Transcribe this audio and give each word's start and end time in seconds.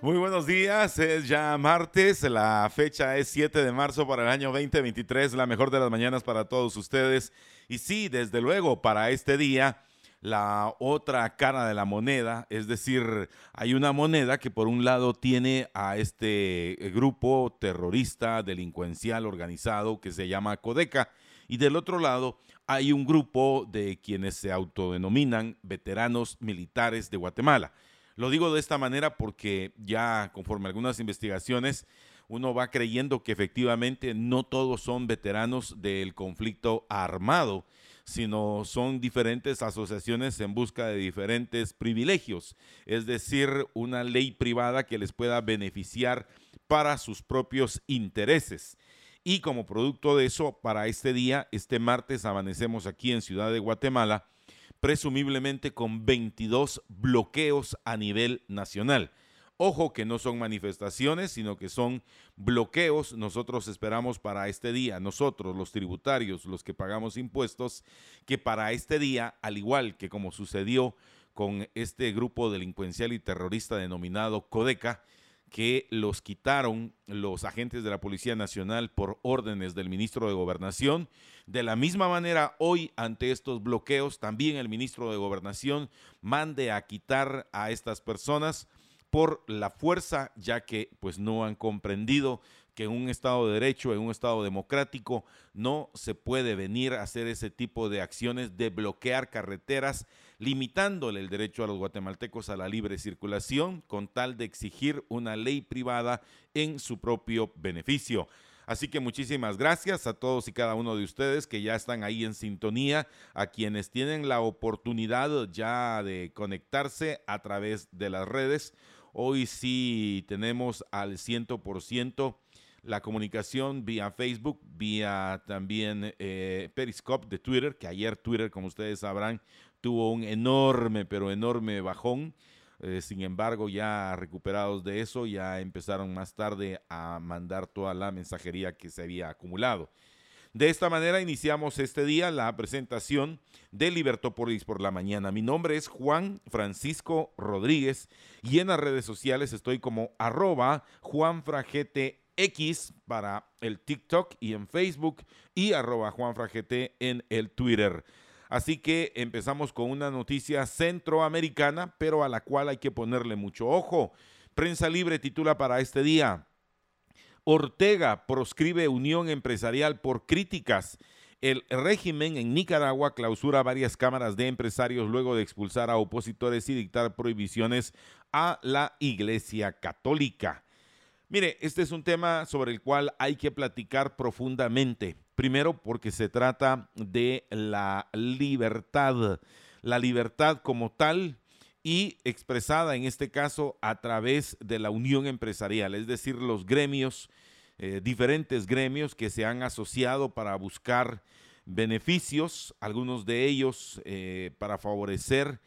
Muy 0.00 0.16
buenos 0.16 0.46
días, 0.46 0.96
es 1.00 1.26
ya 1.26 1.58
martes, 1.58 2.22
la 2.22 2.70
fecha 2.72 3.16
es 3.16 3.26
7 3.30 3.64
de 3.64 3.72
marzo 3.72 4.06
para 4.06 4.22
el 4.22 4.28
año 4.28 4.52
2023, 4.52 5.34
la 5.34 5.44
mejor 5.44 5.72
de 5.72 5.80
las 5.80 5.90
mañanas 5.90 6.22
para 6.22 6.44
todos 6.44 6.76
ustedes. 6.76 7.32
Y 7.66 7.78
sí, 7.78 8.08
desde 8.08 8.40
luego, 8.40 8.80
para 8.80 9.10
este 9.10 9.36
día, 9.36 9.82
la 10.20 10.72
otra 10.78 11.34
cara 11.34 11.66
de 11.66 11.74
la 11.74 11.84
moneda, 11.84 12.46
es 12.48 12.68
decir, 12.68 13.28
hay 13.52 13.74
una 13.74 13.90
moneda 13.90 14.38
que 14.38 14.52
por 14.52 14.68
un 14.68 14.84
lado 14.84 15.14
tiene 15.14 15.68
a 15.74 15.96
este 15.96 16.78
grupo 16.94 17.56
terrorista, 17.60 18.44
delincuencial, 18.44 19.26
organizado 19.26 20.00
que 20.00 20.12
se 20.12 20.28
llama 20.28 20.58
Codeca, 20.58 21.10
y 21.48 21.56
del 21.56 21.74
otro 21.74 21.98
lado 21.98 22.38
hay 22.68 22.92
un 22.92 23.04
grupo 23.04 23.66
de 23.68 23.98
quienes 24.00 24.36
se 24.36 24.52
autodenominan 24.52 25.56
veteranos 25.62 26.36
militares 26.38 27.10
de 27.10 27.16
Guatemala. 27.16 27.72
Lo 28.18 28.30
digo 28.30 28.52
de 28.52 28.58
esta 28.58 28.78
manera 28.78 29.16
porque 29.16 29.70
ya 29.76 30.32
conforme 30.34 30.66
algunas 30.66 30.98
investigaciones, 30.98 31.86
uno 32.26 32.52
va 32.52 32.72
creyendo 32.72 33.22
que 33.22 33.30
efectivamente 33.30 34.12
no 34.12 34.42
todos 34.42 34.80
son 34.80 35.06
veteranos 35.06 35.80
del 35.80 36.16
conflicto 36.16 36.84
armado, 36.88 37.64
sino 38.02 38.64
son 38.64 39.00
diferentes 39.00 39.62
asociaciones 39.62 40.40
en 40.40 40.52
busca 40.52 40.88
de 40.88 40.96
diferentes 40.96 41.72
privilegios, 41.72 42.56
es 42.86 43.06
decir, 43.06 43.68
una 43.72 44.02
ley 44.02 44.32
privada 44.32 44.84
que 44.84 44.98
les 44.98 45.12
pueda 45.12 45.40
beneficiar 45.40 46.26
para 46.66 46.98
sus 46.98 47.22
propios 47.22 47.82
intereses. 47.86 48.78
Y 49.22 49.38
como 49.38 49.64
producto 49.64 50.16
de 50.16 50.26
eso, 50.26 50.58
para 50.60 50.88
este 50.88 51.12
día, 51.12 51.46
este 51.52 51.78
martes, 51.78 52.24
amanecemos 52.24 52.88
aquí 52.88 53.12
en 53.12 53.22
Ciudad 53.22 53.52
de 53.52 53.60
Guatemala, 53.60 54.26
presumiblemente 54.80 55.72
con 55.72 56.06
22 56.06 56.82
bloqueos 56.88 57.76
a 57.84 57.96
nivel 57.96 58.42
nacional. 58.48 59.10
Ojo 59.60 59.92
que 59.92 60.04
no 60.04 60.20
son 60.20 60.38
manifestaciones, 60.38 61.32
sino 61.32 61.56
que 61.56 61.68
son 61.68 62.04
bloqueos. 62.36 63.14
Nosotros 63.14 63.66
esperamos 63.66 64.20
para 64.20 64.48
este 64.48 64.72
día, 64.72 65.00
nosotros 65.00 65.56
los 65.56 65.72
tributarios, 65.72 66.44
los 66.44 66.62
que 66.62 66.74
pagamos 66.74 67.16
impuestos, 67.16 67.84
que 68.24 68.38
para 68.38 68.70
este 68.70 69.00
día, 69.00 69.34
al 69.42 69.58
igual 69.58 69.96
que 69.96 70.08
como 70.08 70.30
sucedió 70.30 70.94
con 71.34 71.68
este 71.74 72.12
grupo 72.12 72.52
delincuencial 72.52 73.12
y 73.12 73.18
terrorista 73.18 73.76
denominado 73.76 74.48
Codeca, 74.48 75.02
que 75.50 75.86
los 75.90 76.22
quitaron 76.22 76.94
los 77.06 77.44
agentes 77.44 77.82
de 77.82 77.90
la 77.90 78.00
Policía 78.00 78.36
Nacional 78.36 78.90
por 78.90 79.18
órdenes 79.22 79.74
del 79.74 79.88
ministro 79.88 80.28
de 80.28 80.34
Gobernación. 80.34 81.08
De 81.46 81.62
la 81.62 81.76
misma 81.76 82.08
manera, 82.08 82.54
hoy 82.58 82.92
ante 82.96 83.30
estos 83.30 83.62
bloqueos, 83.62 84.18
también 84.18 84.56
el 84.56 84.68
ministro 84.68 85.10
de 85.10 85.16
Gobernación 85.16 85.88
mande 86.20 86.70
a 86.70 86.82
quitar 86.86 87.48
a 87.52 87.70
estas 87.70 88.00
personas 88.00 88.68
por 89.10 89.42
la 89.46 89.70
fuerza, 89.70 90.32
ya 90.36 90.64
que 90.64 90.90
pues 91.00 91.18
no 91.18 91.44
han 91.44 91.54
comprendido 91.54 92.40
que 92.74 92.84
en 92.84 92.90
un 92.90 93.08
Estado 93.08 93.48
de 93.48 93.54
Derecho, 93.54 93.92
en 93.92 93.98
un 93.98 94.10
Estado 94.10 94.44
democrático, 94.44 95.24
no 95.52 95.90
se 95.94 96.14
puede 96.14 96.54
venir 96.54 96.92
a 96.94 97.02
hacer 97.02 97.26
ese 97.26 97.50
tipo 97.50 97.88
de 97.88 98.00
acciones 98.00 98.56
de 98.56 98.70
bloquear 98.70 99.30
carreteras, 99.30 100.06
limitándole 100.38 101.20
el 101.20 101.28
derecho 101.28 101.64
a 101.64 101.66
los 101.66 101.78
guatemaltecos 101.78 102.48
a 102.48 102.56
la 102.56 102.68
libre 102.68 102.98
circulación, 102.98 103.82
con 103.86 104.08
tal 104.08 104.36
de 104.36 104.44
exigir 104.44 105.04
una 105.08 105.36
ley 105.36 105.60
privada 105.60 106.22
en 106.54 106.78
su 106.78 106.98
propio 106.98 107.52
beneficio. 107.56 108.28
Así 108.66 108.88
que 108.88 109.00
muchísimas 109.00 109.56
gracias 109.56 110.06
a 110.06 110.12
todos 110.12 110.46
y 110.46 110.52
cada 110.52 110.74
uno 110.74 110.94
de 110.94 111.02
ustedes 111.02 111.46
que 111.46 111.62
ya 111.62 111.74
están 111.74 112.04
ahí 112.04 112.24
en 112.24 112.34
sintonía, 112.34 113.08
a 113.32 113.46
quienes 113.46 113.90
tienen 113.90 114.28
la 114.28 114.40
oportunidad 114.40 115.48
ya 115.50 116.02
de 116.02 116.32
conectarse 116.34 117.22
a 117.26 117.40
través 117.40 117.88
de 117.92 118.10
las 118.10 118.28
redes. 118.28 118.74
Hoy 119.14 119.46
sí 119.46 120.24
tenemos 120.28 120.84
al 120.92 121.16
ciento 121.16 121.62
por 121.62 121.80
ciento 121.80 122.38
la 122.82 123.00
comunicación 123.00 123.84
vía 123.84 124.10
Facebook, 124.10 124.60
vía 124.62 125.42
también 125.46 126.14
eh, 126.18 126.70
Periscope 126.74 127.26
de 127.28 127.38
Twitter, 127.38 127.76
que 127.76 127.86
ayer 127.86 128.16
Twitter, 128.16 128.50
como 128.50 128.66
ustedes 128.66 129.00
sabrán, 129.00 129.40
tuvo 129.80 130.12
un 130.12 130.24
enorme, 130.24 131.04
pero 131.04 131.30
enorme 131.30 131.80
bajón. 131.80 132.34
Eh, 132.80 133.00
sin 133.00 133.22
embargo, 133.22 133.68
ya 133.68 134.14
recuperados 134.16 134.84
de 134.84 135.00
eso, 135.00 135.26
ya 135.26 135.60
empezaron 135.60 136.14
más 136.14 136.34
tarde 136.34 136.80
a 136.88 137.18
mandar 137.20 137.66
toda 137.66 137.94
la 137.94 138.12
mensajería 138.12 138.76
que 138.76 138.88
se 138.88 139.02
había 139.02 139.28
acumulado. 139.28 139.90
De 140.54 140.70
esta 140.70 140.88
manera 140.88 141.20
iniciamos 141.20 141.78
este 141.78 142.04
día 142.04 142.30
la 142.30 142.56
presentación 142.56 143.38
de 143.70 143.90
Libertópolis 143.90 144.64
por 144.64 144.80
la 144.80 144.90
mañana. 144.90 145.30
Mi 145.30 145.42
nombre 145.42 145.76
es 145.76 145.88
Juan 145.88 146.40
Francisco 146.50 147.34
Rodríguez 147.36 148.08
y 148.42 148.60
en 148.60 148.68
las 148.68 148.80
redes 148.80 149.04
sociales 149.04 149.52
estoy 149.52 149.78
como 149.78 150.10
arroba 150.18 150.84
para 153.06 153.44
el 153.60 153.80
TikTok 153.80 154.36
y 154.40 154.54
en 154.54 154.66
Facebook 154.68 155.24
y 155.54 155.74
arroba 155.74 156.14
en 156.98 157.24
el 157.28 157.50
Twitter. 157.50 158.04
Así 158.48 158.78
que 158.78 159.12
empezamos 159.14 159.72
con 159.72 159.90
una 159.90 160.10
noticia 160.10 160.64
centroamericana, 160.66 161.94
pero 161.98 162.24
a 162.24 162.28
la 162.28 162.42
cual 162.42 162.68
hay 162.68 162.78
que 162.78 162.90
ponerle 162.90 163.36
mucho 163.36 163.68
ojo. 163.68 164.12
Prensa 164.54 164.88
Libre 164.88 165.18
titula 165.18 165.58
para 165.58 165.80
este 165.80 166.02
día. 166.02 166.46
Ortega 167.44 168.26
proscribe 168.26 168.88
unión 168.88 169.28
empresarial 169.28 170.00
por 170.00 170.26
críticas. 170.26 170.98
El 171.40 171.64
régimen 171.70 172.36
en 172.36 172.52
Nicaragua 172.52 173.14
clausura 173.14 173.62
varias 173.62 173.96
cámaras 173.96 174.36
de 174.36 174.48
empresarios 174.48 175.08
luego 175.08 175.36
de 175.36 175.42
expulsar 175.42 175.88
a 175.88 175.96
opositores 175.96 176.68
y 176.68 176.74
dictar 176.74 177.14
prohibiciones 177.14 177.94
a 178.32 178.58
la 178.62 178.96
Iglesia 178.98 179.72
Católica. 179.72 180.64
Mire, 181.28 181.56
este 181.60 181.82
es 181.82 181.92
un 181.92 182.02
tema 182.02 182.44
sobre 182.46 182.72
el 182.72 182.80
cual 182.80 183.14
hay 183.18 183.36
que 183.36 183.50
platicar 183.50 184.16
profundamente. 184.16 185.16
Primero 185.38 185.80
porque 185.80 186.10
se 186.10 186.28
trata 186.28 186.90
de 186.96 187.46
la 187.50 188.08
libertad, 188.12 189.38
la 189.82 190.00
libertad 190.00 190.62
como 190.64 190.90
tal 190.90 191.38
y 191.84 192.18
expresada 192.24 192.96
en 192.96 193.04
este 193.04 193.30
caso 193.30 193.78
a 193.80 194.00
través 194.00 194.56
de 194.58 194.80
la 194.80 194.90
unión 194.90 195.28
empresarial, 195.28 195.94
es 195.94 196.08
decir, 196.08 196.34
los 196.34 196.66
gremios, 196.66 197.30
eh, 197.78 198.00
diferentes 198.02 198.66
gremios 198.66 199.14
que 199.14 199.30
se 199.30 199.44
han 199.44 199.62
asociado 199.62 200.34
para 200.34 200.56
buscar 200.56 201.22
beneficios, 201.66 202.74
algunos 202.80 203.24
de 203.24 203.44
ellos 203.44 204.02
eh, 204.04 204.50
para 204.58 204.76
favorecer 204.76 205.60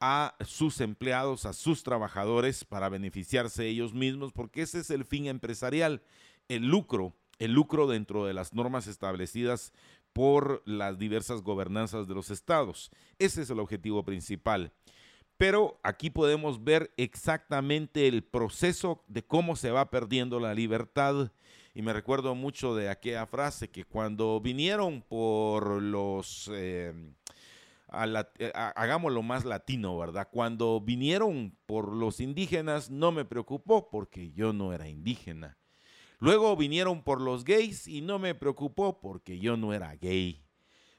a 0.00 0.36
sus 0.40 0.80
empleados, 0.80 1.44
a 1.44 1.52
sus 1.52 1.82
trabajadores, 1.82 2.64
para 2.64 2.88
beneficiarse 2.88 3.66
ellos 3.66 3.92
mismos, 3.92 4.32
porque 4.32 4.62
ese 4.62 4.78
es 4.78 4.88
el 4.88 5.04
fin 5.04 5.26
empresarial, 5.26 6.00
el 6.48 6.66
lucro, 6.66 7.14
el 7.38 7.52
lucro 7.52 7.86
dentro 7.86 8.26
de 8.26 8.34
las 8.34 8.52
normas 8.52 8.86
establecidas 8.86 9.72
por 10.12 10.62
las 10.66 10.98
diversas 10.98 11.42
gobernanzas 11.42 12.08
de 12.08 12.14
los 12.14 12.30
estados. 12.30 12.90
Ese 13.18 13.42
es 13.42 13.50
el 13.50 13.60
objetivo 13.60 14.04
principal. 14.04 14.72
Pero 15.36 15.78
aquí 15.84 16.10
podemos 16.10 16.64
ver 16.64 16.92
exactamente 16.96 18.08
el 18.08 18.24
proceso 18.24 19.04
de 19.06 19.24
cómo 19.24 19.54
se 19.54 19.70
va 19.70 19.88
perdiendo 19.88 20.40
la 20.40 20.52
libertad. 20.52 21.30
Y 21.74 21.82
me 21.82 21.92
recuerdo 21.92 22.34
mucho 22.34 22.74
de 22.74 22.88
aquella 22.88 23.24
frase 23.26 23.70
que 23.70 23.84
cuando 23.84 24.40
vinieron 24.40 25.02
por 25.02 25.80
los... 25.80 26.50
Eh, 26.52 26.92
eh, 27.90 28.52
hagámoslo 28.54 29.22
más 29.22 29.44
latino, 29.44 29.96
¿verdad? 29.96 30.28
Cuando 30.30 30.80
vinieron 30.80 31.56
por 31.66 31.92
los 31.92 32.20
indígenas 32.20 32.90
no 32.90 33.12
me 33.12 33.24
preocupó 33.24 33.88
porque 33.88 34.32
yo 34.32 34.52
no 34.52 34.72
era 34.72 34.88
indígena. 34.88 35.56
Luego 36.20 36.56
vinieron 36.56 37.02
por 37.02 37.20
los 37.20 37.44
gays 37.44 37.86
y 37.86 38.00
no 38.00 38.18
me 38.18 38.34
preocupó 38.34 39.00
porque 39.00 39.38
yo 39.38 39.56
no 39.56 39.72
era 39.72 39.94
gay. 39.94 40.44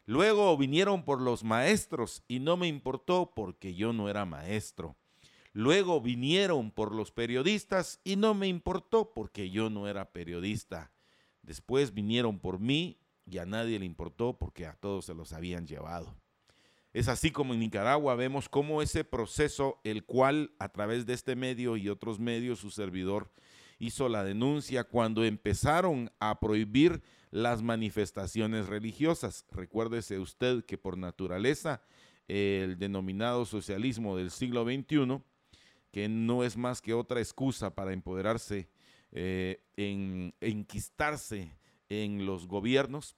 Luego 0.06 0.56
vinieron 0.58 1.04
por 1.04 1.22
los 1.22 1.44
maestros 1.44 2.24
y 2.28 2.40
no 2.40 2.58
me 2.58 2.68
importó 2.68 3.34
porque 3.36 3.76
yo 3.76 3.94
no 3.94 4.10
era 4.10 4.26
maestro. 4.26 4.96
Luego 5.52 6.00
vinieron 6.00 6.72
por 6.72 6.96
los 6.96 7.12
periodistas 7.12 8.00
y 8.04 8.16
no 8.16 8.34
me 8.34 8.48
importó 8.48 9.14
porque 9.14 9.50
yo 9.50 9.70
no 9.70 9.88
era 9.88 10.12
periodista. 10.12 10.92
Después 11.42 11.94
vinieron 11.94 12.40
por 12.40 12.60
mí 12.60 13.00
y 13.26 13.40
a 13.40 13.46
nadie 13.46 13.78
le 13.78 13.86
importó 13.86 14.38
porque 14.38 14.66
a 14.66 14.76
todos 14.76 15.06
se 15.06 15.14
los 15.14 15.34
habían 15.34 15.68
llevado. 15.68 16.16
Es 16.94 17.08
así 17.08 17.30
como 17.30 17.54
en 17.54 17.60
Nicaragua 17.60 18.16
vemos 18.16 18.50
cómo 18.50 18.82
ese 18.82 19.04
proceso, 19.04 19.80
el 19.84 20.06
cual 20.06 20.54
a 20.60 20.70
través 20.70 21.06
de 21.06 21.14
este 21.14 21.36
medio 21.36 21.78
y 21.78 21.90
otros 21.90 22.20
medios 22.20 22.60
su 22.60 22.72
servidor 22.72 23.32
hizo 23.80 24.10
la 24.10 24.24
denuncia 24.24 24.84
cuando 24.84 25.24
empezaron 25.24 26.12
a 26.20 26.40
prohibir 26.40 27.02
las 27.32 27.62
manifestaciones 27.62 28.68
religiosas. 28.68 29.46
Recuérdese 29.52 30.20
usted 30.20 30.66
que 30.66 30.78
por 30.78 30.98
naturaleza 30.98 31.82
el 32.28 32.78
denominado 32.78 33.46
socialismo 33.46 34.16
del 34.16 34.30
siglo 34.30 34.64
XXI, 34.64 35.22
que 35.92 36.08
no 36.08 36.44
es 36.44 36.58
más 36.58 36.82
que 36.82 36.94
otra 36.94 37.20
excusa 37.20 37.74
para 37.74 37.94
empoderarse, 37.94 38.70
eh, 39.12 39.64
en, 39.76 40.36
enquistarse 40.40 41.52
en 41.90 42.26
los 42.26 42.48
gobiernos, 42.48 43.16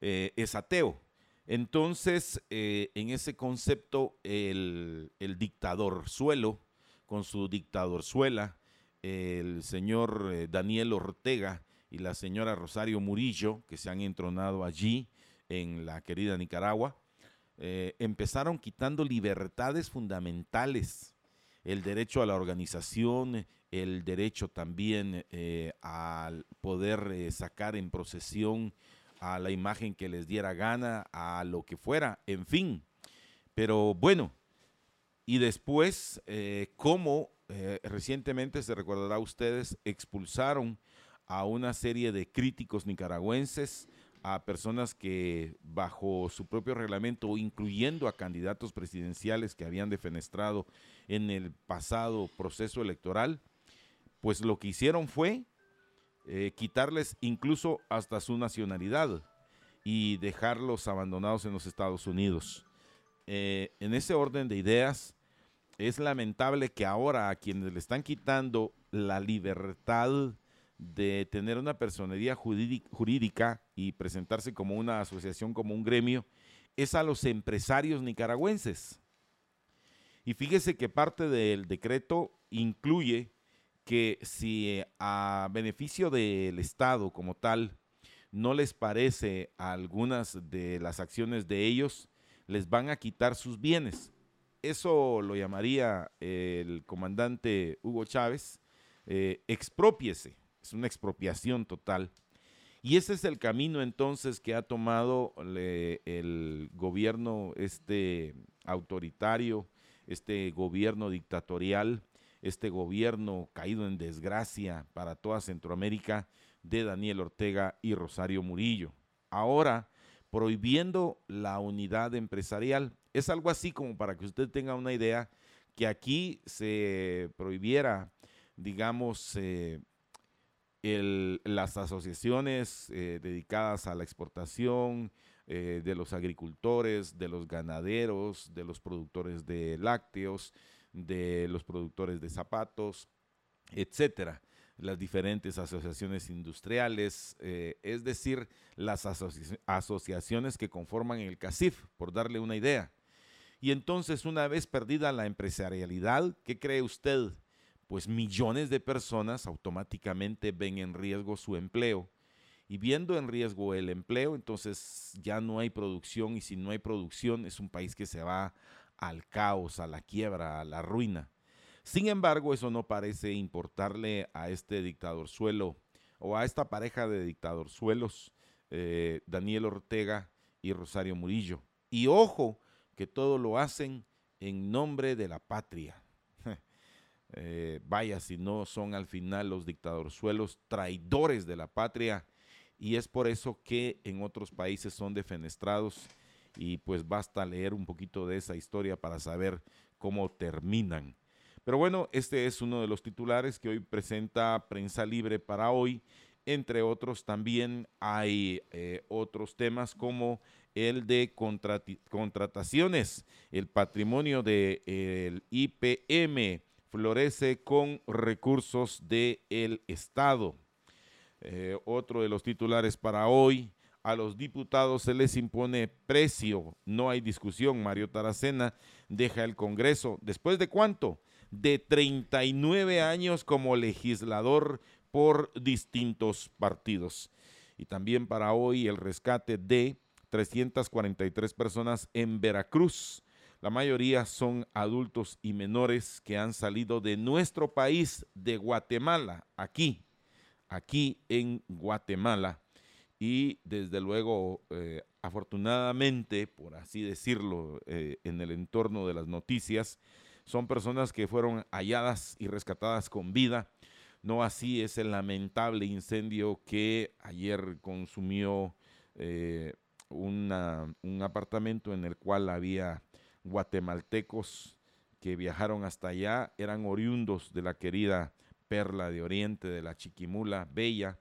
eh, 0.00 0.32
es 0.34 0.54
ateo. 0.56 1.00
Entonces, 1.46 2.42
eh, 2.50 2.90
en 2.94 3.10
ese 3.10 3.36
concepto, 3.36 4.18
el, 4.24 5.12
el, 5.20 5.38
dictador 5.38 6.08
suelo, 6.08 6.58
con 7.06 7.22
su 7.22 7.48
dictador 7.48 8.02
suela, 8.02 8.56
el 9.02 9.62
señor 9.62 10.48
Daniel 10.50 10.92
Ortega 10.92 11.62
y 11.90 11.98
la 11.98 12.14
señora 12.14 12.54
Rosario 12.54 13.00
Murillo, 13.00 13.62
que 13.66 13.76
se 13.76 13.90
han 13.90 14.00
entronado 14.00 14.64
allí 14.64 15.08
en 15.48 15.86
la 15.86 16.00
querida 16.00 16.36
Nicaragua, 16.36 16.96
eh, 17.58 17.94
empezaron 17.98 18.58
quitando 18.58 19.04
libertades 19.04 19.88
fundamentales, 19.88 21.14
el 21.64 21.82
derecho 21.82 22.22
a 22.22 22.26
la 22.26 22.34
organización, 22.34 23.46
el 23.70 24.04
derecho 24.04 24.48
también 24.48 25.24
eh, 25.30 25.72
al 25.80 26.44
poder 26.60 27.10
eh, 27.12 27.30
sacar 27.32 27.76
en 27.76 27.90
procesión 27.90 28.74
a 29.20 29.38
la 29.38 29.50
imagen 29.50 29.94
que 29.94 30.08
les 30.08 30.26
diera 30.26 30.52
gana, 30.52 31.06
a 31.12 31.42
lo 31.44 31.62
que 31.62 31.76
fuera, 31.76 32.20
en 32.26 32.44
fin. 32.44 32.82
Pero 33.54 33.94
bueno, 33.94 34.32
y 35.24 35.38
después, 35.38 36.22
como 37.46 37.78
recientemente 37.84 38.62
se 38.62 38.74
recordará 38.74 39.18
ustedes, 39.18 39.78
expulsaron 39.84 40.78
a 41.26 41.44
una 41.44 41.74
serie 41.74 42.12
de 42.12 42.30
críticos 42.30 42.86
nicaragüenses, 42.86 43.88
a 44.22 44.44
personas 44.44 44.94
que 44.94 45.56
bajo 45.62 46.28
su 46.30 46.46
propio 46.46 46.74
reglamento, 46.74 47.36
incluyendo 47.36 48.08
a 48.08 48.16
candidatos 48.16 48.72
presidenciales 48.72 49.54
que 49.54 49.64
habían 49.64 49.88
defenestrado 49.88 50.66
en 51.06 51.30
el 51.30 51.52
pasado 51.52 52.28
proceso 52.36 52.82
electoral, 52.82 53.40
pues 54.20 54.44
lo 54.44 54.58
que 54.58 54.68
hicieron 54.68 55.06
fue 55.06 55.44
eh, 56.26 56.52
quitarles 56.56 57.16
incluso 57.20 57.78
hasta 57.88 58.20
su 58.20 58.36
nacionalidad 58.36 59.22
y 59.84 60.16
dejarlos 60.16 60.88
abandonados 60.88 61.44
en 61.44 61.52
los 61.52 61.66
Estados 61.66 62.08
Unidos. 62.08 62.66
Eh, 63.28 63.70
en 63.78 63.94
ese 63.94 64.14
orden 64.14 64.48
de 64.48 64.56
ideas, 64.56 65.14
es 65.78 65.98
lamentable 65.98 66.70
que 66.72 66.86
ahora 66.86 67.28
a 67.28 67.36
quienes 67.36 67.72
le 67.72 67.78
están 67.78 68.02
quitando 68.02 68.72
la 68.90 69.20
libertad 69.20 70.34
de 70.78 71.26
tener 71.30 71.58
una 71.58 71.78
personería 71.78 72.34
jurídica 72.34 73.62
y 73.74 73.92
presentarse 73.92 74.52
como 74.52 74.76
una 74.76 75.00
asociación, 75.00 75.54
como 75.54 75.74
un 75.74 75.82
gremio, 75.82 76.26
es 76.76 76.94
a 76.94 77.02
los 77.02 77.24
empresarios 77.24 78.02
nicaragüenses. 78.02 79.00
Y 80.24 80.34
fíjese 80.34 80.76
que 80.76 80.88
parte 80.88 81.28
del 81.28 81.66
decreto 81.66 82.32
incluye 82.50 83.30
que 83.84 84.18
si 84.22 84.82
a 84.98 85.48
beneficio 85.52 86.10
del 86.10 86.58
Estado 86.58 87.12
como 87.12 87.34
tal 87.34 87.78
no 88.32 88.52
les 88.52 88.74
parece 88.74 89.52
algunas 89.56 90.50
de 90.50 90.80
las 90.80 91.00
acciones 91.00 91.46
de 91.46 91.64
ellos, 91.64 92.08
les 92.46 92.68
van 92.68 92.90
a 92.90 92.96
quitar 92.96 93.34
sus 93.36 93.60
bienes. 93.60 94.12
Eso 94.62 95.22
lo 95.22 95.36
llamaría 95.36 96.10
el 96.20 96.84
comandante 96.86 97.78
Hugo 97.82 98.04
Chávez, 98.04 98.60
eh, 99.06 99.42
expropiese 99.46 100.36
es 100.66 100.72
una 100.72 100.86
expropiación 100.86 101.64
total. 101.64 102.10
Y 102.82 102.96
ese 102.96 103.14
es 103.14 103.24
el 103.24 103.38
camino 103.38 103.82
entonces 103.82 104.40
que 104.40 104.54
ha 104.54 104.62
tomado 104.62 105.34
el 105.36 106.70
gobierno 106.74 107.52
este 107.56 108.34
autoritario, 108.64 109.68
este 110.06 110.50
gobierno 110.50 111.10
dictatorial, 111.10 112.02
este 112.42 112.68
gobierno 112.68 113.48
caído 113.52 113.86
en 113.86 113.98
desgracia 113.98 114.86
para 114.92 115.16
toda 115.16 115.40
Centroamérica 115.40 116.28
de 116.62 116.84
Daniel 116.84 117.20
Ortega 117.20 117.78
y 117.82 117.94
Rosario 117.94 118.42
Murillo. 118.42 118.92
Ahora, 119.30 119.88
prohibiendo 120.30 121.20
la 121.28 121.58
unidad 121.60 122.14
empresarial. 122.14 122.92
Es 123.16 123.30
algo 123.30 123.48
así 123.48 123.72
como 123.72 123.96
para 123.96 124.14
que 124.14 124.26
usted 124.26 124.46
tenga 124.50 124.74
una 124.74 124.92
idea 124.92 125.30
que 125.74 125.86
aquí 125.86 126.42
se 126.44 127.30
prohibiera, 127.38 128.12
digamos, 128.56 129.34
eh, 129.36 129.80
las 130.82 131.78
asociaciones 131.78 132.90
eh, 132.90 133.18
dedicadas 133.22 133.86
a 133.86 133.94
la 133.94 134.04
exportación, 134.04 135.10
eh, 135.46 135.80
de 135.82 135.94
los 135.94 136.12
agricultores, 136.12 137.16
de 137.16 137.28
los 137.28 137.48
ganaderos, 137.48 138.52
de 138.52 138.64
los 138.64 138.80
productores 138.80 139.46
de 139.46 139.78
lácteos, 139.78 140.52
de 140.92 141.48
los 141.48 141.64
productores 141.64 142.20
de 142.20 142.28
zapatos, 142.28 143.08
etcétera, 143.72 144.42
las 144.76 144.98
diferentes 144.98 145.56
asociaciones 145.56 146.28
industriales, 146.28 147.34
es 147.40 148.04
decir, 148.04 148.46
las 148.74 149.06
asociaciones 149.64 150.58
que 150.58 150.68
conforman 150.68 151.20
el 151.20 151.38
CACIF, 151.38 151.86
por 151.96 152.12
darle 152.12 152.40
una 152.40 152.56
idea. 152.56 152.92
Y 153.66 153.72
entonces, 153.72 154.24
una 154.24 154.46
vez 154.46 154.64
perdida 154.68 155.10
la 155.10 155.26
empresarialidad, 155.26 156.36
¿qué 156.44 156.56
cree 156.56 156.82
usted? 156.82 157.32
pues 157.88 158.06
millones 158.06 158.70
de 158.70 158.78
personas 158.78 159.44
automáticamente 159.44 160.52
ven 160.52 160.78
en 160.78 160.94
riesgo 160.94 161.36
su 161.36 161.56
empleo. 161.56 162.08
Y 162.68 162.78
viendo 162.78 163.18
en 163.18 163.26
riesgo 163.26 163.74
el 163.74 163.88
empleo, 163.88 164.36
entonces 164.36 165.18
ya 165.20 165.40
no 165.40 165.58
hay 165.58 165.70
producción 165.70 166.36
y 166.36 166.42
si 166.42 166.54
no 166.54 166.70
hay 166.70 166.78
producción 166.78 167.44
es 167.44 167.58
un 167.58 167.68
país 167.68 167.96
que 167.96 168.06
se 168.06 168.22
va 168.22 168.54
al 168.98 169.26
caos, 169.26 169.80
a 169.80 169.88
la 169.88 170.00
quiebra, 170.00 170.60
a 170.60 170.64
la 170.64 170.80
ruina. 170.80 171.28
Sin 171.82 172.06
embargo, 172.06 172.54
eso 172.54 172.70
no 172.70 172.86
parece 172.86 173.32
importarle 173.32 174.30
a 174.32 174.48
este 174.48 174.80
dictador 174.80 175.26
suelo 175.26 175.76
o 176.20 176.36
a 176.36 176.44
esta 176.44 176.68
pareja 176.68 177.08
de 177.08 177.24
dictadorzuelos, 177.24 178.32
eh, 178.70 179.22
Daniel 179.26 179.64
Ortega 179.64 180.30
y 180.62 180.72
Rosario 180.72 181.16
Murillo. 181.16 181.64
Y 181.90 182.06
ojo, 182.06 182.60
que 182.96 183.06
todo 183.06 183.38
lo 183.38 183.58
hacen 183.58 184.04
en 184.40 184.72
nombre 184.72 185.14
de 185.14 185.28
la 185.28 185.38
patria. 185.38 186.02
Eh, 187.32 187.80
vaya 187.84 188.20
si 188.20 188.38
no 188.38 188.64
son 188.64 188.94
al 188.94 189.04
final 189.08 189.50
los 189.50 189.66
dictadorzuelos 189.66 190.60
traidores 190.68 191.44
de 191.44 191.56
la 191.56 191.66
patria 191.66 192.24
y 192.78 192.94
es 192.94 193.08
por 193.08 193.26
eso 193.26 193.60
que 193.64 194.00
en 194.04 194.22
otros 194.22 194.52
países 194.52 194.94
son 194.94 195.12
defenestrados 195.12 196.06
y 196.56 196.78
pues 196.78 197.06
basta 197.06 197.44
leer 197.44 197.74
un 197.74 197.84
poquito 197.84 198.28
de 198.28 198.36
esa 198.36 198.54
historia 198.54 198.96
para 198.96 199.18
saber 199.18 199.60
cómo 199.98 200.30
terminan. 200.30 201.16
Pero 201.64 201.78
bueno, 201.78 202.08
este 202.12 202.46
es 202.46 202.62
uno 202.62 202.80
de 202.80 202.86
los 202.86 203.02
titulares 203.02 203.58
que 203.58 203.70
hoy 203.70 203.80
presenta 203.80 204.66
Prensa 204.68 205.04
Libre 205.04 205.40
para 205.40 205.72
hoy. 205.72 206.00
Entre 206.44 206.80
otros 206.80 207.24
también 207.24 207.88
hay 207.98 208.62
eh, 208.70 209.04
otros 209.08 209.56
temas 209.56 209.96
como 209.96 210.40
el 210.76 211.06
de 211.06 211.34
contrataciones, 212.10 213.24
el 213.50 213.66
patrimonio 213.66 214.42
del 214.42 215.42
IPM 215.50 216.60
florece 216.90 217.62
con 217.64 218.00
recursos 218.06 219.00
del 219.08 219.40
el 219.48 219.82
Estado. 219.88 220.54
Eh, 221.40 221.78
otro 221.86 222.22
de 222.22 222.28
los 222.28 222.42
titulares 222.42 222.96
para 222.96 223.26
hoy, 223.26 223.72
a 224.02 224.14
los 224.14 224.36
diputados 224.36 225.02
se 225.02 225.14
les 225.14 225.36
impone 225.36 225.88
precio, 225.88 226.76
no 226.84 227.08
hay 227.08 227.20
discusión. 227.20 227.82
Mario 227.82 228.10
Taracena 228.10 228.74
deja 229.08 229.44
el 229.44 229.56
Congreso. 229.56 230.18
¿Después 230.20 230.58
de 230.58 230.68
cuánto? 230.68 231.18
De 231.50 231.78
39 231.78 233.00
años 233.00 233.44
como 233.44 233.76
legislador 233.76 234.80
por 235.10 235.50
distintos 235.60 236.50
partidos. 236.58 237.30
Y 237.78 237.86
también 237.86 238.26
para 238.26 238.52
hoy 238.52 238.86
el 238.86 238.96
rescate 238.96 239.56
de 239.56 239.96
343 240.30 241.54
personas 241.54 242.08
en 242.12 242.40
Veracruz. 242.40 243.22
La 243.60 243.70
mayoría 243.70 244.26
son 244.26 244.66
adultos 244.74 245.38
y 245.42 245.52
menores 245.52 246.20
que 246.20 246.36
han 246.36 246.52
salido 246.52 247.00
de 247.00 247.16
nuestro 247.16 247.72
país, 247.72 248.26
de 248.34 248.58
Guatemala, 248.58 249.46
aquí, 249.56 250.04
aquí 250.68 251.18
en 251.28 251.62
Guatemala. 251.68 252.60
Y 253.18 253.60
desde 253.64 254.00
luego, 254.00 254.62
eh, 254.70 255.02
afortunadamente, 255.22 256.46
por 256.46 256.74
así 256.74 257.02
decirlo, 257.02 257.80
eh, 257.86 258.18
en 258.24 258.40
el 258.40 258.50
entorno 258.50 259.06
de 259.06 259.14
las 259.14 259.26
noticias, 259.26 259.98
son 260.44 260.68
personas 260.68 261.12
que 261.12 261.26
fueron 261.26 261.66
halladas 261.72 262.36
y 262.38 262.46
rescatadas 262.48 263.08
con 263.08 263.32
vida. 263.32 263.70
No 264.22 264.42
así 264.42 264.82
es 264.82 264.98
el 264.98 265.10
lamentable 265.10 265.86
incendio 265.86 266.60
que 266.64 267.14
ayer 267.20 267.78
consumió 267.80 268.76
eh, 269.14 269.72
un 270.08 271.22
apartamento 271.22 271.92
en 271.92 272.04
el 272.04 272.16
cual 272.16 272.48
había 272.48 273.02
guatemaltecos 273.44 274.76
que 275.20 275.36
viajaron 275.36 275.84
hasta 275.84 276.08
allá, 276.08 276.52
eran 276.58 276.86
oriundos 276.86 277.52
de 277.52 277.62
la 277.62 277.74
querida 277.74 278.32
Perla 278.68 279.10
de 279.10 279.22
Oriente, 279.22 279.68
de 279.68 279.82
la 279.82 279.96
Chiquimula 279.96 280.68
Bella. 280.70 281.18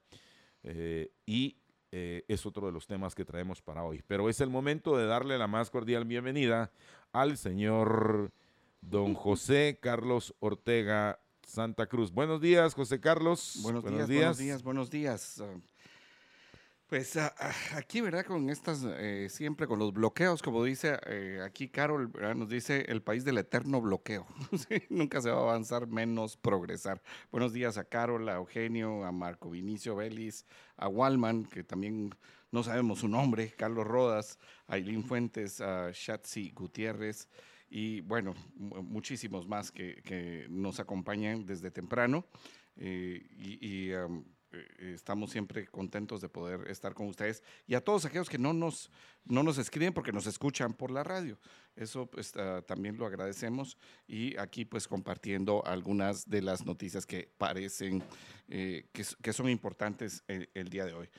eh, 0.63 1.11
y 1.25 1.57
eh, 1.91 2.25
es 2.27 2.45
otro 2.45 2.65
de 2.65 2.73
los 2.73 2.87
temas 2.87 3.15
que 3.15 3.23
traemos 3.23 3.61
para 3.61 3.83
hoy. 3.83 4.03
Pero 4.05 4.29
es 4.29 4.41
el 4.41 4.49
momento 4.49 4.97
de 4.97 5.05
darle 5.05 5.37
la 5.37 5.47
más 5.47 5.69
cordial 5.69 6.03
bienvenida 6.03 6.71
al 7.13 7.37
señor 7.37 8.33
don 8.81 9.13
José 9.13 9.79
Carlos 9.81 10.35
Ortega 10.39 11.19
Santa 11.47 11.87
Cruz. 11.87 12.11
Buenos 12.11 12.41
días, 12.41 12.73
José 12.73 12.99
Carlos. 12.99 13.59
Buenos, 13.61 13.85
días, 13.85 14.07
buenos 14.07 14.37
días, 14.37 14.63
buenos 14.63 14.89
días. 14.89 15.41
Pues 16.87 17.17
aquí, 17.17 18.01
¿verdad? 18.01 18.25
Con 18.25 18.47
estas, 18.51 18.85
eh, 18.85 19.27
siempre 19.31 19.65
con 19.65 19.79
los 19.79 19.91
bloqueos, 19.91 20.43
como 20.43 20.63
dice 20.63 20.99
eh, 21.07 21.41
aquí 21.43 21.67
Carol, 21.67 22.11
nos 22.35 22.47
dice 22.47 22.85
el 22.89 23.01
país 23.01 23.25
del 23.25 23.39
eterno 23.39 23.81
bloqueo. 23.81 24.27
nunca 24.91 25.19
se 25.19 25.31
va 25.31 25.37
a 25.37 25.41
avanzar 25.41 25.87
menos 25.87 26.37
progresar. 26.37 27.01
Buenos 27.31 27.53
días 27.53 27.79
a 27.79 27.85
Carol, 27.85 28.29
a 28.29 28.35
Eugenio, 28.35 29.03
a 29.03 29.11
Marco 29.11 29.49
Vinicio 29.49 29.95
Vélez, 29.95 30.45
a 30.77 30.87
Walman, 30.87 31.45
que 31.45 31.63
también 31.63 32.13
no 32.51 32.61
sabemos 32.61 32.99
su 32.99 33.07
nombre, 33.07 33.51
Carlos 33.57 33.87
Rodas, 33.87 34.37
a 34.67 34.77
Eileen 34.77 35.03
Fuentes, 35.03 35.61
a 35.61 35.89
Shatsi 35.91 36.51
Gutiérrez 36.51 37.27
y 37.67 38.01
bueno, 38.01 38.35
muchísimos 38.55 39.47
más 39.47 39.71
que, 39.71 40.45
nos 40.49 40.79
acompañan 40.79 41.47
desde 41.47 41.71
temprano. 41.71 42.27
Eh, 42.77 43.25
y, 43.37 43.89
estamos 44.79 45.31
siempre 45.31 45.67
contentos 45.67 46.21
de 46.21 46.29
poder 46.29 46.69
estar 46.69 46.93
con 46.93 47.07
ustedes 47.07 47.43
y 47.67 47.75
a 47.75 47.81
todos 47.81 48.05
aquellos 48.05 48.29
que 48.29 48.37
no 48.37 48.53
nos, 48.53 48.89
no 49.25 49.43
nos 49.43 49.57
escriben 49.57 49.93
porque 49.93 50.11
nos 50.11 50.27
escuchan 50.27 50.73
por 50.73 50.91
la 50.91 51.03
radio. 51.03 51.37
Eso 51.75 52.05
pues, 52.05 52.33
ah, 52.37 52.61
también 52.65 52.97
lo 52.97 53.05
agradecemos 53.05 53.77
y 54.07 54.37
aquí 54.37 54.63
pues 54.63 54.87
compartiendo 54.87 55.65
algunas 55.65 56.29
de 56.29 56.41
las 56.41 56.65
noticias 56.65 57.05
que 57.05 57.29
parecen 57.37 58.01
eh, 58.47 58.87
que, 58.93 59.33
son 59.33 59.49
importantes 59.49 60.23
el, 60.27 60.69
día 60.69 60.85
de 60.85 60.93
hoy. 60.93 61.09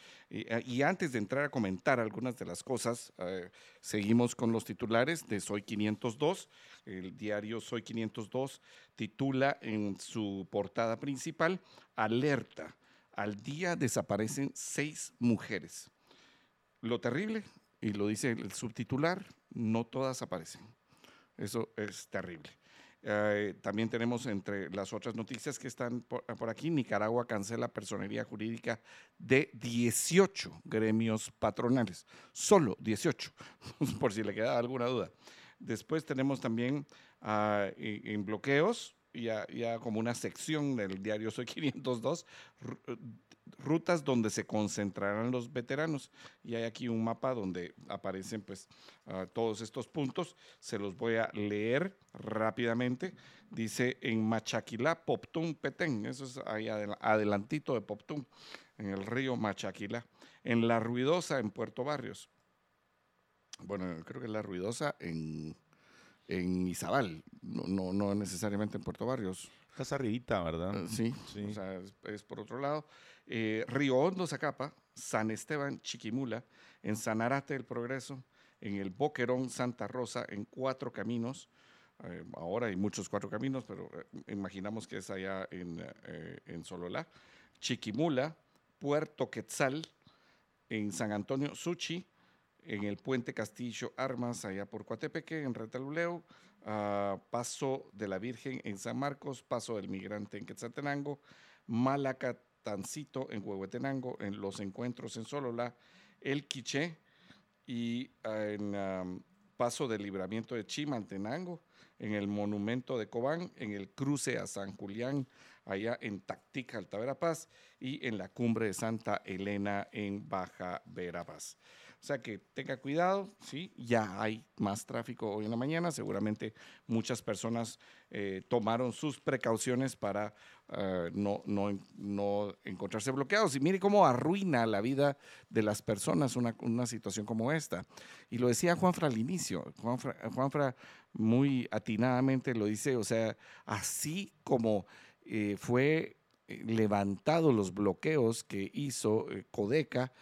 Ah, 0.51 0.61
y, 0.65 0.83
antes 0.83 1.13
de 1.13 1.19
entrar 1.19 1.45
a 1.45 1.51
comentar 1.51 2.01
algunas 2.01 2.37
de 2.37 2.47
las 2.47 2.63
cosas, 2.63 3.13
eh, 3.19 3.51
seguimos 3.81 4.35
con 4.35 4.51
los 4.51 4.65
titulares 4.65 5.27
de 5.27 5.41
Soy 5.41 5.63
502. 5.63 6.49
El 6.87 7.17
diario 7.17 7.61
Soy 7.61 7.83
502 7.83 8.63
titula 8.95 9.59
en 9.61 9.99
su 10.01 10.49
portada 10.51 10.99
principal 10.99 11.61
Alerta 11.97 12.75
al 13.17 13.43
día 13.43 13.75
desaparecen 13.75 14.53
seis 14.55 15.13
mujeres. 15.19 15.91
Lo 16.83 17.01
terrible, 17.01 17.43
y 17.81 17.93
lo 17.93 18.07
dice 18.07 18.31
el 18.31 18.53
subtitular, 18.53 19.25
no 19.51 19.85
todas 19.85 20.23
aparecen. 20.23 20.63
Eso 21.37 21.73
es 21.77 22.09
terrible. 22.09 22.51
Eh, 23.03 23.55
también 23.61 23.89
tenemos 23.89 24.27
entre 24.27 24.69
las 24.71 24.93
otras 24.93 25.15
noticias 25.15 25.59
que 25.59 25.69
están 25.69 26.01
por, 26.01 26.25
aquí, 26.49 26.71
Nicaragua 26.71 27.27
cancela 27.27 27.69
personería 27.69 28.25
jurídica 28.25 28.81
de 29.17 29.51
18 29.55 30.63
gremios 30.65 31.31
patronales, 31.39 32.05
solo 32.33 32.77
18, 32.81 33.33
por 34.01 34.13
si 34.13 34.23
le 34.23 34.35
queda 34.35 34.59
alguna 34.59 34.87
duda. 34.87 35.11
Después 35.59 36.05
tenemos 36.05 36.41
también 36.41 36.85
ah, 37.21 37.71
en 37.77 38.25
bloqueos, 38.25 38.97
ya, 39.23 39.47
ya 39.49 39.79
como 39.79 40.01
una 40.01 40.15
sección 40.15 40.77
del 40.77 41.03
diario 41.03 41.31
Soy 41.31 41.47
502, 41.47 42.27
rutas 43.59 44.05
donde 44.05 44.31
se 44.31 44.47
concentrarán 44.47 45.31
los 45.31 45.53
veteranos. 45.53 46.11
Y 46.43 46.55
hay 46.55 46.65
aquí 46.65 46.89
un 46.89 47.03
mapa 47.03 47.35
donde 47.35 47.75
aparecen 47.89 48.43
pues 48.43 48.69
ah, 49.07 49.27
todos 49.33 49.61
estos 49.61 49.89
puntos. 49.89 50.37
Se 50.59 50.79
los 50.79 50.97
voy 50.97 51.17
a 51.17 51.31
leer 51.33 51.97
rápidamente. 52.13 53.15
Dice 53.51 53.99
en 54.01 54.27
Machaquilá, 54.27 55.05
Poptún, 55.05 55.55
Petén. 55.55 56.07
Eso 56.07 56.25
es 56.25 56.39
ahí 56.47 56.69
adelantito 56.69 57.75
de 57.75 57.81
Poptún, 57.81 58.27
en 58.79 58.91
el 58.91 59.07
río 59.07 59.37
Machaquilá. 59.37 60.05
En 60.43 60.69
La 60.69 60.81
Ruidosa, 60.81 61.39
en 61.39 61.51
Puerto 61.51 61.85
Barrios. 61.85 62.29
Bueno, 63.61 63.97
creo 64.05 64.21
que 64.21 64.27
es 64.27 64.33
La 64.33 64.43
Ruidosa 64.43 64.97
en 65.01 65.57
en 66.29 66.67
Izabal, 66.67 67.23
no, 67.43 67.93
no, 67.93 68.15
necesariamente 68.15 68.77
en 68.77 68.83
Puerto 68.83 69.07
Barrios. 69.07 69.51
Estás 69.71 69.93
arribita, 69.93 70.43
¿verdad? 70.43 70.85
Eh, 70.85 70.89
sí, 70.89 71.15
sí. 71.33 71.45
O 71.45 71.53
sea, 71.53 71.81
es, 72.05 72.23
por 72.23 72.41
otro 72.41 72.59
lado. 72.59 72.87
Eh, 73.27 73.65
Río 73.69 73.97
Hondo, 73.97 74.27
Zacapa, 74.27 74.75
San 74.95 75.31
Esteban, 75.31 75.81
Chiquimula, 75.83 76.45
en 76.83 76.97
Sanarate 76.97 77.55
el 77.55 77.65
Progreso, 77.65 78.25
en 78.61 78.77
el 78.77 78.91
Boquerón, 78.91 79.51
Santa 79.51 79.87
Rosa, 79.87 80.25
en 80.29 80.45
Cuatro 80.47 80.93
Caminos. 80.93 81.49
Eh, 82.05 82.25
ahora 82.35 82.69
hay 82.69 82.77
muchos 82.77 83.09
Cuatro 83.09 83.29
Caminos, 83.29 83.65
pero 83.65 83.89
imaginamos 84.29 84.87
que 84.87 84.99
es 84.99 85.11
allá 85.11 85.47
en, 85.51 85.85
en 86.47 86.65
Sololá. 86.65 87.07
Chiquimula, 87.61 88.37
Puerto 88.79 89.31
Quetzal, 89.31 89.83
en 90.69 90.93
San 90.93 91.13
Antonio, 91.13 91.55
Suchi, 91.55 92.05
en 92.67 92.85
el 92.85 92.97
Puente 92.97 93.35
Castillo 93.35 93.93
Armas, 93.97 94.45
allá 94.45 94.67
por 94.67 94.85
Coatepeque, 94.85 95.43
en 95.43 95.55
Retaluleo, 95.55 96.25
Paso 97.31 97.91
de 97.93 98.09
la 98.09 98.19
Virgen 98.19 98.61
en 98.65 98.77
San 98.79 98.99
Marcos, 98.99 99.43
Paso 99.43 99.77
del 99.77 99.89
Migrante 99.89 100.37
en 100.37 100.47
Quetzaltenango, 100.47 101.21
Malacatancito 101.69 103.31
en 103.31 103.43
Huehuetenango, 103.45 104.17
en 104.21 104.41
los 104.41 104.59
encuentros 104.61 105.17
en 105.17 105.25
Solola, 105.25 105.77
El 106.21 106.49
Quiché 106.49 106.99
y 107.67 108.11
ah, 108.25 108.47
en 108.49 109.25
Paso 109.57 109.87
del 109.87 110.03
Libramiento 110.03 110.55
de 110.55 110.67
Chimantenango, 110.67 111.63
en 111.99 112.13
el 112.13 112.27
Monumento 112.27 112.99
de 112.99 113.09
Cobán, 113.09 113.53
en 113.57 113.73
el 113.73 113.91
cruce 113.91 114.39
a 114.39 114.47
San 114.47 114.77
Julián, 114.77 115.27
allá 115.65 115.99
en 116.01 116.21
Tactica, 116.21 116.79
Alta 116.79 117.19
Paz 117.19 117.49
y 117.79 118.07
en 118.07 118.19
la 118.19 118.29
cumbre 118.29 118.67
de 118.67 118.75
Santa 118.75 119.23
Elena 119.25 119.89
en 119.93 120.29
Baja 120.29 120.83
Verapaz. 120.85 121.57
O 122.01 122.05
sea 122.07 122.23
que 122.23 122.39
tenga 122.39 122.77
cuidado, 122.77 123.29
¿sí? 123.41 123.73
Ya 123.77 124.21
hay 124.21 124.45
más 124.59 124.87
tráfico 124.87 125.31
hoy 125.35 125.45
en 125.47 125.51
la 125.51 125.57
mañana. 125.57 125.91
Seguramente 125.91 126.55
muchas 126.87 127.21
personas 127.21 127.81
eh, 128.11 128.43
tomaron 128.47 128.93
sus 128.93 129.19
precauciones 129.19 129.97
para 129.97 130.33
eh, 130.77 131.11
no, 131.15 131.43
no, 131.47 131.77
no, 131.97 132.55
encontrarse 132.65 133.11
bloqueados. 133.11 133.57
Y 133.57 133.61
mire 133.61 133.81
cómo 133.81 134.07
arruina 134.07 134.67
la 134.67 134.81
vida 134.81 135.17
de 135.49 135.63
las 135.63 135.83
personas 135.83 136.37
una, 136.37 136.55
una 136.61 136.87
situación 136.87 137.27
como 137.27 137.51
esta. 137.51 137.85
Y 138.31 138.39
lo 138.39 138.49
decía 138.49 138.77
Juanfra 138.77 139.09
al 139.09 139.19
inicio. 139.19 139.65
Juanfra, 139.81 140.77
muy 141.13 141.67
atinadamente 141.71 142.55
lo 142.55 142.67
dice, 142.67 142.97
o 142.97 143.05
sea, 143.05 143.37
así 143.65 144.33
como 144.45 144.87
eh, 145.25 145.57
fue 145.59 146.17
levantado 146.47 147.53
los 147.53 147.75
bloqueos 147.75 148.45
que 148.45 148.71
hizo 148.73 149.27
Codeca, 149.51 150.13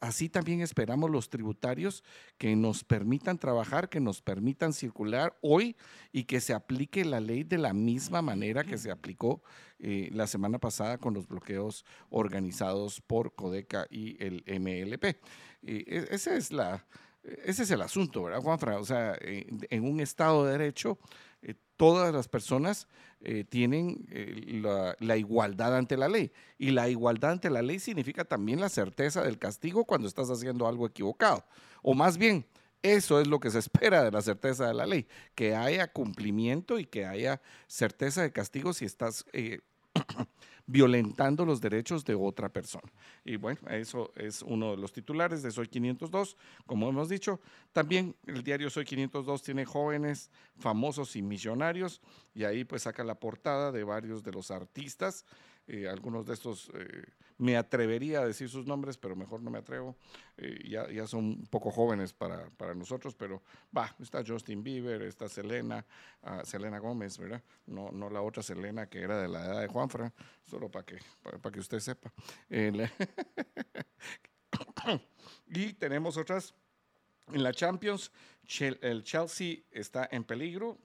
Así 0.00 0.28
también 0.28 0.62
esperamos 0.62 1.10
los 1.10 1.30
tributarios 1.30 2.02
que 2.38 2.56
nos 2.56 2.82
permitan 2.82 3.38
trabajar, 3.38 3.88
que 3.88 4.00
nos 4.00 4.20
permitan 4.20 4.72
circular 4.72 5.38
hoy 5.42 5.76
y 6.12 6.24
que 6.24 6.40
se 6.40 6.54
aplique 6.54 7.04
la 7.04 7.20
ley 7.20 7.44
de 7.44 7.58
la 7.58 7.72
misma 7.72 8.20
manera 8.20 8.64
que 8.64 8.78
se 8.78 8.90
aplicó 8.90 9.42
eh, 9.78 10.10
la 10.12 10.26
semana 10.26 10.58
pasada 10.58 10.98
con 10.98 11.14
los 11.14 11.28
bloqueos 11.28 11.84
organizados 12.10 13.00
por 13.00 13.34
Codeca 13.34 13.86
y 13.90 14.22
el 14.24 14.42
MLP. 14.46 15.04
Eh, 15.04 15.16
e, 15.62 16.06
ese, 16.10 16.36
es 16.36 16.50
la, 16.50 16.84
ese 17.22 17.62
es 17.62 17.70
el 17.70 17.82
asunto, 17.82 18.24
¿verdad, 18.24 18.42
Juanfra? 18.42 18.78
O 18.78 18.84
sea, 18.84 19.16
en 19.20 19.84
un 19.84 20.00
Estado 20.00 20.44
de 20.44 20.52
Derecho 20.52 20.98
eh, 21.42 21.54
todas 21.76 22.12
las 22.12 22.28
personas 22.28 22.86
eh, 23.22 23.44
tienen 23.44 24.06
eh, 24.10 24.96
la, 25.00 25.16
igualdad 25.16 25.76
ante 25.76 25.96
la 25.96 26.08
ley. 26.08 26.32
Y 26.58 26.70
la 26.70 26.88
igualdad 26.88 27.32
ante 27.32 27.50
la 27.50 27.62
ley 27.62 27.78
significa 27.78 28.24
también 28.24 28.60
la 28.60 28.68
certeza 28.68 29.22
del 29.22 29.38
castigo 29.38 29.84
cuando 29.84 30.08
estás 30.08 30.30
haciendo 30.30 30.66
algo 30.66 30.86
equivocado. 30.86 31.44
O 31.82 31.94
más 31.94 32.18
bien, 32.18 32.46
eso 32.82 33.20
es 33.20 33.28
lo 33.28 33.40
que 33.40 33.50
se 33.50 33.58
espera 33.60 34.02
de 34.02 34.10
la 34.10 34.22
certeza 34.22 34.66
de 34.66 34.74
la 34.74 34.86
ley, 34.86 35.06
que 35.34 35.54
haya 35.54 35.92
cumplimiento 35.92 36.78
y 36.78 36.86
que 36.86 37.06
haya 37.06 37.40
certeza 37.66 38.22
de 38.22 38.32
castigo 38.32 38.72
si 38.72 38.84
estás 38.84 39.24
violentando 40.70 41.44
los 41.44 41.60
derechos 41.60 42.04
de 42.04 42.14
otra 42.14 42.48
persona. 42.48 42.90
Y 43.24 43.36
bueno, 43.36 43.60
eso 43.68 44.12
es 44.14 44.42
uno 44.42 44.70
de 44.72 44.76
los 44.76 44.92
titulares 44.92 45.42
de 45.42 45.50
Soy 45.50 45.66
502, 45.66 46.36
como 46.66 46.88
hemos 46.88 47.08
dicho. 47.08 47.40
También 47.72 48.14
el 48.26 48.42
diario 48.42 48.70
Soy 48.70 48.84
502 48.84 49.42
tiene 49.42 49.64
jóvenes 49.64 50.30
famosos 50.58 51.16
y 51.16 51.22
millonarios 51.22 52.00
y 52.34 52.44
ahí 52.44 52.64
pues 52.64 52.82
saca 52.82 53.02
la 53.02 53.16
portada 53.16 53.72
de 53.72 53.82
varios 53.82 54.22
de 54.22 54.32
los 54.32 54.50
artistas 54.50 55.24
eh, 55.66 55.88
algunos 55.88 56.26
de 56.26 56.34
estos 56.34 56.68
eh, 56.74 57.04
me 57.40 57.56
atrevería 57.56 58.20
a 58.20 58.26
decir 58.26 58.50
sus 58.50 58.66
nombres, 58.66 58.98
pero 58.98 59.16
mejor 59.16 59.40
no 59.40 59.50
me 59.50 59.58
atrevo. 59.58 59.96
Eh, 60.36 60.62
ya, 60.68 60.90
ya, 60.90 61.06
son 61.06 61.24
un 61.24 61.46
poco 61.46 61.70
jóvenes 61.70 62.12
para, 62.12 62.50
para, 62.50 62.74
nosotros, 62.74 63.14
pero 63.14 63.42
va, 63.76 63.96
está 63.98 64.22
Justin 64.24 64.62
Bieber, 64.62 65.00
está 65.02 65.26
Selena, 65.26 65.86
uh, 66.22 66.44
Selena 66.44 66.78
Gómez, 66.78 67.16
¿verdad? 67.16 67.42
No, 67.66 67.90
no 67.92 68.10
la 68.10 68.20
otra 68.20 68.42
Selena 68.42 68.90
que 68.90 69.00
era 69.00 69.22
de 69.22 69.28
la 69.28 69.46
edad 69.46 69.62
de 69.62 69.68
Juanfra, 69.68 70.12
solo 70.44 70.70
para 70.70 70.84
que, 70.84 70.98
para, 71.22 71.50
que 71.50 71.60
usted 71.60 71.80
sepa. 71.80 72.12
y 75.46 75.72
tenemos 75.72 76.18
otras. 76.18 76.54
En 77.32 77.42
la 77.42 77.54
Champions, 77.54 78.12
el 78.82 79.02
Chelsea 79.04 79.60
está 79.70 80.06
en 80.10 80.24
peligro, 80.24 80.76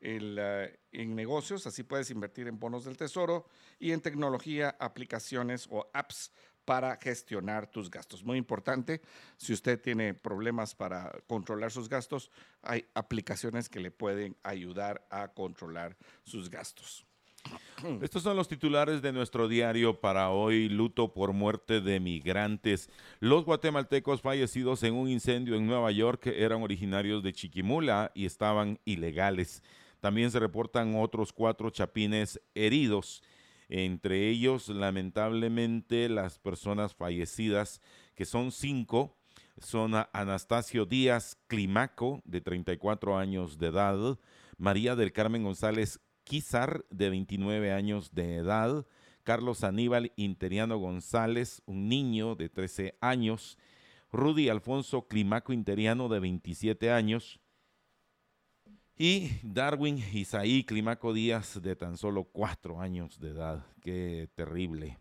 en 0.00 1.14
negocios, 1.14 1.66
así 1.66 1.82
puedes 1.82 2.10
invertir 2.10 2.48
en 2.48 2.58
bonos 2.58 2.84
del 2.84 2.96
tesoro 2.96 3.46
y 3.78 3.92
en 3.92 4.00
tecnología, 4.00 4.76
aplicaciones 4.78 5.66
o 5.70 5.90
apps 5.92 6.32
para 6.64 6.96
gestionar 6.96 7.70
tus 7.70 7.90
gastos. 7.90 8.22
Muy 8.22 8.38
importante, 8.38 9.00
si 9.36 9.52
usted 9.52 9.80
tiene 9.80 10.14
problemas 10.14 10.74
para 10.74 11.10
controlar 11.26 11.72
sus 11.72 11.88
gastos, 11.88 12.30
hay 12.62 12.86
aplicaciones 12.94 13.68
que 13.68 13.80
le 13.80 13.90
pueden 13.90 14.36
ayudar 14.42 15.06
a 15.10 15.28
controlar 15.28 15.96
sus 16.22 16.48
gastos. 16.48 17.04
Estos 18.02 18.22
son 18.22 18.36
los 18.36 18.48
titulares 18.48 19.02
de 19.02 19.12
nuestro 19.12 19.48
diario 19.48 20.00
para 20.00 20.30
hoy, 20.30 20.68
luto 20.68 21.12
por 21.12 21.32
muerte 21.32 21.80
de 21.80 21.98
migrantes. 21.98 22.90
Los 23.18 23.44
guatemaltecos 23.44 24.20
fallecidos 24.20 24.82
en 24.82 24.94
un 24.94 25.08
incendio 25.08 25.56
en 25.56 25.66
Nueva 25.66 25.90
York 25.90 26.26
eran 26.26 26.62
originarios 26.62 27.22
de 27.22 27.32
Chiquimula 27.32 28.12
y 28.14 28.26
estaban 28.26 28.78
ilegales. 28.84 29.62
También 30.00 30.30
se 30.30 30.40
reportan 30.40 30.96
otros 30.96 31.32
cuatro 31.32 31.70
chapines 31.70 32.40
heridos. 32.54 33.22
Entre 33.68 34.28
ellos, 34.28 34.68
lamentablemente, 34.68 36.08
las 36.08 36.38
personas 36.38 36.94
fallecidas, 36.94 37.80
que 38.14 38.24
son 38.24 38.50
cinco, 38.50 39.16
son 39.58 39.92
Anastasio 40.12 40.86
Díaz 40.86 41.38
Climaco, 41.46 42.20
de 42.24 42.40
34 42.40 43.16
años 43.16 43.58
de 43.58 43.68
edad, 43.68 44.18
María 44.58 44.96
del 44.96 45.12
Carmen 45.12 45.44
González 45.44 46.00
Quizar, 46.24 46.84
de 46.90 47.10
29 47.10 47.72
años 47.72 48.12
de 48.12 48.36
edad, 48.36 48.86
Carlos 49.22 49.64
Aníbal 49.64 50.12
Interiano 50.16 50.78
González, 50.78 51.62
un 51.66 51.88
niño 51.88 52.34
de 52.34 52.48
13 52.48 52.96
años, 53.00 53.58
Rudy 54.12 54.48
Alfonso 54.48 55.06
Climaco 55.06 55.52
Interiano, 55.52 56.08
de 56.08 56.20
27 56.20 56.90
años, 56.90 57.40
y 59.02 59.30
Darwin 59.42 59.96
Isaí 60.12 60.62
Climaco 60.62 61.14
Díaz, 61.14 61.62
de 61.62 61.74
tan 61.74 61.96
solo 61.96 62.24
4 62.24 62.82
años 62.82 63.18
de 63.18 63.30
edad. 63.30 63.64
Qué 63.80 64.28
terrible. 64.34 64.98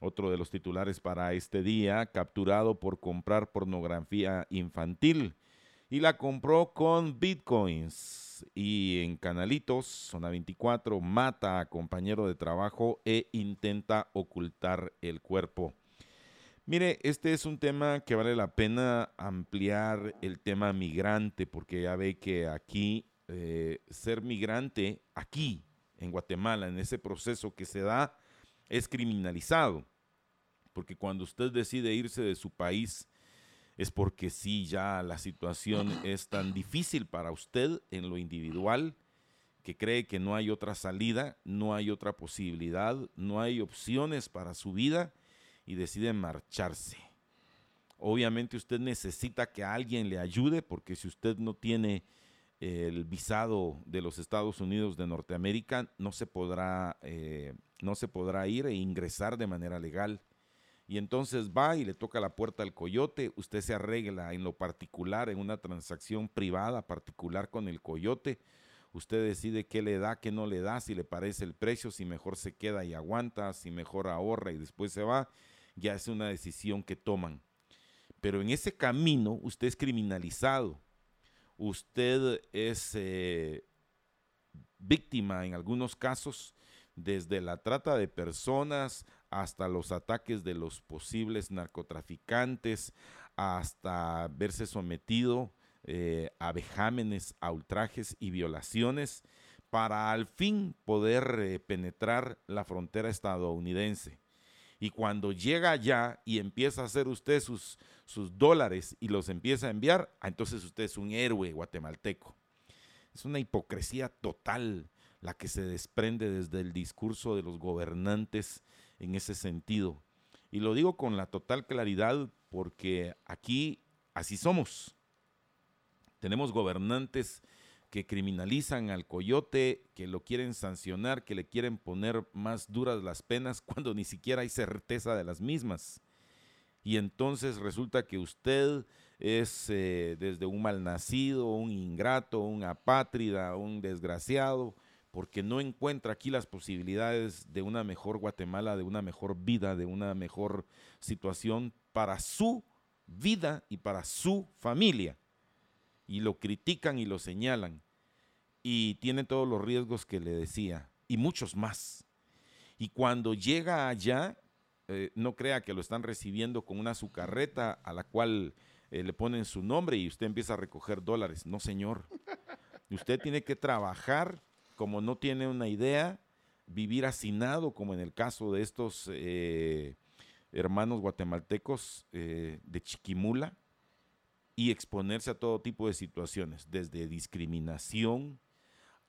Otro 0.00 0.30
de 0.30 0.38
los 0.38 0.48
titulares 0.48 1.00
para 1.00 1.34
este 1.34 1.62
día, 1.62 2.06
capturado 2.06 2.80
por 2.80 2.98
comprar 2.98 3.52
pornografía 3.52 4.46
infantil 4.48 5.34
y 5.90 6.00
la 6.00 6.16
compró 6.16 6.72
con 6.72 7.20
bitcoins. 7.20 8.46
Y 8.54 9.02
en 9.02 9.18
Canalitos, 9.18 9.84
zona 9.84 10.30
24, 10.30 10.98
mata 11.02 11.60
a 11.60 11.66
compañero 11.66 12.26
de 12.26 12.34
trabajo 12.34 13.02
e 13.04 13.28
intenta 13.32 14.08
ocultar 14.14 14.94
el 15.02 15.20
cuerpo. 15.20 15.74
Mire, 16.64 16.98
este 17.02 17.34
es 17.34 17.44
un 17.44 17.58
tema 17.58 18.00
que 18.00 18.14
vale 18.14 18.34
la 18.34 18.54
pena 18.54 19.10
ampliar 19.18 20.14
el 20.22 20.40
tema 20.40 20.72
migrante, 20.72 21.46
porque 21.46 21.82
ya 21.82 21.96
ve 21.96 22.18
que 22.18 22.48
aquí 22.48 23.11
eh, 23.32 23.80
ser 23.90 24.22
migrante, 24.22 25.02
aquí 25.14 25.64
en 25.98 26.10
Guatemala, 26.10 26.68
en 26.68 26.78
ese 26.78 26.98
proceso 26.98 27.54
que 27.54 27.64
se 27.64 27.80
da, 27.80 28.14
es 28.68 28.88
criminalizado. 28.88 29.86
Porque 30.72 30.96
cuando 30.96 31.24
usted 31.24 31.50
decide 31.50 31.94
irse 31.94 32.22
de 32.22 32.34
su 32.34 32.50
país, 32.50 33.08
es 33.76 33.90
porque 33.90 34.30
sí, 34.30 34.66
ya 34.66 35.02
la 35.02 35.18
situación 35.18 35.92
es 36.04 36.28
tan 36.28 36.52
difícil 36.52 37.06
para 37.06 37.32
usted 37.32 37.80
en 37.90 38.08
lo 38.08 38.18
individual 38.18 38.94
que 39.62 39.76
cree 39.76 40.06
que 40.06 40.18
no 40.18 40.34
hay 40.34 40.50
otra 40.50 40.74
salida, 40.74 41.38
no 41.44 41.74
hay 41.74 41.90
otra 41.90 42.16
posibilidad, 42.16 42.96
no 43.14 43.40
hay 43.40 43.60
opciones 43.60 44.28
para 44.28 44.54
su 44.54 44.72
vida 44.72 45.12
y 45.64 45.76
decide 45.76 46.12
marcharse. 46.12 46.98
Obviamente 47.96 48.56
usted 48.56 48.80
necesita 48.80 49.52
que 49.52 49.62
alguien 49.62 50.08
le 50.08 50.18
ayude 50.18 50.62
porque 50.62 50.96
si 50.96 51.06
usted 51.06 51.36
no 51.36 51.54
tiene 51.54 52.02
el 52.62 53.04
visado 53.04 53.82
de 53.86 54.00
los 54.00 54.18
Estados 54.18 54.60
Unidos 54.60 54.96
de 54.96 55.08
Norteamérica, 55.08 55.92
no 55.98 56.12
se 56.12 56.26
podrá, 56.26 56.96
eh, 57.02 57.54
no 57.80 57.96
se 57.96 58.06
podrá 58.06 58.46
ir 58.46 58.66
e 58.66 58.74
ingresar 58.74 59.36
de 59.36 59.48
manera 59.48 59.80
legal 59.80 60.20
y 60.86 60.98
entonces 60.98 61.50
va 61.50 61.76
y 61.76 61.84
le 61.84 61.94
toca 61.94 62.20
la 62.20 62.36
puerta 62.36 62.62
al 62.62 62.72
coyote, 62.72 63.32
usted 63.34 63.62
se 63.62 63.74
arregla 63.74 64.32
en 64.32 64.44
lo 64.44 64.52
particular, 64.52 65.28
en 65.28 65.38
una 65.38 65.56
transacción 65.56 66.28
privada 66.28 66.86
particular 66.86 67.50
con 67.50 67.66
el 67.66 67.80
coyote, 67.80 68.38
usted 68.92 69.24
decide 69.24 69.66
qué 69.66 69.82
le 69.82 69.98
da, 69.98 70.20
qué 70.20 70.30
no 70.30 70.46
le 70.46 70.60
da, 70.60 70.80
si 70.80 70.94
le 70.94 71.02
parece 71.02 71.44
el 71.44 71.54
precio, 71.54 71.90
si 71.90 72.04
mejor 72.04 72.36
se 72.36 72.54
queda 72.54 72.84
y 72.84 72.94
aguanta, 72.94 73.52
si 73.54 73.72
mejor 73.72 74.06
ahorra 74.06 74.52
y 74.52 74.58
después 74.58 74.92
se 74.92 75.02
va, 75.02 75.30
ya 75.74 75.94
es 75.94 76.06
una 76.06 76.28
decisión 76.28 76.84
que 76.84 76.94
toman. 76.94 77.40
Pero 78.20 78.40
en 78.40 78.50
ese 78.50 78.76
camino 78.76 79.40
usted 79.42 79.66
es 79.66 79.76
criminalizado, 79.76 80.81
usted 81.62 82.40
es 82.52 82.90
eh, 82.96 83.64
víctima 84.78 85.46
en 85.46 85.54
algunos 85.54 85.94
casos 85.94 86.56
desde 86.96 87.40
la 87.40 87.56
trata 87.58 87.96
de 87.96 88.08
personas 88.08 89.06
hasta 89.30 89.68
los 89.68 89.92
ataques 89.92 90.42
de 90.42 90.54
los 90.54 90.80
posibles 90.80 91.52
narcotraficantes, 91.52 92.92
hasta 93.36 94.28
verse 94.28 94.66
sometido 94.66 95.54
eh, 95.84 96.30
a 96.40 96.52
vejámenes, 96.52 97.36
a 97.40 97.52
ultrajes 97.52 98.16
y 98.18 98.30
violaciones, 98.30 99.22
para 99.70 100.10
al 100.10 100.26
fin 100.26 100.74
poder 100.84 101.38
eh, 101.38 101.60
penetrar 101.60 102.38
la 102.48 102.64
frontera 102.64 103.08
estadounidense. 103.08 104.18
Y 104.82 104.90
cuando 104.90 105.30
llega 105.30 105.70
allá 105.70 106.20
y 106.24 106.40
empieza 106.40 106.82
a 106.82 106.86
hacer 106.86 107.06
usted 107.06 107.38
sus, 107.38 107.78
sus 108.04 108.36
dólares 108.36 108.96
y 108.98 109.06
los 109.06 109.28
empieza 109.28 109.68
a 109.68 109.70
enviar, 109.70 110.12
ah, 110.20 110.26
entonces 110.26 110.64
usted 110.64 110.82
es 110.82 110.98
un 110.98 111.12
héroe 111.12 111.52
guatemalteco. 111.52 112.36
Es 113.14 113.24
una 113.24 113.38
hipocresía 113.38 114.08
total 114.08 114.90
la 115.20 115.34
que 115.34 115.46
se 115.46 115.62
desprende 115.62 116.32
desde 116.32 116.58
el 116.58 116.72
discurso 116.72 117.36
de 117.36 117.42
los 117.42 117.60
gobernantes 117.60 118.64
en 118.98 119.14
ese 119.14 119.36
sentido. 119.36 120.02
Y 120.50 120.58
lo 120.58 120.74
digo 120.74 120.96
con 120.96 121.16
la 121.16 121.26
total 121.26 121.64
claridad 121.64 122.28
porque 122.48 123.14
aquí 123.24 123.84
así 124.14 124.36
somos. 124.36 124.96
Tenemos 126.18 126.50
gobernantes 126.50 127.44
que 127.92 128.06
criminalizan 128.06 128.88
al 128.88 129.06
coyote, 129.06 129.84
que 129.92 130.06
lo 130.06 130.24
quieren 130.24 130.54
sancionar, 130.54 131.26
que 131.26 131.34
le 131.34 131.46
quieren 131.46 131.76
poner 131.76 132.26
más 132.32 132.72
duras 132.72 133.02
las 133.02 133.20
penas 133.20 133.60
cuando 133.66 133.92
ni 133.92 134.04
siquiera 134.04 134.40
hay 134.40 134.48
certeza 134.48 135.14
de 135.14 135.24
las 135.24 135.42
mismas. 135.42 136.00
Y 136.82 136.96
entonces 136.96 137.58
resulta 137.58 138.06
que 138.06 138.16
usted 138.16 138.86
es 139.18 139.68
eh, 139.68 140.16
desde 140.18 140.46
un 140.46 140.62
malnacido, 140.62 141.54
un 141.54 141.70
ingrato, 141.70 142.40
un 142.40 142.64
apátrida, 142.64 143.56
un 143.56 143.82
desgraciado, 143.82 144.74
porque 145.10 145.42
no 145.42 145.60
encuentra 145.60 146.14
aquí 146.14 146.30
las 146.30 146.46
posibilidades 146.46 147.52
de 147.52 147.60
una 147.60 147.84
mejor 147.84 148.16
Guatemala, 148.16 148.74
de 148.74 148.84
una 148.84 149.02
mejor 149.02 149.36
vida, 149.36 149.76
de 149.76 149.84
una 149.84 150.14
mejor 150.14 150.64
situación 150.98 151.74
para 151.92 152.18
su 152.20 152.64
vida 153.06 153.64
y 153.68 153.76
para 153.76 154.02
su 154.02 154.48
familia. 154.60 155.18
Y 156.12 156.20
lo 156.20 156.38
critican 156.38 156.98
y 156.98 157.06
lo 157.06 157.18
señalan. 157.18 157.80
Y 158.62 158.96
tiene 158.96 159.24
todos 159.24 159.48
los 159.48 159.64
riesgos 159.64 160.04
que 160.04 160.20
le 160.20 160.32
decía, 160.32 160.90
y 161.08 161.16
muchos 161.16 161.56
más. 161.56 162.04
Y 162.76 162.90
cuando 162.90 163.32
llega 163.32 163.88
allá, 163.88 164.36
eh, 164.88 165.10
no 165.14 165.34
crea 165.36 165.62
que 165.62 165.72
lo 165.72 165.80
están 165.80 166.02
recibiendo 166.02 166.66
con 166.66 166.78
una 166.78 166.92
sucarreta 166.92 167.72
a 167.72 167.94
la 167.94 168.04
cual 168.04 168.52
eh, 168.90 169.02
le 169.02 169.14
ponen 169.14 169.46
su 169.46 169.62
nombre 169.62 169.96
y 169.96 170.06
usted 170.06 170.26
empieza 170.26 170.52
a 170.52 170.58
recoger 170.58 171.02
dólares. 171.02 171.46
No, 171.46 171.58
señor. 171.58 172.04
Usted 172.90 173.18
tiene 173.18 173.42
que 173.42 173.56
trabajar 173.56 174.42
como 174.74 175.00
no 175.00 175.16
tiene 175.16 175.48
una 175.48 175.66
idea, 175.66 176.20
vivir 176.66 177.06
hacinado, 177.06 177.72
como 177.72 177.94
en 177.94 178.00
el 178.00 178.12
caso 178.12 178.52
de 178.52 178.60
estos 178.60 179.08
eh, 179.14 179.96
hermanos 180.52 181.00
guatemaltecos 181.00 182.06
de 182.12 182.80
Chiquimula, 182.82 183.56
y 184.54 184.70
exponerse 184.70 185.30
a 185.30 185.38
todo 185.38 185.60
tipo 185.60 185.86
de 185.86 185.94
situaciones, 185.94 186.70
desde 186.70 187.08
discriminación 187.08 188.40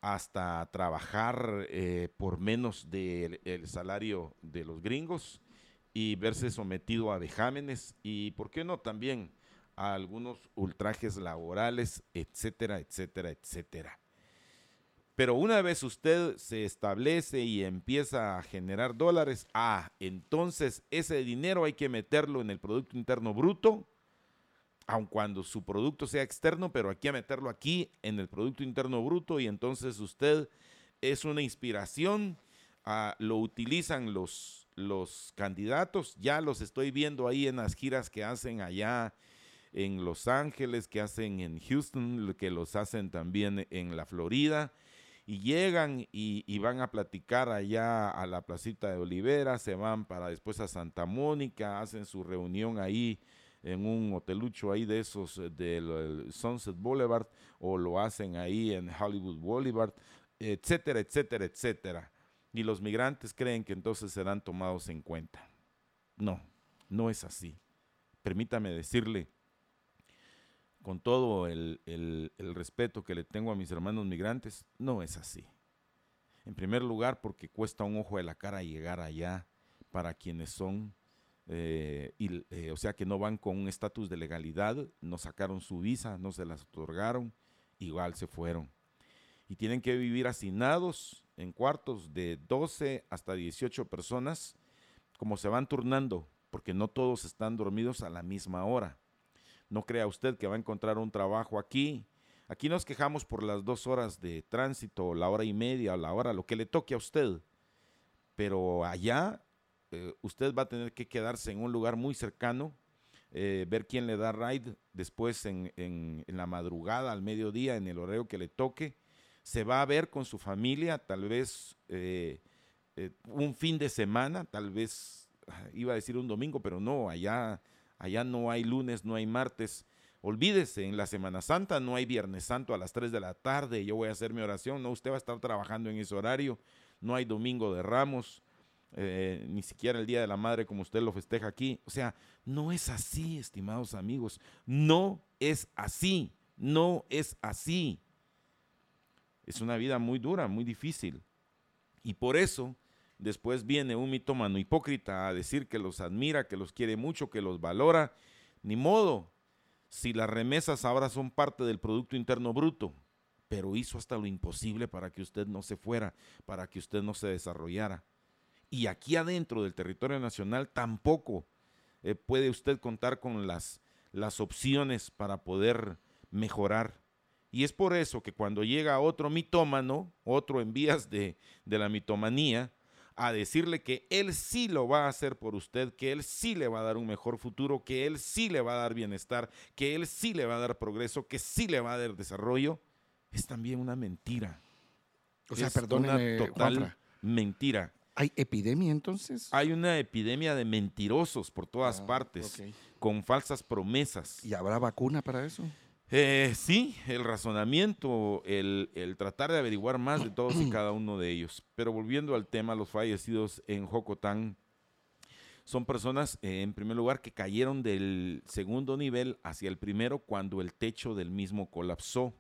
hasta 0.01 0.69
trabajar 0.71 1.65
eh, 1.69 2.09
por 2.17 2.37
menos 2.37 2.89
del 2.89 3.39
salario 3.65 4.35
de 4.41 4.65
los 4.65 4.81
gringos 4.81 5.41
y 5.93 6.15
verse 6.15 6.51
sometido 6.51 7.11
a 7.11 7.19
vejámenes 7.19 7.95
y, 8.03 8.31
¿por 8.31 8.49
qué 8.49 8.63
no?, 8.63 8.79
también 8.79 9.31
a 9.75 9.93
algunos 9.93 10.49
ultrajes 10.55 11.17
laborales, 11.17 12.03
etcétera, 12.13 12.79
etcétera, 12.79 13.29
etcétera. 13.29 13.99
Pero 15.15 15.35
una 15.35 15.61
vez 15.61 15.83
usted 15.83 16.37
se 16.37 16.65
establece 16.65 17.41
y 17.41 17.63
empieza 17.63 18.37
a 18.37 18.43
generar 18.43 18.97
dólares, 18.97 19.47
ah, 19.53 19.91
entonces 19.99 20.83
ese 20.89 21.23
dinero 21.23 21.65
hay 21.65 21.73
que 21.73 21.87
meterlo 21.87 22.41
en 22.41 22.49
el 22.49 22.59
Producto 22.59 22.97
Interno 22.97 23.33
Bruto, 23.33 23.87
aun 24.87 25.05
cuando 25.05 25.43
su 25.43 25.63
producto 25.63 26.07
sea 26.07 26.23
externo, 26.23 26.71
pero 26.71 26.89
hay 26.89 26.95
que 26.97 27.11
meterlo 27.11 27.49
aquí 27.49 27.89
en 28.01 28.19
el 28.19 28.27
Producto 28.27 28.63
Interno 28.63 29.03
Bruto 29.03 29.39
y 29.39 29.47
entonces 29.47 29.99
usted 29.99 30.49
es 31.01 31.25
una 31.25 31.41
inspiración, 31.41 32.37
ah, 32.85 33.15
lo 33.19 33.37
utilizan 33.37 34.13
los, 34.13 34.67
los 34.75 35.33
candidatos, 35.35 36.15
ya 36.19 36.41
los 36.41 36.61
estoy 36.61 36.91
viendo 36.91 37.27
ahí 37.27 37.47
en 37.47 37.57
las 37.57 37.75
giras 37.75 38.09
que 38.09 38.23
hacen 38.23 38.61
allá 38.61 39.13
en 39.73 40.05
Los 40.05 40.27
Ángeles, 40.27 40.87
que 40.87 41.01
hacen 41.01 41.39
en 41.39 41.59
Houston, 41.59 42.35
que 42.37 42.51
los 42.51 42.75
hacen 42.75 43.09
también 43.09 43.67
en 43.71 43.97
la 43.97 44.05
Florida 44.05 44.71
y 45.25 45.39
llegan 45.39 46.07
y, 46.11 46.59
van 46.59 46.81
a 46.81 46.91
platicar 46.91 47.49
allá 47.49 48.09
a 48.09 48.27
la 48.27 48.41
placita 48.41 48.91
de 48.91 48.97
Olivera, 48.97 49.57
se 49.57 49.75
van 49.75 50.05
para 50.05 50.27
después 50.29 50.59
a 50.59 50.67
Santa 50.67 51.05
Mónica, 51.05 51.79
hacen 51.81 52.05
su 52.05 52.23
reunión 52.23 52.77
ahí 52.77 53.19
en 53.63 53.85
un 53.85 54.13
hotelucho 54.13 54.71
ahí 54.71 54.85
de 54.85 54.99
esos 54.99 55.37
eh, 55.37 55.49
del 55.49 56.31
Sunset 56.31 56.75
Boulevard 56.75 57.27
o 57.59 57.77
lo 57.77 57.99
hacen 57.99 58.35
ahí 58.35 58.73
en 58.73 58.89
Hollywood 58.89 59.37
Boulevard, 59.37 59.93
etcétera, 60.37 60.99
etcétera, 60.99 61.45
etcétera. 61.45 62.11
Y 62.51 62.61
los 62.63 62.81
migrantes 62.81 63.33
creen 63.33 63.63
que 63.63 63.73
entonces 63.73 64.11
serán 64.11 64.43
tomados 64.43 64.89
en 64.89 65.01
cuenta. 65.01 65.47
No, 66.17 66.39
no 66.89 67.09
es 67.09 67.23
así. 67.23 67.57
Permítame 68.21 68.69
decirle, 68.69 69.27
con 70.83 70.99
todo 70.99 71.47
el, 71.47 72.31
respeto 72.37 73.03
que 73.03 73.15
le 73.15 73.23
tengo 73.23 73.51
a 73.51 73.55
mis 73.55 73.71
hermanos 73.71 74.05
migrantes, 74.05 74.65
no 74.77 75.01
es 75.01 75.17
así. 75.17 75.47
En 76.45 76.53
primer 76.53 76.83
lugar, 76.83 77.21
porque 77.21 77.49
cuesta 77.49 77.85
un 77.85 77.97
ojo 77.97 78.17
de 78.17 78.23
la 78.23 78.35
cara 78.35 78.61
llegar 78.61 78.99
allá 78.99 79.47
para 79.89 80.13
quienes 80.13 80.51
son, 80.51 80.93
eh, 81.47 82.13
eh, 82.19 82.71
o 82.71 82.77
sea, 82.77 82.93
que 82.93 83.05
no 83.05 83.19
van 83.19 83.37
con 83.37 83.57
un 83.57 83.67
estatus 83.67 84.09
de 84.09 84.17
legalidad, 84.17 84.87
no 85.01 85.17
sacaron 85.17 85.61
su 85.61 85.79
visa, 85.79 86.17
no 86.17 86.31
se 86.31 86.45
las 86.45 86.63
otorgaron, 86.63 87.33
igual 87.79 88.15
se 88.15 88.27
fueron. 88.27 88.69
Y 89.49 89.55
tienen 89.55 89.81
que 89.81 89.97
vivir 89.97 90.27
hacinados 90.27 91.23
en 91.37 91.51
cuartos 91.51 92.13
de 92.13 92.37
12 92.47 93.05
hasta 93.09 93.33
18 93.33 93.85
personas, 93.85 94.55
como 95.17 95.37
se 95.37 95.49
van 95.49 95.67
turnando, 95.67 96.27
porque 96.49 96.73
no 96.73 96.87
todos 96.87 97.25
están 97.25 97.57
dormidos 97.57 98.01
a 98.01 98.09
la 98.09 98.23
misma 98.23 98.65
hora. 98.65 98.97
No 99.69 99.85
crea 99.85 100.07
usted 100.07 100.37
que 100.37 100.47
va 100.47 100.55
a 100.55 100.59
encontrar 100.59 100.97
un 100.97 101.11
trabajo 101.11 101.59
aquí. 101.59 102.05
Aquí 102.47 102.69
nos 102.69 102.85
quejamos 102.85 103.25
por 103.25 103.43
las 103.43 103.63
dos 103.63 103.87
horas 103.87 104.21
de 104.21 104.43
tránsito, 104.43 105.13
la 105.13 105.29
hora 105.29 105.43
y 105.43 105.53
media, 105.53 105.97
la 105.97 106.13
hora, 106.13 106.33
lo 106.33 106.45
que 106.45 106.55
le 106.55 106.65
toque 106.65 106.93
a 106.93 106.97
usted. 106.97 107.41
Pero 108.35 108.85
allá 108.85 109.42
eh, 109.93 110.13
usted 110.21 110.53
va 110.53 110.63
a 110.63 110.69
tener 110.69 110.93
que 110.93 111.07
quedarse 111.07 111.51
en 111.51 111.59
un 111.59 111.71
lugar 111.71 111.95
muy 111.95 112.13
cercano, 112.13 112.73
eh, 113.31 113.65
ver 113.67 113.87
quién 113.87 114.07
le 114.07 114.17
da 114.17 114.31
ride 114.31 114.75
después 114.93 115.45
en, 115.45 116.23
la 116.27 116.45
madrugada, 116.45 117.11
al 117.11 117.21
mediodía, 117.21 117.75
en 117.75 117.87
el 117.87 117.97
horario 117.97 118.27
que 118.27 118.37
le 118.37 118.47
toque. 118.47 118.95
Se 119.41 119.63
va 119.63 119.81
a 119.81 119.85
ver 119.85 120.09
con 120.09 120.25
su 120.25 120.37
familia, 120.37 120.97
tal 120.97 121.27
vez 121.27 121.75
eh, 121.89 122.39
un 123.27 123.53
fin 123.55 123.77
de 123.77 123.89
semana, 123.89 124.45
tal 124.45 124.71
vez, 124.71 125.29
ah, 125.47 125.63
iba 125.73 125.93
a 125.93 125.95
decir 125.95 126.17
un 126.17 126.27
domingo, 126.27 126.61
pero 126.61 126.79
no, 126.79 127.09
allá 127.09 127.61
Allá 128.03 128.25
no 128.25 128.51
hay 128.51 128.65
lunes, 128.65 129.05
no 129.05 129.15
hay 129.15 129.25
martes. 129.25 129.85
Olvídese, 130.19 130.83
en 130.83 130.97
la 130.97 131.07
Semana 131.07 131.41
Santa 131.41 131.79
no 131.79 131.95
hay 131.95 132.05
Viernes 132.05 132.43
Santo 132.43 132.73
a 132.73 132.77
las 132.77 132.91
3 132.91 133.13
de 133.13 133.21
la 133.21 133.33
tarde, 133.33 133.85
yo 133.85 133.95
voy 133.95 134.09
a 134.09 134.11
hacer 134.11 134.33
mi 134.33 134.41
oración. 134.41 134.83
No, 134.83 134.91
usted 134.91 135.09
va 135.09 135.15
a 135.15 135.19
estar 135.19 135.39
trabajando 135.39 135.89
en 135.89 135.97
ese 135.97 136.13
horario. 136.13 136.59
No 136.99 137.15
hay 137.15 137.23
Domingo 137.23 137.73
de 137.73 137.81
Ramos, 137.81 138.42
eh, 138.95 139.45
ni 139.49 139.61
siquiera 139.63 139.99
el 139.99 140.05
Día 140.05 140.21
de 140.21 140.27
la 140.27 140.37
Madre 140.37 140.65
como 140.65 140.81
usted 140.81 141.01
lo 141.01 141.11
festeja 141.11 141.47
aquí. 141.47 141.79
O 141.85 141.91
sea, 141.91 142.15
no 142.45 142.71
es 142.71 142.89
así, 142.89 143.37
estimados 143.37 143.93
amigos. 143.93 144.39
No 144.65 145.21
es 145.39 145.67
así. 145.75 146.31
No 146.57 147.05
es 147.09 147.37
así. 147.41 147.99
Es 149.45 149.61
una 149.61 149.77
vida 149.77 149.99
muy 149.99 150.19
dura, 150.19 150.47
muy 150.47 150.63
difícil. 150.63 151.21
Y 152.03 152.13
por 152.13 152.37
eso 152.37 152.75
Después 153.23 153.65
viene 153.65 153.95
un 153.95 154.09
mitómano 154.09 154.57
hipócrita 154.57 155.29
a 155.29 155.33
decir 155.33 155.69
que 155.69 155.79
los 155.79 156.01
admira, 156.01 156.45
que 156.45 156.57
los 156.57 156.73
quiere 156.73 156.97
mucho, 156.97 157.29
que 157.29 157.41
los 157.41 157.61
valora. 157.61 158.13
Ni 158.63 158.75
modo, 158.75 159.31
si 159.87 160.11
las 160.11 160.29
remesas 160.29 160.83
ahora 160.83 161.07
son 161.07 161.31
parte 161.31 161.63
del 161.63 161.79
Producto 161.79 162.17
Interno 162.17 162.51
Bruto, 162.51 162.93
pero 163.47 163.77
hizo 163.77 163.97
hasta 163.97 164.17
lo 164.17 164.25
imposible 164.25 164.89
para 164.89 165.09
que 165.09 165.21
usted 165.21 165.47
no 165.47 165.61
se 165.61 165.77
fuera, 165.77 166.13
para 166.45 166.67
que 166.67 166.79
usted 166.79 167.01
no 167.01 167.13
se 167.13 167.27
desarrollara. 167.27 168.03
Y 168.73 168.87
aquí 168.87 169.17
adentro 169.17 169.61
del 169.61 169.75
territorio 169.75 170.19
nacional 170.19 170.67
tampoco 170.67 171.45
eh, 172.01 172.15
puede 172.15 172.49
usted 172.49 172.79
contar 172.79 173.19
con 173.19 173.45
las, 173.45 173.81
las 174.11 174.39
opciones 174.39 175.11
para 175.11 175.43
poder 175.43 175.99
mejorar. 176.31 176.99
Y 177.51 177.65
es 177.65 177.71
por 177.71 177.95
eso 177.95 178.23
que 178.23 178.33
cuando 178.33 178.63
llega 178.63 178.99
otro 178.99 179.29
mitómano, 179.29 180.11
otro 180.23 180.59
en 180.59 180.73
vías 180.73 181.11
de, 181.11 181.37
de 181.65 181.77
la 181.77 181.87
mitomanía, 181.87 182.71
a 183.15 183.31
decirle 183.31 183.83
que 183.83 184.07
Él 184.09 184.33
sí 184.33 184.67
lo 184.67 184.87
va 184.87 185.05
a 185.05 185.09
hacer 185.09 185.37
por 185.37 185.53
usted, 185.53 185.93
que 185.93 186.11
Él 186.11 186.23
sí 186.23 186.55
le 186.55 186.67
va 186.67 186.79
a 186.79 186.83
dar 186.83 186.97
un 186.97 187.05
mejor 187.05 187.37
futuro, 187.37 187.83
que 187.83 188.07
Él 188.07 188.17
sí 188.17 188.49
le 188.49 188.61
va 188.61 188.73
a 188.73 188.77
dar 188.77 188.95
bienestar, 188.95 189.51
que 189.75 189.93
Él 189.93 190.07
sí 190.07 190.33
le 190.33 190.47
va 190.47 190.55
a 190.55 190.59
dar 190.59 190.79
progreso, 190.79 191.27
que 191.27 191.37
sí 191.37 191.67
le 191.67 191.79
va 191.79 191.93
a 191.93 191.99
dar 191.99 192.15
desarrollo, 192.15 192.79
es 193.31 193.45
también 193.45 193.79
una 193.79 193.95
mentira. 193.95 194.59
O 195.47 195.55
sea, 195.55 195.69
perdón, 195.69 196.05
una 196.05 196.37
total 196.37 196.97
mentira. 197.21 197.93
¿Hay 198.15 198.31
epidemia 198.35 198.91
entonces? 198.91 199.49
Hay 199.51 199.71
una 199.71 199.97
epidemia 199.97 200.55
de 200.55 200.65
mentirosos 200.65 201.49
por 201.49 201.65
todas 201.65 201.99
ah, 201.99 202.05
partes, 202.05 202.61
con 202.99 203.23
falsas 203.23 203.63
promesas. 203.63 204.43
¿Y 204.45 204.53
habrá 204.53 204.77
vacuna 204.77 205.21
para 205.21 205.45
eso? 205.45 205.63
Eh, 206.11 206.53
sí, 206.55 206.95
el 207.07 207.23
razonamiento, 207.23 208.43
el, 208.45 209.15
tratar 209.17 209.51
de 209.51 209.57
averiguar 209.57 209.97
más 209.97 210.23
de 210.23 210.29
todos 210.29 210.55
y 210.57 210.69
cada 210.69 210.91
uno 210.91 211.17
de 211.17 211.31
ellos. 211.31 211.63
Pero 211.73 211.91
volviendo 211.91 212.35
al 212.35 212.45
tema, 212.45 212.75
los 212.75 212.89
fallecidos 212.89 213.63
en 213.65 213.87
Jocotán 213.87 214.55
son 215.63 215.85
personas, 215.85 216.37
eh, 216.41 216.61
en 216.61 216.73
primer 216.73 216.97
lugar, 216.97 217.21
que 217.21 217.31
cayeron 217.31 217.81
del 217.81 218.43
segundo 218.45 218.95
nivel 218.95 219.39
hacia 219.43 219.69
el 219.69 219.77
primero 219.77 220.19
cuando 220.19 220.61
el 220.61 220.73
techo 220.73 221.15
del 221.15 221.31
mismo 221.31 221.71
colapsó. 221.71 222.35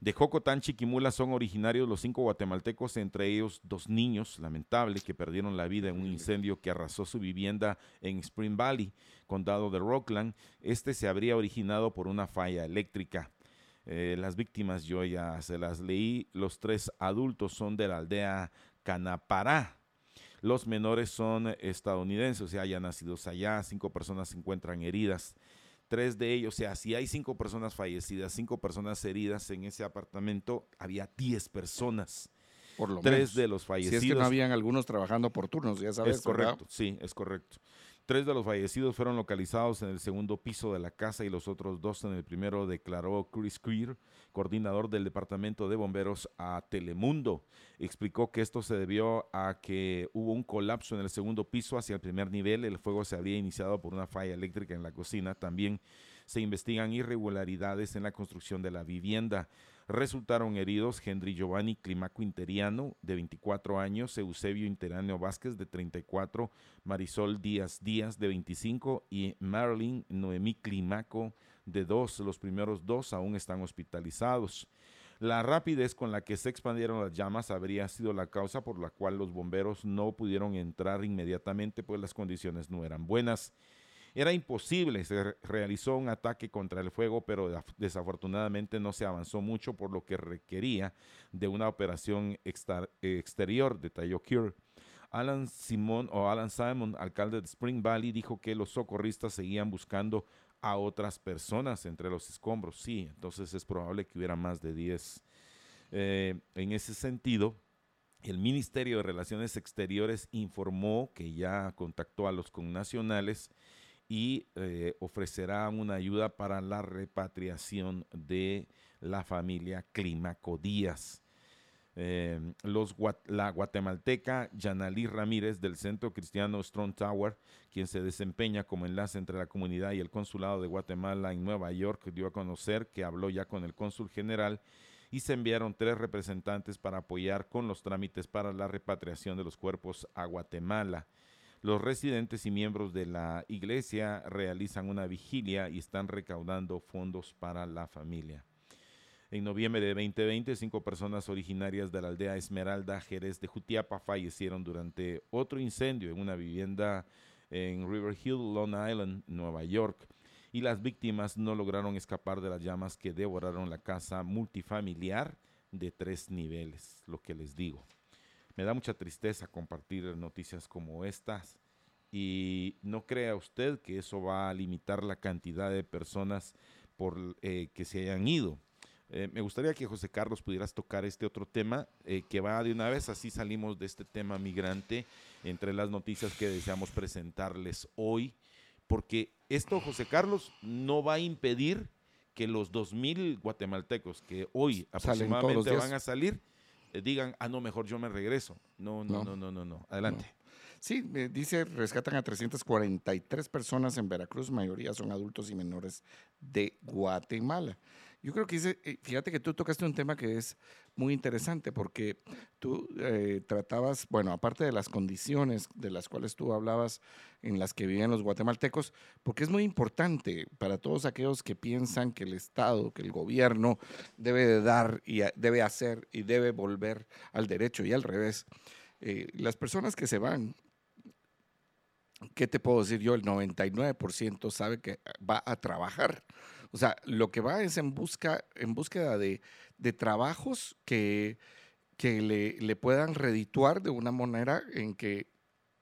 De 0.00 0.12
Jocotán, 0.12 0.60
Chiquimula 0.60 1.10
son 1.10 1.32
originarios 1.32 1.88
los 1.88 2.00
cinco 2.00 2.22
guatemaltecos, 2.22 2.96
entre 2.96 3.26
ellos 3.26 3.60
dos 3.64 3.88
niños, 3.88 4.38
lamentable, 4.38 5.00
que 5.00 5.12
perdieron 5.12 5.56
la 5.56 5.66
vida 5.66 5.88
en 5.88 6.00
un 6.00 6.06
incendio 6.06 6.60
que 6.60 6.70
arrasó 6.70 7.04
su 7.04 7.18
vivienda 7.18 7.78
en 8.00 8.20
Spring 8.20 8.56
Valley, 8.56 8.92
condado 9.26 9.70
de 9.70 9.80
Rockland. 9.80 10.34
Este 10.60 10.94
se 10.94 11.08
habría 11.08 11.36
originado 11.36 11.92
por 11.94 12.06
una 12.06 12.28
falla 12.28 12.64
eléctrica. 12.64 13.32
Eh, 13.86 14.14
las 14.16 14.36
víctimas 14.36 14.84
yo 14.84 15.04
ya 15.04 15.42
se 15.42 15.58
las 15.58 15.80
leí. 15.80 16.28
Los 16.32 16.60
tres 16.60 16.92
adultos 17.00 17.54
son 17.54 17.76
de 17.76 17.88
la 17.88 17.98
aldea 17.98 18.52
Canapará. 18.84 19.78
Los 20.42 20.68
menores 20.68 21.10
son 21.10 21.56
estadounidenses, 21.58 22.42
o 22.42 22.48
sea, 22.48 22.64
ya 22.64 22.78
nacidos 22.78 23.26
allá. 23.26 23.60
Cinco 23.64 23.90
personas 23.90 24.28
se 24.28 24.38
encuentran 24.38 24.82
heridas 24.82 25.34
tres 25.88 26.18
de 26.18 26.32
ellos, 26.32 26.54
o 26.54 26.56
sea, 26.56 26.76
si 26.76 26.94
hay 26.94 27.06
cinco 27.06 27.36
personas 27.36 27.74
fallecidas, 27.74 28.32
cinco 28.32 28.58
personas 28.58 29.04
heridas 29.04 29.50
en 29.50 29.64
ese 29.64 29.84
apartamento, 29.84 30.68
había 30.78 31.10
diez 31.16 31.48
personas. 31.48 32.30
Por 32.76 32.90
lo 32.90 33.00
tres 33.00 33.34
de 33.34 33.48
los 33.48 33.64
fallecidos. 33.64 34.02
Si 34.02 34.08
es 34.08 34.14
que 34.14 34.18
no 34.20 34.24
habían 34.24 34.52
algunos 34.52 34.86
trabajando 34.86 35.32
por 35.32 35.48
turnos, 35.48 35.80
ya 35.80 35.92
sabes. 35.92 36.16
Es 36.16 36.22
correcto, 36.22 36.64
sí, 36.68 36.96
es 37.00 37.12
correcto. 37.12 37.56
Tres 38.08 38.24
de 38.24 38.32
los 38.32 38.46
fallecidos 38.46 38.96
fueron 38.96 39.16
localizados 39.16 39.82
en 39.82 39.90
el 39.90 39.98
segundo 39.98 40.38
piso 40.38 40.72
de 40.72 40.78
la 40.78 40.90
casa 40.90 41.26
y 41.26 41.28
los 41.28 41.46
otros 41.46 41.82
dos 41.82 42.04
en 42.04 42.14
el 42.14 42.24
primero, 42.24 42.66
declaró 42.66 43.28
Chris 43.30 43.58
Queer, 43.58 43.98
coordinador 44.32 44.88
del 44.88 45.04
Departamento 45.04 45.68
de 45.68 45.76
Bomberos 45.76 46.26
a 46.38 46.64
Telemundo. 46.70 47.44
Explicó 47.78 48.30
que 48.30 48.40
esto 48.40 48.62
se 48.62 48.76
debió 48.76 49.28
a 49.34 49.60
que 49.60 50.08
hubo 50.14 50.32
un 50.32 50.42
colapso 50.42 50.94
en 50.94 51.02
el 51.02 51.10
segundo 51.10 51.44
piso 51.44 51.76
hacia 51.76 51.96
el 51.96 52.00
primer 52.00 52.30
nivel. 52.30 52.64
El 52.64 52.78
fuego 52.78 53.04
se 53.04 53.14
había 53.14 53.36
iniciado 53.36 53.78
por 53.82 53.92
una 53.92 54.06
falla 54.06 54.32
eléctrica 54.32 54.72
en 54.72 54.82
la 54.82 54.92
cocina. 54.92 55.34
También 55.34 55.78
se 56.24 56.40
investigan 56.40 56.94
irregularidades 56.94 57.94
en 57.94 58.04
la 58.04 58.12
construcción 58.12 58.62
de 58.62 58.70
la 58.70 58.84
vivienda. 58.84 59.50
Resultaron 59.88 60.58
heridos 60.58 61.00
Henry 61.02 61.34
Giovanni 61.34 61.74
Climaco 61.74 62.22
Interiano, 62.22 62.94
de 63.00 63.14
24 63.14 63.80
años, 63.80 64.18
Eusebio 64.18 64.66
Interáneo 64.66 65.18
Vázquez, 65.18 65.56
de 65.56 65.64
34, 65.64 66.50
Marisol 66.84 67.40
Díaz 67.40 67.82
Díaz, 67.82 68.18
de 68.18 68.28
25, 68.28 69.06
y 69.08 69.34
Marilyn 69.38 70.04
Noemí 70.10 70.56
Climaco, 70.56 71.32
de 71.64 71.86
2. 71.86 72.20
Los 72.20 72.38
primeros 72.38 72.84
dos 72.84 73.14
aún 73.14 73.34
están 73.34 73.62
hospitalizados. 73.62 74.68
La 75.20 75.42
rapidez 75.42 75.94
con 75.94 76.12
la 76.12 76.20
que 76.20 76.36
se 76.36 76.50
expandieron 76.50 77.00
las 77.00 77.14
llamas 77.14 77.50
habría 77.50 77.88
sido 77.88 78.12
la 78.12 78.26
causa 78.26 78.62
por 78.62 78.78
la 78.78 78.90
cual 78.90 79.16
los 79.16 79.32
bomberos 79.32 79.86
no 79.86 80.12
pudieron 80.12 80.54
entrar 80.54 81.02
inmediatamente, 81.02 81.82
pues 81.82 81.98
las 81.98 82.12
condiciones 82.12 82.68
no 82.68 82.84
eran 82.84 83.06
buenas. 83.06 83.54
Era 84.18 84.32
imposible, 84.32 85.04
se 85.04 85.36
realizó 85.44 85.96
un 85.96 86.08
ataque 86.08 86.50
contra 86.50 86.80
el 86.80 86.90
fuego, 86.90 87.24
pero 87.24 87.62
desafortunadamente 87.76 88.80
no 88.80 88.92
se 88.92 89.06
avanzó 89.06 89.40
mucho, 89.40 89.74
por 89.74 89.92
lo 89.92 90.04
que 90.04 90.16
requería 90.16 90.92
de 91.30 91.46
una 91.46 91.68
operación 91.68 92.36
exterior, 92.42 93.78
detalló 93.78 94.20
Cure. 94.20 94.54
Alan 95.10 95.46
Simon 95.46 96.10
o 96.10 96.28
Alan 96.28 96.50
Simon, 96.50 96.96
alcalde 96.98 97.40
de 97.40 97.44
Spring 97.44 97.80
Valley, 97.80 98.10
dijo 98.10 98.40
que 98.40 98.56
los 98.56 98.70
socorristas 98.70 99.34
seguían 99.34 99.70
buscando 99.70 100.26
a 100.62 100.76
otras 100.76 101.20
personas 101.20 101.86
entre 101.86 102.10
los 102.10 102.28
escombros. 102.28 102.80
Sí, 102.82 103.06
entonces 103.14 103.54
es 103.54 103.64
probable 103.64 104.04
que 104.04 104.18
hubiera 104.18 104.34
más 104.34 104.60
de 104.60 104.74
10. 104.74 105.22
Eh, 105.92 106.40
en 106.56 106.72
ese 106.72 106.92
sentido, 106.92 107.54
el 108.22 108.38
Ministerio 108.38 108.96
de 108.96 109.04
Relaciones 109.04 109.56
Exteriores 109.56 110.26
informó 110.32 111.12
que 111.14 111.34
ya 111.34 111.70
contactó 111.76 112.26
a 112.26 112.32
los 112.32 112.50
connacionales 112.50 113.52
y 114.08 114.46
eh, 114.54 114.96
ofrecerá 115.00 115.68
una 115.68 115.94
ayuda 115.94 116.36
para 116.36 116.60
la 116.60 116.82
repatriación 116.82 118.06
de 118.12 118.66
la 119.00 119.22
familia 119.22 119.84
Clímaco 119.92 120.58
Díaz. 120.58 121.22
Los, 122.62 122.94
la 123.26 123.50
guatemalteca 123.50 124.48
Yanalí 124.52 125.08
Ramírez 125.08 125.60
del 125.60 125.74
Centro 125.74 126.12
Cristiano 126.12 126.62
Strong 126.62 126.94
Tower, 126.94 127.36
quien 127.72 127.88
se 127.88 128.00
desempeña 128.00 128.62
como 128.62 128.86
enlace 128.86 129.18
entre 129.18 129.36
la 129.36 129.46
comunidad 129.46 129.90
y 129.90 129.98
el 129.98 130.08
Consulado 130.08 130.62
de 130.62 130.68
Guatemala 130.68 131.32
en 131.32 131.42
Nueva 131.42 131.72
York, 131.72 132.12
dio 132.12 132.28
a 132.28 132.32
conocer 132.32 132.86
que 132.92 133.02
habló 133.02 133.30
ya 133.30 133.46
con 133.46 133.64
el 133.64 133.74
cónsul 133.74 134.10
general 134.10 134.60
y 135.10 135.20
se 135.20 135.32
enviaron 135.32 135.74
tres 135.74 135.98
representantes 135.98 136.78
para 136.78 136.98
apoyar 136.98 137.48
con 137.48 137.66
los 137.66 137.82
trámites 137.82 138.26
para 138.26 138.52
la 138.52 138.68
repatriación 138.68 139.36
de 139.36 139.44
los 139.44 139.56
cuerpos 139.56 140.06
a 140.14 140.24
Guatemala. 140.26 141.06
Los 141.60 141.82
residentes 141.82 142.46
y 142.46 142.52
miembros 142.52 142.92
de 142.92 143.04
la 143.04 143.44
iglesia 143.48 144.20
realizan 144.26 144.88
una 144.88 145.08
vigilia 145.08 145.68
y 145.68 145.78
están 145.78 146.06
recaudando 146.06 146.78
fondos 146.78 147.34
para 147.34 147.66
la 147.66 147.88
familia. 147.88 148.44
En 149.32 149.42
noviembre 149.42 149.80
de 149.80 149.88
2020, 149.88 150.54
cinco 150.54 150.84
personas 150.84 151.28
originarias 151.28 151.90
de 151.90 152.00
la 152.00 152.08
aldea 152.08 152.36
Esmeralda, 152.36 153.00
Jerez 153.00 153.40
de 153.40 153.48
Jutiapa, 153.48 153.98
fallecieron 153.98 154.62
durante 154.62 155.24
otro 155.30 155.58
incendio 155.58 156.10
en 156.10 156.20
una 156.20 156.36
vivienda 156.36 157.04
en 157.50 157.90
River 157.90 158.16
Hill, 158.24 158.54
Long 158.54 158.70
Island, 158.70 159.24
Nueva 159.26 159.64
York. 159.64 160.06
Y 160.52 160.60
las 160.60 160.80
víctimas 160.80 161.36
no 161.36 161.56
lograron 161.56 161.96
escapar 161.96 162.40
de 162.40 162.50
las 162.50 162.62
llamas 162.62 162.96
que 162.96 163.12
devoraron 163.12 163.68
la 163.68 163.78
casa 163.78 164.22
multifamiliar 164.22 165.36
de 165.72 165.90
tres 165.90 166.30
niveles, 166.30 167.02
lo 167.06 167.20
que 167.20 167.34
les 167.34 167.56
digo. 167.56 167.84
Me 168.58 168.64
da 168.64 168.74
mucha 168.74 168.92
tristeza 168.92 169.46
compartir 169.46 170.16
noticias 170.16 170.66
como 170.66 171.04
estas. 171.04 171.56
Y 172.10 172.74
no 172.82 173.06
crea 173.06 173.36
usted 173.36 173.78
que 173.78 173.98
eso 173.98 174.20
va 174.20 174.50
a 174.50 174.54
limitar 174.54 175.04
la 175.04 175.14
cantidad 175.14 175.70
de 175.70 175.84
personas 175.84 176.56
por, 176.96 177.36
eh, 177.40 177.68
que 177.72 177.84
se 177.84 178.00
hayan 178.00 178.26
ido. 178.26 178.58
Eh, 179.10 179.28
me 179.32 179.42
gustaría 179.42 179.74
que 179.74 179.86
José 179.86 180.08
Carlos 180.08 180.42
pudieras 180.42 180.74
tocar 180.74 181.04
este 181.04 181.24
otro 181.24 181.46
tema 181.46 181.86
eh, 182.04 182.24
que 182.28 182.40
va 182.40 182.60
de 182.64 182.72
una 182.72 182.88
vez, 182.88 183.08
así 183.08 183.30
salimos 183.30 183.78
de 183.78 183.86
este 183.86 184.04
tema 184.04 184.38
migrante 184.38 185.06
entre 185.44 185.72
las 185.72 185.88
noticias 185.88 186.36
que 186.36 186.48
deseamos 186.48 186.90
presentarles 186.90 187.88
hoy, 187.94 188.34
porque 188.88 189.30
esto, 189.48 189.80
José 189.80 190.04
Carlos, 190.04 190.52
no 190.62 191.04
va 191.04 191.14
a 191.14 191.18
impedir 191.20 191.88
que 192.34 192.48
los 192.48 192.72
2.000 192.72 193.40
guatemaltecos 193.40 194.20
que 194.22 194.48
hoy 194.52 194.88
aproximadamente 194.90 195.76
van 195.76 195.92
a 195.92 196.00
salir 196.00 196.40
digan, 196.92 197.34
ah, 197.38 197.48
no, 197.48 197.60
mejor 197.60 197.86
yo 197.86 197.98
me 197.98 198.08
regreso. 198.08 198.56
No, 198.78 199.04
no, 199.04 199.24
no, 199.24 199.36
no, 199.36 199.50
no, 199.50 199.64
no. 199.64 199.86
Adelante. 199.90 200.24
Sí, 200.80 201.02
dice, 201.02 201.64
rescatan 201.64 202.14
a 202.14 202.22
343 202.22 203.48
personas 203.48 203.98
en 203.98 204.08
Veracruz, 204.08 204.50
mayoría 204.50 204.94
son 204.94 205.10
adultos 205.10 205.50
y 205.50 205.54
menores 205.56 206.04
de 206.40 206.78
Guatemala. 206.82 207.76
Yo 208.20 208.32
creo 208.32 208.46
que 208.46 208.56
eh, 208.56 208.98
fíjate 209.02 209.30
que 209.30 209.38
tú 209.38 209.54
tocaste 209.54 209.84
un 209.84 209.94
tema 209.94 210.16
que 210.16 210.36
es 210.36 210.56
muy 210.96 211.14
interesante 211.14 211.70
porque 211.70 212.18
tú 212.58 212.88
eh, 212.98 213.40
tratabas, 213.46 214.06
bueno, 214.10 214.32
aparte 214.32 214.64
de 214.64 214.72
las 214.72 214.88
condiciones 214.88 215.68
de 215.76 215.90
las 215.90 216.08
cuales 216.08 216.34
tú 216.34 216.52
hablabas 216.52 217.00
en 217.42 217.60
las 217.60 217.74
que 217.74 217.86
viven 217.86 218.10
los 218.10 218.24
guatemaltecos, 218.24 218.92
porque 219.22 219.44
es 219.44 219.50
muy 219.50 219.62
importante 219.62 220.46
para 220.58 220.78
todos 220.78 221.04
aquellos 221.04 221.44
que 221.44 221.54
piensan 221.54 222.12
que 222.12 222.24
el 222.24 222.34
Estado, 222.34 222.92
que 222.92 223.02
el 223.02 223.12
gobierno 223.12 223.78
debe 224.16 224.46
de 224.46 224.62
dar 224.62 225.00
y 225.04 225.22
debe 225.36 225.62
hacer 225.62 226.08
y 226.10 226.22
debe 226.22 226.50
volver 226.50 227.06
al 227.32 227.46
derecho 227.46 227.84
y 227.84 227.92
al 227.92 228.02
revés. 228.02 228.46
Eh, 229.00 229.28
las 229.34 229.54
personas 229.54 229.94
que 229.94 230.08
se 230.08 230.18
van, 230.18 230.56
¿qué 232.34 232.48
te 232.48 232.58
puedo 232.58 232.80
decir 232.80 232.98
yo? 232.98 233.14
El 233.14 233.22
99% 233.22 234.50
sabe 234.50 234.80
que 234.80 234.98
va 235.22 235.40
a 235.46 235.54
trabajar 235.54 236.24
o 236.72 236.78
sea, 236.78 236.96
lo 237.04 237.30
que 237.30 237.40
va 237.40 237.62
es 237.62 237.76
en, 237.78 237.94
busca, 237.94 238.44
en 238.54 238.74
búsqueda 238.74 239.18
de, 239.18 239.40
trabajos 239.96 240.76
que, 240.84 241.38
que 241.96 242.20
le, 242.20 242.60
le, 242.60 242.76
puedan 242.76 243.14
redituar 243.14 243.82
de 243.82 243.90
una 243.90 244.12
manera 244.12 244.62
en 244.74 244.94
que 244.94 245.28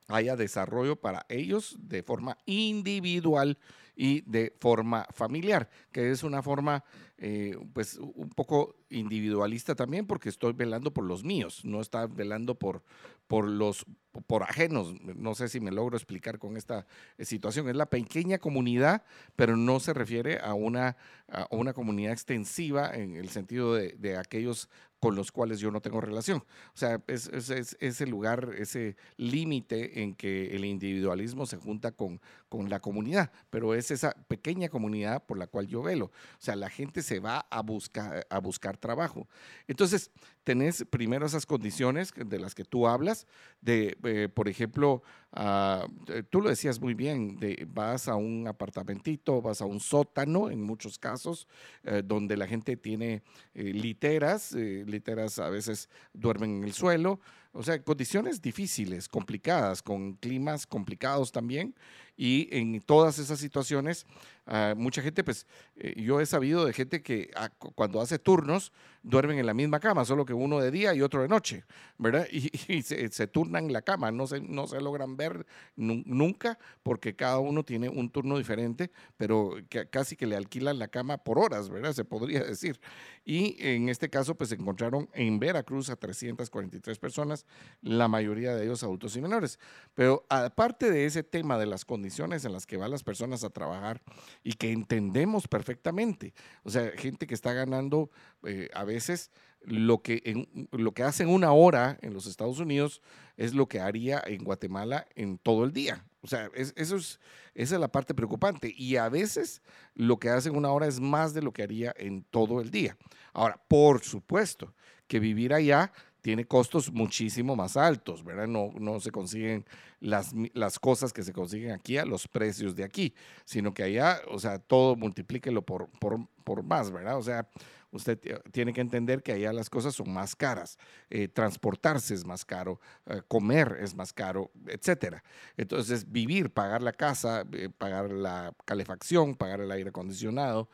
haya 0.09 0.37
desarrollo 0.37 0.97
para 0.97 1.27
ellos 1.29 1.77
de 1.79 2.03
forma 2.03 2.39
individual 2.47 3.59
y 3.97 4.21
de 4.31 4.55
forma 4.61 5.07
familiar, 5.13 5.71
que 5.91 6.11
es 6.11 6.23
una 6.23 6.43
forma 6.43 6.85
eh, 7.17 7.57
pues 7.73 7.97
un 7.97 8.29
poco 8.29 8.77
individualista 8.91 9.75
también 9.75 10.07
porque 10.07 10.29
estoy 10.29 10.53
velando 10.53 10.93
por 10.93 11.05
los 11.05 11.25
míos, 11.25 11.65
no 11.65 11.81
está 11.81 12.07
velando 12.07 12.59
por, 12.59 12.85
por 13.27 13.49
los 13.49 13.85
por 14.27 14.43
ajenos. 14.43 14.95
No 15.03 15.35
sé 15.35 15.49
si 15.49 15.61
me 15.61 15.71
logro 15.71 15.97
explicar 15.97 16.39
con 16.39 16.57
esta 16.57 16.87
eh, 17.19 17.25
situación. 17.25 17.69
Es 17.69 17.77
la 17.77 17.87
pequeña 17.87 18.39
comunidad, 18.39 19.03
pero 19.37 19.57
no 19.57 19.81
se 19.81 19.93
refiere 19.93 20.39
a 20.39 20.55
una, 20.55 20.97
a 21.29 21.47
una 21.51 21.73
comunidad 21.73 22.13
extensiva 22.13 22.95
en 22.95 23.17
el 23.17 23.29
sentido 23.29 23.75
de, 23.75 23.95
de 23.99 24.17
aquellos 24.17 24.71
con 24.99 25.15
los 25.15 25.31
cuales 25.31 25.61
yo 25.61 25.71
no 25.71 25.81
tengo 25.81 26.01
relación. 26.01 26.39
O 26.39 26.77
sea, 26.77 27.03
es, 27.07 27.29
es, 27.29 27.77
ese 27.81 28.07
lugar, 28.07 28.55
ese 28.59 28.97
límite 29.17 30.03
en 30.03 30.15
que 30.15 30.57
el 30.57 30.65
individualismo 30.65 31.47
se 31.47 31.59
junta 31.59 31.93
con, 31.93 32.21
con 32.49 32.71
la 32.71 32.81
comunidad, 32.81 33.31
pero 33.51 33.75
es 33.75 33.91
esa 33.91 34.13
pequeña 34.29 34.69
comunidad 34.69 35.25
por 35.25 35.39
la 35.39 35.47
cual 35.47 35.67
yo 35.67 35.83
velo. 35.83 36.07
O 36.07 36.41
sea, 36.41 36.57
la 36.57 36.71
gente 36.71 37.03
se 37.03 37.21
va 37.21 37.47
a 37.51 37.63
buscar, 37.63 38.27
a 38.31 38.39
buscar 38.39 38.79
trabajo. 38.79 39.29
Entonces, 39.69 40.11
tenés 40.47 40.85
primero 40.89 41.27
esas 41.27 41.45
condiciones 41.45 42.13
de 42.15 42.39
las 42.39 42.55
que 42.55 42.63
tú 42.63 42.87
hablas, 42.87 43.27
de, 43.61 43.99
eh, 44.05 44.29
por 44.33 44.49
ejemplo, 44.49 45.03
eh, 45.37 46.23
tú 46.31 46.41
lo 46.41 46.49
decías 46.49 46.81
muy 46.81 46.95
bien, 46.95 47.37
vas 47.67 48.07
a 48.07 48.15
un 48.15 48.47
apartamentito, 48.47 49.43
vas 49.43 49.61
a 49.61 49.65
un 49.65 49.81
sótano 49.81 50.49
en 50.49 50.63
muchos 50.63 51.01
casos, 51.01 51.49
eh, 51.83 52.01
donde 52.05 52.37
la 52.37 52.47
gente 52.47 52.77
tiene 52.77 53.25
literas, 53.55 54.53
literas 54.53 55.41
a 55.41 55.51
veces 55.51 55.89
duermen 56.13 56.59
en 56.59 56.65
el 56.65 56.73
suelo, 56.73 57.19
o 57.57 57.63
sea, 57.63 57.83
condiciones 57.83 58.43
difíciles, 58.43 59.09
complicadas, 59.09 59.83
con 59.83 60.15
climas 60.15 60.67
complicados 60.67 61.33
también. 61.33 61.75
Y 62.19 62.49
en 62.51 62.81
todas 62.81 63.19
esas 63.19 63.39
situaciones, 63.39 64.07
ah, 64.47 64.75
mucha 64.75 65.03
gente, 65.03 65.23
pues 65.23 65.47
eh, 65.77 66.01
yo 66.01 66.19
he 66.21 66.25
sabido 66.25 66.65
de 66.65 66.73
gente 66.73 67.03
que 67.03 67.31
ah, 67.37 67.51
cuando 67.75 68.01
hace 68.01 68.19
turnos 68.19 68.73
duermen 69.03 69.39
en 69.39 69.45
la 69.45 69.53
misma 69.53 69.81
cama, 69.81 70.05
solo 70.07 70.25
que 70.25 70.33
uno 70.33 70.59
de 70.59 70.71
día 70.71 70.95
y 70.95 71.03
otro 71.03 71.21
de 71.21 71.29
noche, 71.29 71.65
¿verdad? 71.99 72.27
Y, 72.69 72.83
se, 72.83 73.27
turnan 73.27 73.67
en 73.67 73.73
la 73.73 73.83
cama, 73.83 74.11
no 74.11 74.27
se, 74.27 74.41
no 74.41 74.67
se 74.67 74.81
logran 74.81 75.17
ver 75.17 75.47
nunca 75.77 76.59
porque 76.83 77.15
cada 77.15 77.39
uno 77.39 77.65
tiene 77.65 77.89
un 77.89 78.11
turno 78.11 78.39
diferente, 78.39 78.91
pero 79.17 79.55
casi 79.91 80.17
que 80.17 80.27
le 80.27 80.37
alquilan 80.37 80.79
la 80.79 80.89
cama 80.89 81.19
por 81.19 81.39
horas, 81.39 81.69
¿verdad? 81.69 81.93
Se 81.93 82.05
podría 82.05 82.41
decir. 82.45 82.81
Y 83.29 83.57
en 83.59 83.89
este 83.89 84.09
caso, 84.09 84.37
pues 84.37 84.51
se 84.51 84.55
encontraron 84.55 85.09
en 85.13 85.41
Veracruz 85.41 85.91
a 85.91 85.97
343 85.97 86.97
personas 87.01 87.45
la 87.83 88.07
mayoría 88.07 88.55
de 88.55 88.65
ellos 88.65 88.85
adultos 88.85 89.17
y 89.17 89.21
menores. 89.21 89.59
Pero 89.95 90.25
aparte 90.29 90.93
de 90.93 91.07
ese 91.07 91.25
tema 91.25 91.59
de 91.59 91.67
las 91.67 91.85
condiciones 91.85 92.45
en 92.45 92.53
las 92.53 92.67
que 92.67 92.77
van 92.77 92.93
las 92.93 93.03
personas 93.03 93.43
a 93.43 93.51
trabajar 93.51 94.01
y 94.45 94.53
que 94.53 94.71
entendemos 94.71 95.49
perfectamente, 95.49 96.35
o 96.63 96.71
sea, 96.71 96.93
gente 96.97 97.27
que 97.27 97.35
está 97.35 97.53
ganando 97.53 98.11
eh, 98.45 98.71
a 98.73 98.85
veces 98.85 99.33
lo 99.63 100.03
que, 100.03 100.23
en, 100.25 100.69
lo 100.71 100.93
que 100.93 101.03
hacen 101.03 101.29
una 101.29 101.51
hora 101.51 101.99
en 102.03 102.15
los 102.15 102.27
Estados 102.27 102.61
Unidos 102.61 103.03
es 103.37 103.55
lo 103.55 103.67
que 103.67 103.81
haría 103.81 104.23
en 104.25 104.45
Guatemala 104.45 105.09
en 105.17 105.39
todo 105.39 105.65
el 105.65 105.73
día. 105.73 106.05
O 106.27 106.29
sea, 106.29 106.51
eso 106.55 106.97
es, 106.97 107.21
esa 107.55 107.75
es 107.77 107.81
la 107.81 107.89
parte 107.89 108.15
preocupante. 108.15 108.75
Y 108.77 108.97
a 108.97 109.09
veces 109.09 109.63
lo 109.95 110.19
que 110.19 110.29
hacen 110.29 110.57
una 110.57 110.71
hora 110.73 110.87
es 110.87 111.01
más 111.01 111.33
de 111.33 111.43
lo 111.43 111.53
que 111.53 111.63
haría 111.63 111.95
en 111.97 112.25
todo 112.25 112.61
el 112.61 112.71
día. 112.71 112.97
Ahora, 113.33 113.61
por 113.69 114.03
supuesto 114.03 114.75
que 115.07 115.21
vivir 115.21 115.55
allá 115.55 115.93
tiene 116.21 116.45
costos 116.45 116.91
muchísimo 116.91 117.55
más 117.55 117.77
altos, 117.77 118.25
¿verdad? 118.25 118.49
No, 118.49 118.73
no 118.81 118.99
se 118.99 119.13
consiguen 119.13 119.65
las, 120.01 120.33
las 120.55 120.81
cosas 120.81 121.13
que 121.13 121.23
se 121.23 121.33
consiguen 121.33 121.71
aquí 121.71 121.99
a 121.99 122.05
los 122.05 122.27
precios 122.27 122.75
de 122.75 122.83
aquí, 122.83 123.15
sino 123.45 123.73
que 123.73 123.85
allá, 123.85 124.21
o 124.29 124.41
sea, 124.41 124.59
todo 124.59 124.97
multiplíquelo 124.97 125.63
por, 125.63 125.89
por, 126.01 126.29
por 126.43 126.65
más, 126.65 126.91
¿verdad? 126.91 127.17
O 127.17 127.23
sea, 127.23 127.49
usted 127.97 128.19
tiene 128.53 128.73
que 128.73 128.81
entender 128.81 129.23
que 129.23 129.33
allá 129.33 129.53
las 129.53 129.69
cosas 129.69 129.95
son 129.95 130.13
más 130.13 130.37
caras, 130.37 130.79
eh, 131.11 131.29
transportarse 131.29 132.15
es 132.15 132.25
más 132.25 132.45
caro, 132.45 132.81
eh, 133.07 133.23
comer 133.27 133.79
es 133.81 133.95
más 133.95 134.13
caro, 134.13 134.51
etcétera. 134.67 135.23
Entonces, 135.57 136.11
vivir, 136.11 136.51
pagar 136.51 136.83
la 136.83 136.93
casa, 136.93 137.45
eh, 137.53 137.69
pagar 137.77 138.11
la 138.11 138.55
calefacción, 138.65 139.35
pagar 139.35 139.61
el 139.61 139.71
aire 139.73 139.91
acondicionado, 139.91 140.69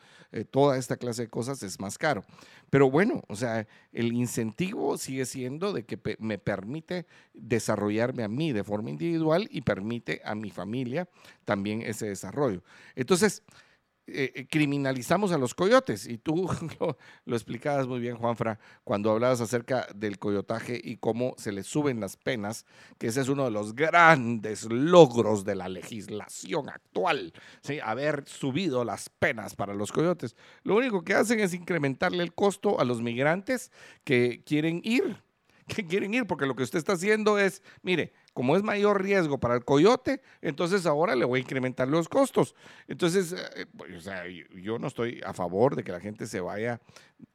toda 0.49 0.77
esta 0.77 0.97
clase 0.97 1.23
de 1.23 1.29
cosas 1.29 1.61
es 1.61 1.79
más 1.79 1.97
caro. 1.97 2.23
Pero 2.71 2.89
bueno, 2.89 3.21
o 3.27 3.35
sea, 3.35 3.67
el 3.91 4.13
incentivo 4.13 4.97
sigue 4.97 5.25
siendo 5.25 5.73
de 5.73 5.83
que 5.85 5.99
me 6.17 6.39
permite 6.39 7.05
desarrollarme 7.35 8.23
a 8.23 8.27
mí 8.27 8.51
de 8.51 8.63
forma 8.63 8.89
individual 8.89 9.47
y 9.51 9.61
permite 9.61 10.21
a 10.25 10.33
mi 10.33 10.49
familia 10.49 11.07
también 11.45 11.83
ese 11.83 12.07
desarrollo. 12.07 12.63
Entonces, 12.95 13.43
eh, 14.05 14.33
eh, 14.35 14.47
criminalizamos 14.49 15.31
a 15.31 15.37
los 15.37 15.53
coyotes. 15.53 16.07
Y 16.07 16.17
tú 16.17 16.49
lo, 17.25 17.35
explicabas 17.35 17.87
muy 17.87 17.99
bien, 17.99 18.17
Juanfra, 18.17 18.59
cuando 18.83 19.11
hablabas 19.11 19.39
acerca 19.39 19.87
del 19.95 20.19
coyotaje 20.19 20.79
y 20.83 20.97
cómo 20.97 21.35
se 21.37 21.51
le 21.51 21.63
suben 21.63 21.99
las 21.99 22.17
penas, 22.17 22.65
que 22.97 23.07
ese 23.07 23.21
es 23.21 23.29
uno 23.29 23.45
de 23.45 23.51
los 23.51 23.75
grandes 23.75 24.65
logros 24.65 25.45
de 25.45 25.55
la 25.55 25.69
legislación 25.69 26.69
actual, 26.69 27.33
¿sí? 27.61 27.79
haber 27.79 28.27
subido 28.27 28.83
las 28.83 29.09
penas 29.09 29.55
para 29.55 29.73
los 29.73 29.91
coyotes. 29.91 30.35
Lo 30.63 30.75
único 30.75 31.03
que 31.03 31.13
hacen 31.13 31.39
es 31.39 31.53
incrementarle 31.53 32.23
el 32.23 32.33
costo 32.33 32.81
a 32.81 32.85
los 32.85 33.01
migrantes 33.01 33.71
que 34.03 34.43
quieren 34.45 34.81
ir 34.83 35.23
que 35.67 35.85
quieren 35.85 36.13
ir, 36.13 36.25
porque 36.27 36.45
lo 36.45 36.55
que 36.55 36.63
usted 36.63 36.79
está 36.79 36.93
haciendo 36.93 37.39
es, 37.39 37.61
mire, 37.81 38.13
como 38.33 38.55
es 38.55 38.63
mayor 38.63 39.01
riesgo 39.03 39.39
para 39.39 39.55
el 39.55 39.63
coyote, 39.63 40.21
entonces 40.41 40.85
ahora 40.85 41.15
le 41.15 41.25
voy 41.25 41.39
a 41.39 41.41
incrementar 41.43 41.87
los 41.87 42.09
costos. 42.09 42.55
Entonces, 42.87 43.33
eh, 43.33 43.65
pues, 43.77 43.95
o 43.95 44.01
sea, 44.01 44.23
yo 44.27 44.79
no 44.79 44.87
estoy 44.87 45.21
a 45.25 45.33
favor 45.33 45.75
de 45.75 45.83
que 45.83 45.91
la 45.91 45.99
gente 45.99 46.25
se 46.25 46.41
vaya 46.41 46.81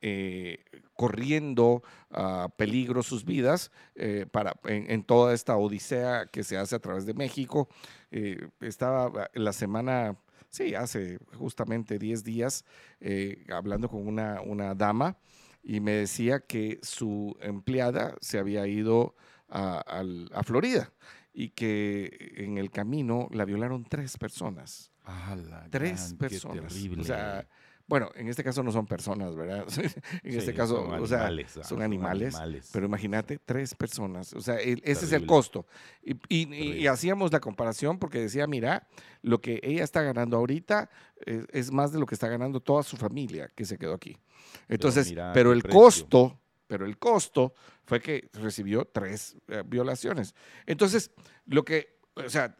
eh, 0.01 0.65
corriendo 0.95 1.83
a 2.11 2.49
peligro 2.57 3.03
sus 3.03 3.25
vidas 3.25 3.71
eh, 3.95 4.27
para, 4.31 4.55
en, 4.65 5.05
toda 5.05 5.35
esta 5.35 5.57
odisea 5.57 6.27
que 6.27 6.43
se 6.43 6.57
hace 6.57 6.75
a 6.75 6.81
través 6.81 7.07
de 7.07 7.15
México. 7.15 7.69
estaba 8.61 9.31
la 9.35 9.53
semana 9.53 10.17
sí, 10.49 10.75
hace 10.75 11.19
justamente 11.37 11.99
10 11.99 12.25
días, 12.25 12.65
hablando 13.53 13.89
con 13.89 14.07
una, 14.07 14.41
una, 14.41 14.75
dama 14.75 15.17
y 15.63 15.81
me 15.81 15.93
decía 15.93 16.41
que 16.41 16.81
su 16.83 17.37
empleada 17.41 18.17
se 18.21 18.39
había 18.39 18.67
ido 18.67 19.15
a, 19.49 20.43
Florida 20.45 20.93
y 21.33 21.51
que 21.51 22.35
en 22.37 22.59
el 22.59 22.71
camino 22.71 23.29
la 23.33 23.45
violaron 23.45 23.85
tres 23.85 24.17
personas. 24.17 24.91
tres 25.71 26.15
personas. 26.19 26.75
O 26.99 27.05
sea, 27.05 27.47
bueno, 27.89 28.11
en 28.17 28.29
este 28.29 28.45
caso 28.45 28.63
no 28.63 28.71
son 28.71 28.87
personas, 28.87 29.35
¿verdad? 29.35 29.65
en 30.23 30.39
este 30.39 30.53
caso, 30.53 30.77
son 30.77 31.03
o 31.03 31.07
sea, 31.07 31.27
animales, 31.27 31.59
son, 31.63 31.81
animales, 31.81 32.71
Pero 32.71 32.85
imagínate, 32.85 33.39
tres 33.39 33.75
personas. 33.75 34.35
O 34.35 34.43
sea, 34.43 34.57
ese 34.57 35.07
es 35.07 35.13
el 35.13 35.25
costo. 35.25 35.67
Y, 36.29 36.87
hacíamos 36.87 37.33
la 37.33 37.41
comparación 37.41 37.99
porque 37.99 38.21
decía, 38.21 38.47
mira, 38.47 38.87
lo 39.23 39.41
que 39.41 39.59
ella 39.63 39.85
está 39.85 40.03
ganando 40.03 40.37
ahorita 40.37 40.91
es, 41.25 41.73
más 41.73 41.91
de 41.91 41.99
lo 41.99 42.05
que 42.05 42.15
está 42.15 42.29
ganando 42.29 42.61
toda 42.61 42.83
su 42.83 42.99
familia 42.99 43.49
que 43.55 43.65
se 43.65 43.79
quedó 43.79 43.95
aquí. 43.95 44.19
Entonces, 44.69 45.15
pero, 45.33 45.53
el 45.53 45.63
costo 45.63 46.39
pero 46.69 46.87
el 46.87 46.99
costo 46.99 47.55
fue 47.85 48.01
que 48.01 48.29
recibió 48.35 48.85
tres 48.85 49.37
eh, 49.49 49.65
violaciones. 49.67 50.35
Entonces, 50.67 51.11
lo 51.47 51.65
que, 51.65 51.99
o 52.15 52.29
sea, 52.29 52.57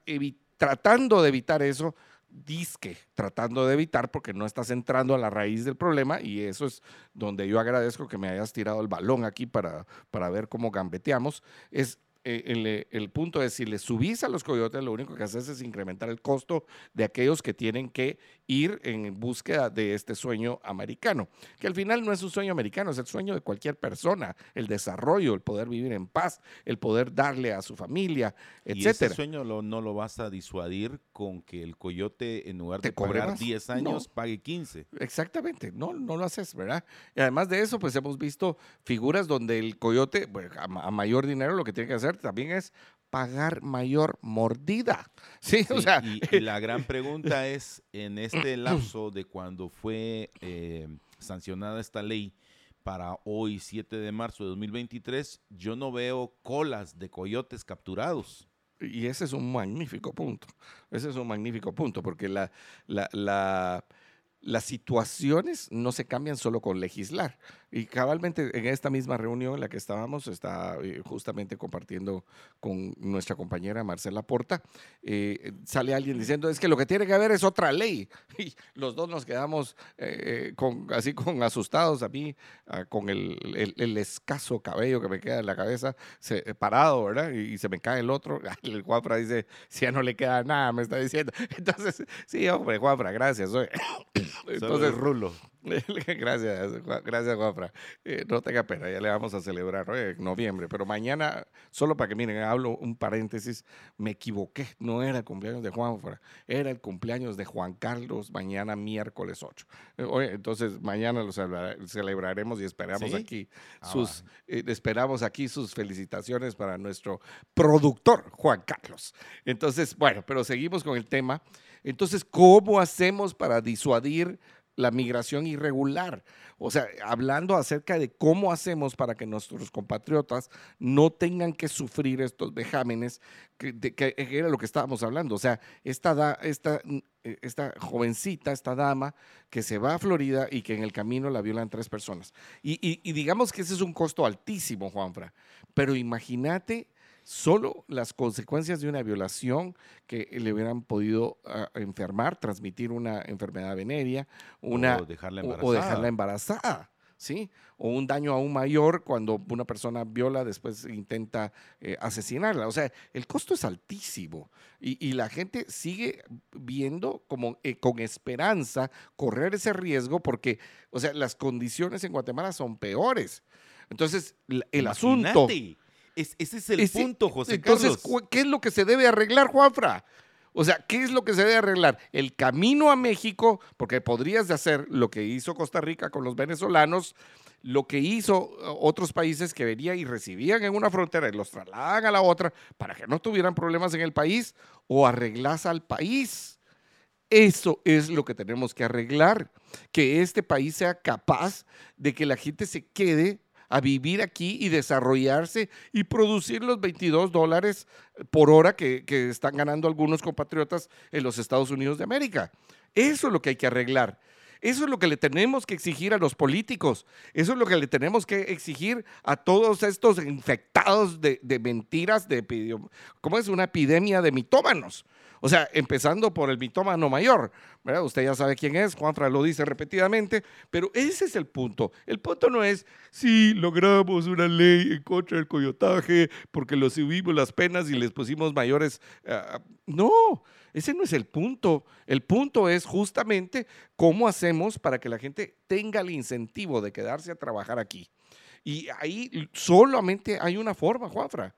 tratando 0.57 1.23
de 1.23 1.29
evitar 1.29 1.63
eso, 1.63 1.95
disque 2.29 2.97
tratando 3.15 3.67
de 3.67 3.75
evitar 3.75 4.11
porque 4.11 4.35
no 4.35 4.45
estás 4.45 4.71
entrando 4.71 5.15
a 5.15 5.19
la 5.19 5.31
raíz 5.31 5.65
del 5.65 5.77
problema 5.77 6.21
y 6.21 6.41
eso 6.41 6.67
es 6.67 6.83
donde 7.15 7.49
yo 7.49 7.59
agradezco 7.59 8.07
que 8.07 8.19
me 8.19 8.29
hayas 8.29 8.53
tirado 8.53 8.81
el 8.81 8.89
balón 8.89 9.25
aquí 9.25 9.47
para, 9.47 9.87
para 10.11 10.29
ver 10.29 10.49
cómo 10.49 10.71
gambeteamos, 10.71 11.43
es 11.71 11.99
eh, 12.31 12.87
el, 12.91 13.11
punto 13.11 13.43
es, 13.43 13.55
si 13.55 13.65
le 13.65 13.79
subís 13.79 14.23
a 14.23 14.29
los 14.29 14.45
coyotes, 14.45 14.85
lo 14.85 14.93
único 14.93 15.15
que 15.15 15.23
haces 15.23 15.49
es 15.49 15.63
incrementar 15.63 16.11
el 16.11 16.21
costo 16.21 16.67
de 16.93 17.05
aquellos 17.05 17.41
que 17.41 17.55
tienen 17.55 17.89
que 17.89 18.19
ir 18.47 18.81
en 18.85 19.19
búsqueda 19.19 19.71
de 19.71 19.95
este 19.95 20.15
sueño 20.15 20.61
americano, 20.63 21.29
que 21.59 21.67
al 21.67 21.75
final 21.75 22.05
no 22.05 22.13
es 22.13 22.23
un 22.23 22.31
sueño 22.31 22.53
americano, 22.53 22.91
es 22.91 22.99
el 22.99 23.07
sueño 23.07 23.33
de 23.33 23.41
cualquier 23.41 23.77
persona, 23.77 24.37
el 24.55 24.67
desarrollo, 24.67 25.33
el 25.33 25.41
poder 25.41 25.71
vivir 25.71 25.93
en 25.93 26.07
paz, 26.07 26.43
el 26.67 26.79
poder 26.79 27.15
darle 27.15 27.55
a 27.55 27.63
su 27.63 27.77
familia, 27.77 28.35
etc. 28.65 28.77
Y 28.77 28.87
ese 28.89 29.09
sueño 29.09 29.43
no 29.45 29.81
lo 29.81 29.95
vas 29.95 30.19
a 30.19 30.29
disuadir 30.29 31.01
con 31.13 31.41
que 31.41 31.63
el 31.63 31.79
coyote, 31.79 32.51
en 32.51 32.59
lugar 32.59 32.83
de 32.83 32.93
cobrar 32.93 33.39
10 33.39 33.71
años, 33.71 34.09
pague 34.09 34.39
15. 34.39 34.87
Exactamente, 35.01 35.73
no, 35.73 35.95
no 35.95 36.17
lo 36.19 36.25
haces, 36.25 36.55
¿verdad? 36.55 36.85
Y 37.15 37.21
además 37.21 37.49
de 37.49 37.61
eso, 37.61 37.79
pues 37.79 37.97
hemos 37.97 38.19
visto 38.19 38.59
figuras 38.85 39.27
donde 39.27 39.59
el 39.59 39.79
coyote, 39.79 40.29
a 40.57 40.91
mayor 40.91 41.27
dinero, 41.27 41.55
lo 41.55 41.65
que 41.65 41.73
tiene 41.73 41.89
que 41.89 41.95
hacer 41.95 42.18
también 42.19 42.53
es 42.53 42.73
pagar 43.11 43.63
mayor 43.63 44.19
mordida. 44.23 45.11
Sí, 45.41 45.67
o 45.71 45.81
sea. 45.81 46.03
Y, 46.05 46.21
la 46.41 46.59
gran 46.61 46.85
pregunta 46.85 47.47
es, 47.47 47.83
en 47.93 48.19
este 48.19 48.57
lapso 48.57 49.11
de 49.11 49.25
cuando 49.25 49.69
fue 49.69 50.31
eh, 50.41 50.89
sancionada 51.19 51.81
esta 51.81 52.03
ley 52.03 52.35
para 52.83 53.17
hoy, 53.25 53.61
7 53.61 53.97
de 53.97 54.13
marzo 54.13 54.45
de 54.45 54.51
2023, 54.51 55.41
yo 55.51 55.77
no 55.77 55.93
veo 55.93 56.35
colas 56.43 56.99
de 56.99 57.09
coyotes 57.09 57.65
capturados. 57.65 58.49
Y 58.81 59.07
ese 59.07 59.25
es 59.25 59.33
un 59.33 59.53
magnífico 59.53 60.13
punto. 60.13 60.49
Ese 60.91 61.11
es 61.11 61.17
un 61.17 61.27
magnífico 61.27 61.73
punto, 61.73 62.03
porque 62.03 62.29
la, 62.29 62.51
la, 62.87 63.09
la 63.13 63.85
las 64.41 64.65
situaciones 64.65 65.69
no 65.71 65.93
se 65.93 66.07
cambian 66.07 66.37
solo 66.37 66.61
con 66.61 66.81
legislar. 66.81 67.39
Y 67.71 67.87
cabalmente 67.87 68.57
en 68.57 68.67
esta 68.67 68.89
misma 68.89 69.17
reunión 69.17 69.55
en 69.55 69.61
la 69.61 69.69
que 69.69 69.77
estábamos, 69.77 70.27
está 70.27 70.79
eh, 70.83 71.03
justamente 71.05 71.57
compartiendo 71.57 72.25
con 72.61 72.95
nuestra 72.99 73.37
compañera 73.37 73.85
Marcela 73.85 74.23
Porta, 74.23 74.63
eh, 75.03 75.53
sale 75.65 75.95
alguien 75.95 76.19
diciendo, 76.19 76.49
es 76.49 76.59
que 76.59 76.69
lo 76.69 76.77
que 76.77 76.87
tiene 76.87 77.07
que 77.07 77.13
haber 77.13 77.31
es 77.31 77.45
otra 77.45 77.73
ley. 77.73 78.09
Y 78.39 78.55
los 78.75 78.95
dos 78.95 79.09
nos 79.09 79.27
quedamos 79.27 79.77
eh, 79.97 80.53
con, 80.55 80.87
así 80.93 81.13
con 81.13 81.43
asustados, 81.43 82.05
a 82.05 82.09
mí, 82.09 82.37
ah, 82.69 82.85
con 82.85 83.09
el, 83.09 83.75
el, 83.77 83.97
escaso 83.97 84.61
cabello 84.61 85.01
que 85.01 85.09
me 85.09 85.19
queda 85.19 85.41
en 85.41 85.47
la 85.47 85.57
cabeza, 85.57 85.97
parado, 86.59 87.05
¿verdad? 87.05 87.31
Y, 87.33 87.59
se 87.59 87.69
me 87.69 87.81
cae 87.81 88.01
el 88.01 88.11
otro. 88.11 88.41
El 88.63 88.83
Juanfra 88.83 89.17
dice, 89.17 89.47
si 89.69 89.87
ya 89.87 89.93
no 89.93 90.03
le 90.03 90.15
queda 90.15 90.45
nada, 90.45 90.73
me 90.73 90.83
está 90.83 90.99
diciendo. 90.99 91.33
Entonces, 91.57 92.05
sí, 92.27 92.49
hombre, 92.49 92.79
Juanfra, 92.79 93.11
gracias. 93.11 93.51
Entonces, 94.47 94.95
Rulo. 94.95 95.33
gracias, 96.19 96.73
gracias, 97.05 97.37
Juanfra. 97.37 97.73
Eh, 98.05 98.25
no 98.29 98.41
tenga 98.43 98.63
pena, 98.65 98.91
ya 98.91 99.01
le 99.01 99.09
vamos 99.09 99.35
a 99.35 99.41
celebrar 99.41 99.89
en 99.97 100.23
noviembre. 100.23 100.69
Pero 100.69 100.87
mañana, 100.87 101.47
solo 101.71 101.97
para 101.97 102.09
que 102.09 102.15
miren, 102.15 102.43
hablo 102.43 102.77
un 102.77 102.97
paréntesis, 102.97 103.65
me 103.97 104.13
equivoqué. 104.13 104.67
No 104.79 105.03
era 105.03 105.19
el 105.19 105.25
cumpleaños 105.25 105.63
de 105.63 105.71
Juanfra, 105.71 106.21
era 106.47 106.71
el 106.71 106.81
cumpleaños 106.81 107.37
de 107.37 107.45
Juan 107.45 107.75
Carlos, 107.75 108.31
mañana 108.31 108.77
miércoles 108.77 109.43
8. 109.43 109.67
Eh, 109.99 110.31
entonces, 110.33 110.81
mañana 110.81 111.23
lo 111.23 111.33
celebraremos 111.33 112.61
y 112.61 112.65
esperamos 112.65 113.13
aquí 113.15 113.49
ah, 113.81 113.87
sus, 113.87 114.25
eh, 114.47 114.63
esperamos 114.67 115.23
aquí 115.23 115.49
sus 115.49 115.75
felicitaciones 115.75 116.55
para 116.55 116.79
nuestro 116.79 117.21
productor, 117.55 118.31
Juan 118.33 118.63
Carlos. 118.65 119.15
Entonces, 119.45 119.97
bueno, 119.97 120.25
pero 120.27 120.45
seguimos 120.45 120.85
con 120.85 120.97
el 120.97 121.07
tema. 121.07 121.43
Entonces, 121.85 122.25
¿cómo 122.25 122.81
hacemos 122.81 123.35
para 123.35 123.61
disuadir 123.61 124.39
la 124.79 124.93
migración 124.93 125.47
irregular? 125.47 126.25
O 126.57 126.71
sea, 126.71 126.87
hablando 127.05 127.57
acerca 127.57 127.99
de 127.99 128.11
cómo 128.11 128.53
hacemos 128.53 128.95
para 128.95 129.17
que 129.17 129.27
nuestros 129.27 129.71
compatriotas 129.71 130.51
no 130.79 131.11
tengan 131.11 131.53
que 131.53 131.69
sufrir 131.69 132.21
estos 132.21 132.55
vejámenes, 132.55 133.21
que, 133.57 134.15
era 134.17 134.49
lo 134.49 134.57
que 134.57 134.67
estábamos 134.67 135.03
hablando. 135.03 135.35
O 135.35 135.39
sea, 135.39 135.61
esta, 135.83 136.35
esta, 136.43 136.81
eh, 137.25 137.39
esta 137.43 137.75
jovencita, 137.79 138.53
esta 138.53 138.77
dama, 138.77 139.15
que 139.51 139.63
se 139.63 139.79
va 139.79 139.97
a 139.97 139.99
Florida 139.99 140.47
y 140.51 140.63
que 140.63 140.75
en 140.75 140.85
el 140.85 140.93
camino 140.93 141.29
la 141.29 141.43
violan 141.43 141.71
tres 141.71 141.89
personas. 141.89 142.33
Y, 142.63 142.79
y 142.81 143.13
digamos 143.13 143.51
que 143.51 143.63
ese 143.63 143.75
es 143.75 143.81
un 143.81 143.93
costo 143.93 144.25
altísimo, 144.25 144.91
Juanfra. 144.91 145.35
Pero 145.75 145.97
imagínate 145.97 146.89
solo 147.29 147.85
las 147.89 148.15
consecuencias 148.15 148.81
de 148.81 148.89
una 148.89 149.03
violación 149.03 149.77
que 150.07 150.31
le 150.41 150.51
hubieran 150.51 150.81
podido 150.81 151.37
ah, 151.45 151.69
enfermar, 151.75 152.37
transmitir 152.37 152.91
una 152.91 153.21
enfermedad 153.21 153.77
venérea, 153.77 154.27
una, 154.63 154.97
o 154.97 155.05
dejarla 155.05 156.09
embarazada. 156.09 156.91
¿sí? 157.19 157.51
O 157.77 157.91
un 157.91 158.07
daño 158.07 158.33
aún 158.33 158.51
mayor 158.51 159.05
cuando 159.05 159.45
una 159.51 159.67
persona 159.67 160.05
viola, 160.05 160.43
después 160.43 160.87
intenta 160.87 161.53
eh, 161.83 161.99
asesinarla. 162.01 162.67
O 162.67 162.73
sea, 162.73 162.91
el 163.13 163.27
costo 163.27 163.53
es 163.53 163.63
altísimo 163.67 164.51
y, 164.81 165.13
la 165.13 165.29
gente 165.29 165.67
sigue 165.69 166.25
viendo 166.53 167.25
como 167.29 167.59
eh, 167.63 167.79
con 167.79 167.99
esperanza 167.99 168.91
correr 169.17 169.55
ese 169.55 169.75
riesgo 169.75 170.21
porque, 170.21 170.61
o 170.89 170.99
sea, 170.99 171.13
las 171.13 171.35
condiciones 171.35 172.05
en 172.05 172.13
Guatemala 172.13 172.53
son 172.53 172.79
peores. 172.79 173.43
Entonces, 173.91 174.35
el 174.73 174.87
asunto 174.87 175.47
ese 176.21 176.57
es 176.57 176.71
el 176.71 176.89
punto, 176.91 177.29
José 177.31 177.55
entonces, 177.55 177.99
¿qué 178.31 178.41
es 178.41 178.47
lo 178.47 178.61
que 178.61 178.71
se 178.71 178.85
debe 178.85 179.07
arreglar, 179.07 179.49
Juanfra? 179.49 180.05
O 180.53 180.65
sea, 180.65 180.85
¿qué 180.89 181.03
es 181.03 181.11
lo 181.11 181.25
que 181.25 181.35
se 181.35 181.43
debe 181.43 181.57
arreglar? 181.57 181.99
El 182.11 182.35
camino 182.35 182.91
a 182.91 182.97
México, 182.97 183.61
porque 183.77 184.01
podrías 184.01 184.49
de 184.49 184.55
hacer 184.55 184.87
lo 184.89 185.11
que 185.11 185.23
hizo 185.23 185.55
Costa 185.55 185.81
Rica 185.81 186.11
con 186.11 186.25
los 186.25 186.35
venezolanos, 186.35 187.15
lo 187.63 187.87
que 187.87 187.99
hizo 187.99 188.51
uh, 188.51 188.77
otros 188.81 189.13
países 189.13 189.53
que 189.53 189.65
venían 189.65 189.99
y 189.99 190.05
recibían 190.05 190.63
en 190.65 190.75
una 190.75 190.91
frontera 190.91 191.29
y 191.29 191.33
los 191.33 191.51
trasladan 191.51 192.07
a 192.07 192.11
la 192.11 192.23
otra 192.23 192.53
para 192.77 192.95
que 192.95 193.07
no 193.07 193.21
tuvieran 193.21 193.55
problemas 193.55 193.95
en 193.95 194.01
el 194.01 194.13
país, 194.13 194.55
o 194.87 195.07
arreglas 195.07 195.67
al 195.67 195.83
país. 195.83 196.59
Eso 197.31 197.83
es 197.85 198.09
lo 198.09 198.25
que 198.25 198.35
tenemos 198.35 198.75
que 198.75 198.85
arreglar, 198.85 199.53
que 199.93 200.23
este 200.23 200.43
país 200.43 200.77
sea 200.77 201.01
capaz 201.01 201.67
de 201.97 202.15
que 202.15 202.25
la 202.25 202.37
gente 202.37 202.65
se 202.65 202.87
quede 202.87 203.39
a 203.69 203.81
vivir 203.81 204.23
aquí 204.23 204.59
y 204.61 204.69
desarrollarse 204.69 205.69
y 205.93 206.05
producir 206.05 206.63
los 206.63 206.81
22 206.81 207.33
dólares 207.33 207.87
por 208.31 208.51
hora 208.51 208.75
que, 208.77 209.05
están 209.31 209.57
ganando 209.57 209.89
algunos 209.89 210.23
compatriotas 210.23 210.89
en 211.13 211.23
los 211.23 211.39
Estados 211.39 211.71
Unidos 211.71 211.99
de 211.99 212.05
América. 212.05 212.51
Eso 212.95 213.27
es 213.27 213.33
lo 213.33 213.43
que 213.43 213.51
hay 213.51 213.57
que 213.57 213.67
arreglar. 213.67 214.19
Eso 214.61 214.85
es 214.85 214.91
lo 214.91 214.99
que 214.99 215.07
le 215.07 215.17
tenemos 215.17 215.67
que 215.67 215.75
exigir 215.75 216.13
a 216.13 216.19
los 216.19 216.35
políticos. 216.35 217.07
Eso 217.33 217.53
es 217.53 217.59
lo 217.59 217.67
que 217.67 217.77
le 217.77 217.87
tenemos 217.87 218.27
que 218.27 218.41
exigir 218.41 219.05
a 219.23 219.37
todos 219.37 219.85
estos 219.85 220.19
infectados 220.19 221.21
de, 221.21 221.39
mentiras, 221.63 222.29
de, 222.29 222.77
¿cómo 223.21 223.39
es? 223.39 223.49
Una 223.49 223.65
epidemia 223.65 224.21
de 224.21 224.33
mitómanos. 224.33 225.05
O 225.41 225.49
sea, 225.49 225.69
empezando 225.73 226.33
por 226.33 226.51
el 226.51 226.59
mitómano 226.59 227.09
mayor, 227.09 227.51
¿verdad? 227.85 228.03
Usted 228.03 228.25
ya 228.25 228.35
sabe 228.35 228.57
quién 228.57 228.77
es, 228.77 228.95
Juanfra 228.95 229.29
lo 229.29 229.43
dice 229.43 229.65
repetidamente, 229.65 230.43
pero 230.71 230.91
ese 230.95 231.27
es 231.27 231.37
el 231.37 231.47
punto. 231.47 231.93
El 232.07 232.19
punto 232.19 232.51
no 232.51 232.65
es 232.65 232.87
si 233.11 233.55
logramos 233.55 234.27
una 234.27 234.49
ley 234.49 234.93
en 234.93 235.03
contra 235.03 235.37
del 235.37 235.47
coyotaje 235.47 236.31
porque 236.51 236.77
lo 236.77 236.91
subimos 236.91 237.35
las 237.35 237.53
penas 237.53 237.89
y 237.91 237.95
les 237.95 238.11
pusimos 238.11 238.53
mayores. 238.53 239.01
Uh, 239.25 239.59
no, 239.87 240.43
ese 240.73 240.95
no 240.95 241.05
es 241.05 241.13
el 241.13 241.27
punto. 241.27 241.85
El 242.07 242.23
punto 242.23 242.69
es 242.69 242.85
justamente 242.85 243.67
cómo 243.97 244.29
hacemos 244.29 244.79
para 244.79 244.99
que 244.99 245.09
la 245.09 245.19
gente 245.19 245.57
tenga 245.67 246.01
el 246.01 246.11
incentivo 246.11 246.81
de 246.81 246.93
quedarse 246.93 247.31
a 247.31 247.37
trabajar 247.37 247.79
aquí. 247.79 248.11
Y 248.65 248.89
ahí 248.99 249.49
solamente 249.53 250.39
hay 250.41 250.57
una 250.57 250.75
forma, 250.75 251.09
Juanfra 251.09 251.55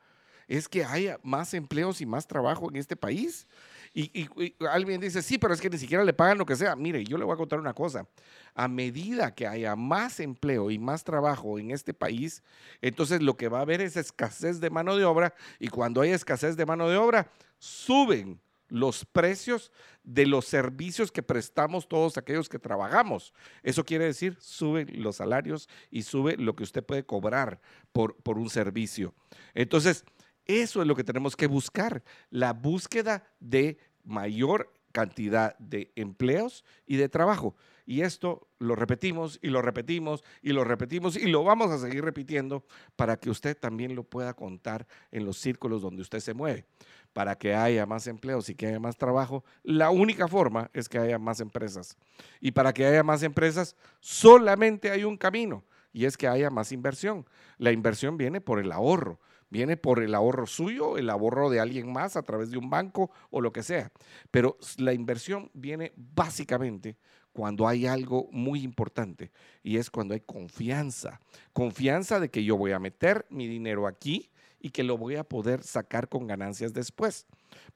es 0.51 0.69
que 0.69 0.85
haya 0.85 1.19
más 1.23 1.55
empleos 1.55 2.01
y 2.01 2.07
más 2.07 2.27
trabajo 2.27 2.69
en 2.69 2.77
este 2.77 2.97
país. 2.97 3.47
Y, 3.93 4.29
alguien 4.71 5.01
dice, 5.01 5.21
sí, 5.21 5.37
pero 5.37 5.53
es 5.53 5.61
que 5.61 5.69
ni 5.69 5.79
siquiera 5.79 6.05
le 6.05 6.13
pagan 6.13 6.39
lo 6.39 6.47
que 6.47 6.55
sea. 6.55 6.77
Mire, 6.77 7.05
yo 7.05 7.19
le 7.19 7.25
voy 7.25 7.35
a 7.35 7.37
contar 7.37 7.59
una 7.59 7.75
cosa. 7.75 8.07
A 8.55 8.69
medida 8.69 9.35
que 9.35 9.47
haya 9.47 9.75
más 9.75 10.21
empleo 10.21 10.71
y 10.71 10.79
más 10.79 11.03
trabajo 11.03 11.59
en 11.59 11.73
este 11.73 11.93
país, 11.93 12.43
entonces 12.81 13.21
lo 13.21 13.37
que 13.37 13.49
va 13.49 13.59
a 13.59 13.63
haber 13.63 13.81
es 13.81 13.97
escasez 13.97 14.61
de 14.61 14.71
mano 14.71 14.97
de 14.97 15.05
obra. 15.05 15.35
Y 15.59 15.69
cuando 15.69 16.03
hay 16.03 16.11
escasez 16.11 16.57
de 16.57 16.67
mano 16.67 16.89
de 16.89 16.97
obra, 16.97 17.31
suben 17.59 18.41
los 18.69 19.05
precios 19.05 19.73
de 20.05 20.27
los 20.27 20.45
servicios 20.47 21.11
que 21.11 21.23
prestamos 21.23 21.89
todos 21.89 22.17
aquellos 22.17 22.49
que 22.49 22.61
trabajamos. 22.61 23.35
Eso 23.65 23.85
quiere 23.85 24.05
decir, 24.05 24.37
suben 24.41 24.89
los 25.03 25.17
salarios 25.17 25.69
y 25.91 26.03
sube 26.03 26.37
lo 26.37 26.55
que 26.55 26.63
usted 26.63 26.85
puede 26.85 27.05
cobrar 27.05 27.61
por, 27.93 28.15
por 28.17 28.39
un 28.39 28.49
servicio. 28.49 29.15
Entonces, 29.55 30.05
eso 30.47 30.81
es 30.83 30.89
lo 30.89 30.97
que 30.97 31.05
tenemos 31.05 31.37
que 31.37 31.47
buscar, 31.47 32.03
la 32.31 32.53
búsqueda 32.53 33.25
de 33.41 33.79
mayor 34.05 34.73
cantidad 34.93 35.57
de 35.59 35.93
empleos 35.97 36.65
y 36.87 36.97
de 36.97 37.09
trabajo. 37.09 37.55
Y 37.87 38.03
esto 38.03 38.49
lo 38.59 38.77
repetimos 38.77 39.39
y 39.43 39.49
lo 39.49 39.63
repetimos 39.63 40.23
y 40.43 40.53
lo 40.53 40.63
repetimos 40.63 41.17
y 41.17 41.27
lo 41.27 41.43
vamos 41.43 41.71
a 41.71 41.79
seguir 41.79 42.05
repitiendo 42.05 42.65
para 42.95 43.17
que 43.17 43.31
usted 43.31 43.57
también 43.57 43.97
lo 43.97 44.05
pueda 44.05 44.35
contar 44.35 44.87
en 45.11 45.25
los 45.25 45.39
círculos 45.39 45.83
donde 45.83 46.03
usted 46.03 46.21
se 46.21 46.35
mueve. 46.35 46.67
Para 47.13 47.37
que 47.37 47.55
haya 47.55 47.87
más 47.87 48.07
empleos 48.07 48.49
y 48.49 48.55
que 48.55 48.69
haya 48.69 48.79
más 48.79 48.97
trabajo, 48.97 49.45
la 49.65 49.91
única 49.91 50.29
forma 50.29 50.71
es 50.73 50.89
que 50.89 50.99
haya 50.99 51.19
más 51.19 51.41
empresas. 51.41 51.97
Y 52.41 52.53
para 52.53 52.73
que 52.73 52.87
haya 52.87 53.03
más 53.03 53.25
empresas, 53.25 53.75
solamente 53.99 54.91
hay 54.91 55.03
un 55.03 55.17
camino 55.17 55.65
y 55.93 56.05
es 56.05 56.17
que 56.17 56.29
haya 56.29 56.51
más 56.51 56.71
inversión. 56.71 57.27
La 57.59 57.73
inversión 57.73 58.17
viene 58.17 58.41
por 58.41 58.61
el 58.61 58.71
ahorro 58.71 59.19
viene 59.51 59.77
por 59.77 60.03
el 60.03 60.15
ahorro 60.15 60.47
suyo, 60.47 60.97
el 60.97 61.11
ahorro 61.11 61.51
de 61.51 61.61
alguien 61.61 61.93
más 61.93 62.17
a 62.17 62.23
través 62.23 62.51
de 62.51 62.59
un 62.59 62.71
banco 62.71 63.11
o 63.31 63.41
lo 63.41 63.53
que 63.53 63.63
sea. 63.63 63.93
Pero 64.31 64.57
la 64.79 64.95
inversión 64.95 65.51
viene 65.53 65.93
básicamente 65.97 66.97
cuando 67.33 67.69
hay 67.69 67.87
algo 67.87 68.29
muy 68.33 68.63
importante 68.63 69.31
y 69.63 69.77
es 69.77 69.91
cuando 69.91 70.15
hay 70.15 70.21
confianza. 70.21 71.21
Confianza 71.53 72.21
de 72.21 72.31
que 72.31 72.45
yo 72.45 72.57
voy 72.57 72.73
a 72.73 72.79
meter 72.79 73.27
mi 73.31 73.47
dinero 73.47 73.87
aquí 73.87 74.31
y 74.61 74.71
que 74.71 74.85
lo 74.85 74.99
voy 74.99 75.17
a 75.17 75.25
poder 75.25 75.63
sacar 75.63 76.09
con 76.09 76.27
ganancias 76.27 76.73
después. 76.73 77.27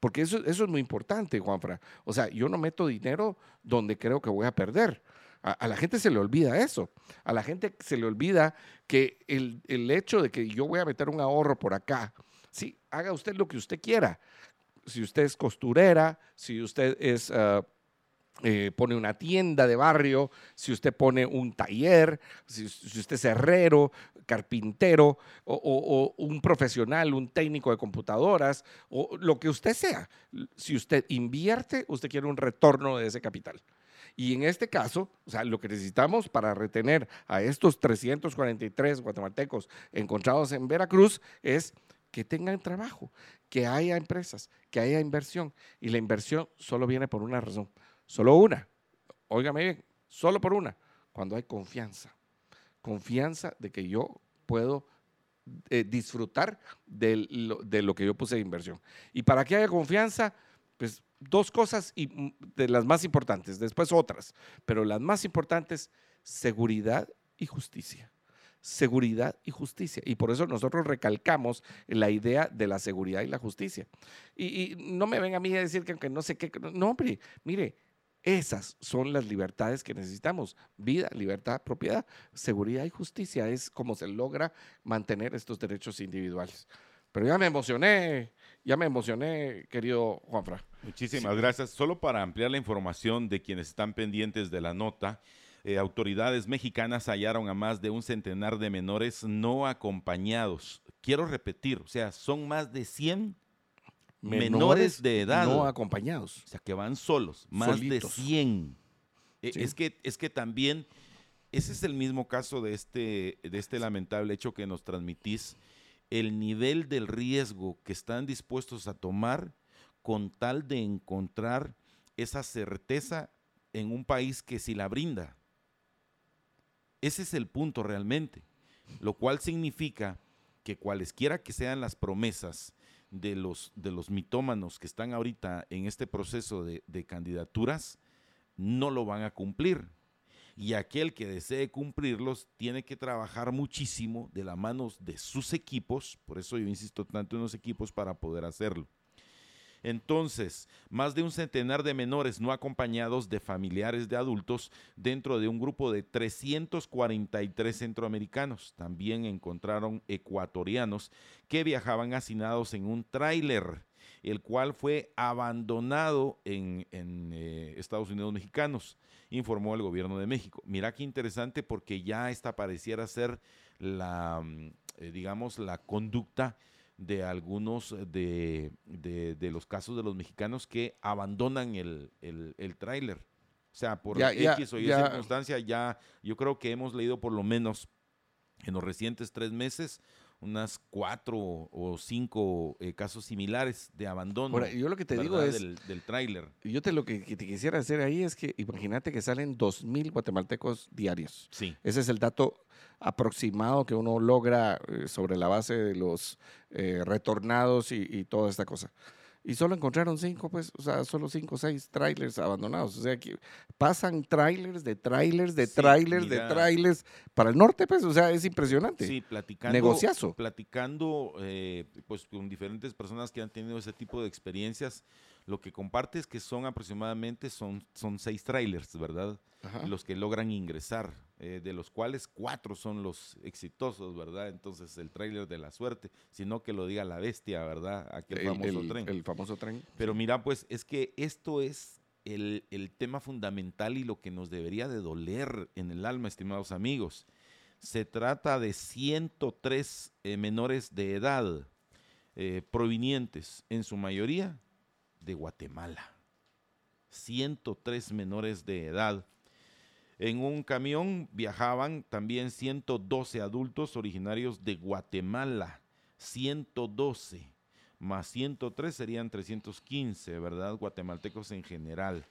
Porque 0.00 0.22
eso, 0.22 0.38
eso 0.44 0.64
es 0.64 0.70
muy 0.70 0.80
importante, 0.80 1.40
Juanfra. 1.40 1.80
O 2.04 2.12
sea, 2.12 2.28
yo 2.28 2.48
no 2.48 2.58
meto 2.58 2.86
dinero 2.86 3.38
donde 3.62 3.96
creo 3.96 4.20
que 4.20 4.30
voy 4.30 4.46
a 4.46 4.54
perder. 4.54 5.02
A, 5.44 5.68
la 5.68 5.76
gente 5.76 5.98
se 5.98 6.10
le 6.10 6.18
olvida 6.18 6.58
eso. 6.58 6.90
A 7.22 7.34
la 7.34 7.42
gente 7.42 7.76
se 7.78 7.98
le 7.98 8.06
olvida 8.06 8.54
que 8.86 9.18
el, 9.28 9.90
hecho 9.90 10.22
de 10.22 10.30
que 10.30 10.48
yo 10.48 10.66
voy 10.66 10.80
a 10.80 10.86
meter 10.86 11.10
un 11.10 11.20
ahorro 11.20 11.58
por 11.58 11.74
acá, 11.74 12.14
sí, 12.50 12.78
haga 12.90 13.12
usted 13.12 13.36
lo 13.36 13.46
que 13.46 13.58
usted 13.58 13.78
quiera. 13.78 14.18
Si 14.86 15.02
usted 15.02 15.22
es 15.22 15.36
costurera, 15.36 16.18
si 16.34 16.62
usted 16.62 16.96
es... 16.98 17.30
Eh, 18.42 18.72
pone 18.74 18.96
una 18.96 19.14
tienda 19.14 19.68
de 19.68 19.76
barrio, 19.76 20.28
si 20.56 20.72
usted 20.72 20.92
pone 20.92 21.24
un 21.24 21.52
taller, 21.52 22.18
si, 22.46 22.64
usted 22.64 23.14
es 23.14 23.24
herrero, 23.24 23.92
carpintero 24.26 25.18
o, 25.44 26.14
un 26.18 26.40
profesional, 26.40 27.14
un 27.14 27.28
técnico 27.28 27.70
de 27.70 27.76
computadoras 27.76 28.64
o 28.88 29.16
lo 29.18 29.38
que 29.38 29.48
usted 29.48 29.72
sea. 29.72 30.10
Si 30.56 30.74
usted 30.74 31.04
invierte, 31.10 31.84
usted 31.86 32.08
quiere 32.08 32.26
un 32.26 32.36
retorno 32.36 32.98
de 32.98 33.06
ese 33.06 33.20
capital. 33.20 33.62
Y 34.16 34.34
en 34.34 34.44
este 34.44 34.68
caso, 34.68 35.10
o 35.24 35.30
sea, 35.30 35.44
lo 35.44 35.58
que 35.58 35.68
necesitamos 35.68 36.28
para 36.28 36.54
retener 36.54 37.08
a 37.26 37.42
estos 37.42 37.80
343 37.80 39.00
guatemaltecos 39.00 39.68
encontrados 39.92 40.52
en 40.52 40.68
Veracruz 40.68 41.20
es 41.42 41.74
que 42.12 42.24
tengan 42.24 42.60
trabajo, 42.60 43.10
que 43.48 43.66
haya 43.66 43.96
empresas, 43.96 44.48
que 44.70 44.78
haya 44.78 45.00
inversión. 45.00 45.52
Y 45.80 45.88
la 45.88 45.98
inversión 45.98 46.48
solo 46.56 46.86
viene 46.86 47.08
por 47.08 47.22
una 47.22 47.40
razón, 47.40 47.68
solo 48.06 48.36
una. 48.36 48.68
Óigame 49.26 49.64
bien, 49.64 49.84
solo 50.06 50.40
por 50.40 50.54
una, 50.54 50.76
cuando 51.10 51.34
hay 51.34 51.42
confianza. 51.42 52.14
Confianza 52.80 53.56
de 53.58 53.72
que 53.72 53.88
yo 53.88 54.20
puedo 54.46 54.86
eh, 55.70 55.82
disfrutar 55.82 56.60
de 56.86 57.26
lo, 57.30 57.56
de 57.64 57.82
lo 57.82 57.96
que 57.96 58.06
yo 58.06 58.14
puse 58.14 58.36
de 58.36 58.42
inversión. 58.42 58.80
Y 59.12 59.22
para 59.22 59.44
que 59.44 59.56
haya 59.56 59.66
confianza, 59.66 60.32
pues 60.76 61.02
dos 61.30 61.50
cosas 61.50 61.92
y 61.94 62.08
mm, 62.08 62.34
de 62.56 62.68
las 62.68 62.84
más 62.84 63.04
importantes, 63.04 63.58
después 63.58 63.92
otras, 63.92 64.34
pero 64.64 64.84
las 64.84 65.00
más 65.00 65.24
importantes, 65.24 65.90
seguridad 66.22 67.08
y 67.36 67.46
justicia. 67.46 68.10
Seguridad 68.60 69.38
y 69.44 69.50
justicia. 69.50 70.02
Y 70.06 70.14
por 70.14 70.30
eso 70.30 70.46
nosotros 70.46 70.86
recalcamos 70.86 71.62
la 71.86 72.08
idea 72.08 72.48
de 72.50 72.66
la 72.66 72.78
seguridad 72.78 73.20
y 73.20 73.26
la 73.26 73.36
justicia. 73.36 73.86
Y, 74.34 74.74
no 74.78 75.06
me 75.06 75.20
venga 75.20 75.36
a 75.36 75.40
mí 75.40 75.54
a 75.54 75.60
decir 75.60 75.84
que 75.84 75.92
aunque 75.92 76.08
no 76.08 76.22
sé 76.22 76.38
qué, 76.38 76.50
no, 76.72 76.88
hombre, 76.90 77.18
mire, 77.44 77.76
esas 78.22 78.78
son 78.80 79.12
las 79.12 79.26
libertades 79.26 79.84
que 79.84 79.92
necesitamos. 79.92 80.56
Vida, 80.78 81.10
libertad, 81.12 81.60
propiedad, 81.62 82.06
seguridad 82.32 82.86
y 82.86 82.90
justicia 82.90 83.46
es 83.48 83.68
como 83.68 83.94
se 83.94 84.08
logra 84.08 84.50
mantener 84.82 85.34
estos 85.34 85.58
derechos 85.58 86.00
individuales. 86.00 86.66
Pero 87.12 87.26
ya 87.26 87.36
me 87.36 87.46
emocioné, 87.46 88.32
ya 88.64 88.76
me 88.76 88.86
emocioné, 88.86 89.66
querido 89.68 90.22
Juanfra. 90.26 90.64
Muchísimas 90.82 91.36
gracias. 91.36 91.70
Solo 91.70 92.00
para 92.00 92.22
ampliar 92.22 92.50
la 92.50 92.56
información 92.56 93.28
de 93.28 93.42
quienes 93.42 93.68
están 93.68 93.92
pendientes 93.92 94.50
de 94.50 94.60
la 94.60 94.72
nota, 94.72 95.20
eh, 95.64 95.78
autoridades 95.78 96.46
mexicanas 96.46 97.06
hallaron 97.06 97.48
a 97.48 97.54
más 97.54 97.80
de 97.80 97.90
un 97.90 98.02
centenar 98.02 98.58
de 98.58 98.70
menores 98.70 99.24
no 99.24 99.66
acompañados. 99.66 100.82
Quiero 101.00 101.26
repetir, 101.26 101.80
o 101.84 101.88
sea, 101.88 102.12
son 102.12 102.48
más 102.48 102.72
de 102.72 102.84
100 102.84 103.36
menores, 104.22 105.02
de 105.02 105.20
edad. 105.20 105.46
No 105.46 105.66
acompañados. 105.66 106.42
O 106.44 106.48
sea, 106.48 106.60
que 106.60 106.72
van 106.72 106.96
solos, 106.96 107.46
más 107.50 107.80
de 107.80 108.00
100. 108.00 108.76
E, 109.42 109.52
es, 109.54 109.74
que, 109.74 110.00
es 110.02 110.16
que 110.16 110.30
también, 110.30 110.86
ese 111.52 111.72
es 111.72 111.82
el 111.82 111.92
mismo 111.92 112.28
caso 112.28 112.62
de 112.62 112.72
este, 112.72 113.38
de 113.42 113.58
este 113.58 113.78
lamentable 113.78 114.32
hecho 114.32 114.54
que 114.54 114.66
nos 114.66 114.82
transmitís 114.82 115.58
el 116.10 116.38
nivel 116.38 116.88
del 116.88 117.06
riesgo 117.06 117.78
que 117.84 117.92
están 117.92 118.26
dispuestos 118.26 118.86
a 118.86 118.94
tomar 118.94 119.52
con 120.02 120.30
tal 120.30 120.68
de 120.68 120.78
encontrar 120.78 121.74
esa 122.16 122.42
certeza 122.42 123.30
en 123.72 123.90
un 123.90 124.04
país 124.04 124.42
que 124.42 124.58
si 124.58 124.74
la 124.74 124.88
brinda. 124.88 125.36
Ese 127.00 127.22
es 127.22 127.34
el 127.34 127.46
punto 127.46 127.82
realmente, 127.82 128.42
lo 129.00 129.14
cual 129.14 129.40
significa 129.40 130.18
que 130.62 130.76
cualesquiera 130.76 131.42
que 131.42 131.52
sean 131.52 131.80
las 131.80 131.96
promesas 131.96 132.74
de 133.10 133.36
los, 133.36 133.72
de 133.76 133.90
los 133.90 134.10
mitómanos 134.10 134.78
que 134.78 134.86
están 134.86 135.12
ahorita 135.12 135.66
en 135.70 135.86
este 135.86 136.06
proceso 136.06 136.64
de, 136.64 136.82
de 136.86 137.04
candidaturas, 137.04 137.98
no 138.56 138.90
lo 138.90 139.04
van 139.04 139.22
a 139.22 139.30
cumplir 139.30 139.88
y 140.56 140.74
aquel 140.74 141.14
que 141.14 141.26
desee 141.26 141.70
cumplirlos 141.70 142.48
tiene 142.56 142.84
que 142.84 142.96
trabajar 142.96 143.52
muchísimo 143.52 144.30
de 144.32 144.44
la 144.44 144.56
mano 144.56 144.88
de 145.00 145.18
sus 145.18 145.52
equipos, 145.52 146.18
por 146.24 146.38
eso 146.38 146.58
yo 146.58 146.68
insisto 146.68 147.04
tanto 147.04 147.36
en 147.36 147.42
los 147.42 147.54
equipos 147.54 147.92
para 147.92 148.14
poder 148.14 148.44
hacerlo. 148.44 148.88
Entonces, 149.84 150.66
más 150.88 151.14
de 151.14 151.22
un 151.22 151.30
centenar 151.30 151.82
de 151.82 151.92
menores 151.92 152.40
no 152.40 152.52
acompañados 152.52 153.28
de 153.28 153.38
familiares 153.38 154.08
de 154.08 154.16
adultos 154.16 154.72
dentro 154.96 155.38
de 155.38 155.46
un 155.46 155.60
grupo 155.60 155.92
de 155.92 156.02
343 156.02 157.76
centroamericanos. 157.76 158.72
También 158.76 159.26
encontraron 159.26 160.02
ecuatorianos 160.08 161.12
que 161.48 161.64
viajaban 161.64 162.14
hacinados 162.14 162.72
en 162.72 162.86
un 162.86 163.04
tráiler, 163.04 163.84
el 164.30 164.40
cual 164.40 164.72
fue 164.72 165.12
abandonado 165.16 166.40
en, 166.44 166.86
eh, 166.92 167.74
Estados 167.76 168.10
Unidos 168.10 168.32
mexicanos 168.32 168.96
informó 169.30 169.74
el 169.74 169.82
gobierno 169.82 170.18
de 170.18 170.26
México. 170.26 170.62
Mira 170.64 170.94
qué 170.94 171.02
interesante 171.02 171.62
porque 171.62 172.02
ya 172.02 172.30
esta 172.30 172.56
pareciera 172.56 173.06
ser 173.06 173.40
la, 173.78 174.40
mm, 174.42 174.72
eh, 174.98 175.10
digamos, 175.12 175.58
la 175.58 175.78
conducta 175.78 176.56
de 176.96 177.24
algunos 177.24 177.94
de, 178.12 178.70
los 179.40 179.66
casos 179.66 179.96
de 179.96 180.02
los 180.02 180.14
mexicanos 180.14 180.66
que 180.66 180.96
abandonan 181.02 181.74
el, 181.74 182.10
el, 182.20 182.76
tráiler. 182.76 183.18
O 183.18 183.76
sea, 183.76 184.00
por 184.00 184.22
X 184.22 184.72
o 184.72 184.78
Y 184.78 184.86
circunstancia, 184.86 185.58
ya 185.58 185.98
yo 186.22 186.36
creo 186.36 186.58
que 186.58 186.70
hemos 186.70 186.94
leído 186.94 187.18
por 187.20 187.32
lo 187.32 187.42
menos 187.42 187.88
en 188.62 188.74
los 188.74 188.84
recientes 188.84 189.32
tres 189.32 189.50
meses 189.50 190.00
unas 190.40 190.78
cuatro 190.90 191.38
o 191.38 191.96
cinco 191.98 192.76
eh, 192.80 192.92
casos 192.94 193.24
similares 193.24 193.90
de 193.94 194.06
abandono. 194.06 194.54
Ahora, 194.54 194.70
yo 194.70 194.88
lo 194.88 194.96
que 194.96 195.04
te 195.04 195.16
digo 195.16 195.40
es... 195.40 195.54
Del, 195.54 195.76
del 195.88 196.02
tráiler. 196.02 196.48
Yo 196.62 196.82
te 196.82 196.92
lo 196.92 197.04
que, 197.04 197.22
que 197.24 197.36
te 197.36 197.46
quisiera 197.46 197.78
hacer 197.78 198.00
ahí 198.00 198.22
es 198.22 198.36
que 198.36 198.54
imagínate 198.58 199.10
que 199.12 199.22
salen 199.22 199.56
2.000 199.56 200.12
guatemaltecos 200.12 200.88
diarios. 200.90 201.48
Sí. 201.50 201.76
Ese 201.82 202.00
es 202.00 202.08
el 202.08 202.18
dato 202.18 202.66
aproximado 203.00 203.86
que 203.86 203.94
uno 203.94 204.20
logra 204.20 204.78
eh, 204.88 205.08
sobre 205.08 205.36
la 205.36 205.48
base 205.48 205.74
de 205.74 205.94
los 205.94 206.38
eh, 206.70 207.02
retornados 207.04 207.92
y, 207.92 208.06
y 208.08 208.24
toda 208.24 208.50
esta 208.50 208.64
cosa. 208.64 208.92
Y 209.46 209.54
solo 209.54 209.74
encontraron 209.74 210.16
cinco, 210.16 210.48
pues, 210.48 210.72
o 210.74 210.80
sea, 210.80 211.04
solo 211.04 211.28
cinco 211.28 211.56
o 211.56 211.58
seis 211.58 211.90
trailers 211.90 212.38
abandonados. 212.38 212.96
O 212.96 213.02
sea, 213.02 213.18
que 213.18 213.36
pasan 213.76 214.24
trailers 214.24 214.82
de 214.82 214.96
trailers 214.96 215.54
de 215.54 215.66
Sí, 215.66 215.74
trailers 215.74 216.28
de 216.30 216.38
trailers 216.38 217.04
para 217.34 217.50
el 217.50 217.56
norte, 217.56 217.86
pues, 217.86 218.02
o 218.04 218.12
sea, 218.14 218.30
es 218.30 218.46
impresionante. 218.46 219.06
Sí, 219.06 219.20
platicando. 219.20 219.74
Negociazo. 219.74 220.32
Platicando 220.32 221.34
eh, 221.40 221.84
pues, 222.06 222.26
con 222.26 222.48
diferentes 222.48 222.94
personas 222.94 223.30
que 223.30 223.42
han 223.42 223.50
tenido 223.50 223.76
ese 223.76 223.92
tipo 223.92 224.22
de 224.22 224.28
experiencias, 224.28 225.04
lo 225.46 225.60
que 225.60 225.72
comparte 225.72 226.18
es 226.18 226.26
que 226.26 226.40
son 226.40 226.64
aproximadamente 226.66 227.50
son, 227.50 227.84
son 227.94 228.18
seis 228.18 228.44
trailers, 228.44 228.98
¿verdad? 228.98 229.38
Ajá. 229.62 229.86
Los 229.86 230.04
que 230.04 230.14
logran 230.16 230.50
ingresar, 230.50 231.12
eh, 231.38 231.60
de 231.62 231.72
los 231.72 231.90
cuales 231.90 232.28
cuatro 232.28 232.74
son 232.74 233.02
los 233.02 233.36
exitosos, 233.42 234.14
¿verdad? 234.16 234.48
Entonces 234.48 234.96
el 234.98 235.10
trailer 235.10 235.46
de 235.48 235.58
la 235.58 235.70
suerte, 235.70 236.10
sino 236.30 236.62
que 236.62 236.72
lo 236.72 236.86
diga 236.86 237.04
la 237.04 237.18
bestia, 237.18 237.64
¿verdad? 237.64 238.08
Aquel 238.14 238.38
el, 238.38 238.46
famoso 238.48 238.80
el- 238.80 238.88
tren. 238.88 239.08
el 239.08 239.22
famoso 239.22 239.56
tren. 239.56 239.82
Pero 239.96 240.14
mira, 240.14 240.42
pues 240.42 240.66
es 240.68 240.84
que 240.84 241.12
esto 241.16 241.60
es 241.62 242.00
el, 242.24 242.64
el 242.70 242.90
tema 242.90 243.20
fundamental 243.20 243.96
y 243.98 244.04
lo 244.04 244.20
que 244.20 244.30
nos 244.30 244.48
debería 244.50 244.88
de 244.88 245.00
doler 245.02 245.68
en 245.74 245.90
el 245.90 246.06
alma, 246.06 246.28
estimados 246.28 246.72
amigos. 246.72 247.26
Se 247.80 248.06
trata 248.06 248.58
de 248.58 248.72
103 248.72 250.12
eh, 250.24 250.36
menores 250.36 250.94
de 250.94 251.14
edad 251.14 251.66
eh, 252.36 252.62
provenientes, 252.70 253.64
en 253.68 253.84
su 253.84 253.96
mayoría, 253.96 254.58
de 255.24 255.34
Guatemala. 255.34 256.12
103 257.10 258.12
menores 258.12 258.64
de 258.64 258.86
edad. 258.86 259.24
En 260.18 260.38
un 260.38 260.62
camión 260.62 261.28
viajaban 261.32 262.04
también 262.08 262.50
112 262.50 263.40
adultos 263.40 263.96
originarios 263.96 264.64
de 264.64 264.76
Guatemala. 264.76 265.80
112 266.18 267.54
más 268.04 268.26
103 268.28 268.94
serían 268.94 269.30
315, 269.30 270.38
¿verdad? 270.38 270.76
Guatemaltecos 270.76 271.50
en 271.50 271.62
general. 271.62 272.26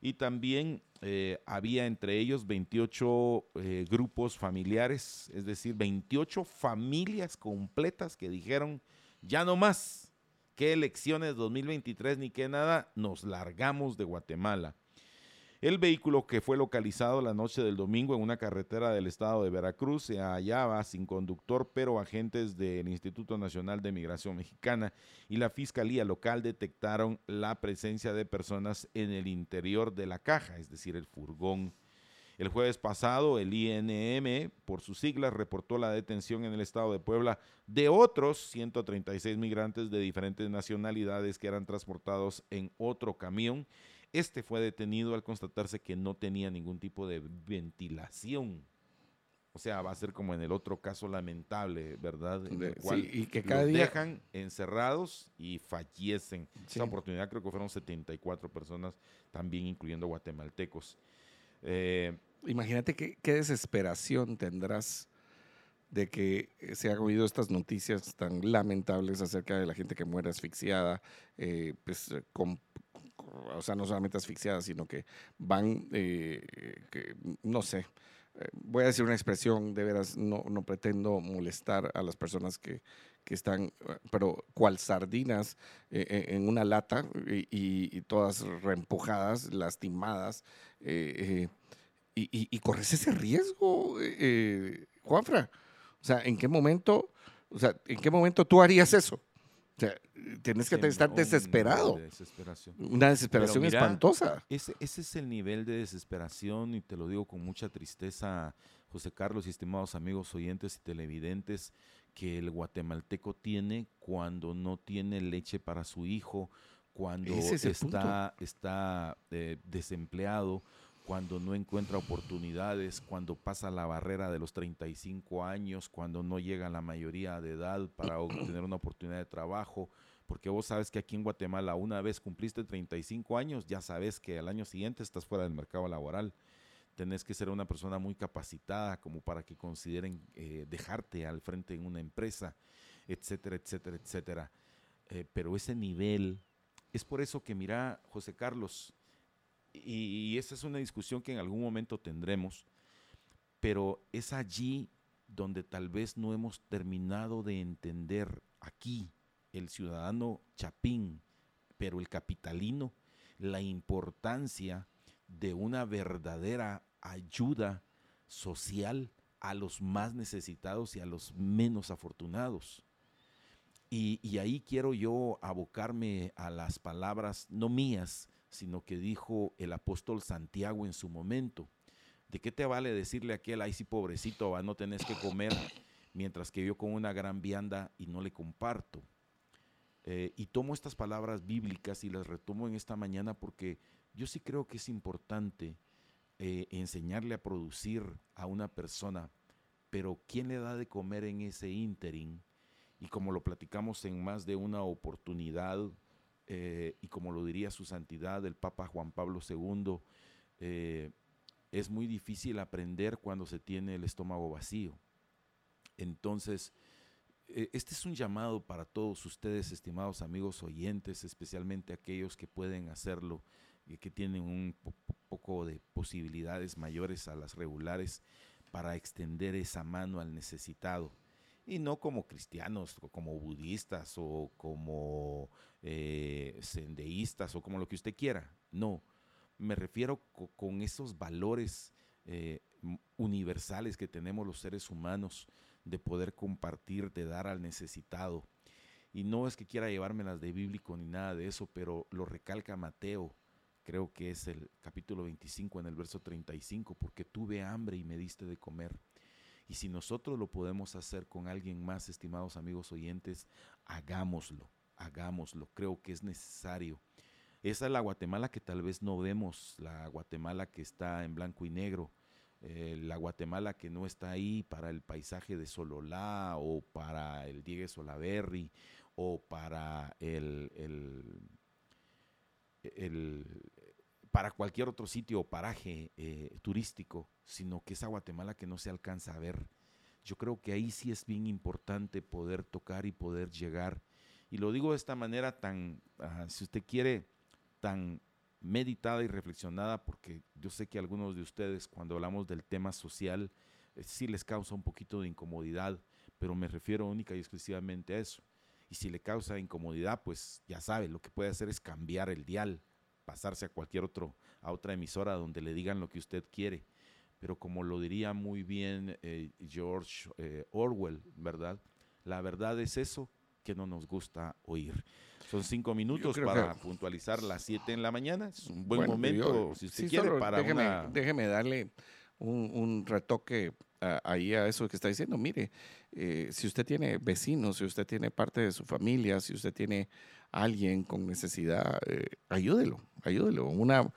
Y 0.00 0.14
también 0.14 0.82
eh, 1.00 1.38
había 1.46 1.86
entre 1.86 2.18
ellos 2.18 2.46
28 2.46 3.44
eh, 3.54 3.86
grupos 3.88 4.36
familiares, 4.36 5.30
es 5.32 5.46
decir, 5.46 5.74
28 5.74 6.44
familias 6.44 7.36
completas 7.36 8.16
que 8.16 8.28
dijeron, 8.28 8.82
ya 9.22 9.44
no 9.44 9.56
más, 9.56 10.03
qué 10.54 10.72
elecciones 10.72 11.36
2023 11.36 12.18
ni 12.18 12.30
qué 12.30 12.48
nada, 12.48 12.90
nos 12.94 13.24
largamos 13.24 13.96
de 13.96 14.04
Guatemala. 14.04 14.76
El 15.64 15.78
vehículo 15.78 16.26
que 16.26 16.42
fue 16.42 16.58
localizado 16.58 17.22
la 17.22 17.32
noche 17.32 17.62
del 17.62 17.76
domingo 17.76 18.14
en 18.14 18.20
una 18.20 18.36
carretera 18.36 18.92
del 18.92 19.06
estado 19.06 19.44
de 19.44 19.48
Veracruz 19.48 20.02
se 20.02 20.18
hallaba 20.18 20.84
sin 20.84 21.06
conductor, 21.06 21.70
pero 21.72 21.98
agentes 21.98 22.58
del 22.58 22.86
Instituto 22.88 23.38
Nacional 23.38 23.80
de 23.80 23.90
Migración 23.90 24.36
Mexicana 24.36 24.92
y 25.26 25.38
la 25.38 25.48
Fiscalía 25.48 26.04
local 26.04 26.42
detectaron 26.42 27.18
la 27.26 27.62
presencia 27.62 28.12
de 28.12 28.26
personas 28.26 28.90
en 28.92 29.10
el 29.10 29.26
interior 29.26 29.94
de 29.94 30.04
la 30.04 30.18
caja, 30.18 30.58
es 30.58 30.68
decir, 30.68 30.96
el 30.96 31.06
furgón. 31.06 31.72
El 32.36 32.48
jueves 32.48 32.78
pasado, 32.78 33.38
el 33.38 33.54
INM, 33.54 34.50
por 34.64 34.80
sus 34.80 34.98
siglas, 34.98 35.32
reportó 35.32 35.78
la 35.78 35.90
detención 35.92 36.44
en 36.44 36.52
el 36.52 36.60
estado 36.60 36.90
de 36.92 36.98
Puebla 36.98 37.38
de 37.66 37.88
otros 37.88 38.38
136 38.50 39.36
migrantes 39.38 39.90
de 39.90 40.00
diferentes 40.00 40.50
nacionalidades 40.50 41.38
que 41.38 41.46
eran 41.46 41.64
transportados 41.64 42.42
en 42.50 42.72
otro 42.76 43.14
camión. 43.16 43.66
Este 44.12 44.42
fue 44.42 44.60
detenido 44.60 45.14
al 45.14 45.22
constatarse 45.22 45.80
que 45.80 45.94
no 45.96 46.14
tenía 46.14 46.50
ningún 46.50 46.78
tipo 46.78 47.06
de 47.06 47.20
ventilación. 47.46 48.64
O 49.52 49.58
sea, 49.60 49.82
va 49.82 49.92
a 49.92 49.94
ser 49.94 50.12
como 50.12 50.34
en 50.34 50.42
el 50.42 50.50
otro 50.50 50.80
caso 50.80 51.06
lamentable, 51.06 51.96
¿verdad? 51.96 52.44
En 52.48 52.58
De- 52.58 52.68
el 52.68 52.74
cual 52.74 53.00
sí, 53.02 53.10
y 53.12 53.26
que 53.26 53.40
los 53.40 53.48
cada 53.48 53.64
día- 53.64 53.78
dejan 53.78 54.20
encerrados 54.32 55.30
y 55.38 55.60
fallecen. 55.60 56.48
Sí. 56.66 56.80
Esa 56.80 56.84
oportunidad 56.84 57.28
creo 57.28 57.40
que 57.42 57.50
fueron 57.50 57.68
74 57.70 58.48
personas, 58.48 58.98
también 59.30 59.66
incluyendo 59.66 60.08
guatemaltecos. 60.08 60.98
Eh, 61.64 62.16
Imagínate 62.46 62.94
qué, 62.94 63.16
desesperación 63.22 64.36
tendrás 64.36 65.08
de 65.88 66.10
que 66.10 66.50
se 66.74 66.90
han 66.90 66.98
oído 66.98 67.24
estas 67.24 67.50
noticias 67.50 68.14
tan 68.16 68.52
lamentables 68.52 69.22
acerca 69.22 69.58
de 69.58 69.64
la 69.64 69.72
gente 69.72 69.94
que 69.94 70.04
muere 70.04 70.28
asfixiada, 70.28 71.00
eh, 71.38 71.74
pues, 71.84 72.14
o 72.34 73.62
sea, 73.62 73.74
no 73.74 73.86
solamente 73.86 74.18
asfixiada, 74.18 74.60
sino 74.60 74.86
que 74.86 75.06
van, 75.38 75.88
eh, 75.92 76.44
no 77.42 77.62
sé, 77.62 77.86
voy 78.52 78.82
a 78.82 78.88
decir 78.88 79.04
una 79.04 79.14
expresión, 79.14 79.74
de 79.74 79.84
veras, 79.84 80.18
no, 80.18 80.44
no 80.50 80.62
pretendo 80.64 81.20
molestar 81.20 81.90
a 81.94 82.02
las 82.02 82.16
personas 82.16 82.58
que, 82.58 82.82
que 83.24 83.34
están, 83.34 83.64
eh, 83.64 83.72
pero 84.10 84.44
cual 84.54 84.78
sardinas 84.78 85.56
eh, 85.90 86.06
eh, 86.08 86.24
en 86.34 86.48
una 86.48 86.64
lata 86.64 87.04
y, 87.50 88.00
todas 88.02 88.40
reempujadas, 88.62 89.52
lastimadas. 89.52 90.44
eh, 90.80 91.48
y, 92.16 92.22
y- 92.30 92.48
y 92.48 92.58
corres 92.60 92.92
ese 92.92 93.10
riesgo, 93.10 93.96
Juanfra. 95.02 95.50
O 96.00 96.04
sea, 96.04 96.20
¿en 96.20 96.36
qué 96.36 96.46
momento, 96.46 97.10
o 97.50 97.58
sea, 97.58 97.74
en 97.86 97.98
qué 97.98 98.10
momento 98.10 98.44
tú 98.44 98.62
harías 98.62 98.92
eso? 98.94 99.16
O 99.76 99.80
sea, 99.80 99.92
tienes 100.42 100.68
que 100.70 100.76
estar 100.86 101.12
desesperado. 101.12 101.96
desesperación. 101.96 102.76
Una 102.78 103.08
desesperación 103.08 103.62
mira, 103.64 103.80
espantosa. 103.80 104.44
Ese, 104.48 104.76
ese 104.78 105.00
es 105.00 105.16
el 105.16 105.28
nivel 105.28 105.64
de 105.64 105.78
desesperación 105.78 106.74
y 106.74 106.80
te 106.80 106.96
lo 106.96 107.08
digo 107.08 107.24
con 107.24 107.40
mucha 107.40 107.68
tristeza, 107.68 108.54
José 108.92 109.10
Carlos 109.10 109.48
y 109.48 109.50
estimados 109.50 109.96
amigos 109.96 110.32
oyentes 110.34 110.76
y 110.76 110.78
televidentes, 110.78 111.72
que 112.14 112.38
el 112.38 112.50
guatemalteco 112.50 113.34
tiene 113.34 113.86
cuando 113.98 114.54
no 114.54 114.76
tiene 114.76 115.20
leche 115.20 115.58
para 115.58 115.84
su 115.84 116.06
hijo, 116.06 116.50
cuando 116.92 117.34
es 117.34 117.64
está 117.64 119.16
eh, 119.30 119.58
desempleado, 119.64 120.62
cuando 121.04 121.38
no 121.38 121.54
encuentra 121.54 121.98
oportunidades, 121.98 123.00
cuando 123.00 123.34
pasa 123.34 123.70
la 123.70 123.84
barrera 123.84 124.30
de 124.30 124.38
los 124.38 124.52
35 124.54 125.44
años, 125.44 125.88
cuando 125.88 126.22
no 126.22 126.38
llega 126.38 126.68
a 126.68 126.70
la 126.70 126.80
mayoría 126.80 127.40
de 127.42 127.52
edad 127.52 127.88
para 127.94 128.20
obtener 128.20 128.62
una 128.62 128.76
oportunidad 128.76 129.18
de 129.18 129.26
trabajo, 129.26 129.90
porque 130.26 130.48
vos 130.48 130.66
sabes 130.66 130.90
que 130.90 130.98
aquí 130.98 131.16
en 131.16 131.22
Guatemala 131.22 131.74
una 131.74 132.00
vez 132.00 132.20
cumpliste 132.20 132.64
35 132.64 133.36
años, 133.36 133.66
ya 133.66 133.82
sabes 133.82 134.18
que 134.18 134.38
al 134.38 134.48
año 134.48 134.64
siguiente 134.64 135.02
estás 135.02 135.26
fuera 135.26 135.44
del 135.44 135.52
mercado 135.52 135.88
laboral. 135.88 136.32
Tenés 136.94 137.24
que 137.24 137.34
ser 137.34 137.48
una 137.48 137.66
persona 137.66 137.98
muy 137.98 138.14
capacitada 138.14 139.00
como 139.00 139.20
para 139.20 139.42
que 139.44 139.56
consideren 139.56 140.20
eh, 140.34 140.66
dejarte 140.68 141.26
al 141.26 141.40
frente 141.40 141.74
en 141.74 141.86
una 141.86 142.00
empresa, 142.00 142.56
etcétera, 143.06 143.56
etcétera, 143.56 143.96
etcétera. 143.96 144.50
Eh, 145.10 145.24
pero 145.32 145.56
ese 145.56 145.74
nivel, 145.74 146.38
es 146.92 147.04
por 147.04 147.20
eso 147.20 147.42
que 147.42 147.54
mira, 147.54 148.00
José 148.08 148.34
Carlos, 148.34 148.92
y, 149.72 150.32
y 150.32 150.38
esa 150.38 150.54
es 150.54 150.62
una 150.62 150.78
discusión 150.78 151.20
que 151.20 151.32
en 151.32 151.38
algún 151.38 151.60
momento 151.60 151.98
tendremos, 151.98 152.66
pero 153.60 154.00
es 154.12 154.32
allí 154.32 154.88
donde 155.26 155.64
tal 155.64 155.88
vez 155.88 156.16
no 156.16 156.32
hemos 156.32 156.60
terminado 156.68 157.42
de 157.42 157.60
entender 157.60 158.42
aquí, 158.60 159.10
el 159.52 159.68
ciudadano 159.68 160.40
chapín, 160.56 161.20
pero 161.76 162.00
el 162.00 162.08
capitalino, 162.08 162.92
la 163.38 163.60
importancia 163.60 164.86
de 165.38 165.54
una 165.54 165.84
verdadera 165.84 166.82
ayuda 167.00 167.82
social 168.26 169.10
a 169.40 169.54
los 169.54 169.82
más 169.82 170.14
necesitados 170.14 170.96
y 170.96 171.00
a 171.00 171.06
los 171.06 171.34
menos 171.34 171.90
afortunados. 171.90 172.84
Y, 173.90 174.38
ahí 174.38 174.60
quiero 174.60 174.92
yo 174.92 175.38
abocarme 175.40 176.32
a 176.34 176.50
las 176.50 176.80
palabras, 176.80 177.46
no 177.48 177.68
mías, 177.68 178.28
sino 178.48 178.84
que 178.84 178.96
dijo 178.96 179.54
el 179.56 179.72
apóstol 179.72 180.20
Santiago 180.20 180.84
en 180.84 180.92
su 180.92 181.08
momento. 181.08 181.68
¿De 182.28 182.40
qué 182.40 182.50
te 182.50 182.66
vale 182.66 182.92
decirle 182.92 183.34
a 183.34 183.36
aquel, 183.36 183.62
ay 183.62 183.72
sí 183.72 183.84
pobrecito, 183.84 184.60
no 184.62 184.74
tenés 184.74 185.04
que 185.04 185.14
comer, 185.14 185.52
mientras 186.12 186.50
que 186.50 186.64
yo 186.64 186.76
con 186.76 186.92
una 186.92 187.12
gran 187.12 187.40
vianda 187.40 187.92
y 187.96 188.06
no 188.08 188.20
le 188.20 188.32
comparto? 188.32 189.00
Eh, 190.02 190.32
y 190.36 190.46
tomo 190.46 190.74
estas 190.74 190.96
palabras 190.96 191.46
bíblicas 191.46 192.02
y 192.02 192.10
las 192.10 192.26
retomo 192.26 192.66
en 192.66 192.74
esta 192.74 192.96
mañana 192.96 193.34
porque 193.34 193.78
yo 194.14 194.26
sí 194.26 194.40
creo 194.40 194.66
que 194.66 194.78
es 194.78 194.88
importante 194.88 195.76
eh, 196.38 196.66
enseñarle 196.70 197.34
a 197.34 197.42
producir 197.42 198.02
a 198.34 198.46
una 198.46 198.68
persona, 198.68 199.30
pero 199.90 200.20
¿quién 200.26 200.48
le 200.48 200.58
da 200.58 200.76
de 200.76 200.88
comer 200.88 201.24
en 201.24 201.42
ese 201.42 201.70
ínterin? 201.70 202.42
Y 203.00 203.08
como 203.08 203.32
lo 203.32 203.42
platicamos 203.42 204.04
en 204.04 204.22
más 204.22 204.46
de 204.46 204.56
una 204.56 204.82
oportunidad, 204.82 205.78
eh, 206.46 206.96
y 207.00 207.08
como 207.08 207.32
lo 207.32 207.44
diría 207.44 207.70
su 207.70 207.84
santidad 207.84 208.44
el 208.44 208.54
Papa 208.54 208.86
Juan 208.86 209.12
Pablo 209.12 209.40
II, 209.46 209.98
eh, 210.60 211.10
es 211.72 211.90
muy 211.90 212.06
difícil 212.06 212.58
aprender 212.58 213.18
cuando 213.18 213.46
se 213.46 213.58
tiene 213.58 213.94
el 213.94 214.04
estómago 214.04 214.50
vacío. 214.50 214.98
Entonces, 215.96 216.72
eh, 217.48 217.70
este 217.72 217.94
es 217.94 218.04
un 218.04 218.14
llamado 218.14 218.60
para 218.60 218.84
todos 218.84 219.24
ustedes, 219.26 219.72
estimados 219.72 220.22
amigos 220.22 220.62
oyentes, 220.62 221.24
especialmente 221.24 221.92
aquellos 221.92 222.36
que 222.36 222.46
pueden 222.46 222.88
hacerlo 222.88 223.42
y 223.86 223.98
que 223.98 224.10
tienen 224.10 224.42
un 224.42 224.76
poco 225.28 225.64
de 225.64 225.80
posibilidades 225.92 226.78
mayores 226.78 227.28
a 227.28 227.34
las 227.34 227.54
regulares 227.54 228.22
para 228.70 228.96
extender 228.96 229.54
esa 229.54 229.84
mano 229.84 230.20
al 230.20 230.34
necesitado. 230.34 231.12
Y 231.66 231.78
no 231.78 231.98
como 231.98 232.26
cristianos, 232.26 232.96
como 233.10 233.38
budistas, 233.38 234.14
o 234.16 234.50
como 234.56 235.48
eh, 235.82 236.58
sendeístas, 236.60 237.54
o 237.54 237.62
como 237.62 237.78
lo 237.78 237.88
que 237.88 237.96
usted 237.96 238.14
quiera. 238.14 238.50
No, 238.70 239.02
me 239.58 239.74
refiero 239.74 240.20
con 240.56 240.82
esos 240.82 241.16
valores 241.16 241.94
eh, 242.26 242.60
universales 243.16 243.96
que 243.96 244.08
tenemos 244.08 244.46
los 244.46 244.58
seres 244.58 244.90
humanos 244.90 245.46
de 245.84 245.98
poder 245.98 246.34
compartir, 246.34 247.12
de 247.12 247.24
dar 247.24 247.46
al 247.46 247.62
necesitado. 247.62 248.44
Y 249.12 249.24
no 249.24 249.46
es 249.46 249.56
que 249.56 249.66
quiera 249.66 249.88
llevármelas 249.88 250.40
de 250.40 250.52
bíblico 250.52 250.96
ni 250.96 251.06
nada 251.06 251.34
de 251.34 251.46
eso, 251.46 251.66
pero 251.72 252.06
lo 252.10 252.24
recalca 252.24 252.76
Mateo, 252.76 253.34
creo 253.84 254.12
que 254.12 254.30
es 254.30 254.48
el 254.48 254.70
capítulo 254.80 255.24
25 255.24 255.80
en 255.80 255.86
el 255.86 255.94
verso 255.94 256.20
35, 256.20 256.94
porque 256.94 257.24
tuve 257.24 257.62
hambre 257.62 257.96
y 257.96 258.04
me 258.04 258.16
diste 258.16 258.46
de 258.46 258.56
comer. 258.56 258.98
Y 259.68 259.74
si 259.74 259.88
nosotros 259.88 260.38
lo 260.38 260.46
podemos 260.48 260.94
hacer 260.96 261.26
con 261.26 261.48
alguien 261.48 261.82
más, 261.82 262.08
estimados 262.08 262.56
amigos 262.56 262.92
oyentes, 262.92 263.46
hagámoslo, 263.84 264.70
hagámoslo. 264.96 265.68
Creo 265.74 266.00
que 266.02 266.12
es 266.12 266.22
necesario. 266.22 267.00
Esa 267.62 267.86
es 267.86 267.92
la 267.92 268.00
Guatemala 268.00 268.50
que 268.50 268.60
tal 268.60 268.82
vez 268.82 269.02
no 269.02 269.16
vemos, 269.18 269.76
la 269.78 270.06
Guatemala 270.08 270.70
que 270.70 270.82
está 270.82 271.24
en 271.24 271.34
blanco 271.34 271.64
y 271.64 271.70
negro, 271.70 272.10
eh, 272.60 272.96
la 273.00 273.16
Guatemala 273.16 273.74
que 273.74 273.88
no 273.88 274.04
está 274.04 274.30
ahí 274.30 274.62
para 274.62 274.90
el 274.90 275.00
paisaje 275.00 275.56
de 275.56 275.66
Sololá 275.66 276.56
o 276.58 276.82
para 276.82 277.46
el 277.46 277.62
Diego 277.62 277.88
Solaberry 277.88 278.70
o 279.16 279.40
para 279.40 280.16
el, 280.20 280.70
el, 282.82 283.72
para 284.34 284.50
cualquier 284.50 284.88
otro 284.88 285.06
sitio 285.06 285.38
o 285.38 285.44
paraje 285.44 286.10
eh, 286.16 286.58
turístico, 286.60 287.28
sino 287.44 287.84
que 287.84 287.92
esa 287.92 288.08
Guatemala 288.08 288.54
que 288.54 288.66
no 288.66 288.78
se 288.78 288.90
alcanza 288.90 289.32
a 289.32 289.38
ver. 289.38 289.68
Yo 290.24 290.34
creo 290.34 290.60
que 290.60 290.72
ahí 290.72 290.90
sí 290.90 291.12
es 291.12 291.24
bien 291.24 291.46
importante 291.46 292.20
poder 292.20 292.64
tocar 292.64 293.06
y 293.06 293.12
poder 293.12 293.52
llegar. 293.52 294.02
Y 294.50 294.58
lo 294.58 294.72
digo 294.72 294.90
de 294.90 294.96
esta 294.96 295.14
manera 295.14 295.60
tan, 295.60 296.02
si 296.48 296.64
usted 296.64 296.82
quiere, 296.84 297.28
tan 297.78 298.20
meditada 298.60 299.22
y 299.22 299.28
reflexionada, 299.28 300.04
porque 300.04 300.42
yo 300.56 300.68
sé 300.68 300.88
que 300.88 300.98
algunos 300.98 301.36
de 301.36 301.42
ustedes 301.42 301.86
cuando 301.86 302.16
hablamos 302.16 302.48
del 302.48 302.64
tema 302.64 302.90
social 302.90 303.52
eh, 303.94 304.02
sí 304.02 304.26
les 304.26 304.42
causa 304.42 304.74
un 304.74 304.82
poquito 304.82 305.20
de 305.20 305.28
incomodidad, 305.28 306.00
pero 306.40 306.56
me 306.56 306.66
refiero 306.66 307.06
única 307.06 307.36
y 307.36 307.38
exclusivamente 307.38 308.14
a 308.14 308.18
eso. 308.18 308.42
Y 308.90 308.96
si 308.96 309.10
le 309.10 309.20
causa 309.20 309.60
incomodidad, 309.60 310.24
pues 310.24 310.60
ya 310.66 310.80
sabe, 310.80 311.06
lo 311.06 311.20
que 311.20 311.30
puede 311.30 311.50
hacer 311.50 311.68
es 311.68 311.80
cambiar 311.80 312.30
el 312.30 312.44
dial, 312.44 312.82
pasarse 313.24 313.66
a 313.66 313.68
cualquier 313.68 314.04
otro, 314.04 314.34
a 314.60 314.72
otra 314.72 314.92
emisora 314.92 315.34
donde 315.34 315.60
le 315.60 315.74
digan 315.74 316.00
lo 316.00 316.08
que 316.08 316.18
usted 316.18 316.44
quiere. 316.50 316.84
Pero 317.38 317.58
como 317.58 317.82
lo 317.82 318.00
diría 318.00 318.32
muy 318.32 318.62
bien 318.62 319.18
eh, 319.22 319.50
George 319.66 320.30
eh, 320.38 320.64
Orwell, 320.70 321.20
¿verdad? 321.36 321.78
La 322.24 322.40
verdad 322.40 322.80
es 322.80 322.96
eso 322.96 323.28
que 323.62 323.74
no 323.74 323.86
nos 323.86 324.06
gusta 324.06 324.56
oír. 324.62 325.04
Son 325.50 325.62
cinco 325.62 325.94
minutos 325.94 326.38
para 326.38 326.74
puntualizar 326.74 327.42
las 327.42 327.62
siete 327.62 327.92
en 327.92 328.02
la 328.02 328.10
mañana. 328.10 328.48
Es 328.48 328.66
un 328.66 328.86
buen 328.86 329.06
momento, 329.06 329.74
si 329.74 329.86
usted 329.86 330.08
quiere, 330.08 330.38
para 330.38 330.58
déjeme, 330.58 331.08
déjeme 331.12 331.46
darle 331.46 331.90
un, 332.38 333.04
retoque 333.06 333.72
ahí 334.24 334.54
a 334.54 334.66
eso 334.66 334.88
que 334.88 334.96
está 334.96 335.08
diciendo. 335.08 335.36
Mire, 335.38 335.70
eh, 336.12 336.48
si 336.52 336.66
usted 336.66 336.84
tiene 336.84 337.18
vecinos, 337.18 337.78
si 337.78 337.84
usted 337.84 338.06
tiene 338.06 338.30
parte 338.30 338.60
de 338.60 338.72
su 338.72 338.84
familia, 338.84 339.40
si 339.40 339.54
usted 339.54 339.72
tiene 339.72 340.08
alguien 340.52 341.02
con 341.02 341.26
necesidad, 341.26 342.00
eh, 342.06 342.26
ayúdelo, 342.48 343.00
ayúdelo. 343.22 343.66
Una, 343.66 344.12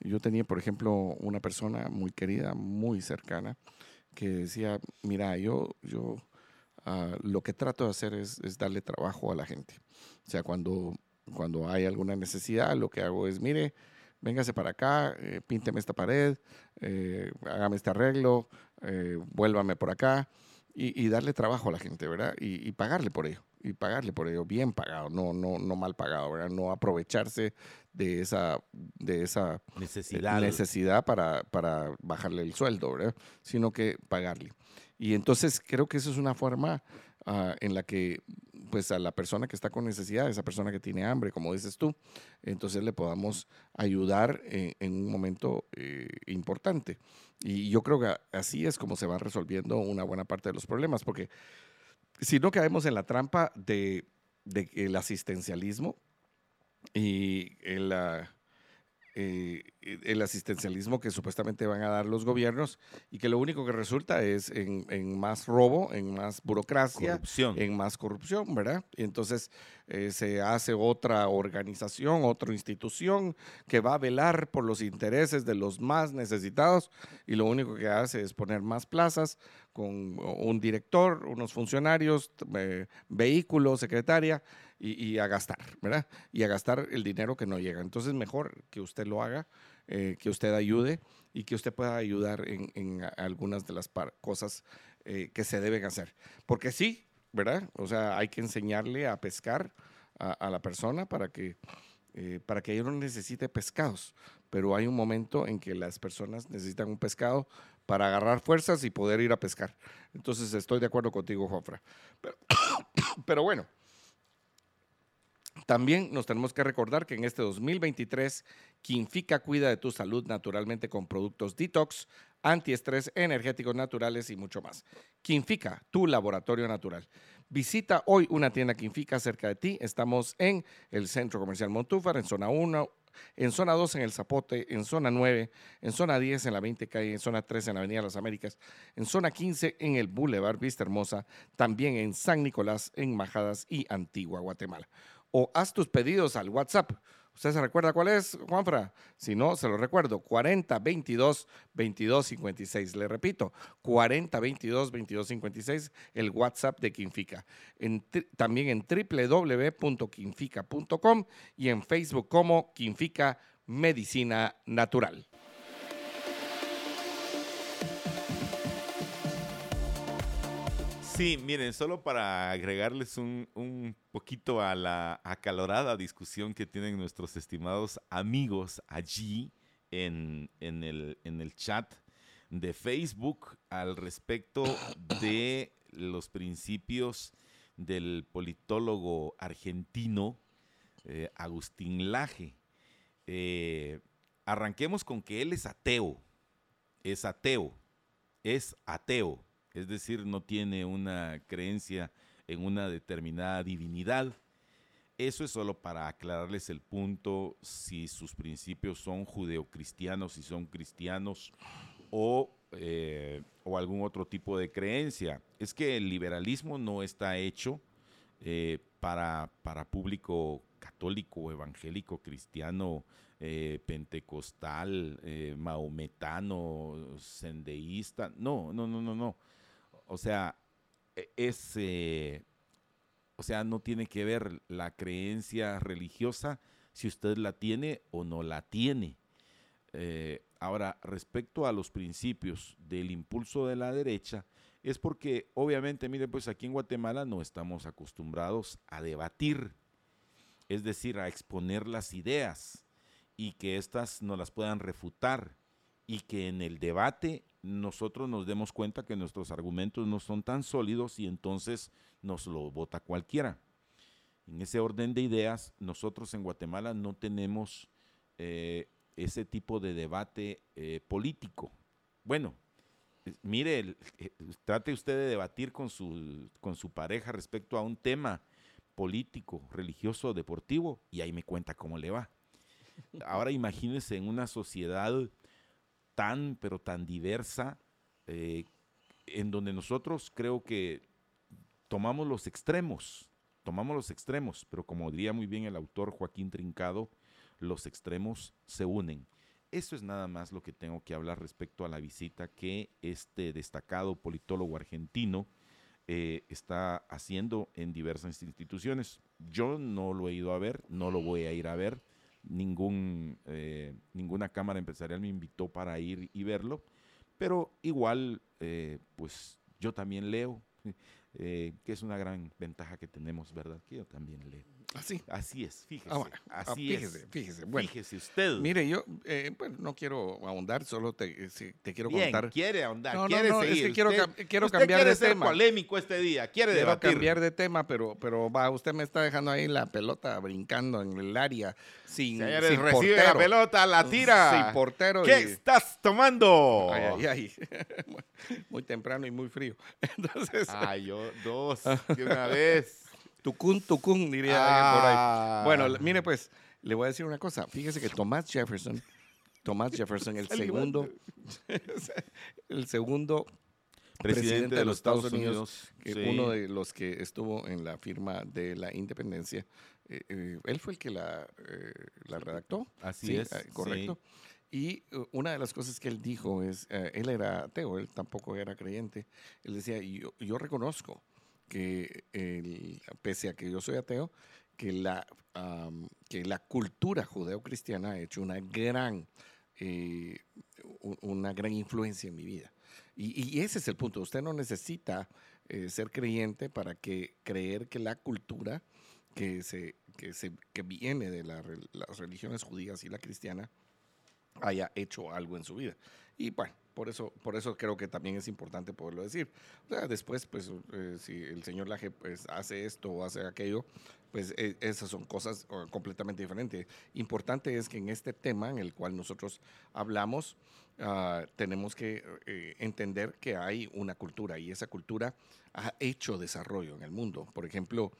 yo 0.00 0.20
tenía, 0.20 0.44
por 0.44 0.58
ejemplo, 0.58 0.92
una 1.20 1.40
persona 1.40 1.88
muy 1.88 2.10
querida, 2.10 2.54
muy 2.54 3.00
cercana, 3.00 3.56
que 4.14 4.28
decía, 4.28 4.78
mira, 5.02 5.36
yo, 5.38 5.76
yo 5.82 6.16
Ah, 6.84 7.16
lo 7.22 7.42
que 7.42 7.52
trato 7.52 7.84
de 7.84 7.90
hacer 7.90 8.14
es, 8.14 8.40
darle 8.58 8.82
trabajo 8.82 9.30
a 9.30 9.36
la 9.36 9.46
gente. 9.46 9.74
O 10.26 10.30
sea, 10.30 10.42
cuando, 10.42 10.94
cuando 11.32 11.68
hay 11.68 11.86
alguna 11.86 12.16
necesidad, 12.16 12.76
lo 12.76 12.90
que 12.90 13.02
hago 13.02 13.28
es, 13.28 13.40
mire, 13.40 13.74
véngase 14.22 14.54
para 14.54 14.70
acá, 14.70 15.14
eh, 15.18 15.40
pínteme 15.46 15.80
esta 15.80 15.92
pared, 15.92 16.38
eh, 16.80 17.30
hágame 17.44 17.76
este 17.76 17.90
arreglo, 17.90 18.48
eh, 18.80 19.18
vuélvame 19.26 19.76
por 19.76 19.90
acá 19.90 20.28
y, 20.74 21.06
darle 21.10 21.34
trabajo 21.34 21.68
a 21.68 21.72
la 21.72 21.78
gente, 21.78 22.08
¿verdad? 22.08 22.34
Y, 22.38 22.72
pagarle 22.72 23.10
por 23.10 23.26
ello, 23.26 23.42
y 23.62 23.74
pagarle 23.74 24.14
por 24.14 24.26
ello, 24.26 24.46
bien 24.46 24.72
pagado, 24.72 25.10
no, 25.10 25.34
no, 25.34 25.58
no 25.58 25.76
mal 25.76 25.94
pagado, 25.94 26.32
¿verdad? 26.32 26.48
No 26.48 26.70
aprovecharse 26.70 27.52
de 27.92 28.22
esa, 28.22 28.58
de 28.72 29.22
esa 29.22 29.60
necesidad, 29.78 30.40
necesidad 30.40 31.04
para, 31.04 31.42
para 31.42 31.94
bajarle 32.00 32.40
el 32.40 32.54
sueldo, 32.54 32.90
¿verdad? 32.90 33.14
Sino 33.42 33.70
que 33.70 33.98
pagarle. 34.08 34.54
Y 34.96 35.12
entonces 35.12 35.60
creo 35.60 35.86
que 35.88 35.98
eso 35.98 36.10
es 36.10 36.16
una 36.16 36.34
forma 36.34 36.82
ah, 37.26 37.54
en 37.60 37.74
la 37.74 37.82
que 37.82 38.22
pues 38.72 38.90
a 38.90 38.98
la 38.98 39.12
persona 39.12 39.46
que 39.46 39.54
está 39.54 39.68
con 39.68 39.84
necesidad, 39.84 40.30
esa 40.30 40.42
persona 40.42 40.72
que 40.72 40.80
tiene 40.80 41.04
hambre, 41.04 41.30
como 41.30 41.52
dices 41.52 41.76
tú, 41.76 41.94
entonces 42.42 42.82
le 42.82 42.94
podamos 42.94 43.46
ayudar 43.76 44.40
en, 44.46 44.94
un 44.94 45.12
momento 45.12 45.66
eh, 45.76 46.08
importante. 46.24 46.96
Y 47.40 47.68
yo 47.68 47.82
creo 47.82 48.00
que 48.00 48.16
así 48.32 48.64
es 48.64 48.78
como 48.78 48.96
se 48.96 49.06
va 49.06 49.18
resolviendo 49.18 49.76
una 49.76 50.04
buena 50.04 50.24
parte 50.24 50.48
de 50.48 50.54
los 50.54 50.64
problemas, 50.64 51.04
porque 51.04 51.28
si 52.22 52.38
no 52.38 52.50
caemos 52.50 52.86
en 52.86 52.94
la 52.94 53.02
trampa 53.02 53.52
de, 53.54 54.06
el 54.46 54.96
asistencialismo 54.96 55.98
y 56.94 57.58
el, 57.60 57.92
eh, 59.14 59.62
el 59.82 60.22
asistencialismo 60.22 61.00
que 61.00 61.10
supuestamente 61.10 61.66
van 61.66 61.82
a 61.82 61.90
dar 61.90 62.06
los 62.06 62.24
gobiernos 62.24 62.78
y 63.10 63.18
que 63.18 63.28
lo 63.28 63.38
único 63.38 63.66
que 63.66 63.72
resulta 63.72 64.22
es 64.22 64.50
en, 64.50 65.18
más 65.18 65.46
robo, 65.46 65.92
en 65.92 66.14
más 66.14 66.40
burocracia, 66.42 67.20
en 67.56 67.76
más 67.76 67.98
corrupción, 67.98 68.54
¿verdad? 68.54 68.84
Y 68.96 69.02
entonces 69.02 69.50
eh, 69.86 70.12
se 70.12 70.40
hace 70.40 70.72
otra 70.72 71.28
organización, 71.28 72.24
otra 72.24 72.52
institución 72.52 73.36
que 73.68 73.80
va 73.80 73.94
a 73.94 73.98
velar 73.98 74.48
por 74.50 74.64
los 74.64 74.80
intereses 74.80 75.44
de 75.44 75.56
los 75.56 75.80
más 75.80 76.12
necesitados 76.12 76.90
y 77.26 77.34
lo 77.34 77.44
único 77.44 77.74
que 77.74 77.88
hace 77.88 78.22
es 78.22 78.32
poner 78.32 78.62
más 78.62 78.86
plazas 78.86 79.36
con 79.72 80.18
un 80.18 80.60
director, 80.60 81.26
unos 81.26 81.52
funcionarios, 81.52 82.30
eh, 82.54 82.86
vehículos, 83.08 83.80
secretaria 83.80 84.42
y, 84.84 85.18
a 85.18 85.28
gastar, 85.28 85.58
¿verdad? 85.80 86.06
Y 86.32 86.42
a 86.42 86.48
gastar 86.48 86.88
el 86.90 87.04
dinero 87.04 87.36
que 87.36 87.46
no 87.46 87.60
llega. 87.60 87.80
Entonces, 87.80 88.14
mejor 88.14 88.64
que 88.68 88.80
usted 88.80 89.06
lo 89.06 89.22
haga, 89.22 89.46
eh, 89.86 90.16
que 90.18 90.28
usted 90.28 90.52
ayude 90.54 90.98
y 91.32 91.44
que 91.44 91.54
usted 91.54 91.72
pueda 91.72 91.96
ayudar 91.96 92.44
en, 92.48 93.04
algunas 93.16 93.64
de 93.64 93.74
las 93.74 93.88
cosas 94.20 94.64
eh, 95.04 95.30
que 95.32 95.44
se 95.44 95.60
deben 95.60 95.84
hacer. 95.84 96.14
Porque 96.46 96.72
sí, 96.72 97.06
¿verdad? 97.30 97.70
O 97.74 97.86
sea, 97.86 98.18
hay 98.18 98.26
que 98.26 98.40
enseñarle 98.40 99.06
a 99.06 99.20
pescar 99.20 99.72
a, 100.18 100.50
la 100.50 100.60
persona 100.60 101.06
para 101.06 101.28
que, 101.28 101.56
eh, 102.14 102.40
para 102.44 102.60
que 102.60 102.72
ella 102.72 102.82
no 102.82 102.92
necesite 102.92 103.48
pescados. 103.48 104.14
Pero 104.50 104.74
hay 104.74 104.88
un 104.88 104.96
momento 104.96 105.46
en 105.46 105.60
que 105.60 105.76
las 105.76 106.00
personas 106.00 106.50
necesitan 106.50 106.88
un 106.88 106.98
pescado 106.98 107.46
para 107.86 108.08
agarrar 108.08 108.40
fuerzas 108.40 108.82
y 108.82 108.90
poder 108.90 109.20
ir 109.20 109.32
a 109.32 109.38
pescar. 109.38 109.76
Entonces, 110.12 110.52
estoy 110.54 110.80
de 110.80 110.86
acuerdo 110.86 111.12
contigo, 111.12 111.48
Jofra. 111.48 111.80
pero 113.26 113.44
bueno. 113.44 113.64
También 115.66 116.08
nos 116.12 116.26
tenemos 116.26 116.52
que 116.52 116.64
recordar 116.64 117.06
que 117.06 117.14
en 117.14 117.24
este 117.24 117.42
2023, 117.42 118.44
Quinfica 118.80 119.38
cuida 119.40 119.68
de 119.68 119.76
tu 119.76 119.90
salud 119.90 120.26
naturalmente 120.26 120.88
con 120.88 121.06
productos 121.06 121.56
detox, 121.56 122.08
antiestrés, 122.42 123.12
energéticos 123.14 123.74
naturales 123.74 124.30
y 124.30 124.36
mucho 124.36 124.60
más. 124.60 124.84
Quinfica, 125.20 125.82
tu 125.90 126.06
laboratorio 126.06 126.66
natural. 126.66 127.06
Visita 127.48 128.02
hoy 128.06 128.26
una 128.30 128.50
tienda 128.50 128.74
Quinfica 128.74 129.20
cerca 129.20 129.48
de 129.48 129.54
ti. 129.54 129.78
Estamos 129.80 130.34
en 130.38 130.64
el 130.90 131.06
Centro 131.06 131.38
Comercial 131.38 131.70
Montúfar, 131.70 132.16
en 132.16 132.24
zona 132.24 132.48
1, 132.48 132.88
en 133.36 133.52
zona 133.52 133.74
2 133.74 133.96
en 133.96 134.02
el 134.02 134.12
Zapote, 134.12 134.74
en 134.74 134.86
zona 134.86 135.10
9, 135.10 135.50
en 135.82 135.92
zona 135.92 136.18
10 136.18 136.46
en 136.46 136.52
la 136.54 136.60
20 136.60 136.88
calle, 136.88 137.12
en 137.12 137.18
zona 137.18 137.42
13 137.42 137.70
en 137.70 137.74
la 137.74 137.80
Avenida 137.80 138.02
las 138.02 138.16
Américas, 138.16 138.56
en 138.96 139.04
zona 139.04 139.30
15 139.30 139.76
en 139.78 139.96
el 139.96 140.08
Boulevard 140.08 140.58
Vista 140.58 140.82
Hermosa, 140.82 141.26
también 141.56 141.96
en 141.96 142.14
San 142.14 142.42
Nicolás, 142.42 142.90
en 142.94 143.14
Majadas 143.14 143.66
y 143.68 143.84
Antigua, 143.90 144.40
Guatemala 144.40 144.88
o 145.32 145.50
haz 145.54 145.74
tus 145.74 145.88
pedidos 145.88 146.36
al 146.36 146.48
WhatsApp. 146.48 146.92
¿Usted 147.34 147.52
se 147.52 147.60
recuerda 147.60 147.92
cuál 147.92 148.08
es, 148.08 148.38
Juanfra? 148.48 148.94
Si 149.16 149.34
no, 149.34 149.56
se 149.56 149.66
lo 149.66 149.76
recuerdo, 149.76 150.20
40 150.20 150.78
22 150.78 151.48
22 151.72 152.26
56. 152.26 152.94
Le 152.94 153.08
repito, 153.08 153.52
40 153.80 154.38
22 154.38 154.90
22 154.90 155.28
56, 155.28 155.90
el 156.14 156.30
WhatsApp 156.30 156.78
de 156.80 156.92
Quinfica. 156.92 157.46
también 158.36 158.68
en 158.68 158.84
www.quinfica.com 158.86 161.24
y 161.56 161.70
en 161.70 161.82
Facebook 161.82 162.28
como 162.28 162.74
Quinfica 162.74 163.38
Medicina 163.66 164.54
Natural. 164.66 165.26
Sí, 171.14 171.36
miren, 171.36 171.74
solo 171.74 172.02
para 172.02 172.50
agregarles 172.50 173.18
un, 173.18 173.46
un, 173.52 173.94
poquito 174.12 174.62
a 174.62 174.74
la 174.74 175.20
acalorada 175.24 175.98
discusión 175.98 176.54
que 176.54 176.64
tienen 176.64 176.96
nuestros 176.96 177.36
estimados 177.36 178.00
amigos 178.08 178.82
allí 178.88 179.52
en, 179.90 180.48
en, 180.60 180.82
el, 180.82 181.18
en 181.22 181.42
el 181.42 181.54
chat 181.54 181.92
de 182.48 182.72
Facebook 182.72 183.58
al 183.68 183.96
respecto 183.96 184.64
de 185.20 185.74
los 185.90 186.30
principios 186.30 187.34
del 187.76 188.26
politólogo 188.32 189.34
argentino 189.38 190.38
eh, 191.04 191.30
Agustín 191.34 192.10
Laje. 192.10 192.56
Eh, 193.26 194.00
arranquemos 194.46 195.04
con 195.04 195.20
que 195.20 195.42
él 195.42 195.52
es 195.52 195.66
ateo, 195.66 196.22
es 197.02 197.26
ateo, 197.26 197.78
es 198.42 198.74
ateo 198.86 199.44
es 199.74 199.88
decir, 199.88 200.26
no 200.26 200.42
tiene 200.42 200.84
una 200.84 201.42
creencia 201.46 202.10
en 202.46 202.64
una 202.64 202.88
determinada 202.88 203.62
divinidad. 203.62 204.32
Eso 205.18 205.44
es 205.44 205.50
solo 205.50 205.74
para 205.74 206.08
aclararles 206.08 206.70
el 206.70 206.80
punto 206.80 207.56
si 207.60 208.08
sus 208.08 208.34
principios 208.34 208.98
son 208.98 209.24
judeocristianos, 209.24 210.32
si 210.32 210.42
son 210.42 210.66
cristianos 210.66 211.52
o, 212.10 212.50
eh, 212.72 213.42
o 213.64 213.78
algún 213.78 214.02
otro 214.02 214.26
tipo 214.26 214.58
de 214.58 214.70
creencia. 214.70 215.40
Es 215.58 215.74
que 215.74 215.96
el 215.96 216.08
liberalismo 216.08 216.78
no 216.78 217.02
está 217.02 217.36
hecho 217.36 217.80
eh, 218.40 218.78
para, 219.00 219.50
para 219.62 219.84
público 219.84 220.62
católico, 220.78 221.52
evangélico, 221.52 222.18
cristiano, 222.18 223.04
eh, 223.38 223.80
pentecostal, 223.86 225.20
maometano, 225.56 227.16
sendeísta. 227.18 228.32
No, 228.36 228.72
no, 228.72 228.86
no, 228.86 229.00
no, 229.00 229.14
no. 229.14 229.36
O 230.12 230.18
sea, 230.18 230.58
e, 231.16 231.32
es, 231.38 231.72
eh, 231.76 232.42
o 233.36 233.42
sea, 233.42 233.64
no 233.64 233.80
tiene 233.80 234.06
que 234.06 234.26
ver 234.26 234.60
la 234.68 234.94
creencia 234.94 235.78
religiosa 235.78 236.60
si 236.92 237.08
usted 237.08 237.38
la 237.38 237.54
tiene 237.54 238.02
o 238.10 238.22
no 238.22 238.42
la 238.42 238.60
tiene. 238.60 239.16
Eh, 239.94 240.44
ahora, 240.60 240.98
respecto 241.00 241.66
a 241.66 241.72
los 241.72 241.90
principios 241.90 242.76
del 242.78 243.10
impulso 243.10 243.66
de 243.66 243.76
la 243.76 243.90
derecha, 243.90 244.44
es 244.82 244.98
porque 244.98 245.50
obviamente, 245.54 246.10
mire, 246.10 246.28
pues 246.28 246.46
aquí 246.46 246.66
en 246.66 246.74
Guatemala 246.74 247.24
no 247.24 247.40
estamos 247.40 247.86
acostumbrados 247.86 248.78
a 248.88 249.00
debatir, 249.00 249.72
es 250.68 250.82
decir, 250.82 251.20
a 251.20 251.28
exponer 251.28 251.88
las 251.88 252.12
ideas 252.12 252.84
y 253.38 253.52
que 253.52 253.78
éstas 253.78 254.20
no 254.20 254.36
las 254.36 254.50
puedan 254.50 254.78
refutar 254.78 255.56
y 256.06 256.20
que 256.20 256.48
en 256.48 256.60
el 256.60 256.80
debate 256.80 257.44
nosotros 257.62 258.28
nos 258.28 258.46
demos 258.46 258.72
cuenta 258.72 259.04
que 259.04 259.16
nuestros 259.16 259.50
argumentos 259.50 260.06
no 260.06 260.20
son 260.20 260.42
tan 260.42 260.62
sólidos 260.62 261.18
y 261.18 261.26
entonces 261.26 261.90
nos 262.20 262.46
lo 262.46 262.70
vota 262.70 263.00
cualquiera. 263.00 263.58
En 264.46 264.60
ese 264.60 264.80
orden 264.80 265.14
de 265.14 265.22
ideas, 265.22 265.72
nosotros 265.78 266.34
en 266.34 266.42
Guatemala 266.42 266.92
no 266.92 267.14
tenemos 267.14 267.88
eh, 268.38 268.88
ese 269.16 269.44
tipo 269.44 269.78
de 269.78 269.94
debate 269.94 270.60
eh, 270.74 271.00
político. 271.06 271.70
Bueno, 272.24 272.54
mire, 273.42 273.96
eh, 274.18 274.30
trate 274.64 274.92
usted 274.92 275.14
de 275.14 275.28
debatir 275.30 275.72
con 275.72 275.88
su, 275.88 276.50
con 276.60 276.74
su 276.74 276.90
pareja 276.90 277.30
respecto 277.30 277.78
a 277.78 277.82
un 277.82 277.96
tema 277.96 278.42
político, 278.96 279.62
religioso, 279.70 280.34
deportivo, 280.34 281.00
y 281.10 281.20
ahí 281.20 281.32
me 281.32 281.44
cuenta 281.44 281.74
cómo 281.74 281.96
le 281.96 282.10
va. 282.10 282.28
Ahora 283.24 283.50
imagínese 283.50 284.16
en 284.16 284.28
una 284.28 284.46
sociedad 284.46 285.30
tan, 286.14 286.56
pero 286.60 286.78
tan 286.78 287.06
diversa, 287.06 287.78
eh, 288.26 288.64
en 289.26 289.50
donde 289.50 289.72
nosotros 289.72 290.30
creo 290.34 290.62
que 290.62 291.02
tomamos 291.88 292.26
los 292.26 292.46
extremos, 292.46 293.28
tomamos 293.62 293.94
los 293.96 294.10
extremos, 294.10 294.66
pero 294.68 294.84
como 294.84 295.10
diría 295.10 295.32
muy 295.32 295.46
bien 295.46 295.64
el 295.64 295.76
autor 295.76 296.10
Joaquín 296.10 296.50
Trincado, 296.50 297.10
los 297.58 297.86
extremos 297.86 298.54
se 298.66 298.84
unen. 298.84 299.26
Eso 299.70 299.96
es 299.96 300.02
nada 300.02 300.28
más 300.28 300.52
lo 300.52 300.62
que 300.62 300.72
tengo 300.72 301.02
que 301.02 301.14
hablar 301.14 301.40
respecto 301.40 301.84
a 301.84 301.88
la 301.88 301.98
visita 301.98 302.48
que 302.48 302.90
este 303.00 303.52
destacado 303.52 304.16
politólogo 304.16 304.76
argentino 304.76 305.46
eh, 306.08 306.44
está 306.48 306.96
haciendo 307.08 307.70
en 307.74 307.92
diversas 307.92 308.42
instituciones. 308.42 309.20
Yo 309.38 309.78
no 309.78 310.12
lo 310.12 310.28
he 310.28 310.34
ido 310.34 310.52
a 310.52 310.58
ver, 310.58 310.84
no 310.88 311.10
lo 311.10 311.22
voy 311.22 311.44
a 311.44 311.52
ir 311.52 311.68
a 311.68 311.76
ver 311.76 312.02
ningún, 312.42 313.38
eh, 313.46 313.94
ninguna 314.12 314.48
cámara 314.48 314.78
empresarial 314.78 315.20
me 315.20 315.28
invitó 315.28 315.68
para 315.68 315.98
ir 315.98 316.30
y 316.32 316.42
verlo, 316.44 316.82
pero 317.38 317.72
igual, 317.82 318.42
eh, 318.60 318.98
pues 319.16 319.58
yo 319.78 319.92
también 319.92 320.30
leo, 320.30 320.62
eh, 321.34 321.74
que 321.84 321.92
es 321.92 322.02
una 322.02 322.16
gran 322.16 322.52
ventaja 322.58 322.96
que 322.96 323.08
tenemos, 323.08 323.52
¿verdad? 323.52 323.80
Que 323.86 323.96
yo 323.96 324.06
también 324.06 324.48
leo. 324.50 324.64
Así. 324.94 325.22
Así 325.28 325.64
es, 325.64 325.86
fíjese. 325.88 326.10
Ah, 326.12 326.18
bueno. 326.18 326.36
Así 326.50 326.70
Ah, 326.70 326.74
fíjese, 326.74 327.18
es. 327.18 327.26
fíjese. 327.30 327.64
Bueno, 327.64 327.88
Fíjese 327.88 328.16
usted. 328.16 328.58
mire, 328.58 328.86
yo 328.86 329.04
eh, 329.24 329.50
bueno, 329.56 329.76
no 329.78 329.94
quiero 329.94 330.38
ahondar, 330.46 330.84
solo 330.84 331.14
te, 331.14 331.48
sí, 331.48 331.72
te 331.82 331.94
quiero 331.94 332.10
Bien, 332.10 332.24
contar. 332.30 332.50
quiere 332.50 332.84
ahondar, 332.84 333.14
No, 333.14 333.22
no, 333.22 333.28
quiere 333.28 333.48
no, 333.48 333.62
es 333.62 333.68
seguir. 333.70 333.86
que 333.86 333.92
quiero 333.94 334.10
Usted- 334.10 334.46
quiero 334.48 334.66
usted 334.66 334.78
cambiar 334.80 334.98
quiere 334.98 335.10
de 335.10 335.16
ser 335.16 335.28
tema. 335.30 335.46
polémico 335.46 335.96
este 335.96 336.18
día, 336.18 336.46
quiere 336.50 336.72
Quiero 336.72 336.86
debatir. 336.88 337.10
cambiar 337.10 337.40
de 337.40 337.50
tema, 337.50 337.86
pero, 337.86 338.16
pero 338.20 338.50
va, 338.52 338.68
usted 338.70 338.92
me 338.92 339.02
está 339.02 339.22
dejando 339.22 339.50
ahí 339.50 339.66
la 339.66 339.86
pelota 339.90 340.38
brincando 340.40 341.00
en 341.00 341.16
el 341.18 341.36
área 341.38 341.74
sin, 342.04 342.38
Señores, 342.38 342.68
sin 342.70 342.82
recibe 342.82 343.14
portero. 343.16 343.32
la 343.32 343.38
pelota, 343.38 343.86
la 343.86 344.04
tira. 344.10 344.64
Sin 344.64 344.74
portero. 344.74 345.22
¿Qué 345.22 345.40
y- 345.40 345.44
estás 345.44 346.00
tomando? 346.02 346.90
Ay, 346.92 347.02
ay, 347.04 347.26
ay. 347.26 347.52
muy 348.68 348.82
temprano 348.82 349.26
y 349.26 349.30
muy 349.30 349.48
frío. 349.48 349.74
Entonces, 350.18 350.68
Ay, 350.70 351.04
yo 351.06 351.30
dos 351.44 351.82
de 352.16 352.24
una 352.24 352.46
vez. 352.48 353.01
Tucún, 353.42 353.80
tucún, 353.80 354.30
diría 354.30 354.56
alguien 354.64 355.00
por 355.00 355.10
ahí. 355.10 355.16
Ah. 355.18 355.62
Bueno, 355.64 355.88
mire 356.00 356.22
pues, 356.22 356.50
le 356.82 356.94
voy 356.94 357.06
a 357.06 357.08
decir 357.08 357.26
una 357.26 357.38
cosa. 357.38 357.66
Fíjese 357.66 358.00
que 358.00 358.08
Thomas 358.08 358.50
Jefferson, 358.50 359.02
Thomas 359.62 359.92
Jefferson, 359.92 360.36
el 360.36 360.48
segundo, 360.48 361.08
el 362.68 362.86
segundo 362.86 363.46
presidente 364.18 364.76
de 364.76 364.84
los 364.84 364.98
Estados 364.98 365.32
Unidos, 365.32 365.92
sí. 366.04 366.12
uno 366.26 366.50
de 366.50 366.68
los 366.68 366.92
que 366.92 367.20
estuvo 367.22 367.66
en 367.66 367.84
la 367.84 367.98
firma 367.98 368.42
de 368.46 368.76
la 368.76 368.94
independencia, 368.94 369.66
eh, 370.08 370.20
eh, 370.28 370.58
él 370.64 370.80
fue 370.80 370.94
el 370.94 370.98
que 370.98 371.10
la, 371.10 371.46
eh, 371.68 371.92
la 372.26 372.38
redactó. 372.38 372.86
Así 373.00 373.28
Sí, 373.28 373.36
es. 373.36 373.52
eh, 373.52 373.68
correcto. 373.72 374.18
Y 374.70 375.04
uh, 375.12 375.26
una 375.32 375.52
de 375.52 375.58
las 375.58 375.74
cosas 375.74 376.00
que 376.00 376.08
él 376.08 376.22
dijo 376.22 376.62
es, 376.62 376.86
él 376.88 377.28
era 377.28 377.64
ateo, 377.64 377.98
él 377.98 378.08
tampoco 378.08 378.56
era 378.56 378.74
creyente. 378.74 379.26
Él 379.64 379.74
decía, 379.74 380.00
yo, 380.00 380.32
yo 380.38 380.56
reconozco 380.56 381.22
que 381.72 383.00
pese 383.22 383.48
a 383.48 383.54
que 383.54 383.70
yo 383.70 383.80
soy 383.80 383.96
ateo, 383.96 384.30
que 384.76 384.92
la, 384.92 385.26
am, 385.54 386.06
que 386.28 386.44
la 386.44 386.58
cultura 386.58 387.24
judeocristiana 387.24 388.10
ha 388.10 388.18
hecho 388.18 388.42
una 388.42 388.60
gran, 388.60 389.26
eh, 389.80 390.36
una 391.22 391.54
gran 391.54 391.72
influencia 391.72 392.28
en 392.28 392.36
mi 392.36 392.44
vida. 392.44 392.70
Y, 393.16 393.60
ese 393.60 393.78
es 393.78 393.88
el 393.88 393.96
punto. 393.96 394.20
Usted 394.20 394.42
no 394.42 394.52
necesita 394.52 395.30
eh, 395.66 395.88
ser 395.88 396.10
creyente 396.10 396.68
para 396.68 396.94
que 396.94 397.36
creer 397.42 397.88
que 397.88 397.98
la 397.98 398.16
cultura 398.16 398.82
que, 399.34 399.62
se, 399.62 399.94
que, 400.18 400.34
se, 400.34 400.52
que 400.74 400.82
viene 400.82 401.30
de 401.30 401.42
las 401.42 402.18
religiones 402.18 402.64
judías 402.64 403.02
y 403.02 403.08
la 403.08 403.18
cristiana 403.18 403.70
haya 404.60 404.92
hecho 404.94 405.32
algo 405.32 405.56
en 405.56 405.64
su 405.64 405.76
vida. 405.76 405.96
Y 406.36 406.50
bueno, 406.50 406.74
por 406.94 407.08
eso, 407.08 407.32
por 407.42 407.56
eso 407.56 407.76
creo 407.76 407.96
que 407.96 408.08
también 408.08 408.36
es 408.36 408.48
importante 408.48 408.92
poderlo 408.92 409.22
decir. 409.22 409.48
Después, 410.08 410.46
pues, 410.46 410.70
eh, 410.92 411.16
si 411.18 411.42
el 411.42 411.62
señor 411.62 411.88
Laje 411.88 412.10
pues, 412.10 412.46
hace 412.48 412.84
esto 412.84 413.10
o 413.10 413.24
hace 413.24 413.46
aquello, 413.46 413.84
pues 414.30 414.54
eh, 414.56 414.76
esas 414.80 415.10
son 415.10 415.24
cosas 415.24 415.66
completamente 415.90 416.42
diferentes. 416.42 416.86
Importante 417.14 417.76
es 417.76 417.88
que 417.88 417.98
en 417.98 418.08
este 418.08 418.32
tema 418.32 418.70
en 418.70 418.78
el 418.78 418.94
cual 418.94 419.14
nosotros 419.16 419.60
hablamos, 419.92 420.56
ah, 420.98 421.44
tenemos 421.56 421.94
que 421.94 422.24
eh, 422.46 422.74
entender 422.78 423.34
que 423.40 423.56
hay 423.56 423.90
una 423.92 424.14
cultura 424.14 424.58
y 424.58 424.70
esa 424.70 424.86
cultura 424.86 425.34
ha 425.74 425.94
hecho 426.00 426.38
desarrollo 426.38 426.96
en 426.96 427.02
el 427.02 427.10
mundo. 427.10 427.46
Por 427.52 427.66
ejemplo, 427.66 428.12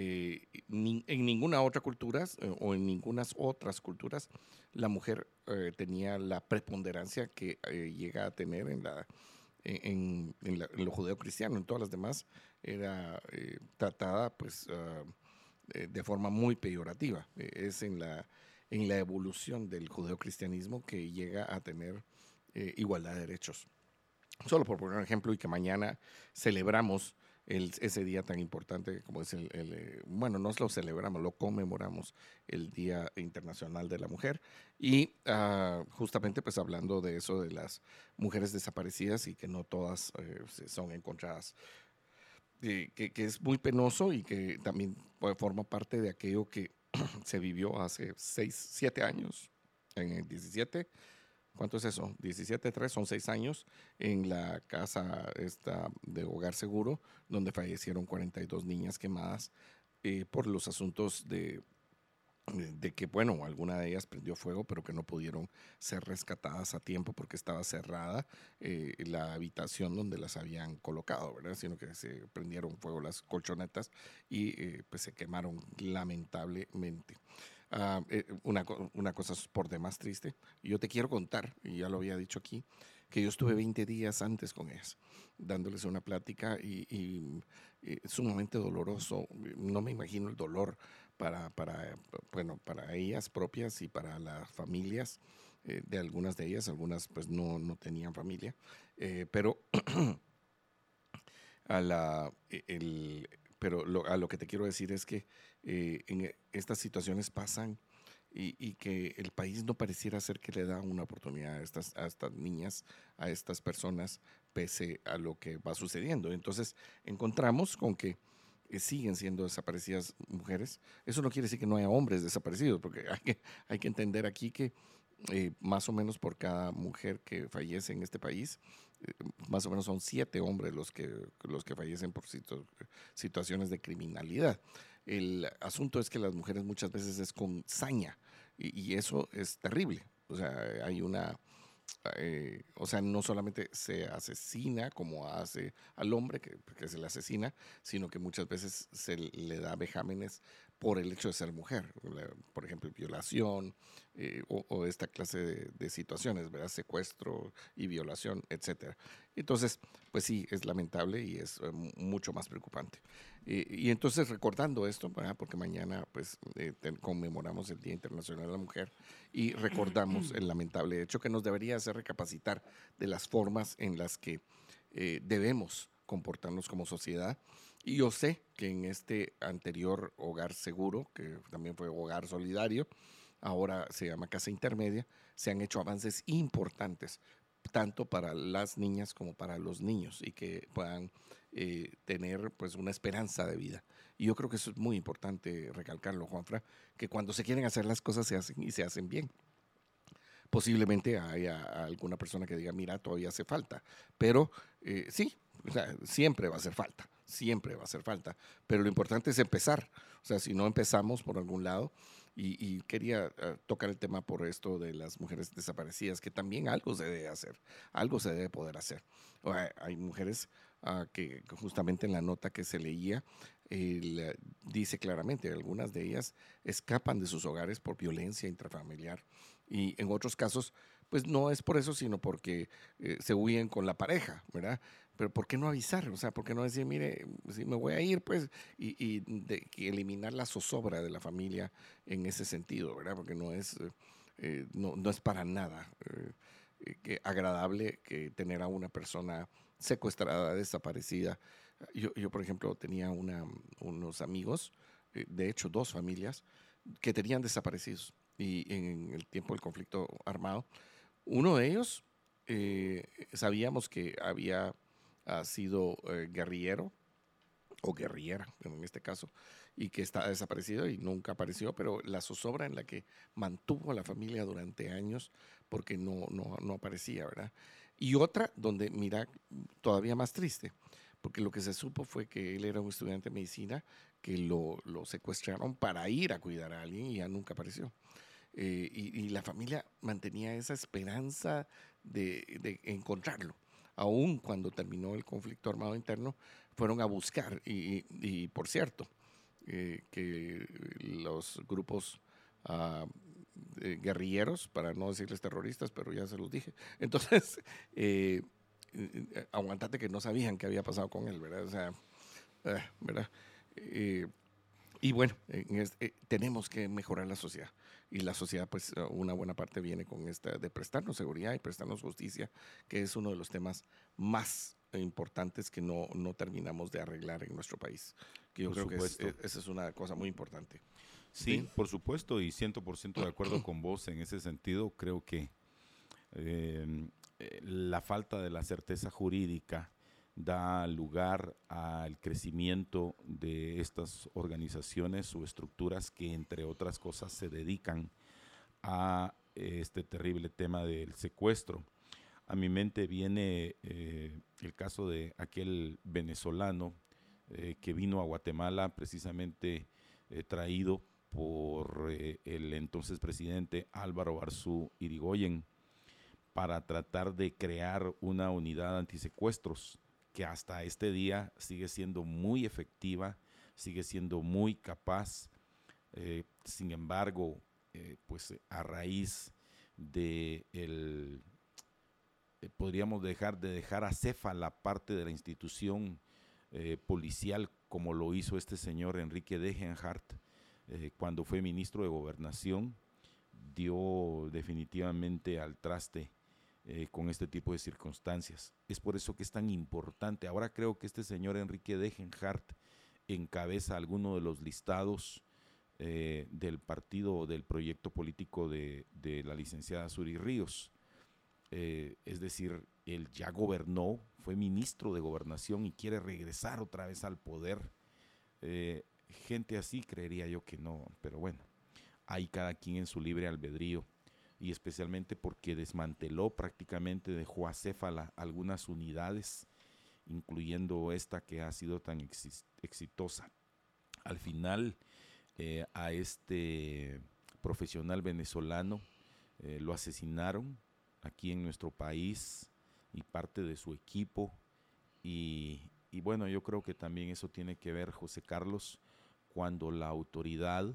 eh, 0.00 0.46
en 0.68 1.24
ninguna 1.26 1.60
otra 1.60 1.80
cultura 1.80 2.22
eh, 2.22 2.54
o 2.60 2.74
en 2.74 2.86
ninguna 2.86 3.24
otras 3.36 3.80
culturas 3.80 4.28
la 4.72 4.86
mujer 4.86 5.26
eh, 5.48 5.72
tenía 5.76 6.18
la 6.18 6.40
preponderancia 6.40 7.26
que 7.28 7.58
eh, 7.68 7.92
llega 7.96 8.26
a 8.26 8.30
tener 8.30 8.68
en, 8.68 8.84
la, 8.84 9.06
en, 9.64 10.36
en 10.42 10.58
lo 10.58 10.90
judeo-cristiano. 10.92 11.56
En 11.56 11.64
todas 11.64 11.80
las 11.80 11.90
demás 11.90 12.26
era 12.62 13.20
eh, 13.32 13.58
tratada 13.76 14.30
pues 14.36 14.68
ah, 14.70 15.02
de 15.74 16.02
forma 16.04 16.30
muy 16.30 16.54
peyorativa. 16.54 17.26
Eh, 17.36 17.50
es 17.66 17.82
en 17.82 17.98
la, 17.98 18.28
en 18.70 18.86
la 18.86 18.98
evolución 18.98 19.68
del 19.68 19.88
judeocristianismo 19.88 20.84
que 20.84 21.10
llega 21.10 21.52
a 21.52 21.60
tener 21.60 22.04
igualdad 22.76 23.14
de 23.14 23.20
derechos. 23.20 23.68
Solo 24.46 24.64
por 24.64 24.78
poner 24.78 24.98
un 24.98 25.04
ejemplo 25.04 25.32
y 25.32 25.38
que 25.38 25.46
mañana 25.46 25.98
celebramos 26.32 27.14
el- 27.48 27.72
ese 27.80 28.04
día 28.04 28.22
tan 28.22 28.38
importante 28.38 29.02
como 29.02 29.22
es 29.22 29.32
el, 29.32 29.48
el, 29.52 29.72
eh, 29.72 30.02
bueno, 30.06 30.38
no 30.38 30.52
lo 30.58 30.68
celebramos, 30.68 31.22
lo 31.22 31.32
conmemoramos, 31.32 32.14
el 32.46 32.70
Día 32.70 33.10
Internacional 33.16 33.88
de 33.88 33.98
la 33.98 34.06
Mujer. 34.06 34.40
Y 34.78 35.14
ah, 35.24 35.82
justamente 35.90 36.42
pues 36.42 36.58
hablando 36.58 37.00
de 37.00 37.16
eso, 37.16 37.40
de 37.40 37.50
las 37.50 37.80
mujeres 38.16 38.52
desaparecidas 38.52 39.26
y 39.26 39.34
que 39.34 39.48
no 39.48 39.64
todas 39.64 40.12
eh, 40.18 40.44
son 40.66 40.92
encontradas 40.92 41.54
que, 42.60 42.90
que, 43.14 43.24
es 43.24 43.40
muy 43.40 43.58
penoso 43.58 44.12
y 44.12 44.22
que 44.22 44.58
también 44.58 44.96
forma 45.36 45.62
parte 45.62 46.00
de 46.00 46.10
aquello 46.10 46.48
que 46.48 46.72
se 47.24 47.38
vivió 47.38 47.80
hace 47.80 48.12
6, 48.16 48.54
7 48.72 49.02
años, 49.02 49.50
en 49.94 50.12
el 50.12 50.28
17. 50.28 50.88
¿Cuánto 51.58 51.76
es 51.78 51.84
eso? 51.84 52.14
17, 52.20 52.70
3, 52.70 52.92
son 52.92 53.04
6 53.04 53.28
años 53.28 53.66
en 53.98 54.28
la 54.28 54.60
casa 54.60 55.24
esta 55.34 55.90
de 56.02 56.22
Hogar 56.22 56.54
Seguro, 56.54 57.00
donde 57.28 57.50
fallecieron 57.50 58.06
42 58.06 58.64
niñas 58.64 58.96
quemadas 58.96 59.50
eh, 60.04 60.24
por 60.30 60.46
los 60.46 60.68
asuntos 60.68 61.28
de 61.28 61.60
de 62.54 62.92
que, 62.94 63.06
bueno, 63.06 63.44
alguna 63.44 63.78
de 63.78 63.88
ellas 63.88 64.06
prendió 64.06 64.36
fuego, 64.36 64.64
pero 64.64 64.82
que 64.82 64.92
no 64.92 65.02
pudieron 65.02 65.50
ser 65.78 66.04
rescatadas 66.04 66.74
a 66.74 66.80
tiempo 66.80 67.12
porque 67.12 67.36
estaba 67.36 67.62
cerrada 67.64 68.26
eh, 68.60 68.94
la 68.98 69.34
habitación 69.34 69.94
donde 69.94 70.16
las 70.16 70.36
habían 70.36 70.76
colocado, 70.76 71.34
¿verdad? 71.34 71.54
Sino 71.56 71.76
que 71.76 71.94
se 71.94 72.26
prendieron 72.32 72.78
fuego 72.78 73.00
las 73.00 73.22
colchonetas 73.22 73.90
y 74.30 74.50
eh, 74.62 74.82
pues 74.88 75.02
se 75.02 75.12
quemaron 75.12 75.60
lamentablemente. 75.78 77.16
Eh, 77.70 78.24
una, 78.44 78.64
una, 78.94 79.12
cosa 79.12 79.34
por 79.52 79.68
demás 79.68 79.98
triste. 79.98 80.34
Yo 80.62 80.78
te 80.78 80.88
quiero 80.88 81.08
contar, 81.08 81.54
y 81.62 81.78
ya 81.78 81.88
lo 81.88 81.98
había 81.98 82.16
dicho 82.16 82.38
aquí, 82.38 82.64
que 83.10 83.22
yo 83.22 83.28
estuve 83.28 83.54
20 83.54 83.84
días 83.86 84.22
antes 84.22 84.52
con 84.52 84.70
ellas, 84.70 84.96
dándoles 85.36 85.84
una 85.84 86.00
plática 86.00 86.58
y, 86.60 86.86
y, 86.88 87.42
y 87.82 88.00
sumamente 88.06 88.58
doloroso. 88.58 89.26
No 89.56 89.82
me 89.82 89.90
imagino 89.90 90.28
el 90.28 90.36
dolor 90.36 90.76
para, 91.16 91.50
para, 91.50 91.98
bueno, 92.32 92.58
para 92.64 92.94
ellas 92.94 93.28
propias 93.28 93.82
y 93.82 93.88
para 93.88 94.18
las 94.18 94.50
familias 94.50 95.20
eh, 95.64 95.82
de 95.84 95.98
algunas 95.98 96.36
de 96.36 96.46
ellas. 96.46 96.68
Algunas 96.68 97.08
pues 97.08 97.28
no, 97.28 97.58
no 97.58 97.76
tenían 97.76 98.14
familia, 98.14 98.54
eh, 98.96 99.26
pero, 99.30 99.58
a 101.66 101.80
la, 101.80 102.32
e, 102.48 102.64
el, 102.68 103.28
pero 103.58 103.84
lo, 103.84 104.06
a 104.06 104.16
lo 104.16 104.28
que 104.28 104.38
te 104.38 104.46
quiero 104.46 104.64
decir 104.64 104.92
es 104.92 105.04
que 105.04 105.26
eh, 105.70 106.02
en 106.06 106.34
estas 106.50 106.78
situaciones 106.78 107.28
pasan 107.28 107.78
y, 108.30 108.56
y, 108.58 108.72
que 108.76 109.14
el 109.18 109.32
país 109.32 109.64
no 109.64 109.74
pareciera 109.74 110.18
ser 110.18 110.40
que 110.40 110.50
le 110.52 110.64
da 110.64 110.80
una 110.80 111.02
oportunidad 111.02 111.56
a 111.56 111.62
estas, 111.62 111.94
a 111.94 112.06
estas 112.06 112.32
niñas, 112.32 112.86
a 113.18 113.28
estas 113.28 113.60
personas, 113.60 114.18
pese 114.54 115.02
a 115.04 115.18
lo 115.18 115.38
que 115.38 115.58
va 115.58 115.74
sucediendo. 115.74 116.32
Entonces 116.32 116.74
encontramos 117.04 117.76
con 117.76 117.94
que 117.94 118.16
siguen 118.78 119.14
siendo 119.14 119.42
desaparecidas 119.42 120.14
mujeres. 120.26 120.80
Eso 121.04 121.20
no 121.20 121.28
quiere 121.28 121.44
decir 121.44 121.58
que 121.58 121.66
no 121.66 121.76
haya 121.76 121.90
hombres 121.90 122.22
desaparecidos, 122.22 122.80
porque 122.80 123.04
hay 123.10 123.20
que, 123.20 123.38
hay 123.68 123.78
que 123.78 123.88
entender 123.88 124.24
aquí 124.24 124.50
que 124.50 124.72
eh, 125.30 125.52
más 125.60 125.86
o 125.90 125.92
menos 125.92 126.18
por 126.18 126.38
cada 126.38 126.72
mujer 126.72 127.20
que 127.20 127.46
fallece 127.50 127.92
en 127.92 128.02
este 128.02 128.18
país, 128.18 128.58
eh, 129.02 129.12
más 129.48 129.66
o 129.66 129.70
menos 129.70 129.84
son 129.84 130.00
siete 130.00 130.40
hombres 130.40 130.72
los 130.72 130.92
que, 130.92 131.10
los 131.42 131.62
que 131.62 131.74
fallecen 131.74 132.10
por 132.10 132.24
situaciones 133.12 133.68
de 133.68 133.80
criminalidad. 133.82 134.58
El 135.08 135.50
asunto 135.60 136.00
es 136.00 136.10
que 136.10 136.18
las 136.18 136.34
mujeres 136.34 136.64
muchas 136.64 136.92
veces 136.92 137.18
es 137.18 137.32
con 137.32 137.64
saña 137.66 138.18
y, 138.58 138.94
eso 138.94 139.28
es 139.32 139.58
terrible. 139.58 140.04
O 140.26 140.36
sea, 140.36 140.52
hay 140.84 141.00
una 141.00 141.38
eh, 142.16 142.62
o 142.74 142.86
sea, 142.86 143.00
no 143.00 143.22
solamente 143.22 143.70
se 143.72 144.04
asesina 144.06 144.90
como 144.90 145.26
hace 145.26 145.72
al 145.96 146.12
hombre 146.12 146.40
que, 146.40 146.88
se 146.88 146.98
le 146.98 147.06
asesina, 147.06 147.54
sino 147.82 148.08
que 148.08 148.18
muchas 148.18 148.46
veces 148.46 148.88
se 148.92 149.16
le 149.16 149.58
da 149.58 149.74
vejámenes 149.76 150.42
por 150.78 150.98
el 150.98 151.12
hecho 151.12 151.28
de 151.28 151.34
ser 151.34 151.52
mujer, 151.52 151.92
por 152.52 152.64
ejemplo, 152.64 152.90
violación 152.96 153.74
eh, 154.14 154.42
o, 154.48 154.86
esta 154.86 155.08
clase 155.08 155.70
de, 155.72 155.90
situaciones, 155.90 156.50
¿verdad? 156.50 156.68
Secuestro 156.68 157.52
y 157.76 157.86
violación, 157.88 158.42
etcétera. 158.48 158.96
Entonces, 159.34 159.80
pues 160.12 160.24
sí, 160.24 160.46
es 160.50 160.64
lamentable 160.64 161.22
y 161.22 161.38
es 161.38 161.58
eh, 161.58 161.70
mucho 161.96 162.32
más 162.32 162.48
preocupante. 162.48 163.00
y 163.46 163.90
entonces, 163.90 164.28
recordando 164.28 164.86
esto, 164.86 165.10
porque 165.36 165.56
mañana 165.56 166.06
pues 166.12 166.38
eh, 166.56 166.74
conmemoramos 167.00 167.70
el 167.70 167.80
Día 167.80 167.94
Internacional 167.94 168.46
de 168.46 168.52
la 168.52 168.58
Mujer 168.58 168.92
y 169.32 169.52
recordamos 169.54 170.32
el 170.32 170.46
lamentable 170.46 171.02
hecho 171.02 171.18
que 171.18 171.30
nos 171.30 171.42
debería 171.42 171.76
hacer 171.76 171.96
recapacitar 171.96 172.62
de 172.98 173.06
las 173.06 173.26
formas 173.26 173.74
en 173.78 173.98
las 173.98 174.18
que 174.18 174.40
debemos 174.90 175.88
comportarnos 176.06 176.68
como 176.68 176.86
sociedad 176.86 177.38
y 177.84 177.96
yo 177.96 178.10
sé 178.10 178.42
que 178.56 178.68
en 178.68 178.84
este 178.84 179.34
anterior 179.40 180.12
hogar 180.16 180.52
seguro, 180.52 181.10
que 181.14 181.38
también 181.50 181.76
fue 181.76 181.88
hogar 181.88 182.26
solidario, 182.26 182.88
ahora 183.40 183.86
se 183.90 184.06
llama 184.06 184.26
casa 184.26 184.50
intermedia, 184.50 185.06
se 185.34 185.50
han 185.50 185.60
hecho 185.60 185.80
avances 185.80 186.22
importantes, 186.26 187.20
tanto 187.72 188.04
para 188.04 188.34
las 188.34 188.78
niñas 188.78 189.14
como 189.14 189.34
para 189.34 189.58
los 189.58 189.80
niños, 189.80 190.20
y 190.22 190.32
que 190.32 190.68
puedan 190.72 191.10
eh, 191.52 191.92
tener 192.04 192.50
pues 192.50 192.74
una 192.74 192.90
esperanza 192.90 193.46
de 193.46 193.56
vida. 193.56 193.84
Y 194.16 194.26
yo 194.26 194.34
creo 194.34 194.50
que 194.50 194.56
eso 194.56 194.70
es 194.70 194.76
muy 194.76 194.96
importante 194.96 195.70
recalcarlo, 195.72 196.26
Juanfra, 196.26 196.64
que 196.96 197.08
cuando 197.08 197.32
se 197.32 197.44
quieren 197.44 197.64
hacer 197.64 197.86
las 197.86 198.02
cosas 198.02 198.26
se 198.26 198.36
hacen 198.36 198.60
y 198.62 198.72
se 198.72 198.82
hacen 198.82 199.08
bien 199.08 199.30
posiblemente 200.50 201.18
haya 201.18 201.62
alguna 201.84 202.16
persona 202.16 202.46
que 202.46 202.56
diga, 202.56 202.72
mira, 202.72 202.98
todavía 202.98 203.28
hace 203.28 203.44
falta. 203.44 203.84
Pero 204.16 204.50
eh, 204.80 205.06
sí, 205.10 205.36
siempre 206.04 206.48
va 206.48 206.54
a 206.54 206.58
hacer 206.58 206.72
falta 206.72 207.06
siempre 207.28 207.76
va 207.76 207.82
a 207.82 207.84
hacer 207.84 208.02
falta, 208.02 208.36
pero 208.66 208.82
lo 208.82 208.88
importante 208.88 209.30
es 209.30 209.38
empezar. 209.38 209.88
O 210.22 210.26
sea, 210.26 210.40
si 210.40 210.54
no 210.54 210.66
empezamos 210.66 211.22
por 211.22 211.38
algún 211.38 211.62
lado, 211.62 211.92
y, 212.40 212.82
quería 212.82 213.32
eh, 213.38 213.56
tocar 213.66 213.90
el 213.90 213.98
tema 213.98 214.20
por 214.20 214.46
esto 214.46 214.78
de 214.78 214.94
las 214.94 215.18
mujeres 215.18 215.52
desaparecidas, 215.56 216.20
que 216.20 216.30
también 216.30 216.68
algo 216.68 216.94
se 216.94 217.02
debe 217.02 217.26
hacer, 217.26 217.58
algo 217.92 218.20
se 218.20 218.32
debe 218.32 218.48
poder 218.48 218.76
hacer. 218.76 219.02
hay, 219.76 219.96
mujeres 219.96 220.48
ah, 220.82 221.06
que 221.12 221.42
justamente 221.56 222.06
en 222.06 222.12
la 222.12 222.22
nota 222.22 222.50
que 222.50 222.62
se 222.62 222.78
leía, 222.78 223.24
dice 224.62 224.98
claramente, 225.00 225.52
algunas 225.52 225.92
de 225.92 226.04
ellas 226.04 226.36
escapan 226.62 227.18
de 227.18 227.26
sus 227.26 227.44
hogares 227.44 227.80
por 227.80 227.96
violencia 227.96 228.48
intrafamiliar 228.48 229.24
y 229.66 230.00
en 230.00 230.10
otros 230.10 230.36
casos 230.36 230.72
pues 231.08 231.26
no 231.26 231.50
es 231.50 231.62
por 231.62 231.76
eso, 231.76 231.94
sino 231.94 232.18
porque 232.18 232.68
eh, 232.98 233.16
se 233.20 233.34
huyen 233.34 233.68
con 233.68 233.86
la 233.86 233.96
pareja, 233.96 234.44
¿verdad? 234.52 234.80
Pero 235.18 235.30
¿por 235.30 235.46
qué 235.46 235.58
no 235.58 235.68
avisar? 235.68 236.08
O 236.08 236.16
sea, 236.16 236.30
¿por 236.30 236.44
qué 236.44 236.54
no 236.54 236.62
decir, 236.62 236.86
mire, 236.86 237.26
si 237.50 237.66
me 237.66 237.76
voy 237.76 237.92
a 237.92 238.00
ir, 238.00 238.22
pues, 238.22 238.48
y, 238.78 239.22
eliminar 239.76 240.32
la 240.32 240.46
zozobra 240.46 241.02
de 241.02 241.10
la 241.10 241.20
familia 241.20 241.70
en 242.06 242.24
ese 242.24 242.46
sentido, 242.46 242.96
¿verdad? 242.96 243.16
Porque 243.16 243.34
no 243.34 243.52
es, 243.52 243.74
eh, 243.80 243.90
eh, 244.38 244.66
no, 244.72 244.94
es 245.10 245.20
para 245.20 245.44
nada 245.44 245.90
agradable 247.24 247.98
que 248.04 248.30
tener 248.30 248.62
a 248.62 248.68
una 248.68 248.88
persona 248.88 249.48
secuestrada, 249.78 250.54
desaparecida. 250.54 251.38
Yo, 251.92 252.14
yo 252.14 252.30
por 252.30 252.40
ejemplo, 252.40 252.74
tenía 252.76 253.10
una, 253.10 253.44
unos 253.80 254.22
amigos, 254.22 254.72
de 255.12 255.50
hecho, 255.50 255.68
dos 255.68 255.92
familias, 255.92 256.42
que 257.00 257.12
tenían 257.12 257.42
desaparecidos 257.42 258.14
y 258.38 258.72
en 258.72 259.10
el 259.12 259.26
tiempo 259.26 259.52
del 259.52 259.60
conflicto 259.60 260.08
armado 260.24 260.64
uno 261.28 261.56
de 261.56 261.66
ellos, 261.66 262.04
eh, 262.46 263.04
sabíamos 263.34 263.88
que 263.88 264.16
había 264.22 264.74
ah, 265.28 265.44
sido 265.44 265.96
eh, 266.10 266.28
guerrillero 266.30 266.92
o 267.82 267.94
guerrillera 267.94 268.52
en 268.64 268.82
este 268.82 269.00
caso, 269.00 269.30
y 269.76 269.90
que 269.90 270.02
está 270.02 270.28
desaparecido 270.28 270.88
y 270.88 270.98
nunca 270.98 271.32
apareció, 271.32 271.72
pero 271.74 272.00
la 272.02 272.20
zozobra 272.20 272.66
en 272.66 272.74
la 272.74 272.82
que 272.82 273.04
mantuvo 273.36 273.92
a 273.92 273.94
la 273.94 274.02
familia 274.02 274.44
durante 274.44 274.90
años 274.90 275.30
porque 275.68 275.96
no, 275.96 276.26
no, 276.30 276.74
aparecía, 276.74 277.24
¿verdad? 277.26 277.52
Y 277.96 278.16
otra 278.16 278.50
donde, 278.56 278.90
mira, 278.90 279.28
todavía 279.80 280.16
más 280.16 280.32
triste, 280.32 280.72
porque 281.20 281.40
lo 281.40 281.52
que 281.52 281.60
se 281.60 281.74
supo 281.74 282.04
fue 282.04 282.26
que 282.26 282.56
él 282.56 282.64
era 282.64 282.80
un 282.80 282.88
estudiante 282.88 283.28
de 283.28 283.34
medicina 283.34 283.84
que 284.20 284.38
lo, 284.38 284.78
lo 284.84 285.04
secuestraron 285.04 285.76
para 285.76 286.08
ir 286.08 286.32
a 286.32 286.40
cuidar 286.40 286.72
a 286.72 286.82
alguien 286.82 287.06
y 287.06 287.16
ya 287.16 287.28
nunca 287.28 287.54
apareció. 287.54 287.92
Eh, 288.60 288.90
y, 288.92 289.28
la 289.28 289.42
familia 289.42 289.84
mantenía 290.00 290.54
esa 290.54 290.74
esperanza 290.74 291.68
de, 292.02 292.80
encontrarlo. 292.82 293.54
Aún 293.98 294.38
cuando 294.38 294.70
terminó 294.70 295.16
el 295.16 295.24
conflicto 295.24 295.70
armado 295.70 295.96
interno, 295.96 296.36
fueron 296.76 297.00
a 297.00 297.04
buscar. 297.04 297.60
Y, 297.64 298.46
por 298.48 298.68
cierto, 298.68 299.08
eh, 299.66 300.04
que 300.12 300.66
los 301.00 301.60
grupos 301.68 302.20
ah, 302.64 303.06
guerrilleros, 303.74 304.68
para 304.68 304.94
no 304.94 305.08
decirles 305.08 305.40
terroristas, 305.40 305.90
pero 305.90 306.12
ya 306.12 306.28
se 306.28 306.38
los 306.38 306.48
dije, 306.48 306.72
entonces, 307.00 307.60
eh, 307.96 308.42
aguantate 309.50 309.98
que 309.98 310.08
no 310.08 310.20
sabían 310.20 310.58
qué 310.58 310.66
había 310.66 310.84
pasado 310.84 311.08
con 311.08 311.26
él, 311.26 311.40
¿verdad? 311.40 311.64
O 311.64 311.70
sea, 311.70 311.92
¿verdad? 313.00 313.28
y 315.00 315.12
bueno, 315.12 315.36
tenemos 316.26 316.68
que 316.68 316.88
mejorar 316.88 317.26
la 317.26 317.36
sociedad 317.36 317.70
y 318.10 318.20
la 318.20 318.34
sociedad, 318.34 318.68
pues 318.68 318.92
eh, 318.96 319.02
una 319.10 319.34
buena 319.34 319.54
parte 319.54 319.80
viene 319.80 320.04
con 320.04 320.28
esta 320.28 320.56
de 320.58 320.70
prestarnos 320.70 321.16
seguridad 321.16 321.54
y 321.54 321.58
prestarnos 321.58 322.00
justicia, 322.00 322.50
que 322.88 323.02
es 323.02 323.16
uno 323.16 323.30
de 323.30 323.36
los 323.36 323.48
temas 323.48 323.84
más 324.16 324.76
importantes 324.94 325.70
que 325.70 325.82
no, 325.82 326.08
no 326.14 326.34
terminamos 326.34 326.90
de 326.90 327.00
arreglar 327.00 327.44
en 327.44 327.54
nuestro 327.54 327.76
país. 327.76 328.14
Que 328.54 328.62
yo 328.62 328.72
creo 328.72 328.86
que 328.86 328.96
e, 328.96 329.34
esa 329.42 329.58
es 329.58 329.68
una 329.68 329.92
cosa 329.92 330.14
muy 330.14 330.28
importante. 330.28 330.80
Sí, 331.32 331.68
por 331.76 331.88
supuesto, 331.88 332.40
y 332.40 332.48
100% 332.48 333.20
de 333.20 333.28
acuerdo 333.28 333.62
con 333.62 333.82
vos 333.82 334.08
en 334.08 334.20
ese 334.20 334.40
sentido. 334.40 334.90
Creo 334.90 335.24
que 335.24 335.50
em, 336.32 337.10
eh, 337.38 337.60
la 337.62 338.00
falta 338.00 338.40
de 338.40 338.50
la 338.50 338.64
certeza 338.64 339.10
jurídica 339.10 339.92
da 340.38 340.86
lugar 340.86 341.56
al 341.68 342.18
crecimiento 342.20 343.16
de 343.24 343.80
estas 343.80 344.30
organizaciones 344.34 345.34
o 345.34 345.42
estructuras 345.42 346.10
que, 346.10 346.32
entre 346.32 346.64
otras 346.64 346.98
cosas, 346.98 347.32
se 347.32 347.48
dedican 347.48 348.10
a 348.82 349.34
este 349.56 350.04
terrible 350.04 350.48
tema 350.48 350.84
del 350.84 351.14
secuestro. 351.14 351.82
A 352.46 352.54
mi 352.54 352.68
mente 352.68 353.08
viene 353.08 353.76
eh, 353.82 354.40
el 354.62 354.74
caso 354.74 355.08
de 355.08 355.34
aquel 355.38 355.98
venezolano 356.04 356.94
eh, 357.50 357.76
que 357.80 357.92
vino 357.92 358.20
a 358.20 358.24
Guatemala 358.24 358.94
precisamente 358.94 359.88
eh, 360.30 360.44
traído 360.44 361.02
por 361.30 362.10
el 362.10 362.72
entonces 362.72 363.18
presidente 363.18 363.88
Álvaro 363.92 364.36
Barzú 364.36 364.90
Irigoyen 364.98 365.64
para 366.54 366.86
tratar 366.86 367.34
de 367.34 367.54
crear 367.54 368.14
una 368.20 368.50
unidad 368.50 368.98
antisecuestros 368.98 369.98
que 370.38 370.44
hasta 370.44 370.84
este 370.84 371.10
día 371.10 371.52
sigue 371.56 371.88
siendo 371.88 372.22
muy 372.22 372.64
efectiva, 372.64 373.36
sigue 373.74 374.04
siendo 374.04 374.40
muy 374.40 374.76
capaz. 374.76 375.50
sin 376.64 376.92
embargo, 376.92 377.60
pues 378.28 378.54
a 378.68 378.84
raíz 378.84 379.52
de 379.96 380.64
el 380.72 381.42
eh, 382.60 382.68
podríamos 382.76 383.20
dejar 383.20 383.58
de 383.58 383.70
dejar 383.70 384.04
a 384.04 384.12
Cefa 384.12 384.54
la 384.54 384.70
parte 384.70 385.14
de 385.14 385.24
la 385.24 385.32
institución 385.32 386.20
eh, 386.70 386.96
policial 386.96 387.68
como 387.88 388.14
lo 388.14 388.32
hizo 388.32 388.56
este 388.56 388.76
señor 388.76 389.18
Enrique 389.18 389.58
Degenhardt 389.58 390.34
eh, 390.86 391.10
cuando 391.16 391.42
fue 391.42 391.62
ministro 391.62 392.04
de 392.04 392.08
gobernación 392.08 392.96
dio 393.52 394.48
definitivamente 394.52 395.58
al 395.58 395.76
traste 395.76 396.30
con 397.10 397.28
este 397.28 397.46
tipo 397.46 397.72
de 397.72 397.78
circunstancias. 397.78 398.72
Es 398.88 398.98
por 398.98 399.14
eso 399.14 399.36
que 399.36 399.42
es 399.42 399.50
tan 399.50 399.68
importante. 399.68 400.46
Ahora 400.46 400.72
creo 400.72 400.98
que 400.98 401.06
este 401.06 401.22
señor 401.22 401.56
Enrique 401.56 401.96
Degenhardt 401.96 402.72
encabeza 403.26 403.96
alguno 403.96 404.34
de 404.34 404.40
los 404.40 404.60
listados 404.60 405.42
del 405.98 406.78
partido 406.78 407.46
del 407.46 407.64
proyecto 407.64 408.10
político 408.10 408.68
de, 408.68 409.04
la 409.44 409.54
licenciada 409.54 410.08
Suri 410.08 410.38
Ríos. 410.38 410.90
Eh, 411.70 412.16
es 412.24 412.40
decir, 412.40 412.86
él 413.04 413.28
ya 413.32 413.50
gobernó, 413.50 414.20
fue 414.40 414.56
ministro 414.56 415.12
de 415.12 415.20
gobernación 415.20 415.86
y 415.86 415.92
quiere 415.92 416.20
regresar 416.20 416.80
otra 416.80 417.06
vez 417.06 417.24
al 417.24 417.38
poder. 417.38 417.90
Eh, 418.62 419.04
gente 419.28 419.76
así 419.76 420.02
creería 420.02 420.46
yo 420.46 420.64
que 420.64 420.78
no, 420.78 421.06
pero 421.20 421.38
bueno, 421.38 421.58
hay 422.26 422.48
cada 422.48 422.74
quien 422.74 422.96
en 422.96 423.06
su 423.06 423.20
libre 423.20 423.46
albedrío 423.46 424.04
y 424.58 424.70
especialmente 424.70 425.36
porque 425.36 425.76
desmanteló 425.76 426.50
prácticamente, 426.50 427.32
dejó 427.32 427.68
acéfala 427.68 428.32
algunas 428.36 428.88
unidades, 428.88 429.66
incluyendo 430.26 431.12
esta 431.12 431.40
que 431.40 431.62
ha 431.62 431.72
sido 431.72 432.00
tan 432.00 432.20
exitosa. 432.82 433.50
Al 434.24 434.38
final, 434.38 434.96
eh, 435.56 435.86
a 435.94 436.12
este 436.12 437.20
profesional 437.62 438.22
venezolano 438.22 439.00
lo 439.80 439.92
asesinaron, 439.92 440.78
aquí 441.22 441.50
en 441.50 441.62
nuestro 441.62 441.90
país 441.90 442.70
y 443.12 443.22
parte 443.22 443.62
de 443.62 443.76
su 443.76 443.92
equipo. 443.94 444.52
Y, 445.22 445.90
bueno, 446.22 446.48
yo 446.48 446.62
creo 446.62 446.82
que 446.82 446.94
también 446.94 447.30
eso 447.30 447.48
tiene 447.48 447.76
que 447.76 447.92
ver, 447.92 448.10
José 448.10 448.42
Carlos, 448.42 448.98
cuando 449.48 449.90
la 449.90 450.08
autoridad, 450.08 450.94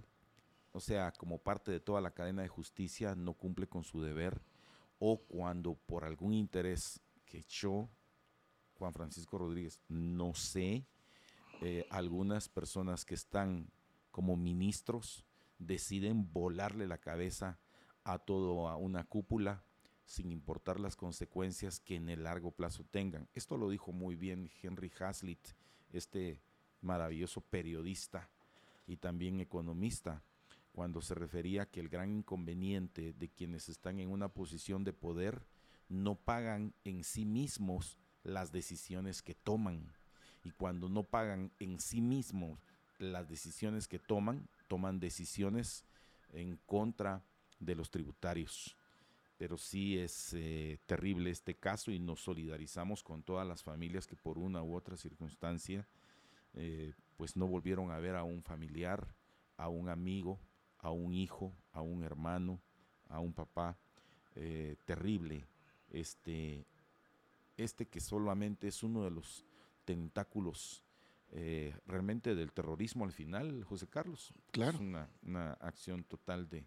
o 0.74 0.80
sea, 0.80 1.12
como 1.12 1.38
parte 1.38 1.72
de 1.72 1.80
toda 1.80 2.02
la 2.02 2.12
cadena 2.12 2.42
de 2.42 2.48
justicia, 2.48 3.16
no 3.16 3.34
cumple 3.34 3.68
con 3.68 3.84
su 3.84 4.02
deber 4.02 4.42
o 5.00 5.20
cuando 5.22 5.76
por 5.76 6.04
algún 6.04 6.34
interés 6.34 7.00
que 7.26 7.38
echó 7.38 7.90
Juan 8.74 8.94
Francisco 8.94 9.38
Rodríguez, 9.38 9.80
no 9.88 10.34
sé, 10.34 10.86
eh, 11.62 11.86
algunas 11.90 12.50
personas 12.50 13.06
que 13.06 13.14
están 13.14 13.72
como 14.12 14.36
ministros 14.36 15.26
deciden 15.60 16.32
volarle 16.34 16.88
la 16.88 16.98
cabeza 16.98 17.60
a 18.04 18.20
toda 18.20 18.76
una 18.76 19.04
cúpula 19.06 19.64
sin 20.06 20.32
importar 20.32 20.80
las 20.80 20.96
consecuencias 20.96 21.80
que 21.80 21.96
en 21.96 22.10
el 22.10 22.24
largo 22.24 22.52
plazo 22.52 22.84
tengan. 22.90 23.30
Esto 23.34 23.58
lo 23.58 23.70
dijo 23.70 23.92
muy 23.92 24.16
bien 24.16 24.52
Henry 24.62 24.92
Hazlitt, 25.00 25.50
este 25.92 26.42
maravilloso 26.82 27.42
periodista 27.42 28.30
y 28.86 28.98
también 28.98 29.40
economista, 29.40 30.22
cuando 30.74 31.02
se 31.02 31.16
refería 31.16 31.66
que 31.66 31.80
el 31.80 31.90
gran 31.90 32.12
inconveniente 32.12 33.14
de 33.14 33.30
quienes 33.30 33.70
están 33.70 34.00
en 34.00 34.10
una 34.10 34.28
posición 34.28 34.84
de 34.84 34.94
poder 34.94 35.46
no 35.88 36.16
pagan 36.16 36.74
en 36.84 37.04
sí 37.04 37.26
mismos 37.26 37.98
las 38.24 38.52
decisiones 38.52 39.22
que 39.22 39.36
toman. 39.36 39.94
Y 40.44 40.52
cuando 40.52 40.90
no 40.90 41.04
pagan 41.04 41.52
en 41.60 41.80
sí 41.80 42.02
mismos 42.02 42.60
las 42.98 43.30
decisiones 43.30 43.88
que 43.88 44.00
toman, 44.00 44.50
toman 44.68 45.00
decisiones 45.00 45.86
en 46.32 46.58
contra 46.66 47.24
de 47.60 47.76
los 47.76 47.92
tributarios 47.92 48.76
pero 49.44 49.58
sí 49.58 49.98
es 49.98 50.34
eh, 50.34 50.80
terrible 50.86 51.30
este 51.30 51.56
caso 51.56 51.92
y 51.92 52.00
nos 52.00 52.22
solidarizamos 52.22 53.04
con 53.04 53.24
todas 53.24 53.46
las 53.46 53.62
familias 53.62 54.08
que 54.08 54.16
por 54.16 54.38
una 54.38 54.64
u 54.64 54.74
otra 54.74 54.96
circunstancia 54.96 55.86
eh, 56.54 56.94
pues 57.18 57.36
no 57.36 57.48
volvieron 57.48 57.92
a 57.92 57.98
ver 57.98 58.16
a 58.16 58.24
un 58.24 58.42
familiar, 58.42 59.16
a 59.58 59.68
un 59.68 59.90
amigo, 59.90 60.40
a 60.84 60.92
un 60.92 61.14
hijo, 61.14 61.52
a 61.72 61.82
un 61.82 62.04
hermano, 62.04 62.62
a 63.10 63.20
un 63.20 63.34
papá. 63.34 63.76
Eh, 64.36 64.78
terrible 64.86 65.46
este, 65.92 66.66
este 67.56 67.88
que 67.88 68.00
solamente 68.00 68.68
es 68.68 68.82
uno 68.82 69.04
de 69.04 69.12
los 69.12 69.46
tentáculos 69.86 70.84
realmente 71.88 72.36
del 72.36 72.52
terrorismo 72.52 73.06
al 73.06 73.12
final, 73.12 73.64
José 73.64 73.88
Carlos. 73.88 74.34
Claro. 74.52 74.78
Es 74.78 75.10
una, 75.24 75.54
acción 75.54 76.04
total 76.04 76.48
de, 76.48 76.66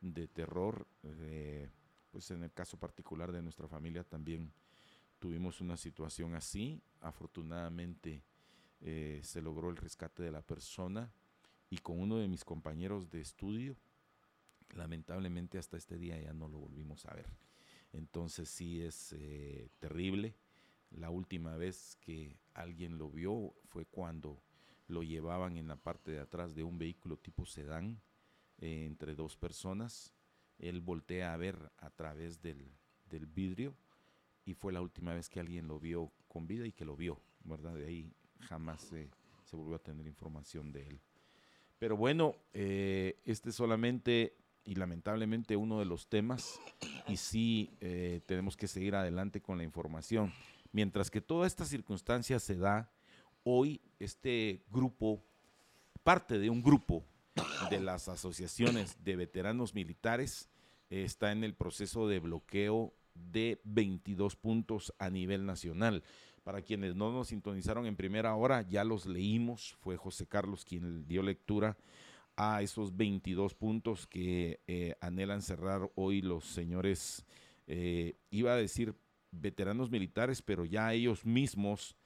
de 0.00 0.26
terror 0.26 0.86
pues 2.16 2.30
en 2.30 2.42
el 2.42 2.50
caso 2.50 2.78
particular 2.78 3.30
de 3.30 3.42
nuestra 3.42 3.68
familia 3.68 4.02
también 4.02 4.50
tuvimos 5.18 5.60
una 5.60 5.76
situación 5.76 6.34
así. 6.34 6.80
Afortunadamente 7.02 8.22
eh, 8.80 9.20
se 9.22 9.42
logró 9.42 9.68
el 9.68 9.76
rescate 9.76 10.22
de 10.22 10.30
la 10.30 10.40
persona 10.40 11.12
y 11.70 11.78
con 11.78 12.00
uno 12.00 12.18
de 12.18 12.28
mis 12.28 12.44
compañeros 12.44 13.10
de 13.10 13.20
estudio, 13.20 13.76
lamentablemente 14.74 15.58
hasta 15.58 15.76
este 15.76 15.98
día 15.98 16.20
ya 16.20 16.32
no 16.32 16.48
lo 16.48 16.58
volvimos 16.58 17.06
a 17.06 17.14
ver. 17.14 17.26
Entonces 17.92 18.48
sí 18.48 18.82
es 18.82 19.12
eh, 19.12 19.68
terrible. 19.78 20.34
La 20.90 21.10
última 21.10 21.56
vez 21.56 21.96
que 22.00 22.38
alguien 22.54 22.98
lo 22.98 23.10
vio 23.10 23.54
fue 23.68 23.86
cuando 23.86 24.42
lo 24.88 25.02
llevaban 25.02 25.56
en 25.56 25.68
la 25.68 25.76
parte 25.76 26.12
de 26.12 26.20
atrás 26.20 26.54
de 26.54 26.62
un 26.62 26.78
vehículo 26.78 27.16
tipo 27.16 27.44
sedán 27.44 28.00
eh, 28.58 28.84
entre 28.86 29.14
dos 29.14 29.36
personas 29.36 30.14
él 30.58 30.80
voltea 30.80 31.32
a 31.32 31.36
ver 31.36 31.70
a 31.78 31.90
través 31.90 32.40
del, 32.40 32.70
vidrio 33.34 33.74
y 34.44 34.54
fue 34.54 34.72
la 34.72 34.80
última 34.80 35.14
vez 35.14 35.28
que 35.28 35.40
alguien 35.40 35.68
lo 35.68 35.78
vio 35.78 36.12
con 36.28 36.46
vida 36.46 36.66
y 36.66 36.72
que 36.72 36.84
lo 36.84 36.96
vio, 36.96 37.20
¿verdad? 37.44 37.74
De 37.74 37.86
ahí 37.86 38.12
jamás 38.40 38.82
se, 38.82 39.10
volvió 39.52 39.76
a 39.76 39.82
tener 39.82 40.06
información 40.06 40.72
de 40.72 40.86
él. 40.88 41.00
Pero 41.78 41.96
bueno, 41.96 42.36
eh, 42.52 43.20
este 43.24 43.50
es 43.50 43.56
solamente 43.56 44.36
y 44.64 44.74
lamentablemente 44.74 45.56
uno 45.56 45.78
de 45.78 45.84
los 45.84 46.08
temas 46.08 46.60
y 47.06 47.16
sí 47.16 47.70
eh, 47.80 48.20
tenemos 48.26 48.56
que 48.56 48.66
seguir 48.66 48.94
adelante 48.94 49.40
con 49.40 49.58
la 49.58 49.64
información. 49.64 50.32
Mientras 50.72 51.10
que 51.10 51.20
toda 51.20 51.46
esta 51.46 51.64
circunstancia 51.64 52.38
se 52.40 52.56
da, 52.56 52.90
hoy 53.44 53.80
este 54.00 54.64
grupo, 54.70 55.22
parte 56.02 56.38
de 56.38 56.50
un 56.50 56.62
grupo 56.62 57.04
de 57.70 57.80
las 57.80 58.08
asociaciones 58.08 59.02
de 59.04 59.16
veteranos 59.16 59.74
militares 59.74 60.48
está 60.90 61.32
en 61.32 61.44
el 61.44 61.54
proceso 61.54 62.08
de 62.08 62.20
bloqueo 62.20 62.94
de 63.14 63.60
22 63.64 64.36
puntos 64.36 64.92
a 64.98 65.10
nivel 65.10 65.46
nacional. 65.46 66.02
Para 66.46 66.62
quienes 66.62 66.94
no 66.94 67.10
nos 67.10 67.26
sintonizaron 67.26 67.86
en 67.86 67.96
primera 67.96 68.32
hora, 68.36 68.62
ya 68.62 68.84
los 68.84 69.04
leímos, 69.04 69.74
fue 69.80 69.96
José 69.96 70.28
Carlos 70.28 70.64
quien 70.64 71.04
dio 71.08 71.20
lectura 71.20 71.76
a 72.36 72.62
esos 72.62 72.96
22 72.96 73.56
puntos 73.56 74.06
que 74.06 74.60
eh, 74.68 74.94
anhelan 75.00 75.42
cerrar 75.42 75.90
hoy 75.96 76.22
los 76.22 76.44
señores, 76.44 77.26
eh, 77.66 78.14
iba 78.30 78.52
a 78.52 78.56
decir 78.56 78.94
veteranos 79.32 79.90
militares, 79.90 80.40
pero 80.40 80.64
ya 80.64 80.92
ellos 80.92 81.26
mismos, 81.26 81.96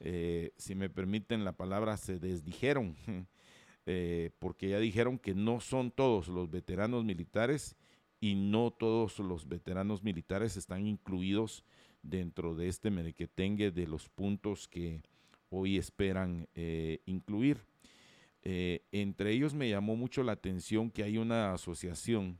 eh, 0.00 0.50
si 0.56 0.74
me 0.74 0.90
permiten 0.90 1.44
la 1.44 1.52
palabra, 1.52 1.96
se 1.96 2.18
desdijeron 2.18 2.96
porque 4.40 4.70
ya 4.70 4.80
dijeron 4.80 5.20
que 5.20 5.36
no 5.36 5.60
son 5.60 5.92
todos 5.92 6.26
los 6.26 6.50
veteranos 6.50 7.04
militares 7.04 7.76
y 8.18 8.34
no 8.34 8.72
todos 8.72 9.20
los 9.20 9.46
veteranos 9.46 10.02
militares 10.02 10.56
están 10.56 10.84
incluidos 10.84 11.64
dentro 12.04 12.54
de 12.54 12.68
este 12.68 12.90
merequetengue 12.90 13.70
de 13.70 13.86
los 13.86 14.08
puntos 14.08 14.68
que 14.68 15.02
hoy 15.50 15.78
esperan 15.78 16.46
eh, 16.54 17.00
incluir. 17.06 17.58
Eh, 18.42 18.82
entre 18.92 19.32
ellos 19.32 19.54
me 19.54 19.70
llamó 19.70 19.96
mucho 19.96 20.22
la 20.22 20.32
atención 20.32 20.90
que 20.90 21.02
hay 21.02 21.16
una 21.16 21.54
asociación 21.54 22.38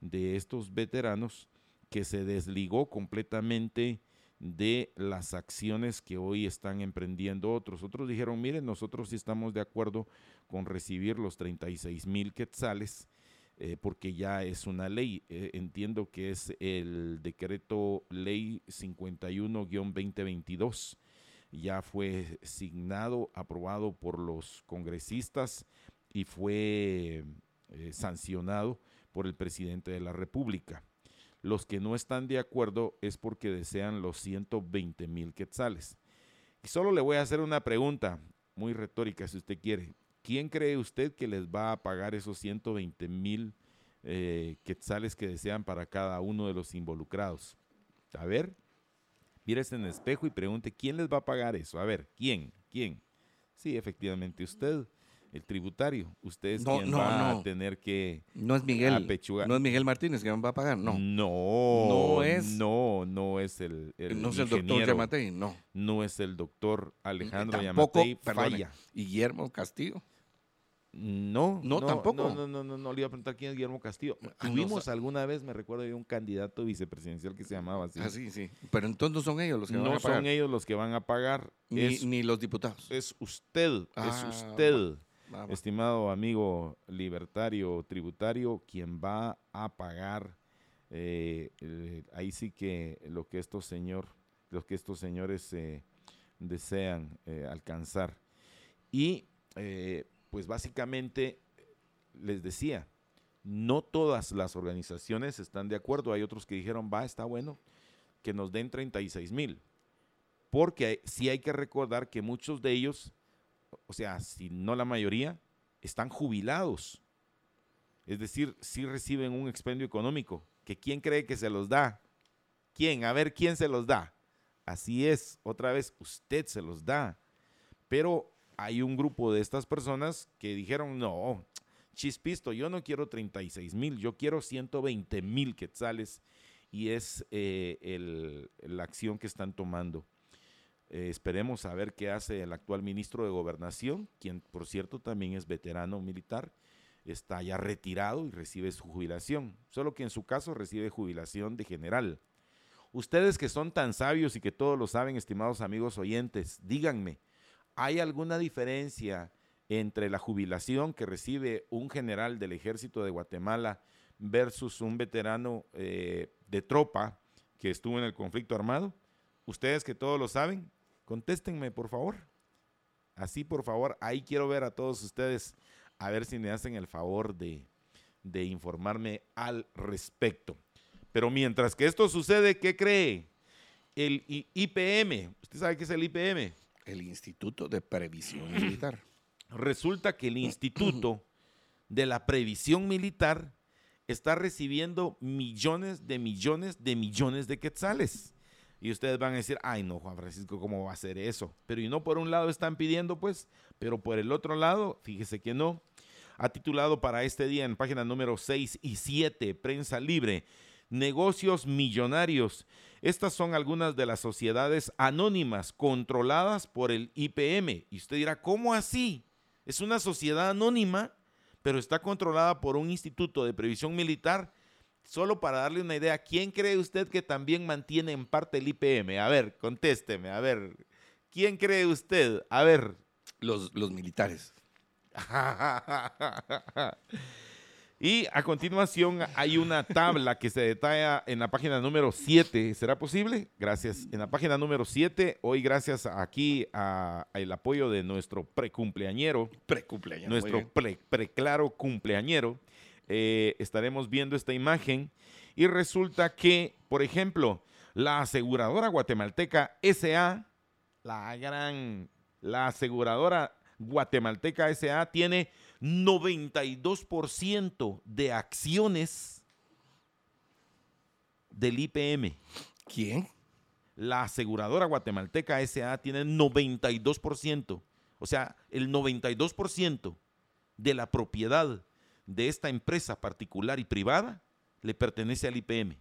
de 0.00 0.36
estos 0.36 0.72
veteranos 0.72 1.48
que 1.90 2.04
se 2.04 2.24
desligó 2.24 2.88
completamente 2.88 4.00
de 4.38 4.92
las 4.96 5.34
acciones 5.34 6.00
que 6.02 6.16
hoy 6.16 6.46
están 6.46 6.80
emprendiendo 6.80 7.52
otros. 7.52 7.82
Otros 7.82 8.08
dijeron, 8.08 8.40
miren, 8.40 8.64
nosotros 8.64 9.10
sí 9.10 9.16
estamos 9.16 9.52
de 9.52 9.60
acuerdo 9.60 10.08
con 10.48 10.64
recibir 10.64 11.18
los 11.18 11.36
36 11.36 12.06
mil 12.06 12.32
quetzales 12.32 13.08
eh, 13.64 13.76
porque 13.76 14.12
ya 14.12 14.42
es 14.42 14.66
una 14.66 14.88
ley. 14.88 15.22
Eh, 15.28 15.50
entiendo 15.52 16.10
que 16.10 16.30
es 16.30 16.52
el 16.58 17.22
decreto 17.22 18.04
ley 18.10 18.60
51-2022. 18.66 20.96
Ya 21.52 21.80
fue 21.80 22.40
signado, 22.42 23.30
aprobado 23.34 23.92
por 23.92 24.18
los 24.18 24.64
congresistas 24.66 25.64
y 26.12 26.24
fue 26.24 27.22
eh, 27.68 27.92
sancionado 27.92 28.80
por 29.12 29.28
el 29.28 29.36
presidente 29.36 29.92
de 29.92 30.00
la 30.00 30.12
República. 30.12 30.82
Los 31.40 31.64
que 31.64 31.78
no 31.78 31.94
están 31.94 32.26
de 32.26 32.40
acuerdo 32.40 32.98
es 33.00 33.16
porque 33.16 33.52
desean 33.52 34.02
los 34.02 34.18
120 34.18 35.06
mil 35.06 35.34
quetzales. 35.34 35.98
Y 36.64 36.68
solo 36.68 36.90
le 36.90 37.00
voy 37.00 37.16
a 37.16 37.22
hacer 37.22 37.38
una 37.38 37.62
pregunta, 37.62 38.18
muy 38.56 38.72
retórica 38.72 39.28
si 39.28 39.36
usted 39.36 39.60
quiere. 39.60 39.94
¿Quién 40.22 40.48
cree 40.48 40.76
usted 40.76 41.14
que 41.14 41.28
les 41.28 41.48
va 41.48 41.72
a 41.72 41.82
pagar 41.82 42.14
esos 42.14 42.38
120 42.38 43.08
mil 43.08 43.54
eh, 44.02 44.56
quetzales 44.64 45.14
que 45.14 45.28
desean 45.28 45.64
para 45.64 45.86
cada 45.86 46.20
uno 46.20 46.46
de 46.46 46.54
los 46.54 46.74
involucrados? 46.74 47.56
A 48.14 48.24
ver, 48.24 48.54
mírese 49.44 49.74
en 49.74 49.82
el 49.82 49.90
espejo 49.90 50.26
y 50.26 50.30
pregunte, 50.30 50.72
¿quién 50.72 50.96
les 50.96 51.08
va 51.08 51.18
a 51.18 51.24
pagar 51.24 51.56
eso? 51.56 51.78
A 51.78 51.84
ver, 51.84 52.08
¿quién? 52.16 52.52
¿Quién? 52.70 53.00
Sí, 53.56 53.76
efectivamente 53.76 54.44
usted 54.44 54.86
el 55.32 55.44
tributario. 55.44 56.14
Usted 56.22 56.50
es 56.50 56.64
quien 56.64 56.92
va 56.92 57.30
a 57.30 57.42
tener 57.42 57.78
que 57.78 58.22
no 58.34 58.54
es 58.54 58.64
Miguel, 58.64 59.06
No 59.46 59.54
es 59.54 59.60
Miguel 59.60 59.84
Martínez 59.84 60.22
quien 60.22 60.44
va 60.44 60.50
a 60.50 60.54
pagar, 60.54 60.76
no. 60.76 60.98
No, 60.98 61.88
no 61.88 62.22
es. 62.22 62.44
No, 62.44 63.04
no 63.06 63.40
es 63.40 63.60
el, 63.60 63.94
No 63.98 64.28
es 64.28 64.38
el 64.38 64.48
doctor 64.48 64.86
Yamatei, 64.86 65.30
no. 65.30 65.56
No 65.72 66.04
es 66.04 66.20
el 66.20 66.36
doctor 66.36 66.94
Alejandro 67.02 67.62
Yamatei 67.62 68.18
Falla. 68.22 68.70
¿Y 68.92 69.06
Guillermo 69.06 69.50
Castillo? 69.50 70.02
No, 70.92 71.60
no, 71.64 71.80
tampoco. 71.80 72.28
No, 72.28 72.46
no, 72.46 72.62
no, 72.62 72.76
no, 72.76 72.92
le 72.92 73.00
iba 73.00 73.06
a 73.06 73.10
preguntar 73.10 73.34
quién 73.34 73.50
es 73.50 73.56
Guillermo 73.56 73.80
Castillo. 73.80 74.18
Ah, 74.22 74.46
Tuvimos 74.46 74.88
alguna 74.88 75.24
vez, 75.24 75.42
me 75.42 75.52
recuerdo, 75.52 75.84
de 75.84 75.94
un 75.94 76.04
candidato 76.04 76.64
vicepresidencial 76.64 77.34
que 77.34 77.44
se 77.44 77.54
llamaba 77.54 77.86
así. 77.86 77.98
Ah, 77.98 78.10
sí, 78.10 78.30
sí. 78.30 78.50
Pero 78.70 78.86
entonces 78.86 79.14
no 79.14 79.22
son 79.22 79.40
ellos 79.40 79.58
los 79.58 79.70
que 79.70 79.76
van 79.76 79.86
a 79.86 79.98
pagar. 79.98 80.02
No 80.02 80.14
son 80.16 80.26
ellos 80.26 80.50
los 80.50 80.66
que 80.66 80.74
van 80.74 80.92
a 80.92 81.00
pagar. 81.00 81.52
Ni, 81.70 81.98
ni 82.00 82.22
los 82.22 82.38
diputados. 82.38 82.90
Es 82.90 83.14
usted, 83.18 83.82
es 83.82 83.88
ah, 83.96 84.30
usted. 84.30 84.96
Estimado 85.48 86.10
amigo 86.10 86.76
libertario 86.88 87.82
tributario, 87.88 88.62
quien 88.66 89.00
va 89.00 89.38
a 89.52 89.74
pagar 89.74 90.36
eh, 90.94 91.52
eh, 91.62 92.04
ahí 92.12 92.32
sí 92.32 92.50
que 92.50 93.00
lo 93.08 93.26
que 93.26 93.38
estos 93.38 93.64
señor, 93.64 94.08
lo 94.50 94.66
que 94.66 94.74
estos 94.74 94.98
señores 94.98 95.50
eh, 95.54 95.82
desean 96.38 97.18
alcanzar. 97.48 98.18
Y 98.90 99.24
pues 100.32 100.48
básicamente 100.48 101.38
les 102.12 102.42
decía, 102.42 102.88
no 103.44 103.82
todas 103.82 104.32
las 104.32 104.56
organizaciones 104.56 105.38
están 105.38 105.68
de 105.68 105.76
acuerdo. 105.76 106.12
Hay 106.12 106.22
otros 106.22 106.46
que 106.46 106.56
dijeron, 106.56 106.90
va, 106.92 107.04
está 107.04 107.24
bueno, 107.24 107.60
que 108.22 108.34
nos 108.34 108.50
den 108.50 108.68
36 108.68 109.30
mil. 109.30 109.60
Porque 110.50 111.00
sí 111.04 111.28
hay 111.28 111.38
que 111.38 111.52
recordar 111.52 112.10
que 112.10 112.22
muchos 112.22 112.60
de 112.60 112.72
ellos 112.72 113.14
o 113.86 113.92
sea, 113.92 114.20
si 114.20 114.50
no 114.50 114.74
la 114.74 114.84
mayoría, 114.84 115.40
están 115.80 116.08
jubilados. 116.08 117.02
Es 118.06 118.18
decir, 118.18 118.56
si 118.60 118.84
reciben 118.84 119.32
un 119.32 119.48
expendio 119.48 119.86
económico. 119.86 120.46
¿Que 120.64 120.78
¿Quién 120.78 121.00
cree 121.00 121.26
que 121.26 121.36
se 121.36 121.50
los 121.50 121.68
da? 121.68 122.00
¿Quién? 122.72 123.04
A 123.04 123.12
ver, 123.12 123.34
¿quién 123.34 123.56
se 123.56 123.68
los 123.68 123.86
da? 123.86 124.14
Así 124.64 125.06
es, 125.06 125.38
otra 125.42 125.72
vez, 125.72 125.94
usted 125.98 126.46
se 126.46 126.62
los 126.62 126.84
da. 126.84 127.18
Pero 127.88 128.31
hay 128.56 128.82
un 128.82 128.96
grupo 128.96 129.32
de 129.32 129.40
estas 129.40 129.66
personas 129.66 130.28
que 130.38 130.54
dijeron, 130.54 130.98
no, 130.98 131.44
chispisto, 131.94 132.52
yo 132.52 132.68
no 132.68 132.82
quiero 132.82 133.08
36 133.08 133.74
mil, 133.74 133.98
yo 133.98 134.16
quiero 134.16 134.40
120 134.40 135.22
mil 135.22 135.54
quetzales. 135.54 136.22
Y 136.70 136.88
es 136.88 137.26
eh, 137.30 138.48
la 138.62 138.84
acción 138.84 139.18
que 139.18 139.26
están 139.26 139.52
tomando. 139.52 140.06
Eh, 140.88 141.08
esperemos 141.08 141.64
a 141.64 141.74
ver 141.74 141.94
qué 141.94 142.10
hace 142.10 142.42
el 142.42 142.52
actual 142.52 142.82
ministro 142.82 143.24
de 143.24 143.30
Gobernación, 143.30 144.08
quien 144.18 144.40
por 144.40 144.66
cierto 144.66 144.98
también 144.98 145.32
es 145.32 145.46
veterano 145.46 146.00
militar, 146.00 146.52
está 147.04 147.42
ya 147.42 147.56
retirado 147.56 148.26
y 148.26 148.30
recibe 148.30 148.70
su 148.72 148.84
jubilación, 148.84 149.56
solo 149.70 149.94
que 149.94 150.02
en 150.02 150.10
su 150.10 150.24
caso 150.24 150.54
recibe 150.54 150.90
jubilación 150.90 151.56
de 151.56 151.64
general. 151.64 152.20
Ustedes 152.92 153.38
que 153.38 153.48
son 153.48 153.72
tan 153.72 153.94
sabios 153.94 154.36
y 154.36 154.40
que 154.40 154.52
todos 154.52 154.78
lo 154.78 154.86
saben, 154.86 155.16
estimados 155.16 155.62
amigos 155.62 155.96
oyentes, 155.96 156.60
díganme, 156.62 157.18
¿hay 157.74 158.00
alguna 158.00 158.38
diferencia 158.38 159.32
entre 159.68 160.10
la 160.10 160.18
jubilación 160.18 160.92
que 160.92 161.06
recibe 161.06 161.66
un 161.70 161.88
general 161.90 162.38
del 162.38 162.52
ejército 162.52 163.04
de 163.04 163.10
Guatemala 163.10 163.80
versus 164.18 164.80
un 164.80 164.98
veterano 164.98 165.64
eh, 165.72 166.34
de 166.48 166.62
tropa 166.62 167.18
que 167.58 167.70
estuvo 167.70 167.98
en 167.98 168.04
el 168.04 168.14
conflicto 168.14 168.54
armado? 168.54 168.94
Ustedes 169.46 169.82
que 169.84 169.94
todos 169.94 170.18
lo 170.20 170.28
saben, 170.28 170.70
Contéstenme, 171.04 171.70
por 171.70 171.88
favor. 171.88 172.16
Así, 173.14 173.44
por 173.44 173.62
favor, 173.64 173.98
ahí 174.00 174.22
quiero 174.22 174.48
ver 174.48 174.64
a 174.64 174.70
todos 174.70 175.02
ustedes 175.02 175.54
a 175.98 176.10
ver 176.10 176.24
si 176.24 176.38
me 176.38 176.50
hacen 176.50 176.74
el 176.74 176.86
favor 176.86 177.34
de, 177.34 177.66
de 178.22 178.44
informarme 178.44 179.22
al 179.34 179.66
respecto. 179.74 180.56
Pero 181.12 181.30
mientras 181.30 181.76
que 181.76 181.84
esto 181.84 182.08
sucede, 182.08 182.58
¿qué 182.58 182.76
cree? 182.76 183.28
El 183.94 184.24
IPM, 184.54 185.34
¿usted 185.42 185.58
sabe 185.58 185.76
qué 185.76 185.84
es 185.84 185.90
el 185.90 186.02
IPM? 186.02 186.54
El 186.84 187.02
Instituto 187.02 187.68
de 187.68 187.80
Previsión 187.80 188.50
Militar. 188.52 188.98
Resulta 189.48 190.16
que 190.16 190.28
el 190.28 190.38
Instituto 190.38 191.24
de 191.88 192.06
la 192.06 192.26
Previsión 192.26 192.88
Militar 192.88 193.54
está 194.06 194.34
recibiendo 194.34 195.16
millones 195.20 196.06
de 196.06 196.18
millones 196.18 196.82
de 196.82 196.96
millones 196.96 197.46
de 197.46 197.58
quetzales. 197.58 198.34
Y 198.80 198.90
ustedes 198.90 199.18
van 199.18 199.34
a 199.34 199.36
decir, 199.36 199.58
ay 199.62 199.82
no, 199.82 200.00
Juan 200.00 200.16
Francisco, 200.16 200.58
¿cómo 200.58 200.84
va 200.84 200.92
a 200.92 200.96
ser 200.96 201.16
eso? 201.16 201.54
Pero 201.66 201.80
y 201.80 201.88
no 201.88 202.02
por 202.02 202.18
un 202.18 202.30
lado 202.30 202.48
están 202.48 202.76
pidiendo, 202.76 203.20
pues, 203.20 203.48
pero 203.78 204.02
por 204.02 204.18
el 204.18 204.32
otro 204.32 204.56
lado, 204.56 205.00
fíjese 205.04 205.40
que 205.40 205.54
no. 205.54 205.82
Ha 206.36 206.48
titulado 206.48 207.00
para 207.00 207.22
este 207.22 207.46
día 207.46 207.64
en 207.64 207.76
página 207.76 208.04
número 208.04 208.36
6 208.36 208.80
y 208.82 208.96
7, 208.96 209.54
Prensa 209.54 210.00
Libre, 210.00 210.44
Negocios 210.92 211.66
Millonarios. 211.66 212.66
Estas 213.00 213.34
son 213.34 213.54
algunas 213.54 213.96
de 213.96 214.06
las 214.06 214.20
sociedades 214.20 214.92
anónimas 214.96 215.72
controladas 215.72 216.66
por 216.66 216.92
el 216.92 217.10
IPM. 217.14 217.86
Y 217.90 217.96
usted 217.96 218.16
dirá, 218.16 218.40
¿cómo 218.40 218.74
así? 218.74 219.24
Es 219.66 219.80
una 219.80 219.98
sociedad 219.98 220.50
anónima, 220.50 221.12
pero 221.62 221.78
está 221.78 222.00
controlada 222.00 222.60
por 222.60 222.76
un 222.76 222.90
instituto 222.90 223.44
de 223.44 223.54
previsión 223.54 223.96
militar 223.96 224.52
Solo 225.04 225.40
para 225.40 225.58
darle 225.58 225.80
una 225.80 225.96
idea, 225.96 226.18
¿quién 226.18 226.50
cree 226.50 226.78
usted 226.78 227.08
que 227.08 227.22
también 227.22 227.66
mantiene 227.66 228.12
en 228.12 228.24
parte 228.24 228.58
el 228.58 228.68
IPM? 228.68 229.18
A 229.18 229.28
ver, 229.28 229.58
contésteme, 229.58 230.30
a 230.30 230.40
ver. 230.40 230.86
¿Quién 231.30 231.56
cree 231.56 231.86
usted? 231.86 232.42
A 232.50 232.62
ver. 232.62 232.96
Los, 233.40 233.74
los 233.74 233.90
militares. 233.90 234.54
y 238.04 238.26
a 238.32 238.42
continuación 238.42 239.20
hay 239.36 239.58
una 239.58 239.84
tabla 239.84 240.36
que 240.36 240.50
se 240.50 240.60
detalla 240.60 241.22
en 241.24 241.38
la 241.38 241.46
página 241.52 241.80
número 241.80 242.10
7. 242.10 242.74
¿Será 242.74 242.98
posible? 242.98 243.46
Gracias. 243.60 244.08
En 244.10 244.18
la 244.18 244.26
página 244.28 244.58
número 244.58 244.84
7, 244.84 245.38
hoy 245.40 245.62
gracias 245.62 246.06
aquí 246.06 246.66
al 246.72 247.52
apoyo 247.52 247.90
de 247.90 248.02
nuestro 248.02 248.42
precumpleañero. 248.42 249.48
Precumpleañero. 249.66 250.30
Nuestro 250.30 250.68
preclaro 251.08 251.70
cumpleañero 251.70 252.58
eh, 253.06 253.54
estaremos 253.60 254.10
viendo 254.10 254.34
esta 254.34 254.52
imagen 254.52 255.12
y 255.54 255.68
resulta 255.68 256.34
que, 256.34 256.74
por 256.88 257.02
ejemplo, 257.02 257.62
la 257.94 258.18
aseguradora 258.18 258.88
guatemalteca 258.88 259.78
SA, 259.80 260.44
la 261.04 261.36
gran, 261.36 262.10
la 262.40 262.66
aseguradora 262.66 263.54
guatemalteca 263.78 264.74
SA 264.74 265.06
tiene 265.06 265.50
92% 265.82 268.00
de 268.04 268.32
acciones 268.32 269.42
del 271.50 271.80
IPM. 271.80 272.38
¿Quién? 272.86 273.28
La 273.96 274.22
aseguradora 274.22 274.86
guatemalteca 274.86 275.60
SA 275.66 275.98
tiene 275.98 276.24
92%, 276.24 277.82
o 278.18 278.26
sea, 278.26 278.56
el 278.70 278.90
92% 278.90 280.16
de 280.76 280.94
la 280.94 281.10
propiedad 281.10 281.84
de 282.26 282.48
esta 282.48 282.68
empresa 282.68 283.20
particular 283.20 283.80
y 283.80 283.84
privada 283.84 284.40
le 284.80 284.94
pertenece 284.94 285.48
al 285.48 285.56
IPM. 285.56 285.98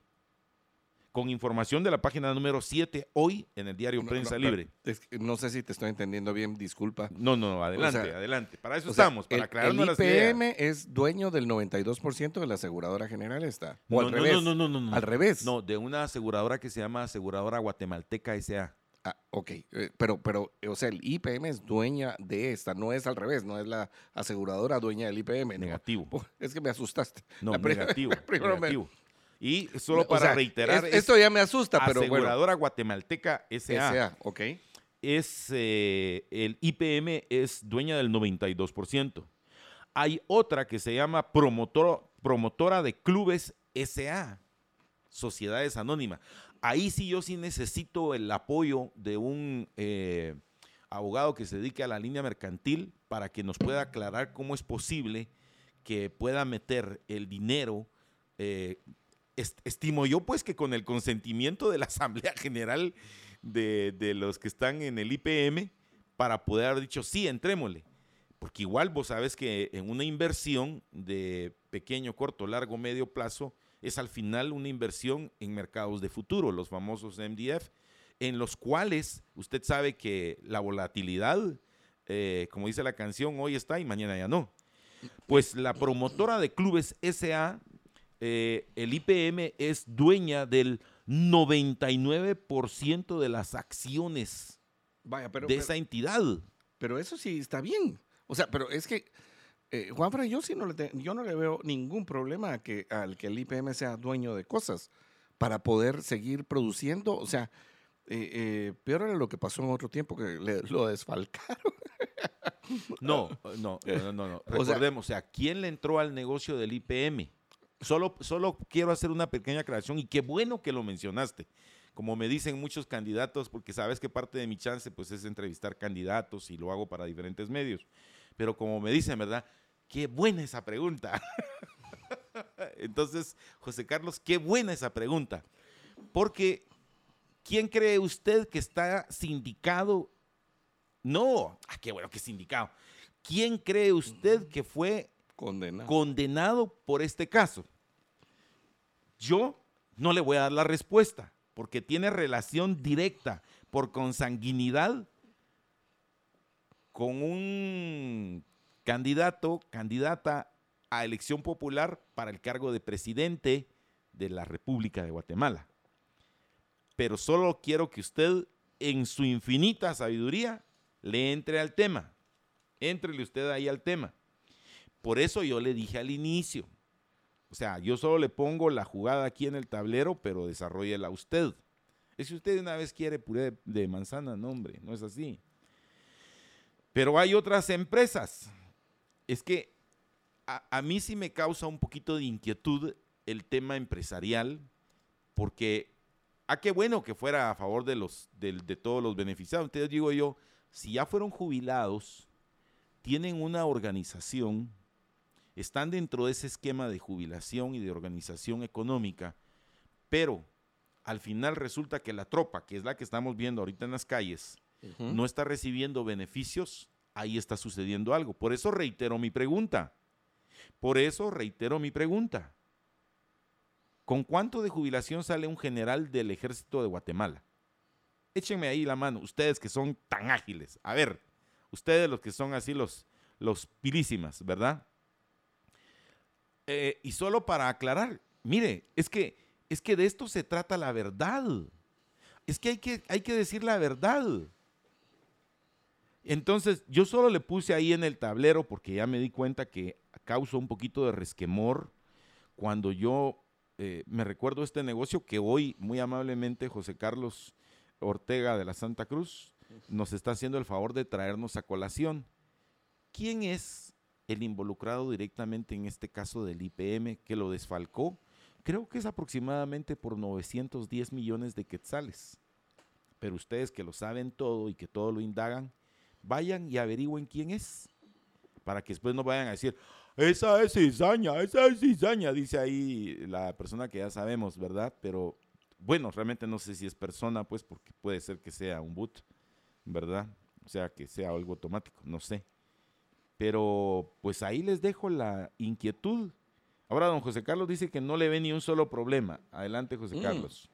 Con 1.12 1.30
información 1.30 1.84
de 1.84 1.92
la 1.92 2.02
página 2.02 2.34
número 2.34 2.62
7 2.62 3.10
hoy 3.14 3.46
en 3.56 3.68
el 3.68 3.76
diario 3.76 4.02
No, 4.02 4.10
Prensa 4.10 4.36
no, 4.36 4.46
Libre. 4.50 4.70
pero 4.82 4.94
es 4.94 5.00
que 5.08 5.20
no 5.20 5.36
sé 5.38 5.50
si 5.50 5.62
te 5.64 5.74
estoy 5.74 5.90
entendiendo 5.90 6.34
bien, 6.34 6.56
disculpa. 6.56 7.10
No, 7.18 7.36
no, 7.36 7.64
adelante, 7.64 8.00
O 8.00 8.04
sea, 8.04 8.18
adelante. 8.18 8.58
Para 8.58 8.78
eso 8.78 8.94
sea, 8.94 9.06
estamos, 9.06 9.28
para 9.28 9.38
el, 9.38 9.44
aclararnos 9.44 9.82
el 9.84 9.88
las 9.88 10.00
ideas. 10.00 10.30
IPM 10.32 10.56
es 10.58 10.94
dueño 10.94 11.30
del 11.32 11.48
92% 11.48 12.40
de 12.40 12.48
la 12.48 12.54
aseguradora 12.56 13.08
general 13.08 13.44
esta. 13.44 13.80
O 13.90 13.96
No, 14.02 14.08
al 14.08 14.12
no, 14.12 14.18
revés. 14.18 14.44
no, 14.44 14.56
no, 14.56 14.68
no. 14.70 14.96
Al 14.96 15.02
revés. 15.02 15.44
No, 15.46 15.62
de 15.62 15.78
una 15.78 16.04
aseguradora 16.04 16.60
que 16.60 16.70
se 16.70 16.80
llama 16.80 17.04
Aseguradora 17.04 17.60
Guatemalteca 17.60 18.36
S.A. 18.36 18.76
Ah, 19.04 19.18
ok, 19.32 19.50
eh, 19.50 19.90
pero, 19.98 20.22
pero, 20.22 20.54
o 20.68 20.76
sea, 20.76 20.90
el 20.90 21.00
IPM 21.02 21.46
es 21.50 21.66
dueña 21.66 22.16
de 22.20 22.52
esta, 22.54 22.76
no 22.76 22.94
es 22.94 23.08
al 23.08 23.16
revés, 23.16 23.44
no 23.44 23.58
es 23.58 23.66
la 23.68 23.90
aseguradora 24.14 24.80
dueña 24.80 25.08
del 25.08 25.18
IPM. 25.18 25.58
Negativo. 25.58 26.08
Es 26.40 26.54
que 26.54 26.62
me 26.62 26.70
asustaste. 26.70 27.24
No, 27.42 27.54
negativo, 27.58 28.12
me- 28.30 28.40
negativo. 28.40 28.88
Y 29.44 29.70
solo 29.80 30.04
o 30.04 30.08
para 30.08 30.28
sea, 30.28 30.36
reiterar, 30.36 30.86
es- 30.86 30.94
es 30.94 31.00
esto 31.00 31.18
ya 31.18 31.30
me 31.32 31.40
asusta, 31.40 31.80
pero 31.86 32.02
bueno. 32.02 32.14
Aseguradora 32.16 32.54
Guatemalteca 32.54 33.48
S.A. 33.50 33.90
SA, 33.92 34.18
ok. 34.20 34.40
es 35.02 35.48
eh, 35.52 36.28
el 36.30 36.60
IPM 36.62 37.26
es 37.30 37.68
dueña 37.68 37.98
del 37.98 38.12
92%. 38.12 39.26
Hay 39.96 40.22
otra 40.28 40.68
que 40.68 40.78
se 40.78 40.94
llama 40.94 41.32
promotor- 41.34 42.04
promotora 42.22 42.84
de 42.84 42.94
clubes 42.94 43.56
SA, 43.74 44.40
Sociedades 45.10 45.76
Anónimas. 45.76 46.20
Ahí 46.62 46.92
sí 46.92 47.08
yo 47.08 47.22
sí 47.24 47.36
necesito 47.36 48.14
el 48.14 48.30
apoyo 48.32 48.92
de 48.96 49.18
un 49.18 49.68
eh, 49.76 50.36
abogado 50.92 51.34
que 51.34 51.46
se 51.48 51.58
dedique 51.58 51.84
a 51.84 51.88
la 51.88 51.98
línea 52.00 52.22
mercantil 52.22 52.94
para 53.08 53.30
que 53.30 53.44
nos 53.44 53.58
pueda 53.58 53.82
aclarar 53.82 54.34
cómo 54.34 54.54
es 54.54 54.62
posible 54.62 55.28
que 55.84 56.12
pueda 56.12 56.46
meter 56.46 57.02
el 57.08 57.28
dinero. 57.28 57.88
eh, 58.38 58.80
estimo 59.36 60.06
yo 60.06 60.22
pues 60.22 60.44
que 60.44 60.56
con 60.56 60.74
el 60.74 60.84
consentimiento 60.84 61.70
de 61.70 61.78
la 61.78 61.86
Asamblea 61.88 62.34
General 62.38 62.94
de, 63.42 63.94
de 63.98 64.14
los 64.14 64.40
que 64.40 64.48
están 64.48 64.82
en 64.82 65.00
el 65.00 65.12
IPM 65.12 65.72
para 66.16 66.46
poder 66.46 66.68
haber 66.68 66.82
dicho, 66.82 67.04
sí, 67.04 67.28
entrémosle. 67.28 67.84
Porque 68.38 68.64
igual 68.64 68.90
vos 68.90 69.08
sabes 69.08 69.36
que 69.36 69.70
en 69.74 69.90
una 69.90 70.04
inversión 70.04 70.84
de 70.92 71.56
pequeño, 71.70 72.16
corto, 72.16 72.48
largo, 72.48 72.78
medio 72.78 73.06
plazo, 73.06 73.54
es 73.82 73.98
al 73.98 74.10
final 74.10 74.52
una 74.52 74.68
inversión 74.68 75.32
en 75.40 75.54
mercados 75.54 76.02
de 76.02 76.10
futuro, 76.10 76.52
los 76.52 76.70
famosos 76.70 77.18
MDF, 77.18 77.70
en 78.20 78.38
los 78.38 78.56
cuales 78.56 79.24
usted 79.36 79.64
sabe 79.64 79.98
que 79.98 80.40
la 80.44 80.60
volatilidad, 80.60 81.40
eh, 82.08 82.48
como 82.52 82.68
dice 82.68 82.84
la 82.84 82.94
canción, 82.94 83.40
hoy 83.40 83.56
está 83.56 83.80
y 83.80 83.86
mañana 83.86 84.18
ya 84.18 84.28
no. 84.28 84.52
Pues 85.26 85.56
la 85.56 85.74
promotora 85.74 86.40
de 86.40 86.54
clubes 86.54 86.96
SA, 87.02 87.60
eh, 88.22 88.70
el 88.76 88.94
IPM 88.94 89.54
es 89.58 89.84
dueña 89.88 90.46
del 90.46 90.80
99% 91.08 93.20
de 93.20 93.30
las 93.30 93.56
acciones 93.56 94.60
Vaya, 95.04 95.32
pero, 95.32 95.48
de 95.48 95.56
pero, 95.56 95.62
esa 95.64 95.76
entidad. 95.76 96.22
pero 96.78 97.00
eso 97.00 97.18
sí 97.18 97.40
está 97.40 97.60
bien. 97.62 98.00
O 98.28 98.36
sea, 98.36 98.50
pero 98.52 98.70
es 98.70 98.88
que, 98.88 99.12
eh, 99.72 99.90
Juanfra, 99.96 100.26
yo 100.26 100.42
sí 100.42 100.54
no 100.56 100.66
le, 100.68 100.74
te- 100.76 100.92
yo 100.94 101.14
no 101.14 101.24
le 101.24 101.34
veo 101.36 101.60
ningún 101.64 102.06
problema 102.06 102.54
a 102.54 102.62
que, 102.64 102.86
al 102.92 103.18
que 103.18 103.28
el 103.28 103.40
IPM 103.40 103.74
sea 103.74 103.98
dueño 103.98 104.36
de 104.36 104.46
cosas 104.46 104.92
para 105.38 105.64
poder 105.64 106.02
seguir 106.04 106.46
produciendo. 106.46 107.16
O 107.18 107.26
sea, 107.26 107.50
eh, 108.06 108.30
eh, 108.34 108.74
peor 108.84 109.02
era 109.04 109.16
lo 109.16 109.28
que 109.28 109.38
pasó 109.40 109.64
en 109.64 109.72
otro 109.72 109.90
tiempo, 109.90 110.16
que 110.16 110.40
le- 110.40 110.62
lo 110.64 110.86
desfalcaron. 110.88 111.74
No, 113.02 113.30
no, 113.58 113.80
no, 113.86 114.14
no, 114.14 114.28
no. 114.28 114.44
Recordemos, 114.46 115.06
o 115.06 115.08
sea, 115.08 115.24
¿quién 115.24 115.62
le 115.62 115.68
entró 115.68 116.00
al 116.00 116.14
negocio 116.14 116.58
del 116.58 116.74
IPM? 116.74 117.30
Solo, 117.82 118.16
solo 118.20 118.58
quiero 118.70 118.92
hacer 118.92 119.12
una 119.12 119.30
pequeña 119.30 119.62
aclaración 119.62 119.98
y 120.00 120.06
qué 120.06 120.22
bueno 120.22 120.62
que 120.62 120.72
lo 120.72 120.84
mencionaste. 120.84 121.48
Como 121.94 122.16
me 122.16 122.28
dicen 122.28 122.60
muchos 122.60 122.86
candidatos, 122.86 123.50
porque 123.50 123.74
sabes 123.74 124.00
que 124.00 124.08
parte 124.08 124.38
de 124.38 124.48
mi 124.48 124.56
chance 124.56 124.90
pues 124.92 125.12
es 125.12 125.26
entrevistar 125.26 125.78
candidatos 125.78 126.50
y 126.52 126.58
lo 126.58 126.72
hago 126.72 126.88
para 126.88 127.06
diferentes 127.06 127.50
medios. 127.50 127.86
Pero 128.38 128.56
como 128.56 128.80
me 128.80 128.92
dicen, 128.92 129.20
¿verdad? 129.20 129.46
Qué 129.88 130.08
buena 130.08 130.42
esa 130.44 130.64
pregunta. 130.64 131.22
Entonces, 132.78 133.36
José 133.60 133.86
Carlos, 133.86 134.20
qué 134.20 134.38
buena 134.38 134.72
esa 134.74 134.94
pregunta. 134.94 135.44
Porque, 136.12 136.66
¿quién 137.44 137.68
cree 137.68 138.00
usted 138.00 138.48
que 138.48 138.60
está 138.60 139.06
sindicado? 139.10 140.10
No, 141.04 141.60
ah, 141.68 141.78
qué 141.80 141.92
bueno 141.92 142.10
que 142.10 142.18
es 142.20 142.24
sindicado. 142.24 142.70
¿Quién 143.22 143.58
cree 143.58 143.92
usted 143.92 144.48
que 144.48 144.64
fue 144.64 145.10
Condenado. 145.36 145.88
condenado 145.88 146.68
por 146.86 147.02
este 147.02 147.28
caso? 147.28 147.66
Yo 149.22 149.64
no 149.98 150.14
le 150.14 150.20
voy 150.20 150.38
a 150.38 150.42
dar 150.42 150.52
la 150.52 150.64
respuesta, 150.64 151.32
porque 151.54 151.80
tiene 151.80 152.10
relación 152.10 152.82
directa 152.82 153.44
por 153.70 153.92
consanguinidad 153.92 155.08
con 156.92 157.22
un 157.22 158.44
candidato, 158.84 159.60
candidata 159.70 160.52
a 160.90 161.06
elección 161.06 161.44
popular 161.44 162.02
para 162.16 162.32
el 162.32 162.42
cargo 162.42 162.74
de 162.74 162.80
presidente 162.80 163.68
de 164.12 164.30
la 164.32 164.44
República 164.44 165.04
de 165.04 165.12
Guatemala. 165.12 165.68
Pero 166.96 167.16
solo 167.16 167.62
quiero 167.62 167.92
que 167.92 168.02
usted, 168.02 168.48
en 168.80 169.06
su 169.06 169.24
infinita 169.24 169.94
sabiduría, 169.94 170.66
le 171.04 171.32
entre 171.32 171.60
al 171.60 171.76
tema. 171.76 172.12
Éntrele 172.80 173.22
usted 173.22 173.52
ahí 173.52 173.68
al 173.68 173.84
tema. 173.84 174.16
Por 175.04 175.20
eso 175.20 175.44
yo 175.44 175.60
le 175.60 175.76
dije 175.76 176.00
al 176.00 176.10
inicio. 176.10 176.68
O 177.52 177.56
sea, 177.56 177.80
yo 177.80 177.98
solo 177.98 178.18
le 178.18 178.30
pongo 178.30 178.70
la 178.70 178.86
jugada 178.86 179.26
aquí 179.26 179.46
en 179.46 179.56
el 179.56 179.68
tablero, 179.68 180.16
pero 180.22 180.48
desarrollela 180.48 181.10
usted. 181.10 181.54
Es 182.18 182.28
si 182.28 182.36
usted 182.36 182.60
una 182.60 182.76
vez 182.78 182.94
quiere 182.94 183.20
puré 183.20 183.52
de, 183.52 183.58
de 183.66 183.88
manzana, 183.88 184.38
no 184.38 184.50
hombre, 184.50 184.80
no 184.82 184.94
es 184.94 185.02
así. 185.02 185.40
Pero 186.94 187.18
hay 187.20 187.34
otras 187.34 187.70
empresas. 187.70 188.50
Es 189.28 189.44
que 189.44 189.74
a, 190.46 190.82
mí 190.82 191.00
sí 191.00 191.16
me 191.16 191.32
causa 191.32 191.68
un 191.68 191.80
poquito 191.80 192.18
de 192.18 192.24
inquietud 192.26 192.94
el 193.26 193.46
tema 193.46 193.78
empresarial, 193.78 194.60
porque, 195.34 195.94
ah, 196.48 196.60
qué 196.60 196.72
bueno 196.72 197.04
que 197.04 197.16
fuera 197.16 197.50
a 197.50 197.56
favor 197.56 197.86
de, 197.86 197.96
los, 197.96 198.30
del- 198.34 198.66
de 198.66 198.76
todos 198.76 199.02
los 199.02 199.16
beneficiados. 199.16 199.66
Entonces 199.68 199.90
digo 199.90 200.12
yo, 200.12 200.36
si 200.70 200.94
ya 200.94 201.06
fueron 201.06 201.30
jubilados, 201.30 202.28
tienen 203.02 203.42
una 203.42 203.66
organización, 203.66 204.70
están 205.56 205.92
dentro 205.92 206.26
de 206.26 206.32
ese 206.32 206.48
esquema 206.48 206.88
de 206.88 207.00
jubilación 207.00 207.76
y 207.76 207.80
de 207.80 207.92
organización 207.92 208.64
económica, 208.64 209.36
pero 210.10 210.46
al 211.04 211.20
final 211.20 211.56
resulta 211.56 212.02
que 212.02 212.14
la 212.14 212.26
tropa, 212.26 212.66
que 212.66 212.78
es 212.78 212.84
la 212.84 212.96
que 212.96 213.04
estamos 213.04 213.36
viendo 213.36 213.62
ahorita 213.62 213.86
en 213.86 213.92
las 213.92 214.06
calles, 214.06 214.58
no 214.98 215.26
está 215.26 215.44
recibiendo 215.44 216.04
beneficios, 216.04 216.90
ahí 217.14 217.38
está 217.38 217.56
sucediendo 217.56 218.14
algo. 218.14 218.34
Por 218.34 218.52
eso 218.52 218.72
reitero 218.72 219.18
mi 219.20 219.30
pregunta. 219.30 219.94
Por 220.80 220.98
eso 220.98 221.30
reitero 221.30 221.80
mi 221.80 221.92
pregunta. 221.92 222.54
¿Con 224.06 224.24
cuánto 224.24 224.62
de 224.62 224.70
jubilación 224.70 225.24
sale 225.24 225.48
un 225.48 225.58
general 225.58 226.12
del 226.12 226.32
ejército 226.32 226.82
de 226.82 226.88
Guatemala? 226.88 227.44
Échenme 228.34 228.68
ahí 228.68 228.86
la 228.86 228.96
mano, 228.96 229.20
ustedes 229.20 229.60
que 229.60 229.70
son 229.70 229.98
tan 230.08 230.32
ágiles. 230.32 230.80
A 230.84 230.94
ver, 230.94 231.22
ustedes 231.70 232.10
los 232.10 232.20
que 232.20 232.32
son 232.32 232.54
así 232.54 232.74
los, 232.74 233.06
los 233.40 233.68
pilísimas, 233.82 234.44
¿verdad? 234.44 234.88
Eh, 236.68 237.00
y 237.04 237.12
solo 237.12 237.46
para 237.46 237.70
aclarar, 237.70 238.22
mire, 238.44 238.86
es 238.96 239.10
que, 239.10 239.38
es 239.70 239.82
que 239.82 239.96
de 239.96 240.06
esto 240.06 240.28
se 240.28 240.44
trata 240.44 240.78
la 240.78 240.92
verdad. 240.92 241.46
Es 242.48 242.60
que 242.60 242.70
hay 242.70 242.78
que, 242.78 243.04
hay 243.08 243.22
que 243.22 243.34
decir 243.34 243.64
la 243.64 243.78
verdad. 243.78 244.48
Entonces, 246.24 246.84
yo 246.88 247.06
solo 247.06 247.30
le 247.30 247.40
puse 247.40 247.74
ahí 247.74 247.94
en 247.94 248.04
el 248.04 248.18
tablero 248.18 248.68
porque 248.68 248.94
ya 248.94 249.08
me 249.08 249.20
di 249.20 249.30
cuenta 249.30 249.66
que 249.66 250.00
causó 250.24 250.58
un 250.58 250.68
poquito 250.68 251.06
de 251.06 251.12
resquemor 251.12 251.92
cuando 252.56 252.92
yo 252.92 253.44
eh, 253.78 254.04
me 254.06 254.24
recuerdo 254.24 254.64
este 254.64 254.84
negocio 254.84 255.26
que 255.26 255.40
hoy, 255.40 255.76
muy 255.80 256.00
amablemente, 256.00 256.68
José 256.68 256.96
Carlos 256.96 257.56
Ortega 258.00 258.58
de 258.58 258.66
la 258.66 258.74
Santa 258.74 259.06
Cruz 259.06 259.52
nos 259.88 260.14
está 260.14 260.32
haciendo 260.32 260.58
el 260.58 260.66
favor 260.66 260.94
de 260.94 261.06
traernos 261.06 261.56
a 261.56 261.64
colación. 261.64 262.26
¿Quién 263.12 263.44
es 263.44 263.91
el 264.32 264.44
involucrado 264.44 265.12
directamente 265.12 265.76
en 265.76 265.86
este 265.86 266.10
caso 266.10 266.46
del 266.46 266.62
IPM 266.62 267.18
que 267.24 267.36
lo 267.36 267.52
desfalcó? 267.52 268.18
Creo 268.64 268.88
que 268.88 268.98
es 268.98 269.06
aproximadamente 269.06 269.96
por 269.96 270.18
910 270.18 271.12
millones 271.12 271.56
de 271.56 271.66
quetzales. 271.66 272.40
Pero 273.20 273.36
ustedes 273.36 273.72
que 273.72 273.84
lo 273.84 273.94
saben 273.94 274.32
todo 274.32 274.70
y 274.70 274.76
que 274.76 274.88
todo 274.88 275.12
lo 275.12 275.22
indagan, 275.22 275.72
vayan 276.22 276.70
y 276.70 276.78
averigüen 276.78 277.26
quién 277.26 277.52
es. 277.52 277.90
Para 278.64 278.82
que 278.82 278.94
después 278.94 279.16
no 279.16 279.24
vayan 279.24 279.48
a 279.48 279.52
decir, 279.52 279.76
esa 280.16 280.62
es 280.62 280.74
cizaña, 280.74 281.42
esa 281.42 281.66
es 281.66 281.80
cizaña, 281.80 282.32
dice 282.32 282.60
ahí 282.60 283.16
la 283.28 283.56
persona 283.58 283.88
que 283.88 284.00
ya 284.00 284.10
sabemos, 284.12 284.58
¿verdad? 284.58 284.94
Pero 285.02 285.38
bueno, 285.80 286.12
realmente 286.12 286.46
no 286.46 286.60
sé 286.60 286.76
si 286.76 286.86
es 286.86 286.94
persona, 286.94 287.44
pues, 287.44 287.64
porque 287.64 287.92
puede 288.02 288.20
ser 288.20 288.40
que 288.40 288.52
sea 288.52 288.82
un 288.82 288.94
boot, 288.94 289.24
¿verdad? 289.84 290.28
O 290.64 290.70
sea, 290.70 290.90
que 290.90 291.08
sea 291.08 291.30
algo 291.30 291.54
automático, 291.54 292.04
no 292.06 292.20
sé. 292.20 292.46
Pero 293.42 294.14
pues 294.22 294.44
ahí 294.44 294.62
les 294.62 294.84
dejo 294.84 295.10
la 295.10 295.50
inquietud. 295.58 296.30
Ahora 296.88 297.08
don 297.08 297.22
José 297.22 297.42
Carlos 297.44 297.68
dice 297.68 297.90
que 297.90 298.00
no 298.00 298.16
le 298.16 298.30
ve 298.30 298.40
ni 298.40 298.52
un 298.54 298.62
solo 298.62 298.88
problema. 298.88 299.40
Adelante, 299.50 299.98
José 299.98 300.16
Mm. 300.18 300.22
Carlos. 300.22 300.70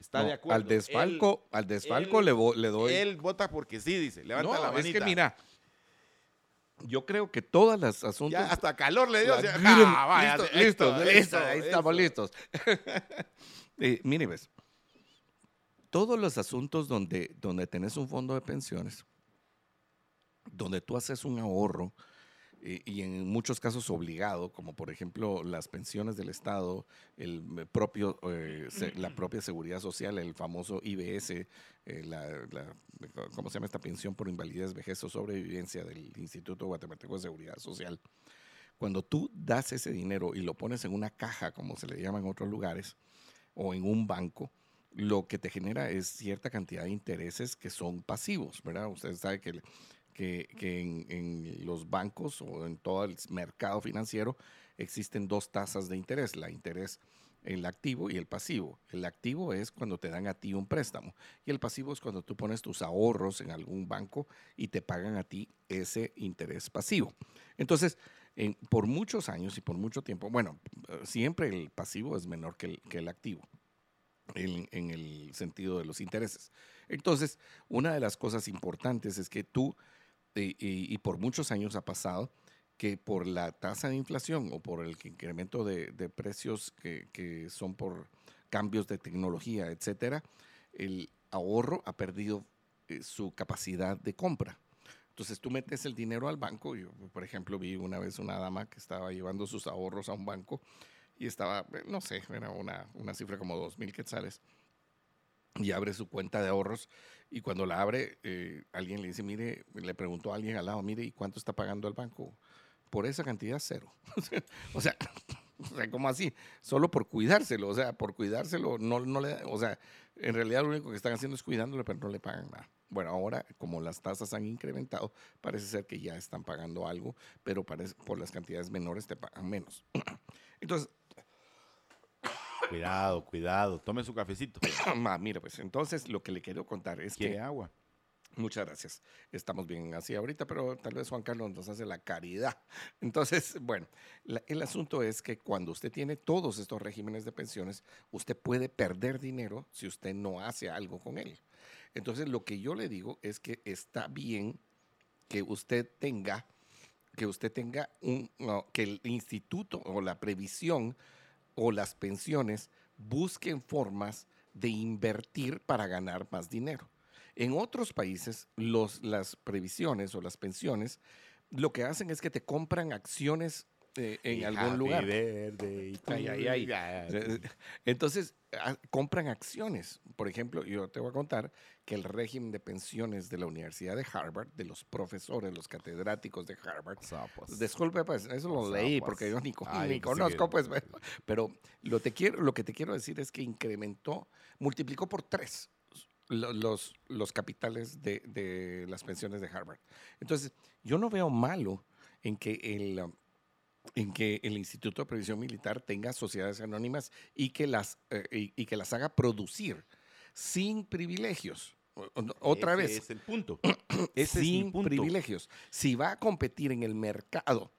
Está 0.00 0.22
No, 0.22 0.28
de 0.28 0.32
acuerdo. 0.32 0.56
Al 0.62 0.66
desfalco, 0.66 1.46
al 1.52 1.66
desfalco 1.66 2.20
él- 2.20 2.24
le, 2.56 2.68
doy. 2.70 2.94
él 2.94 3.16
vota 3.18 3.50
porque 3.50 3.78
sí, 3.78 3.94
dice. 3.98 4.24
Levanta 4.24 4.54
no, 4.54 4.58
la 4.62 4.68
es 4.68 4.74
manita. 4.74 4.98
que 5.00 5.04
mira, 5.04 5.36
yo 6.86 7.04
creo 7.04 7.30
que 7.30 7.42
todas 7.42 7.78
las 7.78 8.02
asuntos. 8.04 8.32
Ya 8.40 8.50
hasta 8.50 8.74
calor 8.74 9.10
le 9.10 9.24
dio. 9.24 9.34
La- 9.38 9.58
miren, 9.58 9.84
ah, 9.86 10.06
vaya, 10.06 10.36
listo, 10.54 11.04
listo, 11.04 11.36
ahí 11.38 11.58
estamos 11.58 11.94
listos. 11.94 12.30
Eh, 13.76 14.00
mire, 14.04 14.26
ves, 14.28 14.48
todos 15.90 16.16
los 16.18 16.38
asuntos 16.38 16.86
donde, 16.88 17.34
donde 17.40 17.66
tenés 17.66 17.96
un 17.98 18.08
fondo 18.08 18.32
de 18.32 18.40
pensiones, 18.40 19.04
donde 20.52 20.80
tú 20.80 20.96
haces 20.96 21.24
un 21.24 21.38
ahorro, 21.38 21.92
eh, 22.66 22.80
y 22.86 23.02
en 23.02 23.28
muchos 23.28 23.60
casos 23.60 23.90
obligado, 23.90 24.50
como 24.50 24.74
por 24.74 24.90
ejemplo 24.90 25.42
las 25.44 25.68
pensiones 25.68 26.16
del 26.16 26.30
Estado, 26.30 26.86
el 27.18 27.44
eh, 27.58 27.66
propio, 27.66 28.18
eh, 28.30 28.68
se- 28.70 28.94
la 28.94 29.14
propia 29.14 29.42
seguridad 29.42 29.80
social, 29.80 30.18
el 30.18 30.34
famoso 30.34 30.80
IBS, 30.82 31.46
eh, 31.86 32.02
la, 32.04 32.26
la- 32.50 32.74
¿cómo 33.34 33.50
se 33.50 33.54
llama 33.54 33.66
esta 33.66 33.80
pensión 33.80 34.14
por 34.14 34.28
invalidez, 34.28 34.72
vejez 34.72 35.02
o 35.04 35.10
sobrevivencia 35.10 35.84
del 35.84 36.10
Instituto 36.16 36.66
Guatemalteco 36.66 37.14
de 37.16 37.20
Seguridad 37.20 37.58
Social? 37.58 38.00
Cuando 38.78 39.02
tú 39.02 39.30
das 39.34 39.72
ese 39.72 39.92
dinero 39.92 40.34
y 40.34 40.40
lo 40.40 40.54
pones 40.54 40.84
en 40.84 40.92
una 40.94 41.10
caja, 41.10 41.52
como 41.52 41.76
se 41.76 41.86
le 41.86 42.00
llama 42.00 42.18
en 42.18 42.26
otros 42.26 42.48
lugares, 42.48 42.96
o 43.54 43.74
en 43.74 43.84
un 43.84 44.06
banco, 44.06 44.50
lo 44.92 45.26
que 45.28 45.38
te 45.38 45.50
genera 45.50 45.90
es 45.90 46.06
cierta 46.08 46.50
cantidad 46.50 46.84
de 46.84 46.90
intereses 46.90 47.56
que 47.56 47.68
son 47.70 48.02
pasivos, 48.02 48.62
¿verdad? 48.62 48.88
Usted 48.88 49.14
sabe 49.16 49.40
que, 49.40 49.60
que, 50.14 50.48
en, 51.08 51.64
los 51.66 51.90
bancos 51.90 52.40
o 52.40 52.66
en 52.66 52.78
todo 52.78 53.04
el 53.04 53.16
mercado 53.30 53.80
financiero 53.80 54.36
existen 54.78 55.28
dos 55.28 55.50
tasas 55.50 55.88
de 55.88 55.96
interés, 55.96 56.36
la 56.36 56.50
interés 56.50 57.00
el 57.42 57.66
activo 57.66 58.10
y 58.10 58.16
el 58.16 58.26
pasivo. 58.26 58.78
El 58.90 59.04
activo 59.04 59.52
es 59.52 59.70
cuando 59.70 59.98
te 59.98 60.08
dan 60.08 60.26
a 60.26 60.34
ti 60.34 60.54
un 60.54 60.66
préstamo 60.66 61.14
y 61.44 61.50
el 61.50 61.60
pasivo 61.60 61.92
es 61.92 62.00
cuando 62.00 62.22
tú 62.22 62.36
pones 62.36 62.62
tus 62.62 62.80
ahorros 62.80 63.42
en 63.42 63.50
algún 63.50 63.86
banco 63.86 64.26
y 64.56 64.68
te 64.68 64.80
pagan 64.80 65.16
a 65.16 65.24
ti 65.24 65.48
ese 65.68 66.14
interés 66.16 66.70
pasivo. 66.70 67.12
Entonces, 67.58 67.98
en- 68.36 68.54
por 68.70 68.86
muchos 68.86 69.28
años 69.28 69.58
y 69.58 69.60
por 69.60 69.76
mucho 69.76 70.02
tiempo, 70.02 70.30
bueno, 70.30 70.58
siempre 71.04 71.48
el 71.48 71.70
pasivo 71.70 72.16
es 72.16 72.26
menor 72.26 72.56
que 72.56 72.80
el, 72.90 73.08
activo 73.08 73.42
en, 74.34 74.90
el 74.90 75.34
sentido 75.34 75.78
de 75.78 75.84
los 75.84 76.00
intereses. 76.00 76.50
Entonces, 76.88 77.38
una 77.68 77.92
de 77.92 78.00
las 78.00 78.16
cosas 78.16 78.48
importantes 78.48 79.18
es 79.18 79.28
que 79.28 79.44
tú, 79.44 79.76
y, 80.34 80.56
y 80.58 80.98
por 80.98 81.18
muchos 81.18 81.52
años 81.52 81.76
ha 81.76 81.84
pasado, 81.84 82.30
que 82.76 82.96
por 82.96 83.26
la 83.26 83.52
tasa 83.52 83.88
de 83.88 83.96
inflación 83.96 84.50
o 84.52 84.60
por 84.60 84.84
el 84.84 84.96
incremento 85.04 85.64
de, 85.64 85.92
de 85.92 86.08
precios 86.08 86.72
que, 86.72 87.08
que 87.12 87.48
son 87.48 87.74
por 87.74 88.08
cambios 88.50 88.86
de 88.86 88.98
tecnología, 88.98 89.66
etcétera, 89.70 90.22
el 90.72 91.08
ahorro 91.30 91.82
ha 91.86 91.92
perdido 91.92 92.44
eh, 92.88 93.02
su 93.02 93.32
capacidad 93.32 93.96
de 93.96 94.14
compra. 94.14 94.58
Entonces 95.10 95.38
tú 95.38 95.50
metes 95.50 95.86
el 95.86 95.94
dinero 95.94 96.28
al 96.28 96.36
banco. 96.36 96.74
Yo, 96.74 96.90
por 97.12 97.22
ejemplo, 97.22 97.58
vi 97.58 97.76
una 97.76 98.00
vez 98.00 98.18
una 98.18 98.36
dama 98.38 98.66
que 98.66 98.78
estaba 98.78 99.12
llevando 99.12 99.46
sus 99.46 99.68
ahorros 99.68 100.08
a 100.08 100.12
un 100.12 100.26
banco 100.26 100.60
y 101.16 101.26
estaba, 101.26 101.60
eh, 101.72 101.84
no 101.86 102.00
sé, 102.00 102.22
era 102.28 102.50
una, 102.50 102.88
una 102.94 103.14
cifra 103.14 103.38
como 103.38 103.56
dos 103.56 103.78
mil 103.78 103.92
quetzales. 103.92 104.40
Y 105.56 105.70
abre 105.70 105.94
su 105.94 106.08
cuenta 106.08 106.42
de 106.42 106.48
ahorros 106.48 106.88
y 107.30 107.40
cuando 107.40 107.66
la 107.66 107.80
abre, 107.80 108.18
eh, 108.22 108.62
alguien 108.72 109.02
le 109.02 109.08
dice, 109.08 109.22
mire, 109.22 109.64
le 109.74 109.94
preguntó 109.94 110.32
a 110.32 110.36
alguien 110.36 110.56
al 110.56 110.66
lado, 110.66 110.82
mire, 110.82 111.02
¿y 111.02 111.10
cuánto 111.10 111.38
está 111.38 111.52
pagando 111.52 111.88
el 111.88 111.94
banco? 111.94 112.32
Por 112.90 113.06
esa 113.06 113.24
cantidad, 113.24 113.58
cero. 113.60 113.92
o 114.74 114.80
sea, 114.80 114.96
o 115.58 115.74
sea, 115.74 115.90
¿cómo 115.90 116.08
así? 116.08 116.32
Solo 116.60 116.90
por 116.90 117.08
cuidárselo, 117.08 117.68
o 117.68 117.74
sea, 117.74 117.92
por 117.92 118.14
cuidárselo, 118.14 118.78
no, 118.78 119.00
no 119.00 119.20
le, 119.20 119.34
o 119.46 119.58
sea, 119.58 119.78
en 120.16 120.34
realidad 120.34 120.62
lo 120.62 120.68
único 120.68 120.90
que 120.90 120.96
están 120.96 121.12
haciendo 121.12 121.34
es 121.34 121.42
cuidándolo, 121.42 121.84
pero 121.84 121.98
no 121.98 122.08
le 122.08 122.20
pagan 122.20 122.50
nada. 122.50 122.70
Bueno, 122.88 123.10
ahora, 123.10 123.44
como 123.58 123.80
las 123.80 124.00
tasas 124.00 124.32
han 124.32 124.46
incrementado, 124.46 125.12
parece 125.40 125.66
ser 125.66 125.86
que 125.86 125.98
ya 125.98 126.16
están 126.16 126.44
pagando 126.44 126.86
algo, 126.86 127.16
pero 127.42 127.64
parece, 127.64 127.96
por 128.04 128.18
las 128.18 128.30
cantidades 128.30 128.70
menores 128.70 129.08
te 129.08 129.16
pagan 129.16 129.50
menos. 129.50 129.84
Entonces, 130.60 130.88
Cuidado, 132.68 133.24
cuidado. 133.24 133.80
Tome 133.80 134.04
su 134.04 134.14
cafecito. 134.14 134.60
ma, 134.96 135.18
mira, 135.18 135.40
pues 135.40 135.58
entonces 135.58 136.08
lo 136.08 136.22
que 136.22 136.32
le 136.32 136.40
quiero 136.40 136.64
contar 136.66 137.00
es 137.00 137.14
¿Quiere 137.14 137.34
que 137.34 137.40
agua? 137.40 137.70
Muchas 138.36 138.66
gracias. 138.66 139.02
Estamos 139.30 139.64
bien 139.66 139.94
así 139.94 140.14
ahorita, 140.14 140.44
pero 140.44 140.76
tal 140.76 140.94
vez 140.94 141.08
Juan 141.08 141.22
Carlos 141.22 141.50
nos 141.52 141.68
hace 141.68 141.86
la 141.86 141.98
caridad. 141.98 142.58
Entonces, 143.00 143.56
bueno, 143.60 143.86
la- 144.24 144.42
el 144.48 144.60
asunto 144.60 145.04
es 145.04 145.22
que 145.22 145.38
cuando 145.38 145.70
usted 145.70 145.92
tiene 145.92 146.16
todos 146.16 146.58
estos 146.58 146.82
regímenes 146.82 147.24
de 147.24 147.30
pensiones, 147.30 147.84
usted 148.10 148.36
puede 148.36 148.68
perder 148.68 149.20
dinero 149.20 149.66
si 149.70 149.86
usted 149.86 150.14
no 150.14 150.40
hace 150.40 150.68
algo 150.68 150.98
con 150.98 151.18
él. 151.18 151.38
Entonces, 151.94 152.28
lo 152.28 152.44
que 152.44 152.58
yo 152.58 152.74
le 152.74 152.88
digo 152.88 153.20
es 153.22 153.38
que 153.38 153.60
está 153.64 154.08
bien 154.08 154.58
que 155.28 155.42
usted 155.42 155.88
tenga, 156.00 156.44
que 157.16 157.26
usted 157.26 157.52
tenga 157.52 157.88
un, 158.00 158.28
no, 158.40 158.66
que 158.72 158.82
el 158.82 159.00
instituto 159.04 159.80
o 159.84 160.00
la 160.00 160.18
previsión 160.18 160.96
o 161.54 161.72
las 161.72 161.94
pensiones 161.94 162.70
busquen 162.96 163.62
formas 163.62 164.26
de 164.52 164.68
invertir 164.68 165.60
para 165.60 165.86
ganar 165.86 166.28
más 166.30 166.48
dinero. 166.48 166.88
En 167.36 167.52
otros 167.52 167.92
países, 167.92 168.46
los, 168.56 169.02
las 169.02 169.36
previsiones 169.36 170.14
o 170.14 170.20
las 170.20 170.36
pensiones 170.36 171.00
lo 171.50 171.72
que 171.72 171.84
hacen 171.84 172.10
es 172.10 172.20
que 172.20 172.30
te 172.30 172.44
compran 172.44 172.92
acciones 172.92 173.66
eh, 173.96 174.18
en 174.22 174.38
Y 174.40 174.44
algún 174.44 174.78
lugar. 174.78 175.04
birthday 175.04 175.92
to 175.98 176.12
Ay, 176.14 176.26
ay, 176.28 176.46
ay. 176.46 176.68
Entonces, 177.84 178.34
ah, 178.58 178.76
compran 178.90 179.28
acciones. 179.28 180.00
Por 180.16 180.28
ejemplo, 180.28 180.64
yo 180.64 180.88
te 180.88 181.00
voy 181.00 181.10
a 181.10 181.12
contar 181.12 181.52
que 181.84 181.94
el 181.94 182.02
régimen 182.04 182.50
de 182.50 182.60
pensiones 182.60 183.28
de 183.28 183.38
la 183.38 183.46
Universidad 183.46 183.96
de 183.96 184.06
Harvard, 184.12 184.48
de 184.54 184.64
los 184.64 184.84
profesores, 184.84 185.54
los 185.54 185.68
catedráticos 185.68 186.46
de 186.46 186.56
Harvard. 186.64 186.98
Disculpe, 187.58 188.04
pues 188.04 188.26
eso 188.26 188.48
lo 188.48 188.70
leí 188.70 189.00
porque 189.00 189.30
yo 189.30 189.40
ni, 189.40 189.52
co- 189.52 189.66
Ay, 189.68 189.90
ni 189.90 190.00
pues 190.00 190.16
conozco, 190.16 190.48
pues, 190.48 190.68
pero, 191.24 191.50
lo, 191.82 192.00
te 192.00 192.12
quiero, 192.12 192.40
lo 192.42 192.54
que 192.54 192.64
te 192.64 192.72
quiero 192.72 192.94
decir 192.94 193.20
es 193.20 193.30
que 193.30 193.42
incrementó, 193.42 194.28
multiplicó 194.58 195.08
por 195.08 195.22
tres 195.22 195.70
lo- 196.28 196.52
los, 196.52 196.94
los 197.08 197.32
capitales 197.32 198.00
de, 198.02 198.22
de 198.26 198.86
las 198.88 199.04
pensiones 199.04 199.40
de 199.40 199.48
Harvard. 199.48 199.78
Entonces, 200.20 200.52
yo 200.82 200.96
no 200.98 201.10
veo 201.10 201.28
malo 201.28 201.84
en 202.22 202.36
que 202.38 202.58
el, 202.62 202.98
um, 203.00 203.12
en 203.94 204.12
que 204.12 204.40
el 204.42 204.54
Instituto 204.54 205.02
de 205.02 205.06
Previsión 205.06 205.38
Militar 205.38 205.80
tenga 205.80 206.12
sociedades 206.12 206.60
anónimas 206.60 207.12
y 207.34 207.50
que 207.50 207.66
las, 207.66 207.98
eh, 208.10 208.24
y, 208.30 208.52
y 208.62 208.66
que 208.66 208.76
las 208.76 208.92
haga 208.92 209.08
producir 209.14 209.84
sin 210.32 210.84
privilegios. 210.84 211.76
Otra 212.40 212.72
Ese 212.72 212.82
vez, 212.82 212.90
es 212.98 213.10
el 213.10 213.20
punto. 213.20 213.60
Ese 214.14 214.40
sin 214.40 214.66
es 214.66 214.72
punto. 214.72 214.88
privilegios. 214.88 215.48
Si 215.70 215.94
va 215.94 216.12
a 216.12 216.18
competir 216.18 216.72
en 216.72 216.82
el 216.82 216.94
mercado 216.94 217.70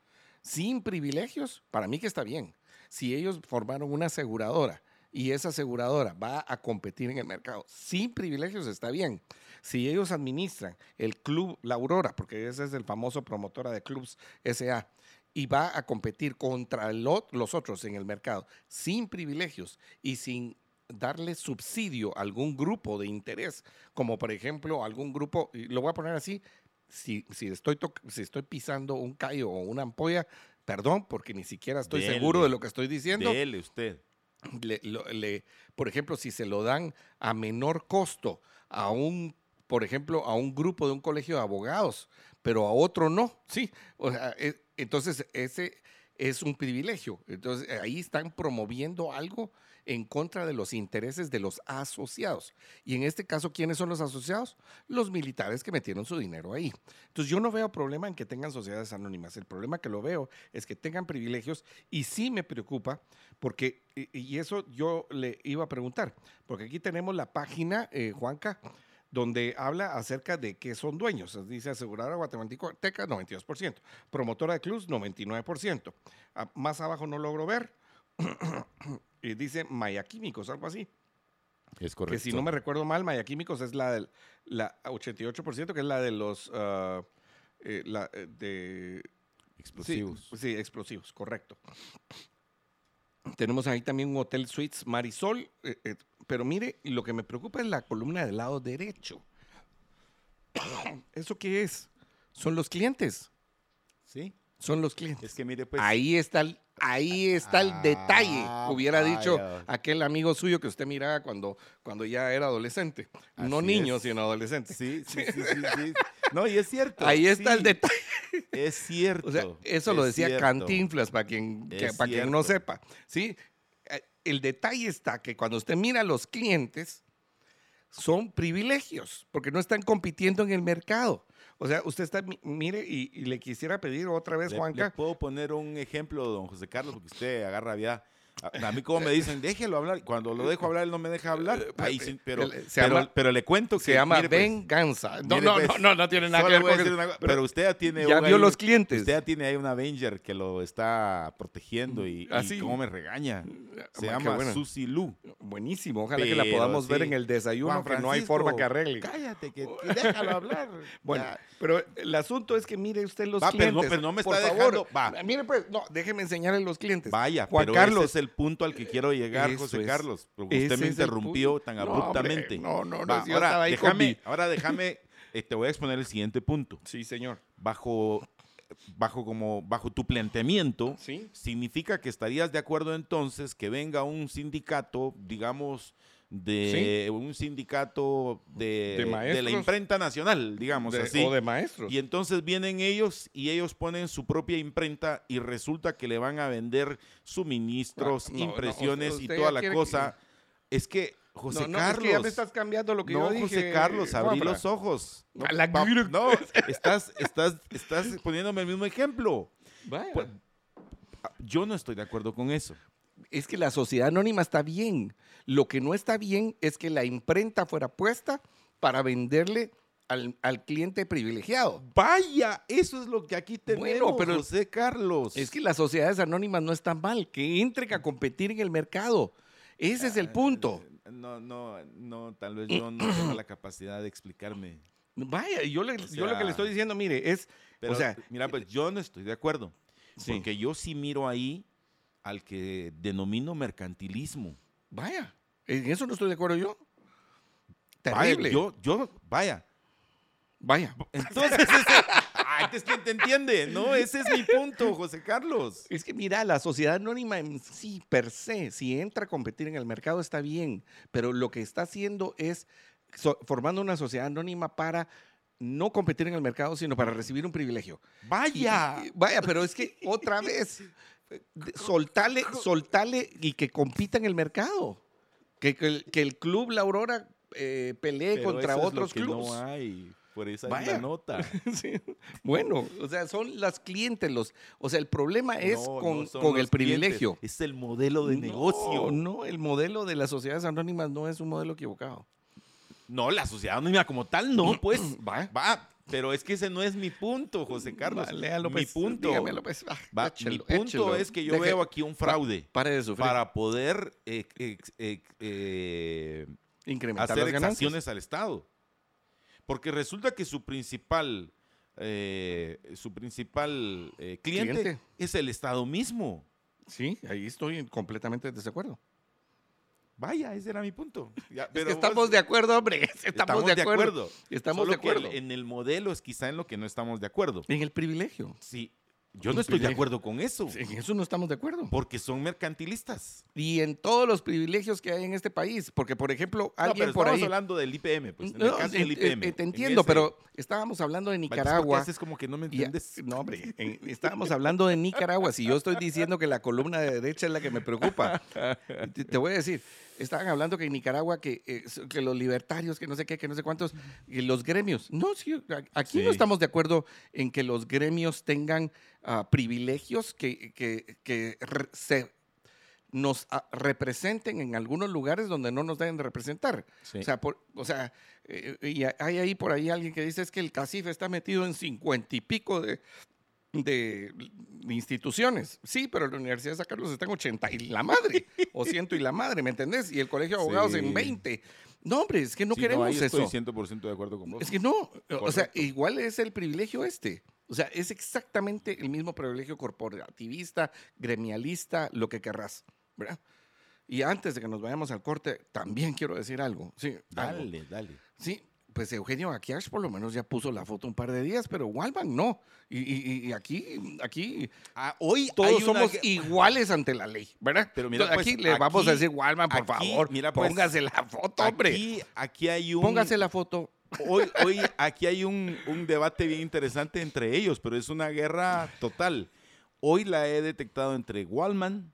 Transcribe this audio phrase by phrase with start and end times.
[0.41, 2.55] sin privilegios, para mí que está bien.
[2.87, 8.13] Si ellos formaron una aseguradora y esa aseguradora va a competir en el mercado sin
[8.13, 9.21] privilegios, está bien.
[9.61, 14.17] Si ellos administran el Club La Aurora, porque ese es el famoso promotora de clubs
[14.43, 14.87] SA,
[15.35, 20.55] y va a competir contra los otros en el mercado sin privilegios y sin
[20.87, 23.63] darle subsidio a algún grupo de interés,
[23.93, 26.41] como por ejemplo algún grupo, lo voy a poner así,
[26.87, 30.25] si, si, estoy, si estoy pisando un callo o una ampolla,
[30.63, 32.13] perdón, porque ni siquiera estoy Dele.
[32.13, 33.99] seguro de lo que estoy diciendo, Dele usted.
[34.61, 35.43] le- lo- le-
[35.75, 39.35] por ejemplo, si se lo dan a menor costo a un,
[39.67, 42.07] por ejemplo, a un grupo de un colegio de abogados,
[42.41, 43.69] pero a otro no, sí.
[43.97, 45.81] O sea, e- entonces ese
[46.17, 47.19] es un privilegio.
[47.27, 49.51] Entonces ahí están promoviendo algo
[49.85, 52.53] en contra de los intereses de los asociados.
[52.83, 54.57] Y en este caso, ¿quiénes son los asociados?
[54.87, 56.73] Los militares que metieron su dinero ahí.
[57.07, 59.37] Entonces yo no veo problema en que tengan sociedades anónimas.
[59.37, 63.01] El problema que lo veo es que tengan privilegios y sí me preocupa
[63.39, 66.15] porque, y, eso yo le iba a preguntar,
[66.47, 68.59] porque aquí tenemos la página, eh, Juanca,
[69.15, 71.47] donde habla acerca de qué son dueños.
[71.47, 73.75] Dice aseguradora guatemalteca, 92%.
[74.11, 75.93] Promotora de clubs, 99%.
[76.35, 77.73] Ah, más abajo no logro ver.
[79.21, 80.85] y dice Maya Químicos, algo así.
[81.79, 82.13] Es correcto.
[82.13, 84.09] Que si no me recuerdo mal, Maya Químicos es la del
[84.43, 87.01] la 88%, que es la de los ah,
[87.61, 89.01] eh, la, eh, de
[89.57, 90.27] Explosivos.
[90.29, 91.57] Sí, sí, explosivos, correcto.
[93.37, 95.95] Tenemos ahí también un Hotel Suites Marisol, eh, eh,
[96.27, 99.23] pero mire, lo que me preocupa es la columna del lado derecho.
[101.13, 101.89] ¿Eso qué es?
[102.31, 103.31] Son los clientes.
[104.05, 104.33] Sí.
[104.57, 105.31] Son los clientes.
[105.31, 105.81] Es que mire, pues.
[105.81, 108.43] ahí está el, ahí está el detalle.
[108.47, 109.37] Ah, Hubiera dicho
[109.67, 113.09] aquel amigo suyo que usted miraba cuando, cuando ya era adolescente.
[113.35, 114.03] no niño, es.
[114.03, 114.73] sino adolescente.
[114.73, 115.93] Sí, sí, sí, sí.
[116.31, 117.05] No, y es cierto.
[117.05, 117.93] Ahí está el detalle.
[118.51, 119.27] Es cierto.
[119.27, 120.41] O sea, eso lo decía cierto.
[120.41, 122.79] Cantinflas, para quien, que- para quien no sepa.
[123.07, 123.37] ¿sí?
[124.25, 127.03] El detalle está que cuando usted mira a los clientes,
[127.89, 131.25] son privilegios, porque no están compitiendo en el mercado.
[131.57, 134.83] O sea, usted está, mi- mire, y, y le quisiera pedir otra vez, Le, Juanca.
[134.85, 138.03] le puedo poner un ejemplo, don José Carlos, porque usted agarra ya.
[138.43, 140.03] A, a mí como me dicen, déjelo hablar.
[140.03, 141.59] Cuando lo dejo hablar, él no me deja hablar.
[141.61, 143.85] Eh, Ahí eh, sí, pero, se pero, llama- pero le cuento que...
[143.85, 145.21] Se llama mire, pues, venganza.
[145.23, 146.93] No, mire, pues, no, no, no tiene nada que ver con eso.
[146.93, 148.05] una Pero usted ya tiene...
[148.05, 148.99] ya vio ahí- los clientes.
[148.99, 152.59] Usted ya tiene ahí un Avenger que lo está protegiendo y, y Así.
[152.59, 153.43] cómo me regaña.
[153.93, 154.53] Se Ah, qué llama.
[154.53, 155.15] Susi Lu.
[155.39, 156.03] Buenísimo.
[156.03, 158.99] Ojalá que la podamos ver en el desayuno, que no hay forma que arregle.
[158.99, 160.69] Cállate, que, que déjalo hablar.
[161.03, 161.39] Bueno, Ya.
[161.59, 163.89] pero el asunto es que mire usted los Va, pero no- clientes.
[163.89, 164.73] pero no me por está favor.
[164.73, 165.23] dejando- va.
[165.23, 167.11] Mire pues, no, déjeme enseñarle los clientes.
[167.11, 168.03] Vaya, Juan pero Carlos.
[168.05, 169.87] ese es el punto al que quiero llegar, Eso José es.
[169.87, 170.27] Carlos.
[170.35, 172.57] Porque usted me interrumpió tan No, hombre, abruptamente.
[172.59, 174.99] no, no, no, Va, si yo ahora, ahí déjame, mi- ahora déjame,
[175.33, 176.79] eh, te voy a exponer el siguiente punto.
[176.85, 177.41] Sí, señor.
[177.57, 178.27] Bajo,
[178.97, 181.29] bajo, como, bajo tu planteamiento, Sí.
[181.31, 185.93] significa que estarías de acuerdo entonces que venga un sindicato, digamos,
[186.43, 191.23] de un sindicato de, De de la imprenta nacional, digamos De- así.
[191.23, 191.91] O de maestros.
[191.91, 196.39] Y entonces vienen ellos y ellos ponen su propia imprenta y resulta que le van
[196.39, 200.17] a vender suministros, Ah, no, no, impresiones y toda la cosa.
[200.69, 201.97] Es que, José no, no, Carlos.
[201.97, 203.41] es que ya me estás cambiando lo que no, yo dije.
[203.43, 205.25] José Carlos, abrí los ojos.
[205.33, 206.31] No, la no,
[206.67, 209.51] estás, estás, estás poniéndome el mismo ejemplo.
[209.85, 210.11] Vaya.
[210.13, 210.27] Pues,
[211.39, 212.75] Yo no estoy de acuerdo con eso.
[213.31, 215.13] Es que la sociedad anónima está bien.
[215.45, 218.41] Lo que no está bien es que la imprenta fuera puesta
[218.79, 219.71] para venderle
[220.07, 221.81] al, al cliente privilegiado.
[221.95, 225.35] Vaya, eso es lo que aquí tenemos, Bueno, pero- José Carlos.
[225.37, 229.33] Es que las sociedades anónimas no están mal, que entren a competir en el mercado.
[229.77, 230.83] Ese es el punto.
[231.11, 234.79] No, no, no, tal vez yo no tengo la capacidad de explicarme.
[235.15, 237.47] Vaya, yo, le- yo lo que le estoy diciendo, mire, es,
[237.79, 239.71] Pero, o sea, mira, pues yo no estoy de acuerdo.
[240.17, 240.33] Sí.
[240.33, 241.65] Porque yo sí miro ahí
[242.25, 244.57] al que denomino mercantilismo.
[244.89, 245.33] vaya,
[245.67, 246.77] en eso no estoy de acuerdo yo.
[248.03, 248.51] Vaya, Terrible.
[248.51, 249.63] yo, yo, vaya.
[250.59, 250.95] Vaya.
[251.11, 252.03] Entonces, ese,
[252.33, 253.93] ay, es que te entiende, ¿no?
[253.93, 255.85] Ese es mi punto, José Carlos.
[255.89, 259.75] Es que mira, la sociedad anónima en sí, per se, si entra a competir en
[259.75, 262.67] el mercado está bien, pero lo que está haciendo es
[263.15, 265.07] so- formando una sociedad anónima para
[265.59, 267.99] no competir en el mercado, sino para recibir un privilegio.
[268.23, 269.03] Vaya.
[269.05, 270.81] y- vaya, pero es que otra vez,
[271.75, 275.01] soltale, soltale y que compita en el mercado.
[275.59, 278.89] Que, que el, que el club La Aurora eh, pelee Pero contra eso es lo
[278.89, 279.47] otros que clubes.
[279.47, 280.11] No hay.
[280.33, 280.91] Por esa es Vaya.
[280.93, 281.39] la nota.
[281.73, 281.93] Sí.
[282.43, 286.29] Bueno, o sea, son las clientes los, o sea, el problema es No, con, no
[286.41, 287.37] con el clientes, privilegio.
[287.41, 289.11] Es el modelo de No, negocio.
[289.11, 292.25] No, el modelo de las sociedades anónimas no es un modelo equivocado.
[293.07, 294.99] No, la sociedad anónima como tal, no, pues.
[295.27, 295.49] Va.
[295.55, 298.31] Va, pero es que ese no es mi punto, José Carlos.
[298.31, 299.83] Léalo, mi punto, dígamelo, pues.
[299.87, 301.15] Ah, va, échelo, mi punto échelo.
[301.15, 302.67] es que yo Deje- veo aquí un fraude
[303.17, 304.45] para poder eh,
[305.39, 306.47] eh,
[306.85, 308.67] incrementar hacer las exacciones al Estado.
[309.65, 311.51] Porque resulta que su principal,
[311.97, 314.99] eh, su principal cliente, Cliente.
[315.17, 316.45] es el Estado mismo.
[316.87, 318.99] Sí, ahí estoy completamente en desacuerdo.
[320.17, 321.33] Vaya, ese era mi punto.
[321.49, 323.09] Ya, Es pero que estamos vos- de acuerdo, hombre.
[323.23, 324.29] Estamos, de acuerdo.
[324.49, 325.29] Estamos Solo de acuerdo.
[325.31, 327.63] en el modelo es quizá en lo que no estamos de acuerdo.
[327.67, 328.55] En el privilegio.
[328.61, 328.91] Sí,
[329.39, 330.67] yo no estoy de acuerdo con eso.
[330.75, 331.87] En eso no estamos de acuerdo.
[331.89, 333.45] Porque son mercantilistas.
[333.55, 335.91] Y en todos los privilegios que hay en este país.
[335.91, 337.43] Porque, por ejemplo, No, pero alguien por estamos ahí.
[337.43, 338.51] hablando del IPM, pues.
[338.51, 339.47] En No, el caso del en- IPM.
[339.47, 341.99] eh, te en entiendo, ese- pero estábamos hablando de Vale, es porque Nicaragua.
[341.99, 343.13] haces como que no me y entiendes.
[343.25, 343.73] no, hombre,
[344.07, 345.51] estábamos hablando de Nicaragua.
[345.51, 348.41] Si yo estoy diciendo que la columna de derecha es la que me preocupa,
[349.13, 349.81] te, te voy a decir,
[350.19, 353.47] estaban hablando que en Nicaragua, que, eh, que los libertarios, que no sé qué, que
[353.47, 353.93] no sé cuántos,
[354.27, 355.11] y los gremios.
[355.11, 355.61] No, sí,
[355.93, 358.91] aquí no estamos de acuerdo en que los gremios tengan
[359.23, 361.57] ah, privilegios que, que- que
[361.93, 362.31] se
[363.11, 366.85] nos ah, representen en algunos lugares donde no nos deben de representar.
[367.01, 367.19] Sí.
[367.19, 368.11] O sea, por- o sea
[368.45, 371.65] eh, y hay ahí por ahí alguien que dice es que el CACIF está metido
[371.65, 372.99] en cincuenta y pico de,
[373.83, 374.33] de
[374.89, 375.79] instituciones.
[375.83, 379.15] Sí, pero la Universidad de San Carlos está en 80 y la madre, o ciento
[379.15, 380.11] y la madre, ¿me entendés?
[380.11, 380.99] Y el Colegio de Abogados Sí.
[380.99, 381.61] en 20.
[382.03, 383.25] No, hombre, es que no Sí, queremos ahí eso.
[383.25, 384.61] Estoy 100% de acuerdo con vos.
[384.61, 385.81] Es que no, o sea, Correcto.
[385.81, 387.43] igual es el privilegio este.
[387.67, 392.85] O sea, es exactamente el mismo privilegio corporativista, gremialista, lo que querrás,
[393.15, 393.39] ¿verdad?
[394.07, 396.93] Y antes de que nos vayamos al corte, también quiero decir algo.
[396.95, 397.63] Sí, algo.
[397.63, 398.17] Dale, dale.
[398.37, 398.61] Sí,
[398.95, 401.85] pues Eugenio Akiash por lo menos ya puso la foto un par de días, pero
[401.87, 402.61] Walman no.
[402.89, 407.91] Y, y- y aquí, aquí Ah, hoy todos una somos iguales ante la ley, ¿verdad?
[407.93, 410.69] Pero mira, Entonces, pues, aquí le vamos a decir, Walman, por aquí, favor, mira, pues,
[410.69, 411.89] póngase la foto, hombre.
[411.89, 413.01] Aquí, aquí hay un.
[413.03, 413.91] Póngase la foto.
[414.29, 418.89] Hoy, hoy aquí hay un, un debate bien interesante entre ellos, pero es una guerra
[419.01, 419.51] total.
[419.99, 422.13] Hoy la he detectado entre Wallman,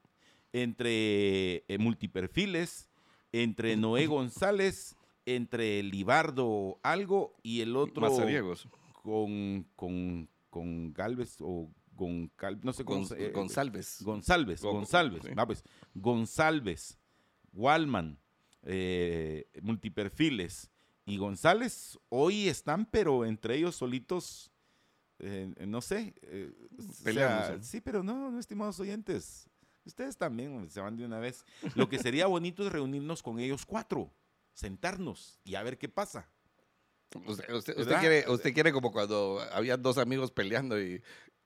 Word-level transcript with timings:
entre 0.65 1.63
eh, 1.67 1.77
multiperfiles, 1.77 2.89
entre 3.31 3.75
Noé 3.77 4.07
González, 4.07 4.95
entre 5.25 5.83
Libardo 5.83 6.79
algo 6.83 7.35
y 7.43 7.61
el 7.61 7.75
otro 7.75 8.01
Mazariegos. 8.09 8.67
con, 9.03 9.67
con, 9.75 10.29
con 10.49 10.93
Galvez 10.93 11.37
o 11.41 11.69
Goncal, 11.93 12.59
no 12.63 12.73
sé 12.73 12.83
se- 13.05 13.25
eh, 13.27 13.31
González. 13.31 13.99
González, 14.01 14.61
Go- 14.63 14.71
González, 14.73 15.21
sí. 15.23 15.29
pues, 15.45 15.63
González, 15.93 16.97
Wallman, 17.53 18.17
eh, 18.63 19.45
multiperfiles 19.61 20.71
y 21.05 21.17
González 21.17 21.99
hoy 22.09 22.47
están, 22.47 22.85
pero 22.85 23.25
entre 23.25 23.55
ellos 23.57 23.75
solitos, 23.75 24.51
eh, 25.19 25.53
no 25.67 25.81
sé, 25.81 26.13
eh, 26.23 26.51
o 26.77 26.81
sea, 26.81 27.03
Peleándose. 27.03 27.63
sí, 27.63 27.81
pero 27.81 28.01
no, 28.03 28.31
no, 28.31 28.39
estimados 28.39 28.79
oyentes, 28.79 29.47
ustedes 29.85 30.17
también 30.17 30.69
se 30.69 30.79
van 30.79 30.95
de 30.95 31.05
una 31.05 31.19
vez. 31.19 31.43
Lo 31.75 31.89
que 31.89 31.99
sería 31.99 32.27
bonito 32.27 32.65
es 32.65 32.71
reunirnos 32.71 33.21
con 33.21 33.39
ellos 33.39 33.65
cuatro, 33.65 34.11
sentarnos 34.61 35.39
y 35.43 35.55
a 35.55 35.63
ver 35.63 35.77
qué 35.77 35.89
pasa. 35.89 36.29
Usted, 37.13 37.29
usted- 37.29 37.53
usted 37.55 37.75
¿Verdad? 37.77 37.99
quiere, 37.99 38.29
usted 38.29 38.53
quiere 38.53 38.71
como 38.71 38.91
cuando 38.91 39.41
había 39.51 39.75
dos 39.75 39.97
amigos 39.97 40.31
peleando 40.31 40.79
y, 40.81 41.01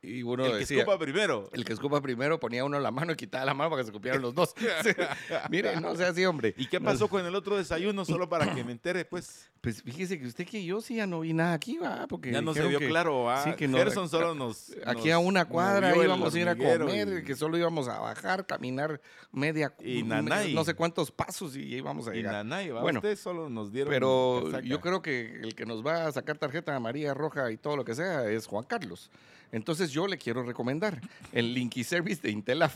y 0.06 0.24
uno 0.24 0.46
El 0.46 0.52
que 0.54 0.58
decía... 0.60 0.80
escupa 0.80 0.98
primero. 1.00 1.50
El 1.54 1.66
que 1.66 1.74
escupa 1.74 2.02
primero 2.02 2.40
ponía 2.40 2.64
uno 2.64 2.80
la 2.80 2.92
mano 2.92 3.14
y 3.14 3.16
quitaba 3.16 3.46
la 3.46 3.54
mano 3.54 3.70
para 3.72 3.82
que 3.82 3.86
se 3.86 3.90
escupieran 3.92 4.22
los 4.22 4.34
dos. 4.36 4.54
Mire, 5.50 5.80
no 5.82 5.96
sea 5.96 6.10
así, 6.10 6.26
hombre. 6.26 6.54
¿Y 6.58 6.68
qué 6.68 6.80
pasó 6.80 7.08
con 7.08 7.26
el 7.26 7.36
otro 7.36 7.58
desayuno? 7.58 8.06
Solo 8.06 8.30
para 8.30 8.54
que 8.54 8.64
me 8.64 8.72
entere, 8.72 9.06
pues. 9.06 9.50
Pues 9.62 9.82
fíjese 9.82 10.20
que 10.20 10.28
usted 10.28 10.46
que 10.46 10.64
yo 10.64 10.80
sí 10.80 10.98
ya 10.98 11.08
no 11.08 11.22
vi 11.22 11.34
nada 11.34 11.54
aquí, 11.54 11.78
va, 11.80 12.06
porque 12.08 12.32
Ya 12.32 12.40
no 12.40 12.54
se 12.54 12.68
vio 12.68 12.78
que 12.78 12.88
claro, 12.88 13.32
¿ah? 13.32 13.44
sí, 13.44 13.54
que 13.54 13.68
no- 13.68 13.80
Gerson 13.80 14.08
solo 14.10 14.36
nos. 14.36 14.72
Aquí 14.86 15.10
a 15.10 15.18
una 15.18 15.46
cuadra 15.46 15.96
íbamos 15.96 16.36
a 16.36 16.40
ir 16.40 16.48
a 16.48 16.56
comer, 16.56 17.22
y- 17.22 17.24
que 17.24 17.36
solo 17.36 17.58
íbamos 17.58 17.88
a 17.88 17.98
bajar, 18.00 18.46
caminar 18.46 19.02
media, 19.32 19.74
Y 19.84 20.04
nanay. 20.04 20.54
no 20.54 20.64
sé 20.64 20.76
cuántos 20.76 21.12
pasos 21.12 21.56
y 21.56 21.62
íbamos 21.64 22.08
a 22.08 22.14
Y 22.14 22.18
llegar. 22.18 22.34
Nanay, 22.34 22.70
¿va? 22.70 22.82
Bueno, 22.82 23.00
Ustedes 23.00 23.20
solo 23.20 23.50
nos 23.50 23.72
dieron. 23.72 23.92
Pero 23.92 24.60
yo 24.62 24.80
creo 24.82 25.02
que 25.02 25.34
el 25.42 25.56
que 25.56 25.66
nos 25.66 25.84
va 25.84 26.06
a 26.06 26.12
sacar 26.12 26.38
tarjeta 26.38 26.76
amarilla, 26.76 27.16
roja 27.16 27.50
y 27.52 27.58
todo 27.58 27.76
lo 27.76 27.84
que 27.86 27.96
sea 27.96 28.30
es 28.30 28.46
Juan 28.46 28.66
Carlos. 28.66 29.10
Entonces 29.52 29.92
yo 29.92 30.08
le 30.08 30.18
quiero 30.18 30.44
recomendar 30.44 31.02
el 31.32 31.54
Linky 31.54 31.84
Service 31.84 32.22
de 32.22 32.32
Intelaf. 32.32 32.76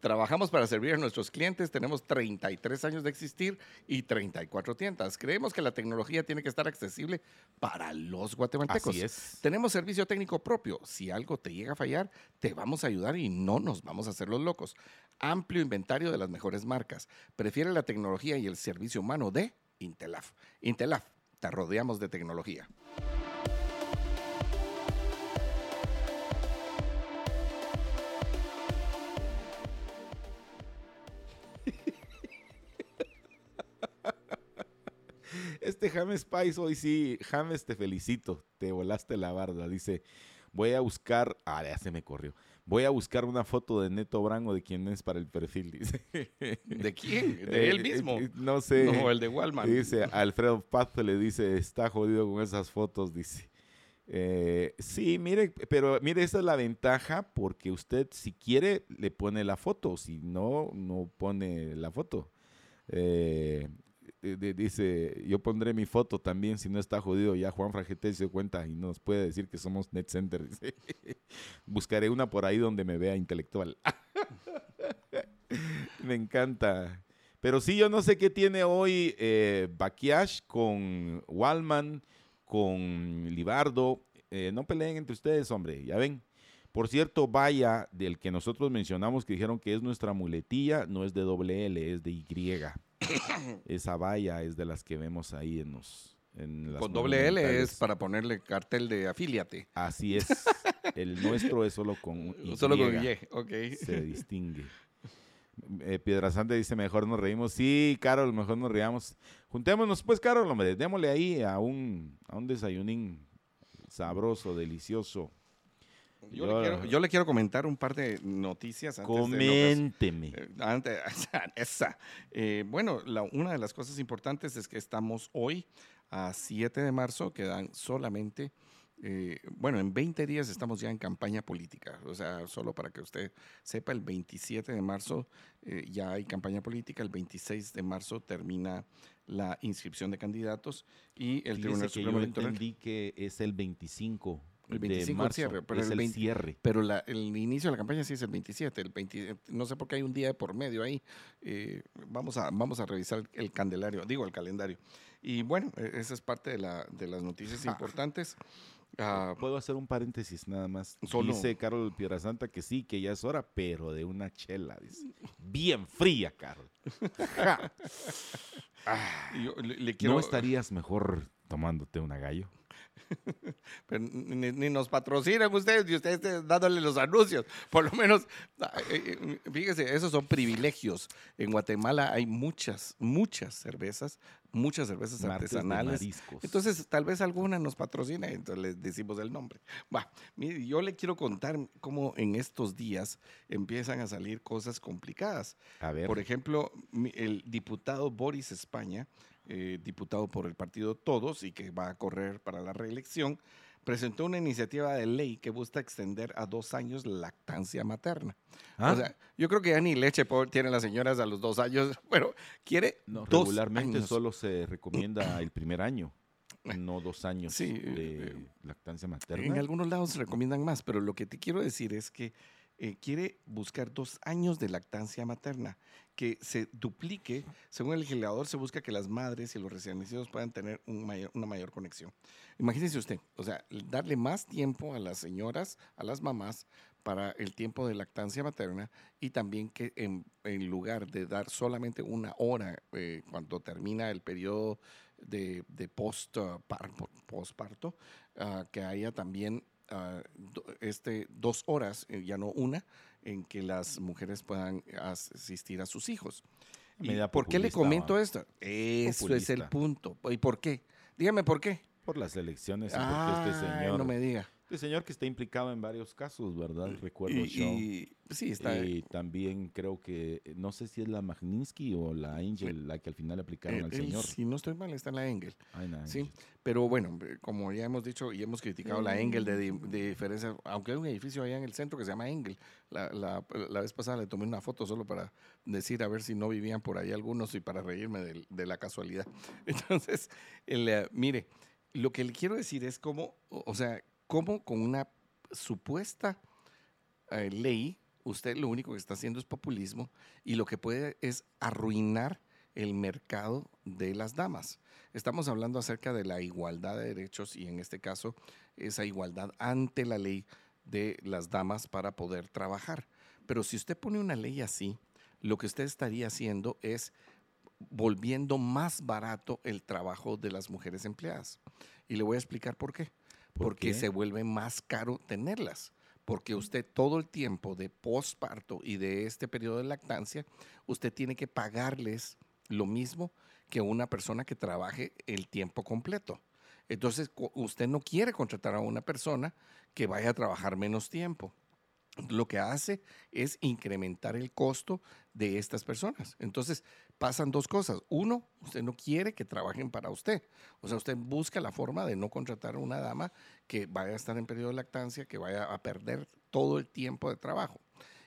Trabajamos 0.00 0.50
para 0.50 0.66
servir 0.66 0.94
a 0.94 0.96
nuestros 0.96 1.30
clientes. 1.30 1.70
Tenemos 1.70 2.06
33 2.06 2.84
años 2.84 3.02
de 3.02 3.10
existir 3.10 3.58
y 3.86 4.02
34 4.02 4.76
tiendas. 4.76 5.18
Creemos 5.18 5.52
que 5.52 5.62
la 5.62 5.72
tecnología 5.72 6.22
tiene 6.22 6.42
que 6.42 6.48
estar 6.48 6.68
accesible 6.68 7.20
para 7.60 7.92
los 7.92 8.36
guatemaltecos. 8.36 8.94
Así 8.94 9.02
es. 9.02 9.38
Tenemos 9.40 9.72
servicio 9.72 10.06
técnico 10.06 10.38
propio. 10.42 10.80
Si 10.84 11.10
algo 11.10 11.38
te 11.38 11.52
llega 11.52 11.72
a 11.72 11.76
fallar, 11.76 12.10
te 12.40 12.54
vamos 12.54 12.84
a 12.84 12.88
ayudar 12.88 13.16
y 13.16 13.28
no 13.28 13.58
nos 13.60 13.82
vamos 13.82 14.06
a 14.06 14.10
hacer 14.10 14.28
los 14.28 14.40
locos. 14.40 14.76
Amplio 15.18 15.62
inventario 15.62 16.10
de 16.10 16.18
las 16.18 16.28
mejores 16.28 16.64
marcas. 16.64 17.08
Prefiere 17.36 17.72
la 17.72 17.82
tecnología 17.82 18.36
y 18.38 18.46
el 18.46 18.56
servicio 18.56 19.00
humano 19.00 19.30
de 19.30 19.54
Intelaf. 19.78 20.32
Intelaf, 20.60 21.04
te 21.40 21.50
rodeamos 21.50 21.98
de 22.00 22.08
tecnología. 22.08 22.68
Este 35.68 35.90
James 35.90 36.22
Spice 36.22 36.60
hoy 36.60 36.74
sí, 36.74 37.18
James, 37.22 37.64
te 37.64 37.74
felicito. 37.76 38.44
Te 38.58 38.72
volaste 38.72 39.16
la 39.16 39.32
barda. 39.32 39.68
Dice, 39.68 40.02
voy 40.52 40.72
a 40.72 40.80
buscar. 40.80 41.36
Ah, 41.44 41.62
ya 41.62 41.76
se 41.78 41.90
me 41.90 42.02
corrió. 42.02 42.34
Voy 42.64 42.84
a 42.84 42.90
buscar 42.90 43.24
una 43.24 43.44
foto 43.44 43.80
de 43.80 43.88
Neto 43.90 44.22
Branco 44.22 44.52
de 44.54 44.62
quién 44.62 44.88
es 44.88 45.02
para 45.02 45.18
el 45.18 45.26
perfil. 45.26 45.70
Dice. 45.72 46.04
¿De 46.64 46.94
quién? 46.94 47.46
¿De 47.46 47.70
él 47.70 47.80
Eh, 47.80 47.82
mismo? 47.82 48.18
eh, 48.18 48.30
No 48.34 48.60
sé. 48.60 48.84
No, 48.84 49.10
el 49.10 49.20
de 49.20 49.28
Walmart. 49.28 49.68
Dice 49.68 50.04
Alfredo 50.04 50.60
Paz 50.62 50.88
le 50.96 51.16
dice, 51.18 51.56
está 51.56 51.88
jodido 51.90 52.30
con 52.30 52.42
esas 52.42 52.70
fotos, 52.70 53.12
dice. 53.14 53.50
Eh, 54.06 54.74
sí, 54.78 55.18
mire, 55.18 55.50
pero 55.68 55.98
mire, 56.00 56.22
esa 56.22 56.38
es 56.38 56.44
la 56.44 56.56
ventaja 56.56 57.30
porque 57.34 57.70
usted 57.70 58.08
si 58.10 58.32
quiere 58.32 58.86
le 58.88 59.10
pone 59.10 59.44
la 59.44 59.58
foto, 59.58 59.98
si 59.98 60.18
no, 60.20 60.70
no 60.72 61.10
pone 61.18 61.76
la 61.76 61.90
foto. 61.90 62.30
Eh, 62.88 63.68
dice, 64.20 65.24
yo 65.26 65.38
pondré 65.38 65.72
mi 65.72 65.86
foto 65.86 66.18
también 66.18 66.58
si 66.58 66.68
no 66.68 66.78
está 66.78 67.00
jodido. 67.00 67.34
Ya 67.34 67.50
Juan 67.50 67.72
Fragetel 67.72 68.14
se 68.14 68.24
dio 68.24 68.32
cuenta 68.32 68.66
y 68.66 68.74
nos 68.74 69.00
puede 69.00 69.26
decir 69.26 69.48
que 69.48 69.58
somos 69.58 69.92
Net 69.92 70.08
Center. 70.08 70.42
Buscaré 71.66 72.10
una 72.10 72.28
por 72.28 72.44
ahí 72.44 72.58
donde 72.58 72.84
me 72.84 72.98
vea 72.98 73.16
intelectual. 73.16 73.76
me 76.04 76.14
encanta. 76.14 77.04
Pero 77.40 77.60
sí, 77.60 77.76
yo 77.76 77.88
no 77.88 78.02
sé 78.02 78.18
qué 78.18 78.30
tiene 78.30 78.64
hoy 78.64 79.14
eh, 79.18 79.68
con 80.46 81.22
Wallman, 81.28 82.02
con 82.44 83.34
Libardo. 83.34 84.02
Eh, 84.30 84.50
no 84.52 84.64
peleen 84.64 84.96
entre 84.96 85.12
ustedes, 85.12 85.50
hombre, 85.50 85.84
ya 85.84 85.96
ven. 85.96 86.22
Por 86.72 86.88
cierto, 86.88 87.26
Vaya, 87.26 87.88
del 87.92 88.18
que 88.18 88.30
nosotros 88.30 88.70
mencionamos 88.70 89.24
que 89.24 89.32
dijeron 89.32 89.58
que 89.58 89.74
es 89.74 89.82
nuestra 89.82 90.12
muletilla, 90.12 90.84
no 90.86 91.04
es 91.04 91.14
de 91.14 91.22
doble 91.22 91.66
L, 91.66 91.92
es 91.92 92.02
de 92.02 92.10
Y. 92.10 92.24
Esa 93.64 93.96
valla 93.96 94.42
es 94.42 94.56
de 94.56 94.64
las 94.64 94.84
que 94.84 94.96
vemos 94.96 95.34
ahí 95.34 95.60
en 95.60 95.72
los... 95.72 96.16
En 96.34 96.72
las 96.72 96.80
Con 96.80 96.92
doble 96.92 97.26
L 97.26 97.62
es 97.62 97.74
para 97.76 97.98
ponerle 97.98 98.40
cartel 98.40 98.88
de 98.88 99.08
afíliate. 99.08 99.66
Así 99.74 100.16
es. 100.16 100.28
El 100.94 101.20
nuestro 101.20 101.64
es 101.64 101.74
solo 101.74 101.96
con 102.00 102.34
Y. 102.44 102.56
Solo 102.56 102.76
con 102.76 102.94
Y, 102.94 103.08
ok. 103.30 103.76
Se 103.76 104.00
distingue. 104.02 104.64
Eh, 105.80 105.98
Piedrasante 105.98 106.54
dice, 106.54 106.76
mejor 106.76 107.08
nos 107.08 107.18
reímos. 107.18 107.52
Sí, 107.52 107.98
Carol, 108.00 108.32
mejor 108.32 108.56
nos 108.56 108.70
reíamos. 108.70 109.16
Juntémonos 109.48 110.02
pues, 110.02 110.20
Carol, 110.20 110.48
hombre, 110.48 110.76
démosle 110.76 111.08
ahí 111.08 111.42
a 111.42 111.58
un, 111.58 112.16
a 112.28 112.36
un 112.36 112.46
desayunín 112.46 113.26
sabroso, 113.88 114.54
delicioso. 114.54 115.32
Yo, 116.30 116.46
Yo- 116.46 116.60
le 116.60 116.68
quiero, 116.68 116.84
yo 116.84 117.00
le 117.00 117.08
quiero 117.08 117.26
comentar 117.26 117.66
un 117.66 117.76
par 117.76 117.94
de 117.94 118.20
noticias 118.22 118.98
antes 118.98 119.14
de 119.14 119.20
lo 119.20 119.26
que 119.26 119.32
Coménteme. 119.32 120.28
Eh, 120.28 120.48
Antes, 120.60 120.98
esa. 121.56 121.98
Eh, 122.30 122.64
bueno, 122.68 123.00
la- 123.06 123.22
una 123.22 123.52
de 123.52 123.58
las 123.58 123.72
cosas 123.72 123.98
importantes 123.98 124.56
es 124.56 124.68
que 124.68 124.78
estamos 124.78 125.30
hoy 125.32 125.66
a 126.10 126.32
7 126.32 126.80
de 126.80 126.92
marzo, 126.92 127.32
quedan 127.32 127.68
solamente, 127.74 128.50
eh, 129.02 129.38
bueno, 129.50 129.78
en 129.78 129.92
20 129.94 130.26
días 130.26 130.48
estamos 130.48 130.80
ya 130.80 130.90
en 130.90 130.98
campaña 130.98 131.42
política. 131.42 132.00
O 132.04 132.14
sea, 132.14 132.46
solo 132.48 132.74
para 132.74 132.90
que 132.90 133.00
usted 133.00 133.30
sepa, 133.62 133.92
el 133.92 134.00
27 134.00 134.72
de 134.72 134.80
marzo 134.82 135.28
eh, 135.62 135.84
ya 135.90 136.12
hay 136.12 136.24
campaña 136.24 136.62
política, 136.62 137.02
el 137.02 137.08
26 137.10 137.72
de 137.74 137.82
marzo 137.82 138.20
termina 138.20 138.84
la 139.26 139.58
inscripción 139.60 140.10
de 140.10 140.16
candidatos 140.18 140.84
y 141.14 141.46
el 141.48 141.56
Fíjese 141.56 141.60
Tribunal 141.60 141.82
que 141.88 141.92
Supremo 141.94 142.12
yo 142.12 142.18
Electoral. 142.24 142.48
entendí 142.50 142.72
que 142.74 143.12
es 143.16 143.40
el 143.40 143.52
25 143.52 144.42
El 144.68 144.78
25 144.78 145.06
de 145.06 145.14
marzo. 145.14 145.34
cierre, 145.34 145.62
pero 145.62 145.80
es 145.80 145.86
el 145.86 145.92
el, 145.92 145.98
20 145.98 146.14
cierre. 146.14 146.58
Pero 146.62 146.82
la- 146.82 147.00
el 147.06 147.36
inicio 147.36 147.68
de 147.70 147.72
la 147.72 147.78
campaña 147.78 148.04
sí 148.04 148.14
es 148.14 148.22
el 148.22 148.28
27. 148.30 148.80
El 148.80 148.90
20 148.90 149.36
no 149.48 149.66
sé 149.66 149.76
por 149.76 149.88
qué 149.88 149.96
hay 149.96 150.02
un 150.02 150.12
día 150.12 150.28
de 150.28 150.34
por 150.34 150.54
medio 150.54 150.82
ahí. 150.82 151.02
Eh, 151.42 151.82
vamos, 152.08 152.36
a, 152.36 152.50
vamos 152.50 152.80
a 152.80 152.86
revisar 152.86 153.28
el 153.32 153.52
candelario, 153.52 154.04
digo 154.04 154.24
el 154.24 154.32
calendario. 154.32 154.78
Y 155.22 155.42
bueno, 155.42 155.72
e- 155.76 155.92
esa 155.98 156.14
es 156.14 156.20
parte 156.20 156.50
de, 156.50 156.58
la, 156.58 156.86
de 156.90 157.06
las 157.08 157.22
noticias 157.22 157.64
importantes. 157.64 158.36
Ah, 158.96 159.34
Puedo 159.38 159.56
hacer 159.56 159.76
un 159.76 159.86
paréntesis 159.86 160.48
nada 160.48 160.66
más. 160.66 160.98
Solo- 161.06 161.32
Dice 161.32 161.56
Carol 161.56 161.94
Piedrasanta 161.94 162.48
que 162.48 162.62
sí, 162.62 162.82
que 162.84 163.00
ya 163.00 163.12
es 163.12 163.22
hora, 163.22 163.46
pero 163.54 163.92
de 163.92 164.04
una 164.04 164.30
chela. 164.32 164.76
Dice. 164.80 165.06
Bien 165.38 165.86
fría, 165.86 166.32
Carol. 166.36 166.68
y 169.34 169.44
yo 169.44 169.54
le, 169.62 169.76
le 169.76 169.96
quiero, 169.96 170.14
¿No 170.14 170.20
estarías 170.20 170.72
mejor 170.72 171.28
tomándote 171.48 172.00
una 172.00 172.18
gallo? 172.18 172.48
Pero 173.86 174.04
ni, 174.12 174.52
ni 174.52 174.70
nos 174.70 174.88
patrocinan 174.88 175.54
ustedes 175.54 175.88
y 175.88 175.96
ustedes 175.96 176.46
dándole 176.46 176.80
los 176.80 176.96
anuncios. 176.96 177.44
Por 177.70 177.84
lo 177.84 177.92
menos, 177.92 178.26
fíjese, 179.52 179.94
esos 179.94 180.12
son 180.12 180.26
privilegios. 180.26 181.08
En 181.36 181.50
Guatemala 181.50 182.12
hay 182.12 182.26
muchas, 182.26 182.94
muchas 182.98 183.54
cervezas, 183.54 184.18
muchas 184.52 184.88
cervezas 184.88 185.20
Martes 185.22 185.52
artesanales. 185.52 186.22
Entonces, 186.42 186.86
tal 186.88 187.04
vez 187.04 187.20
alguna 187.20 187.58
nos 187.58 187.76
patrocina, 187.76 188.28
entonces 188.28 188.62
les 188.62 188.82
decimos 188.82 189.18
el 189.18 189.32
nombre. 189.32 189.60
Va, 189.94 190.10
mire, 190.36 190.66
yo 190.66 190.80
le 190.80 190.94
quiero 190.96 191.16
contar 191.16 191.58
cómo 191.80 192.14
en 192.16 192.34
estos 192.34 192.76
días 192.76 193.18
empiezan 193.48 194.00
a 194.00 194.06
salir 194.06 194.42
cosas 194.42 194.80
complicadas. 194.80 195.56
A 195.80 195.92
ver. 195.92 196.06
Por 196.06 196.18
ejemplo, 196.18 196.72
el 197.14 197.42
diputado 197.46 198.10
Boris 198.10 198.52
España, 198.52 199.06
eh, 199.48 199.78
diputado 199.82 200.28
por 200.28 200.46
el 200.46 200.54
partido 200.54 200.94
Todos 200.94 201.42
y 201.42 201.52
que 201.52 201.70
va 201.70 201.88
a 201.90 201.94
correr 201.96 202.40
para 202.40 202.60
la 202.60 202.72
reelección, 202.72 203.40
presentó 203.84 204.26
una 204.26 204.36
iniciativa 204.38 204.94
de 204.94 205.06
ley 205.06 205.38
que 205.38 205.48
busca 205.50 205.80
extender 205.80 206.32
a 206.36 206.44
dos 206.46 206.74
años 206.74 207.06
la 207.06 207.20
lactancia 207.20 207.84
materna. 207.84 208.36
¿Ah? 208.76 208.92
O 208.92 208.96
sea, 208.96 209.16
yo 209.38 209.48
creo 209.48 209.62
que 209.62 209.70
ya 209.70 209.80
ni 209.80 209.94
leche 209.94 210.26
tienen 210.50 210.72
las 210.72 210.82
señoras 210.82 211.18
a 211.20 211.26
los 211.26 211.40
dos 211.40 211.58
años, 211.58 211.98
pero 212.10 212.34
quiere 212.64 212.98
No, 213.06 213.24
dos 213.24 213.44
regularmente 213.44 213.98
años. 213.98 214.08
solo 214.08 214.30
se 214.32 214.66
recomienda 214.66 215.40
el 215.40 215.50
primer 215.50 215.80
año, 215.80 216.12
no 216.64 217.00
dos 217.00 217.24
años 217.24 217.54
Sí, 217.54 217.72
de 217.72 218.26
eh, 218.26 218.46
lactancia 218.62 219.08
materna. 219.08 219.46
En 219.46 219.56
algunos 219.56 219.88
lados 219.88 220.10
se 220.10 220.18
recomiendan 220.18 220.62
más, 220.64 220.82
pero 220.82 221.00
lo 221.00 221.14
que 221.14 221.24
te 221.24 221.38
quiero 221.38 221.62
decir 221.62 221.94
es 221.94 222.10
que 222.10 222.34
eh, 222.78 222.96
quiere 223.00 223.38
buscar 223.44 223.92
dos 223.92 224.18
años 224.24 224.58
de 224.58 224.68
lactancia 224.68 225.26
materna, 225.26 225.76
que 226.14 226.38
se 226.40 226.68
duplique. 226.72 227.44
Según 227.70 227.94
el 227.94 228.00
legislador, 228.00 228.46
se 228.46 228.56
busca 228.56 228.80
que 228.80 228.92
las 228.92 229.08
madres 229.08 229.54
y 229.54 229.58
los 229.58 229.72
recién 229.72 229.98
nacidos 229.98 230.28
puedan 230.28 230.52
tener 230.52 230.80
una 230.86 231.46
mayor 231.46 231.70
conexión. 231.70 232.12
Imagínese 232.58 232.98
usted, 232.98 233.20
o 233.36 233.44
sea, 233.44 233.64
darle 233.70 234.16
más 234.16 234.46
tiempo 234.46 234.94
a 234.94 234.98
las 234.98 235.18
señoras, 235.18 235.78
a 235.96 236.04
las 236.04 236.20
mamás, 236.22 236.66
para 237.02 237.30
el 237.32 237.54
tiempo 237.54 237.88
de 237.88 237.94
lactancia 237.94 238.42
materna 238.42 238.90
y 239.18 239.30
también 239.30 239.70
que 239.70 239.92
en, 239.96 240.24
lugar 240.68 241.06
de 241.06 241.26
dar 241.26 241.48
solamente 241.48 242.02
una 242.02 242.34
hora 242.38 242.82
eh, 242.92 243.22
cuando 243.30 243.60
termina 243.60 244.10
el 244.10 244.20
periodo 244.20 244.78
de, 245.16 245.64
post, 245.94 246.36
par- 246.66 246.90
postparto, 247.26 247.94
ah, 248.36 248.66
que 248.70 248.82
haya 248.82 249.10
también 249.12 249.64
ah, 249.90 250.22
do- 250.34 250.64
este, 250.80 251.26
dos 251.30 251.62
horas, 251.66 252.06
eh, 252.08 252.22
ya 252.24 252.36
no 252.38 252.46
una, 252.48 252.84
en 253.22 253.44
que 253.44 253.62
las 253.62 253.98
mujeres 254.00 254.42
puedan 254.42 254.82
asistir 255.00 255.80
a 255.80 255.86
sus 255.86 256.08
hijos. 256.08 256.42
¿Y 257.00 257.10
¿Por 257.28 257.46
qué 257.48 257.58
le 257.58 257.68
comento 257.70 258.18
esto? 258.18 258.46
Eso 258.60 259.26
es 259.36 259.50
el 259.50 259.68
punto. 259.68 260.16
¿Y 260.30 260.36
por 260.38 260.58
qué? 260.60 260.82
Dígame 261.16 261.44
por 261.44 261.60
qué. 261.60 261.80
Por 262.04 262.16
las 262.16 262.34
elecciones, 262.36 262.92
y 262.92 262.96
porque 262.96 263.50
este 263.50 263.60
señor, 263.60 263.98
no 263.98 264.04
me 264.04 264.18
diga. 264.18 264.48
Este 264.68 264.76
señor 264.86 265.02
que 265.02 265.12
está 265.12 265.24
implicado 265.24 265.72
en 265.72 265.80
varios 265.80 266.12
casos, 266.12 266.54
¿verdad? 266.54 266.90
Recuerdo 267.00 267.38
Y, 267.46 267.48
yo. 267.48 267.64
y- 267.72 268.12
sí, 268.28 268.50
está. 268.50 268.84
Y 268.84 269.00
también 269.00 269.68
creo 269.70 269.98
que, 269.98 270.42
eh, 270.44 270.52
no 270.56 270.72
sé 270.72 270.88
si 270.88 271.00
es 271.00 271.08
la 271.08 271.22
Magninsky 271.22 271.94
o 271.94 272.12
la 272.12 272.36
Angel 272.36 272.86
la 272.86 272.98
que 272.98 273.08
al 273.08 273.14
final 273.14 273.40
aplicaron 273.40 273.78
él- 273.78 273.84
al 273.86 273.92
él, 273.94 273.96
señor. 273.98 274.26
si 274.26 274.44
no 274.44 274.56
estoy 274.56 274.74
mal, 274.74 274.90
está 274.90 275.08
en 275.08 275.16
la 275.16 275.26
Engel. 275.26 275.56
Ay, 275.72 275.88
Sí, 276.04 276.18
Angel. 276.20 276.32
pero 276.62 276.86
bueno, 276.86 277.18
eh, 277.22 277.38
como 277.40 277.72
ya 277.72 277.86
hemos 277.86 278.04
dicho 278.04 278.30
y 278.30 278.42
hemos 278.42 278.60
criticado 278.60 279.00
la 279.00 279.18
Engel 279.18 279.46
de, 279.46 279.56
de 279.56 280.08
diferencia, 280.10 280.54
aunque 280.64 280.92
hay 280.92 280.98
un 280.98 281.06
edificio 281.06 281.42
allá 281.42 281.56
en 281.56 281.64
el 281.64 281.72
centro 281.72 281.98
que 281.98 282.04
se 282.04 282.10
llama 282.10 282.28
Engel. 282.28 282.58
La, 282.90 283.10
la- 283.10 283.42
la 283.70 283.80
vez 283.80 283.94
pasada 283.94 284.18
le 284.18 284.26
tomé 284.26 284.44
una 284.44 284.60
foto 284.60 284.84
solo 284.84 285.06
para 285.06 285.32
decir 285.64 286.02
a 286.02 286.08
ver 286.08 286.22
si 286.22 286.34
no 286.34 286.46
vivían 286.46 286.82
por 286.82 286.98
ahí 286.98 287.10
algunos 287.10 287.54
y 287.54 287.60
para 287.60 287.80
reírme 287.80 288.18
de, 288.20 288.66
la 288.66 288.76
casualidad. 288.76 289.26
Entonces, 289.66 290.28
el, 290.66 290.86
eh, 290.90 291.08
mire, 291.10 291.46
lo 291.94 292.12
que 292.12 292.22
le 292.22 292.34
quiero 292.34 292.54
decir 292.54 292.84
es 292.84 292.98
cómo, 292.98 293.34
o 293.48 293.62
o 293.64 293.74
sea, 293.74 294.02
cómo 294.28 294.62
con 294.62 294.80
una 294.80 295.08
supuesta 295.50 296.38
eh, 297.30 297.50
ley, 297.50 297.98
usted 298.22 298.56
lo 298.56 298.68
único 298.68 298.92
que 298.92 298.98
está 298.98 299.14
haciendo 299.14 299.40
es 299.40 299.44
populismo 299.44 300.10
y 300.44 300.54
lo 300.54 300.66
que 300.66 300.78
puede 300.78 301.16
es 301.20 301.44
arruinar 301.58 302.38
el 302.74 302.94
mercado 302.94 303.68
de 303.84 304.14
las 304.14 304.36
damas. 304.36 304.78
Estamos 305.14 305.48
hablando 305.48 305.78
acerca 305.78 306.12
de 306.12 306.24
la 306.24 306.40
igualdad 306.42 306.96
de 306.96 307.06
derechos 307.14 307.56
y 307.56 307.66
en 307.66 307.80
este 307.80 307.98
caso 307.98 308.36
esa 308.76 309.04
igualdad 309.04 309.50
ante 309.58 310.04
la 310.04 310.18
ley 310.18 310.44
de 310.84 311.16
las 311.22 311.50
damas 311.50 311.88
para 311.88 312.14
poder 312.14 312.48
trabajar. 312.48 313.08
Pero 313.46 313.64
si 313.64 313.76
usted 313.76 313.98
pone 313.98 314.18
una 314.18 314.36
ley 314.36 314.60
así, 314.60 314.98
lo 315.40 315.56
que 315.56 315.66
usted 315.66 315.84
estaría 315.84 316.26
haciendo 316.26 316.78
es 316.82 317.12
volviendo 317.90 318.58
más 318.58 319.06
barato 319.06 319.60
el 319.64 319.82
trabajo 319.82 320.36
de 320.36 320.50
las 320.50 320.68
mujeres 320.68 321.04
empleadas. 321.04 321.58
Y 322.08 322.16
le 322.16 322.22
voy 322.22 322.36
a 322.36 322.38
explicar 322.38 322.76
por 322.76 322.92
qué. 322.92 323.10
¿Por 323.58 323.76
Porque 323.76 323.94
se 323.94 324.08
vuelve 324.08 324.44
más 324.44 324.80
caro 324.80 325.18
tenerlas. 325.26 325.92
Porque 326.24 326.54
usted 326.54 326.84
todo 326.84 327.18
el 327.18 327.26
tiempo 327.28 327.74
de 327.74 327.88
posparto 327.88 328.80
y 328.82 328.96
de 328.96 329.26
este 329.26 329.48
periodo 329.48 329.78
de 329.78 329.84
lactancia, 329.84 330.44
usted 330.86 331.12
tiene 331.12 331.36
que 331.36 331.46
pagarles 331.46 332.36
lo 332.68 332.86
mismo 332.86 333.32
que 333.70 333.80
una 333.80 334.08
persona 334.08 334.44
que 334.44 334.54
trabaje 334.54 335.12
el 335.26 335.48
tiempo 335.48 335.84
completo. 335.84 336.40
Entonces, 336.88 337.30
usted 337.54 337.88
no 337.88 338.00
quiere 338.00 338.32
contratar 338.32 338.74
a 338.74 338.80
una 338.80 339.00
persona 339.00 339.54
que 339.94 340.06
vaya 340.06 340.30
a 340.30 340.34
trabajar 340.34 340.76
menos 340.76 341.10
tiempo 341.10 341.52
lo 342.28 342.48
que 342.48 342.58
hace 342.58 343.00
es 343.32 343.58
incrementar 343.60 344.36
el 344.36 344.50
costo 344.52 345.00
de 345.34 345.58
estas 345.58 345.84
personas. 345.84 346.36
Entonces, 346.38 346.84
pasan 347.18 347.50
dos 347.50 347.68
cosas. 347.68 348.00
Uno, 348.08 348.48
usted 348.60 348.82
no 348.82 348.94
quiere 348.94 349.34
que 349.34 349.44
trabajen 349.44 349.90
para 349.90 350.10
usted. 350.10 350.42
O 350.80 350.88
sea, 350.88 350.96
usted 350.96 351.16
busca 351.16 351.60
la 351.60 351.72
forma 351.72 352.04
de 352.04 352.16
no 352.16 352.28
contratar 352.28 352.74
a 352.74 352.78
una 352.78 352.98
dama 352.98 353.32
que 353.66 353.86
vaya 353.86 354.12
a 354.12 354.16
estar 354.16 354.36
en 354.38 354.46
periodo 354.46 354.68
de 354.68 354.74
lactancia, 354.74 355.26
que 355.26 355.38
vaya 355.38 355.64
a 355.64 355.82
perder 355.82 356.28
todo 356.50 356.78
el 356.78 356.86
tiempo 356.86 357.30
de 357.30 357.36
trabajo. 357.36 357.80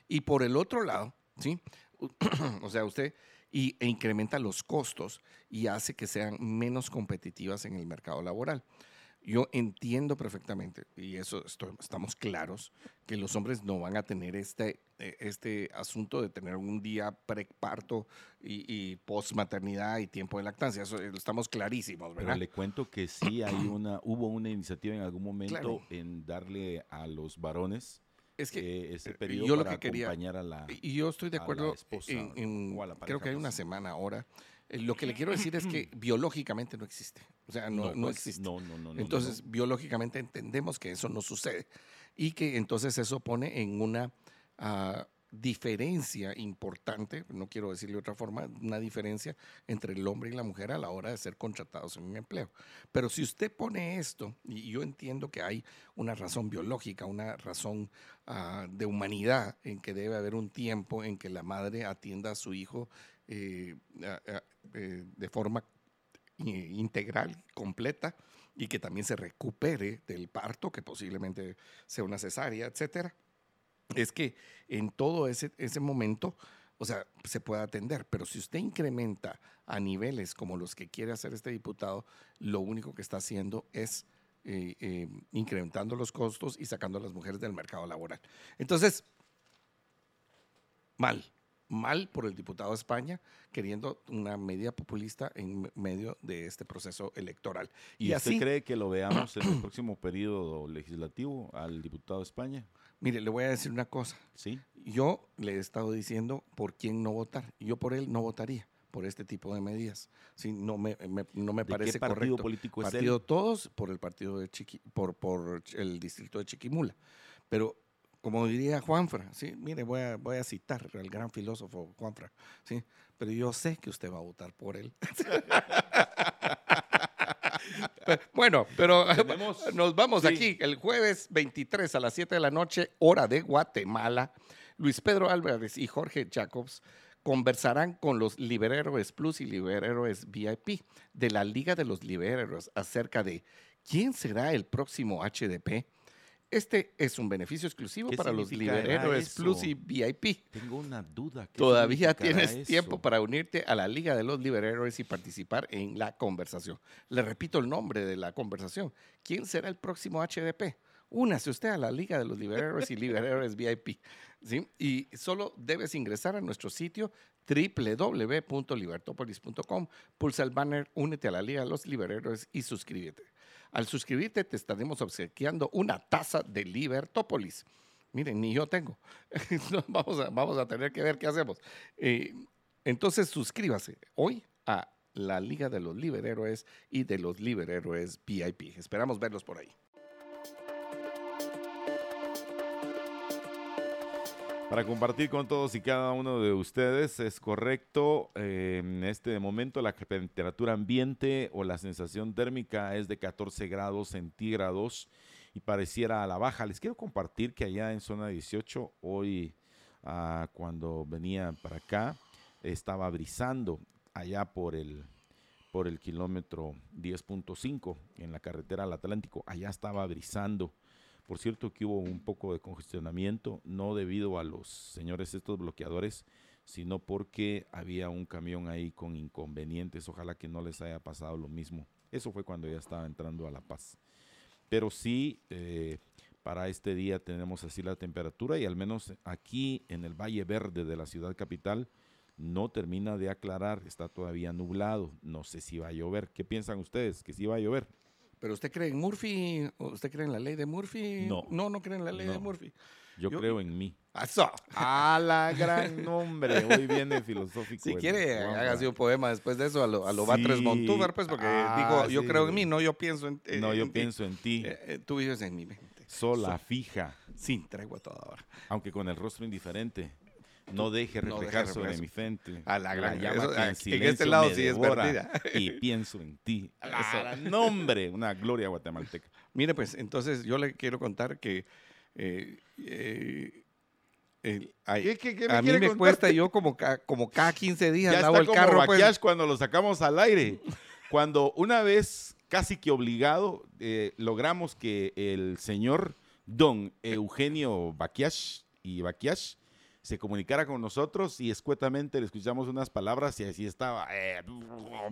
Y 0.08 0.22
por 0.22 0.42
el 0.42 0.56
otro 0.56 0.84
lado, 0.84 1.14
¿sí? 1.38 1.60
o 2.62 2.70
sea, 2.70 2.84
usted 2.84 3.14
y, 3.50 3.76
e 3.78 3.86
incrementa 3.86 4.38
los 4.38 4.62
costos 4.62 5.20
y 5.50 5.66
hace 5.66 5.94
que 5.94 6.06
sean 6.06 6.38
menos 6.40 6.90
competitivas 6.90 7.64
en 7.66 7.76
el 7.76 7.86
mercado 7.86 8.22
laboral. 8.22 8.64
Yo 9.24 9.48
entiendo 9.52 10.16
perfectamente, 10.16 10.82
y 10.96 11.16
eso 11.16 11.44
estoy- 11.46 11.72
estamos 11.78 12.16
claros, 12.16 12.72
que 13.06 13.16
los 13.16 13.36
hombres 13.36 13.62
no 13.62 13.78
van 13.78 13.96
a 13.96 14.02
tener 14.02 14.34
este, 14.34 14.80
eh, 14.98 15.16
este 15.20 15.70
asunto 15.74 16.20
de 16.20 16.28
tener 16.28 16.56
un 16.56 16.82
día 16.82 17.12
preparto 17.12 18.06
y, 18.40 18.64
y 18.66 18.96
postmaternidad 18.96 19.98
y 19.98 20.08
tiempo 20.08 20.38
de 20.38 20.44
lactancia. 20.44 20.82
Eso 20.82 21.00
eh, 21.00 21.12
estamos 21.14 21.48
clarísimos, 21.48 22.08
Pero 22.14 22.26
¿verdad? 22.26 22.36
le 22.38 22.48
cuento 22.48 22.90
que 22.90 23.06
sí 23.06 23.42
hay 23.44 23.54
una, 23.68 24.00
hubo 24.02 24.26
una 24.26 24.50
iniciativa 24.50 24.94
en 24.96 25.02
algún 25.02 25.22
momento 25.22 25.54
Claro. 25.54 25.80
en 25.90 26.26
darle 26.26 26.84
a 26.90 27.06
los 27.06 27.38
varones 27.40 28.02
es 28.36 28.50
que 28.50 28.60
eh, 28.90 28.94
ese 28.94 29.14
periodo 29.14 29.46
yo 29.46 29.56
lo 29.56 29.62
para 29.64 29.78
que 29.78 29.88
quería- 29.88 30.06
acompañar 30.06 30.36
a 30.36 30.42
la... 30.42 30.66
Y 30.68 30.94
yo 30.94 31.08
estoy 31.10 31.30
de 31.30 31.36
acuerdo 31.36 31.74
esposa 31.74 32.10
en, 32.34 32.76
creo 33.00 33.20
que 33.20 33.28
hay 33.28 33.34
una 33.36 33.52
semana 33.52 33.90
ahora. 33.90 34.26
Eh, 34.72 34.78
Lo 34.78 34.96
que 34.96 35.06
le 35.06 35.14
quiero 35.14 35.30
decir 35.30 35.54
es 35.54 35.66
que 35.66 35.88
biológicamente 35.96 36.76
no 36.76 36.84
existe. 36.84 37.22
O 37.46 37.52
sea, 37.52 37.70
no, 37.70 37.94
no 37.94 38.06
pues, 38.06 38.16
existe. 38.16 38.42
No, 38.42 38.58
no, 38.60 38.78
no. 38.78 38.94
no, 38.94 39.00
Entonces, 39.00 39.44
no. 39.44 39.50
biológicamente 39.50 40.18
entendemos 40.18 40.78
que 40.78 40.90
eso 40.90 41.08
no 41.08 41.20
sucede 41.20 41.68
y 42.16 42.32
que 42.32 42.56
entonces 42.56 42.96
eso 42.98 43.20
pone 43.20 43.60
en 43.60 43.80
una 43.80 44.10
ah, 44.58 45.06
diferencia 45.30 46.34
importante, 46.36 47.24
no 47.30 47.48
quiero 47.48 47.70
decirle 47.70 47.94
de 47.94 48.00
otra 48.00 48.14
forma, 48.14 48.48
una 48.60 48.78
diferencia 48.78 49.34
entre 49.66 49.94
el 49.94 50.06
hombre 50.06 50.30
y 50.30 50.34
la 50.34 50.42
mujer 50.42 50.72
a 50.72 50.78
la 50.78 50.90
hora 50.90 51.10
de 51.10 51.16
ser 51.16 51.38
contratados 51.38 51.96
en 51.96 52.04
un 52.04 52.16
empleo. 52.16 52.50
Pero 52.92 53.08
si 53.08 53.22
usted 53.22 53.50
pone 53.50 53.98
esto, 53.98 54.34
y 54.44 54.70
yo 54.70 54.82
entiendo 54.82 55.30
que 55.30 55.42
hay 55.42 55.64
una 55.94 56.14
razón 56.14 56.50
biológica, 56.50 57.06
una 57.06 57.36
razón 57.36 57.90
ah, 58.26 58.66
de 58.70 58.84
humanidad 58.84 59.56
en 59.64 59.80
que 59.80 59.94
debe 59.94 60.16
haber 60.16 60.34
un 60.34 60.50
tiempo 60.50 61.02
en 61.02 61.16
que 61.16 61.30
la 61.30 61.42
madre 61.42 61.86
atienda 61.86 62.32
a 62.32 62.34
su 62.34 62.52
hijo 62.52 62.90
eh, 63.26 63.76
eh, 64.74 65.04
de 65.16 65.28
forma 65.28 65.64
i- 66.38 66.78
integral, 66.80 67.44
completa, 67.54 68.14
y 68.54 68.68
que 68.68 68.78
también 68.78 69.04
se 69.04 69.16
recupere 69.16 70.02
del 70.06 70.28
parto, 70.28 70.70
que 70.70 70.82
posiblemente 70.82 71.56
sea 71.86 72.04
una 72.04 72.18
cesárea, 72.18 72.66
etcétera, 72.66 73.14
es 73.94 74.12
que 74.12 74.34
en 74.68 74.90
todo 74.90 75.28
ese, 75.28 75.52
ese 75.58 75.80
momento, 75.80 76.36
o 76.78 76.84
sea, 76.84 77.06
se 77.24 77.40
puede 77.40 77.62
atender. 77.62 78.06
Pero 78.06 78.26
si 78.26 78.38
usted 78.38 78.58
incrementa 78.58 79.40
a 79.66 79.80
niveles 79.80 80.34
como 80.34 80.56
los 80.56 80.74
que 80.74 80.88
quiere 80.88 81.12
hacer 81.12 81.32
este 81.32 81.50
diputado, 81.50 82.04
lo 82.38 82.60
único 82.60 82.94
que 82.94 83.02
está 83.02 83.18
haciendo 83.18 83.66
es 83.72 84.06
eh, 84.44 84.74
eh, 84.80 85.08
incrementando 85.32 85.94
los 85.94 86.10
costos 86.10 86.58
y 86.58 86.66
sacando 86.66 86.98
a 86.98 87.02
las 87.02 87.12
mujeres 87.12 87.40
del 87.40 87.52
mercado 87.52 87.86
laboral. 87.86 88.20
Entonces, 88.58 89.04
mal, 90.96 91.24
mal 91.72 92.08
por 92.08 92.26
el 92.26 92.34
diputado 92.34 92.70
de 92.70 92.76
España 92.76 93.20
queriendo 93.50 94.02
una 94.08 94.36
medida 94.36 94.72
populista 94.72 95.32
en 95.34 95.70
medio 95.74 96.18
de 96.22 96.46
este 96.46 96.64
proceso 96.64 97.12
electoral. 97.16 97.70
¿Y, 97.98 98.08
Y, 98.12 98.14
usted 98.14 98.30
así, 98.30 98.38
cree 98.38 98.62
que 98.62 98.76
lo 98.76 98.90
veamos 98.90 99.36
en 99.38 99.48
el 99.48 99.60
próximo 99.60 99.96
periodo 99.96 100.68
legislativo 100.68 101.50
al 101.54 101.80
diputado 101.82 102.20
de 102.20 102.24
España? 102.24 102.64
mire, 103.00 103.20
le 103.20 103.30
voy 103.30 103.44
a 103.44 103.48
decir 103.48 103.72
una 103.72 103.84
cosa. 103.86 104.16
Sí. 104.34 104.60
Yo 104.84 105.28
le 105.38 105.54
he 105.54 105.58
estado 105.58 105.90
diciendo 105.92 106.44
por 106.54 106.74
quién 106.74 107.02
no 107.02 107.10
votar. 107.10 107.52
Yo 107.58 107.76
por 107.76 107.94
él 107.94 108.12
no 108.12 108.20
votaría, 108.22 108.68
por 108.92 109.04
este 109.06 109.24
tipo 109.24 109.52
de 109.54 109.60
medidas. 109.60 110.08
Sí, 110.36 110.52
no 110.52 110.78
me, 110.78 110.96
me- 111.08 111.26
no 111.32 111.52
me 111.52 111.64
¿De 111.64 111.70
parece 111.70 111.92
qué 111.94 111.98
partido 111.98 112.18
correcto. 112.36 112.42
político 112.42 112.82
es 112.82 112.90
partido 112.92 113.16
él? 113.16 113.22
todos 113.22 113.68
por 113.74 113.90
el 113.90 113.98
partido 113.98 114.38
de 114.38 114.48
Chiqui, 114.48 114.78
por, 114.92 115.14
por 115.14 115.62
el 115.74 115.98
distrito 115.98 116.38
de 116.38 116.44
Chiquimula. 116.44 116.94
Pero 117.48 117.76
como 118.22 118.46
diría 118.46 118.80
Juanfra, 118.80 119.30
sí, 119.34 119.52
mire, 119.58 119.82
voy 119.82 120.00
a, 120.00 120.16
voy 120.16 120.38
a 120.38 120.44
citar 120.44 120.88
al 120.94 121.10
gran 121.10 121.28
filósofo 121.30 121.92
Juanfra, 121.98 122.32
sí, 122.64 122.82
pero 123.18 123.30
yo 123.32 123.52
sé 123.52 123.76
que 123.76 123.90
usted 123.90 124.10
va 124.10 124.16
a 124.18 124.22
votar 124.22 124.54
por 124.54 124.76
él. 124.78 124.94
Pero, 128.06 128.22
bueno, 128.32 128.66
pero 128.76 129.06
Tenemos- 129.14 129.62
nos 129.74 129.94
vamos 129.94 130.22
sí. 130.22 130.28
aquí 130.28 130.58
el 130.60 130.76
jueves 130.76 131.26
23 131.30 131.94
a 131.94 132.00
las 132.00 132.14
7 132.14 132.34
de 132.34 132.40
la 132.40 132.50
noche, 132.50 132.90
hora 132.98 133.26
de 133.28 133.40
Guatemala. 133.42 134.32
Luis 134.78 135.00
Pedro 135.00 135.30
Álvarez 135.30 135.78
y 135.78 135.86
Jorge 135.86 136.28
Jacobs 136.30 136.82
conversarán 137.22 137.92
con 137.94 138.18
los 138.18 138.38
Liberhéroes 138.38 139.12
Plus 139.12 139.40
y 139.40 139.44
Liberhéroes 139.46 140.30
VIP 140.30 140.80
de 141.12 141.30
la 141.30 141.44
Liga 141.44 141.74
de 141.76 141.84
los 141.84 142.02
Liberhéroes 142.02 142.70
acerca 142.74 143.22
de 143.22 143.44
quién 143.88 144.12
será 144.12 144.52
el 144.52 144.64
próximo 144.64 145.22
HDP. 145.22 145.86
Este 146.52 146.92
es 146.98 147.18
un 147.18 147.30
beneficio 147.30 147.66
exclusivo 147.66 148.10
¿Qué 148.10 148.16
para 148.18 148.30
los 148.30 148.52
Liberhéroes? 148.52 149.34
Plus 149.34 149.62
y 149.64 149.72
VIP. 149.72 150.50
Tengo 150.50 150.76
una 150.76 151.02
duda. 151.02 151.46
¿qué 151.46 151.56
Todavía 151.56 152.12
tienes 152.12 152.50
eso? 152.50 152.64
tiempo 152.66 153.00
para 153.00 153.22
unirte 153.22 153.64
a 153.66 153.74
la 153.74 153.88
Liga 153.88 154.14
de 154.14 154.22
los 154.22 154.38
Liberhéroes 154.38 155.00
y 155.00 155.04
participar 155.04 155.66
en 155.70 155.98
la 155.98 156.14
conversación. 156.14 156.78
Le 157.08 157.22
repito 157.22 157.58
el 157.58 157.70
nombre 157.70 158.04
de 158.04 158.16
la 158.16 158.32
conversación. 158.32 158.92
¿Quién 159.22 159.46
será 159.46 159.70
el 159.70 159.76
próximo 159.76 160.22
HDP? 160.22 160.76
Únase 161.08 161.48
usted 161.48 161.70
a 161.70 161.78
la 161.78 161.90
Liga 161.90 162.18
de 162.18 162.26
los 162.26 162.38
Liberhéroes 162.38 162.90
y 162.90 162.96
Liberhéroes 162.96 163.56
VIP. 163.56 163.98
¿sí? 164.42 164.68
Y 164.78 165.08
solo 165.16 165.54
debes 165.56 165.94
ingresar 165.94 166.36
a 166.36 166.42
nuestro 166.42 166.68
sitio 166.68 167.10
www.libertopolis.com, 167.48 169.86
pulsa 170.18 170.42
el 170.42 170.50
banner 170.50 170.90
Únete 170.94 171.28
a 171.28 171.32
la 171.32 171.42
Liga 171.42 171.62
de 171.62 171.68
los 171.68 171.86
Liberhéroes 171.86 172.48
y 172.52 172.62
suscríbete. 172.62 173.22
Al 173.70 173.86
suscribirte 173.86 174.42
te 174.44 174.56
estaremos 174.56 175.00
obsequiando 175.00 175.70
una 175.72 175.98
taza 175.98 176.42
de 176.42 176.64
Libertópolis. 176.64 177.64
Miren, 178.12 178.40
ni 178.40 178.52
yo 178.52 178.66
tengo. 178.66 178.98
Vamos, 179.88 180.20
a, 180.20 180.28
vamos 180.28 180.58
a 180.58 180.68
tener 180.68 180.92
que 180.92 181.02
ver 181.02 181.18
qué 181.18 181.26
hacemos. 181.26 181.58
Eh, 181.96 182.34
entonces, 182.84 183.30
suscríbase 183.30 183.96
hoy 184.14 184.44
a 184.66 184.92
la 185.14 185.40
Liga 185.40 185.70
de 185.70 185.80
los 185.80 185.96
Liberhéroes 185.96 186.66
y 186.90 187.04
de 187.04 187.18
los 187.18 187.40
Liberhéroes 187.40 188.20
VIP. 188.26 188.76
Esperamos 188.76 189.18
verlos 189.18 189.44
por 189.44 189.56
ahí. 189.58 189.74
Para 194.72 194.86
compartir 194.86 195.28
con 195.28 195.46
todos 195.46 195.74
y 195.74 195.82
cada 195.82 196.12
uno 196.12 196.40
de 196.40 196.54
ustedes, 196.54 197.20
es 197.20 197.40
correcto. 197.40 198.30
eh, 198.34 198.80
en 198.82 199.04
este 199.04 199.38
momento 199.38 199.82
la 199.82 199.92
temperatura 199.92 200.72
ambiente 200.72 201.50
o 201.52 201.62
la 201.62 201.76
sensación 201.76 202.32
térmica 202.32 202.96
es 202.96 203.06
de 203.06 203.18
14 203.18 203.68
grados 203.68 204.08
centígrados 204.08 205.10
y 205.52 205.60
pareciera 205.60 206.24
a 206.24 206.26
la 206.26 206.38
baja. 206.38 206.64
Les 206.64 206.80
quiero 206.80 206.96
compartir 206.96 207.52
que 207.52 207.64
allá 207.64 207.92
en 207.92 208.00
zona 208.00 208.28
18, 208.28 208.94
hoy 209.02 209.54
ah, 210.04 210.48
cuando 210.54 211.04
venía 211.04 211.52
para 211.62 211.76
acá, 211.76 212.16
estaba 212.62 213.10
brisando 213.10 213.78
allá 214.14 214.54
por 214.54 214.74
el, 214.74 215.04
por 215.70 215.86
el 215.86 216.00
kilómetro 216.00 216.74
10.5 216.98 217.98
en 218.16 218.32
la 218.32 218.40
carretera 218.40 218.84
al 218.84 218.94
Atlántico. 218.94 219.44
Allá 219.46 219.68
estaba 219.68 220.06
brisando. 220.06 220.72
Por 221.26 221.38
cierto 221.38 221.72
que 221.72 221.84
hubo 221.84 221.98
un 221.98 222.20
poco 222.20 222.52
de 222.52 222.60
congestionamiento, 222.60 223.60
no 223.64 223.94
debido 223.94 224.38
a 224.38 224.44
los 224.44 224.68
señores 224.68 225.34
estos 225.34 225.58
bloqueadores, 225.58 226.24
sino 226.64 226.98
porque 226.98 227.66
había 227.72 228.08
un 228.08 228.26
camión 228.26 228.68
ahí 228.68 228.92
con 228.92 229.16
inconvenientes. 229.16 230.08
Ojalá 230.08 230.36
que 230.36 230.48
no 230.48 230.62
les 230.62 230.80
haya 230.80 230.98
pasado 231.00 231.36
lo 231.36 231.48
mismo. 231.48 231.86
Eso 232.10 232.32
fue 232.32 232.44
cuando 232.44 232.68
ya 232.68 232.78
estaba 232.78 233.06
entrando 233.06 233.46
a 233.46 233.50
La 233.50 233.60
Paz. 233.60 233.96
Pero 234.68 234.90
sí, 234.90 235.40
eh, 235.50 235.98
para 236.42 236.68
este 236.68 236.94
día 236.94 237.18
tenemos 237.18 237.62
así 237.64 237.82
la 237.82 237.96
temperatura 237.96 238.58
y 238.58 238.64
al 238.64 238.76
menos 238.76 239.14
aquí 239.24 239.84
en 239.88 240.04
el 240.04 240.14
Valle 240.14 240.44
Verde 240.44 240.84
de 240.84 240.96
la 240.96 241.06
ciudad 241.06 241.36
capital 241.36 241.88
no 242.36 242.70
termina 242.70 243.18
de 243.18 243.30
aclarar, 243.30 243.82
está 243.86 244.08
todavía 244.08 244.52
nublado. 244.52 245.12
No 245.22 245.44
sé 245.44 245.60
si 245.60 245.78
va 245.78 245.88
a 245.88 245.92
llover. 245.92 246.30
¿Qué 246.30 246.44
piensan 246.44 246.78
ustedes? 246.78 247.22
¿Que 247.22 247.32
sí 247.32 247.46
va 247.46 247.56
a 247.56 247.60
llover? 247.60 247.86
¿Pero 248.42 248.54
usted 248.54 248.72
cree 248.72 248.88
en 248.88 248.98
Murphy? 248.98 249.70
¿O 249.78 249.90
¿Usted 249.90 250.10
cree 250.10 250.26
en 250.26 250.32
la 250.32 250.40
ley 250.40 250.56
de 250.56 250.66
Murphy? 250.66 251.26
No. 251.28 251.44
No, 251.48 251.70
no 251.70 251.80
cree 251.80 251.96
en 251.96 252.04
la 252.04 252.10
ley 252.10 252.26
de. 252.26 252.40
Murphy. 252.40 252.72
Yo, 253.16 253.30
Yo- 253.30 253.38
creo 253.38 253.60
en 253.60 253.78
mí. 253.78 253.94
¡Eso! 254.20 254.50
A 254.74 255.20
la 255.22 255.52
gran 255.52 256.02
nombre. 256.02 256.64
Hoy 256.64 256.88
viene 256.88 257.22
filosófico. 257.22 257.84
Si 257.84 257.92
el 257.92 257.98
quiere, 257.98 258.38
Juanpa. 258.42 258.60
hágase 258.62 258.88
un 258.88 258.94
poema 258.94 259.28
después 259.28 259.56
de 259.58 259.66
eso 259.66 259.84
a 259.84 259.86
lo, 259.86 260.08
a 260.08 260.12
lo 260.12 260.24
Sí. 260.24 260.28
Batres 260.28 260.60
Montúvar, 260.60 261.14
pues, 261.14 261.28
porque 261.28 261.46
Ah, 261.46 261.76
dijo, 261.78 262.10
yo 262.10 262.22
sí. 262.22 262.26
creo 262.26 262.48
en 262.48 262.54
mí, 262.56 262.64
no 262.66 262.80
yo 262.80 262.94
pienso 262.94 263.28
en 263.28 263.40
eh, 263.44 263.60
No, 263.60 263.72
yo 263.74 263.82
en 263.84 263.88
ti. 263.90 264.00
pienso 264.00 264.24
en 264.24 264.36
ti. 264.36 264.64
Eh, 264.66 264.78
eh, 264.88 264.98
tú 264.98 265.16
vives 265.18 265.40
en 265.42 265.54
mi 265.54 265.64
mente. 265.64 266.02
Sola, 266.08 266.58
fija, 266.58 267.14
Sin 267.36 267.68
tregua 267.68 268.00
toda 268.00 268.18
hora. 268.28 268.44
aunque 268.70 268.90
con 268.90 269.08
el 269.08 269.14
rostro 269.14 269.44
indiferente. 269.44 270.10
No 270.70 270.90
deje 270.90 271.20
No 271.22 271.36
reflejar 271.38 271.66
sobre 271.66 271.90
reflejar. 271.90 272.00
mi 272.00 272.08
frente. 272.08 272.62
A 272.66 272.78
la 272.78 272.94
gran- 272.94 273.20
llama 273.20 273.42
eso- 273.42 273.50
que 273.50 273.56
en 273.56 273.62
en 273.62 273.70
este 273.70 273.84
silencio 273.90 274.26
lado 274.26 274.48
me 274.48 274.54
sí 274.54 274.66
es 274.66 274.78
perdida. 274.78 275.30
Y 275.54 275.70
pienso 275.80 276.20
en 276.20 276.38
ti. 276.44 276.70
¡Ah, 276.80 277.34
nombre! 277.42 278.10
Una 278.10 278.32
gloria 278.34 278.68
guatemalteca. 278.68 279.28
Mire, 279.54 279.74
pues, 279.74 279.94
entonces 279.94 280.44
yo 280.44 280.56
le 280.58 280.74
quiero 280.74 280.98
contar 280.98 281.38
que 281.40 281.64
eh, 282.14 282.58
eh, 282.78 283.64
el- 284.42 284.74
ay, 284.84 285.02
¿Qué- 285.02 285.18
qué- 285.18 285.36
qué 285.36 285.48
me 285.48 285.54
a 285.54 285.62
mí 285.62 285.72
me 285.72 285.94
cuesta, 285.96 286.30
yo 286.30 286.50
como, 286.50 286.76
ca- 286.76 286.98
como 286.98 287.30
cada 287.30 287.52
15 287.52 287.92
días 287.92 288.12
Ya 288.14 288.20
lavo 288.22 288.34
está 288.36 288.40
el 288.40 288.46
como 288.46 288.56
carro. 288.56 288.82
pues. 288.86 289.18
Cuando 289.18 289.46
lo 289.46 289.56
sacamos 289.56 290.02
al 290.02 290.18
aire. 290.18 290.58
Cuando 291.10 291.52
una 291.56 291.82
vez, 291.82 292.36
casi 292.48 292.76
que 292.78 292.90
obligado, 292.90 293.64
eh, 293.80 294.12
logramos 294.16 294.74
que 294.74 295.12
el 295.16 295.58
señor 295.58 296.14
don 296.46 296.92
Eugenio 297.02 297.92
Baquiash 297.92 298.60
y 298.82 299.02
Baquiash 299.02 299.54
se 300.02 300.18
comunicara 300.18 300.66
con 300.66 300.80
nosotros 300.80 301.40
y 301.40 301.50
escuetamente 301.50 302.18
le 302.18 302.26
escuchamos 302.26 302.66
unas 302.68 302.90
palabras 302.90 303.38
y 303.40 303.44
así 303.44 303.64
estaba. 303.66 304.08
eh, 304.10 304.42
o 304.46 305.10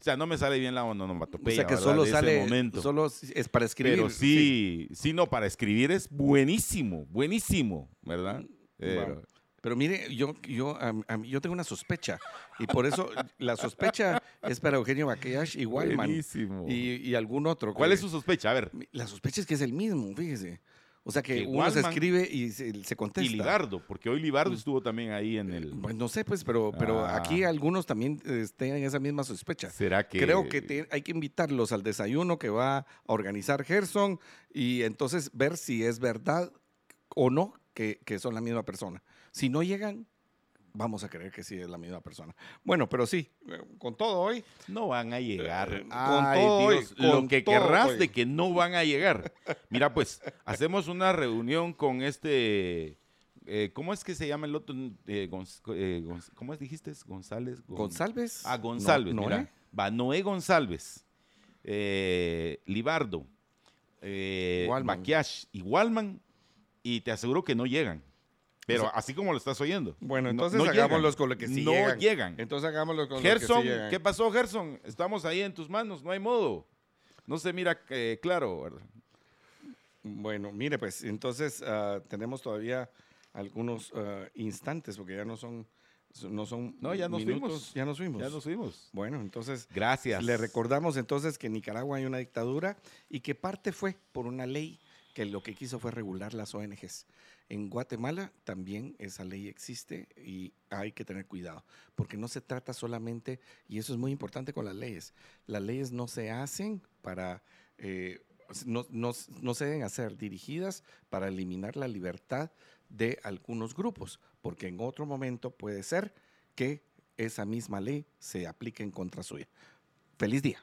sea, 0.00 0.16
no 0.16 0.26
me 0.26 0.38
sale 0.38 0.58
bien 0.58 0.74
la 0.74 0.84
o 0.84 0.90
onomatopeya, 0.90 1.56
sea 1.56 1.66
que 1.66 1.74
¿verdad? 1.74 1.84
solo 1.90 2.02
de 2.02 2.08
ese 2.08 2.16
sale, 2.18 2.40
momento. 2.40 2.82
solo 2.82 3.06
es 3.06 3.48
para 3.48 3.64
escribir. 3.64 3.94
Pero 3.96 4.10
sí, 4.10 4.88
sí, 4.92 5.12
no, 5.12 5.26
para 5.28 5.46
escribir 5.46 5.90
es 5.90 6.08
buenísimo, 6.10 7.06
buenísimo, 7.06 7.90
¿verdad? 8.02 8.42
Pero- 8.78 9.22
Pero 9.60 9.76
mire, 9.76 10.12
yo, 10.14 10.34
yo, 10.42 10.76
mí- 11.18 11.28
yo 11.30 11.40
tengo 11.40 11.52
una 11.52 11.62
sospecha 11.62 12.18
y 12.58 12.66
por 12.66 12.84
eso 12.84 13.08
la 13.38 13.56
sospecha 13.56 14.20
es 14.42 14.58
para 14.58 14.76
Eugenio 14.76 15.06
Baqueash 15.06 15.56
y 15.56 15.66
buenísimo. 15.66 16.66
y, 16.68 16.96
y 16.96 17.14
algún 17.14 17.46
otro. 17.46 17.72
¿Cuál 17.72 17.92
es 17.92 18.00
su 18.00 18.08
sospecha? 18.08 18.50
A 18.50 18.54
ver, 18.54 18.72
La 18.90 19.06
sospecha 19.06 19.40
es 19.40 19.46
que 19.46 19.54
es 19.54 19.60
el 19.60 19.72
mismo, 19.72 20.12
fíjese. 20.16 20.60
O 21.04 21.10
sea 21.10 21.20
que, 21.20 21.40
Que 21.40 21.46
uno 21.46 21.68
se 21.70 21.80
escribe 21.80 22.28
y 22.30 22.50
se, 22.50 22.84
se 22.84 22.94
contesta. 22.94 23.28
y 23.28 23.34
Libardo, 23.34 23.84
porque 23.86 24.08
hoy 24.08 24.20
Libardo 24.20 24.54
estuvo 24.54 24.80
también 24.80 25.10
ahí 25.10 25.36
en 25.36 25.52
el... 25.52 25.70
Pues 25.80 25.96
no 25.96 26.06
sé, 26.08 26.24
pues, 26.24 26.44
pero, 26.44 26.70
pero 26.78 27.04
Ah. 27.04 27.16
aquí 27.16 27.42
algunos 27.42 27.86
también 27.86 28.22
eh, 28.24 28.46
tienen 28.56 28.84
esa 28.84 29.00
misma 29.00 29.24
sospecha. 29.24 29.68
¿Será 29.70 30.06
que...? 30.06 30.20
Creo 30.20 30.48
que 30.48 30.62
te- 30.62 30.86
hay 30.92 31.02
que 31.02 31.10
invitarlos 31.10 31.72
al 31.72 31.82
desayuno 31.82 32.38
que 32.38 32.50
va 32.50 32.78
a 32.78 32.86
organizar 33.06 33.64
Gerson 33.64 34.20
y 34.54 34.82
entonces 34.82 35.30
ver 35.34 35.56
si 35.56 35.82
es 35.84 35.98
verdad 35.98 36.52
o 37.16 37.30
no 37.30 37.54
que, 37.74 38.00
que 38.04 38.20
son 38.20 38.34
la 38.34 38.40
misma 38.40 38.62
persona. 38.64 39.02
Si 39.32 39.48
no 39.48 39.64
llegan, 39.64 40.06
vamos 40.74 41.04
a 41.04 41.08
creer 41.08 41.30
que 41.32 41.42
sí 41.44 41.56
es 41.58 41.68
la 41.68 41.78
misma 41.78 42.00
persona. 42.00 42.34
Bueno, 42.64 42.88
pero 42.88 43.06
sí, 43.06 43.30
eh, 43.48 43.60
con 43.78 43.96
todo 43.96 44.20
hoy, 44.20 44.42
No 44.68 44.88
van 44.88 45.12
a 45.12 45.20
llegar. 45.20 45.72
Eh, 45.74 45.80
con 45.88 46.32
todo 46.34 46.70
Dios, 46.70 46.94
hoy, 46.98 47.06
lo 47.06 47.28
que 47.28 47.42
todo 47.42 47.54
querrás 47.54 47.90
hoy. 47.90 47.98
de 47.98 48.08
que 48.10 48.24
no 48.26 48.52
van 48.52 48.74
a 48.74 48.84
llegar. 48.84 49.32
Mira, 49.70 49.92
pues, 49.92 50.20
hacemos 50.44 50.88
una 50.88 51.12
reunión 51.12 51.72
con 51.72 52.02
este... 52.02 52.98
eh, 53.46 53.70
¿Cómo 53.74 53.92
es 53.92 54.04
que 54.04 54.14
se 54.14 54.26
llama 54.28 54.46
el 54.46 54.54
otro? 54.54 54.74
Eh, 55.06 55.28
Gonz- 55.30 55.60
eh, 55.74 56.02
Gonz- 56.04 56.30
¿Cómo 56.34 56.52
es 56.54 56.58
dijiste? 56.60 56.92
González. 57.06 57.60
Gon- 57.66 57.76
González. 57.76 58.42
Ah, 58.46 58.56
González, 58.58 59.14
No- 59.14 59.22
mira. 59.22 59.36
Noé. 59.38 59.48
Va 59.78 59.90
Noé 59.90 60.22
González, 60.22 61.04
Libardo, 62.66 63.26
Walman. 64.02 64.86
Baquiash 64.98 65.44
y 65.52 65.62
Walman, 65.62 66.20
y 66.82 67.00
te 67.02 67.10
aseguro 67.12 67.44
que 67.44 67.54
no 67.54 67.66
llegan. 67.66 68.02
Pero 68.66 68.84
O 68.84 68.86
sea- 68.86 68.96
así 68.96 69.12
como 69.14 69.32
lo 69.32 69.38
estás 69.38 69.60
oyendo. 69.60 69.96
Bueno, 70.00 70.26
no- 70.26 70.30
entonces 70.30 70.58
no 70.58 70.64
hagámoslos 70.64 71.14
llegan. 71.14 71.18
con 71.18 71.28
lo 71.30 71.36
que 71.38 71.48
sí 71.48 71.64
No 71.64 71.72
llegan. 71.72 71.98
llegan. 71.98 72.34
Entonces 72.38 72.68
hagámoslo 72.68 73.08
con 73.08 73.20
Gerson, 73.20 73.56
lo 73.56 73.62
que 73.62 73.68
sí 73.68 73.74
llegan. 73.74 73.90
¿qué 73.90 74.00
pasó, 74.00 74.30
Gerson? 74.30 74.80
Estamos 74.84 75.24
ahí 75.24 75.40
en 75.40 75.52
tus 75.52 75.68
manos, 75.68 76.02
no 76.04 76.10
hay 76.12 76.20
modo. 76.20 76.66
No 77.26 77.38
se 77.38 77.52
mira 77.52 77.80
eh, 77.90 78.18
claro. 78.22 78.62
¿verdad? 78.62 78.80
Bueno, 80.04 80.50
mire, 80.52 80.78
pues 80.78 81.02
entonces 81.04 81.62
ah, 81.66 82.00
tenemos 82.08 82.42
todavía 82.42 82.90
algunos 83.32 83.92
ah, 83.94 84.26
instantes, 84.34 84.96
porque 84.96 85.16
ya 85.16 85.24
no 85.24 85.36
son, 85.36 85.66
no 86.28 86.44
son 86.46 86.76
No, 86.80 86.94
ya 86.94 87.08
nos 87.08 87.24
minutos, 87.24 87.40
fuimos. 87.48 87.74
Ya 87.74 87.84
nos 87.84 87.98
fuimos. 87.98 88.22
Ya 88.22 88.28
nos 88.28 88.42
fuimos. 88.44 88.90
Bueno, 88.92 89.20
entonces 89.20 89.68
Gracias. 89.72 90.22
le 90.24 90.36
recordamos 90.36 90.96
entonces 90.96 91.38
que 91.38 91.46
en 91.46 91.54
Nicaragua 91.54 91.98
hay 91.98 92.04
una 92.04 92.18
dictadura 92.18 92.76
y 93.08 93.20
que 93.20 93.34
parte 93.34 93.72
fue 93.72 93.96
por 94.12 94.26
una 94.26 94.46
ley 94.46 94.78
que 95.12 95.24
lo 95.26 95.42
que 95.42 95.54
quiso 95.54 95.78
fue 95.78 95.90
regular 95.90 96.34
las 96.34 96.54
ONGs. 96.54 97.06
En 97.48 97.68
Guatemala 97.68 98.32
también 98.44 98.96
esa 98.98 99.24
ley 99.24 99.48
existe 99.48 100.08
y 100.16 100.52
hay 100.70 100.92
que 100.92 101.04
tener 101.04 101.26
cuidado, 101.26 101.64
porque 101.94 102.16
no 102.16 102.28
se 102.28 102.40
trata 102.40 102.72
solamente, 102.72 103.40
y 103.68 103.78
eso 103.78 103.92
es 103.92 103.98
muy 103.98 104.10
importante 104.10 104.52
con 104.52 104.64
las 104.64 104.74
leyes, 104.74 105.12
las 105.46 105.62
leyes 105.62 105.92
no 105.92 106.08
se 106.08 106.30
hacen 106.30 106.82
para... 107.02 107.42
Eh, 107.78 108.20
no, 108.66 108.86
no, 108.90 109.12
no 109.40 109.54
se 109.54 109.64
deben 109.64 109.82
hacer 109.82 110.18
dirigidas 110.18 110.84
para 111.08 111.28
eliminar 111.28 111.74
la 111.74 111.88
libertad 111.88 112.50
de 112.90 113.18
algunos 113.22 113.74
grupos, 113.74 114.20
porque 114.42 114.68
en 114.68 114.78
otro 114.78 115.06
momento 115.06 115.50
puede 115.50 115.82
ser 115.82 116.12
que 116.54 116.82
esa 117.16 117.46
misma 117.46 117.80
ley 117.80 118.04
se 118.18 118.46
aplique 118.46 118.82
en 118.82 118.90
contra 118.90 119.22
suya. 119.22 119.48
Feliz 120.18 120.42
día. 120.42 120.62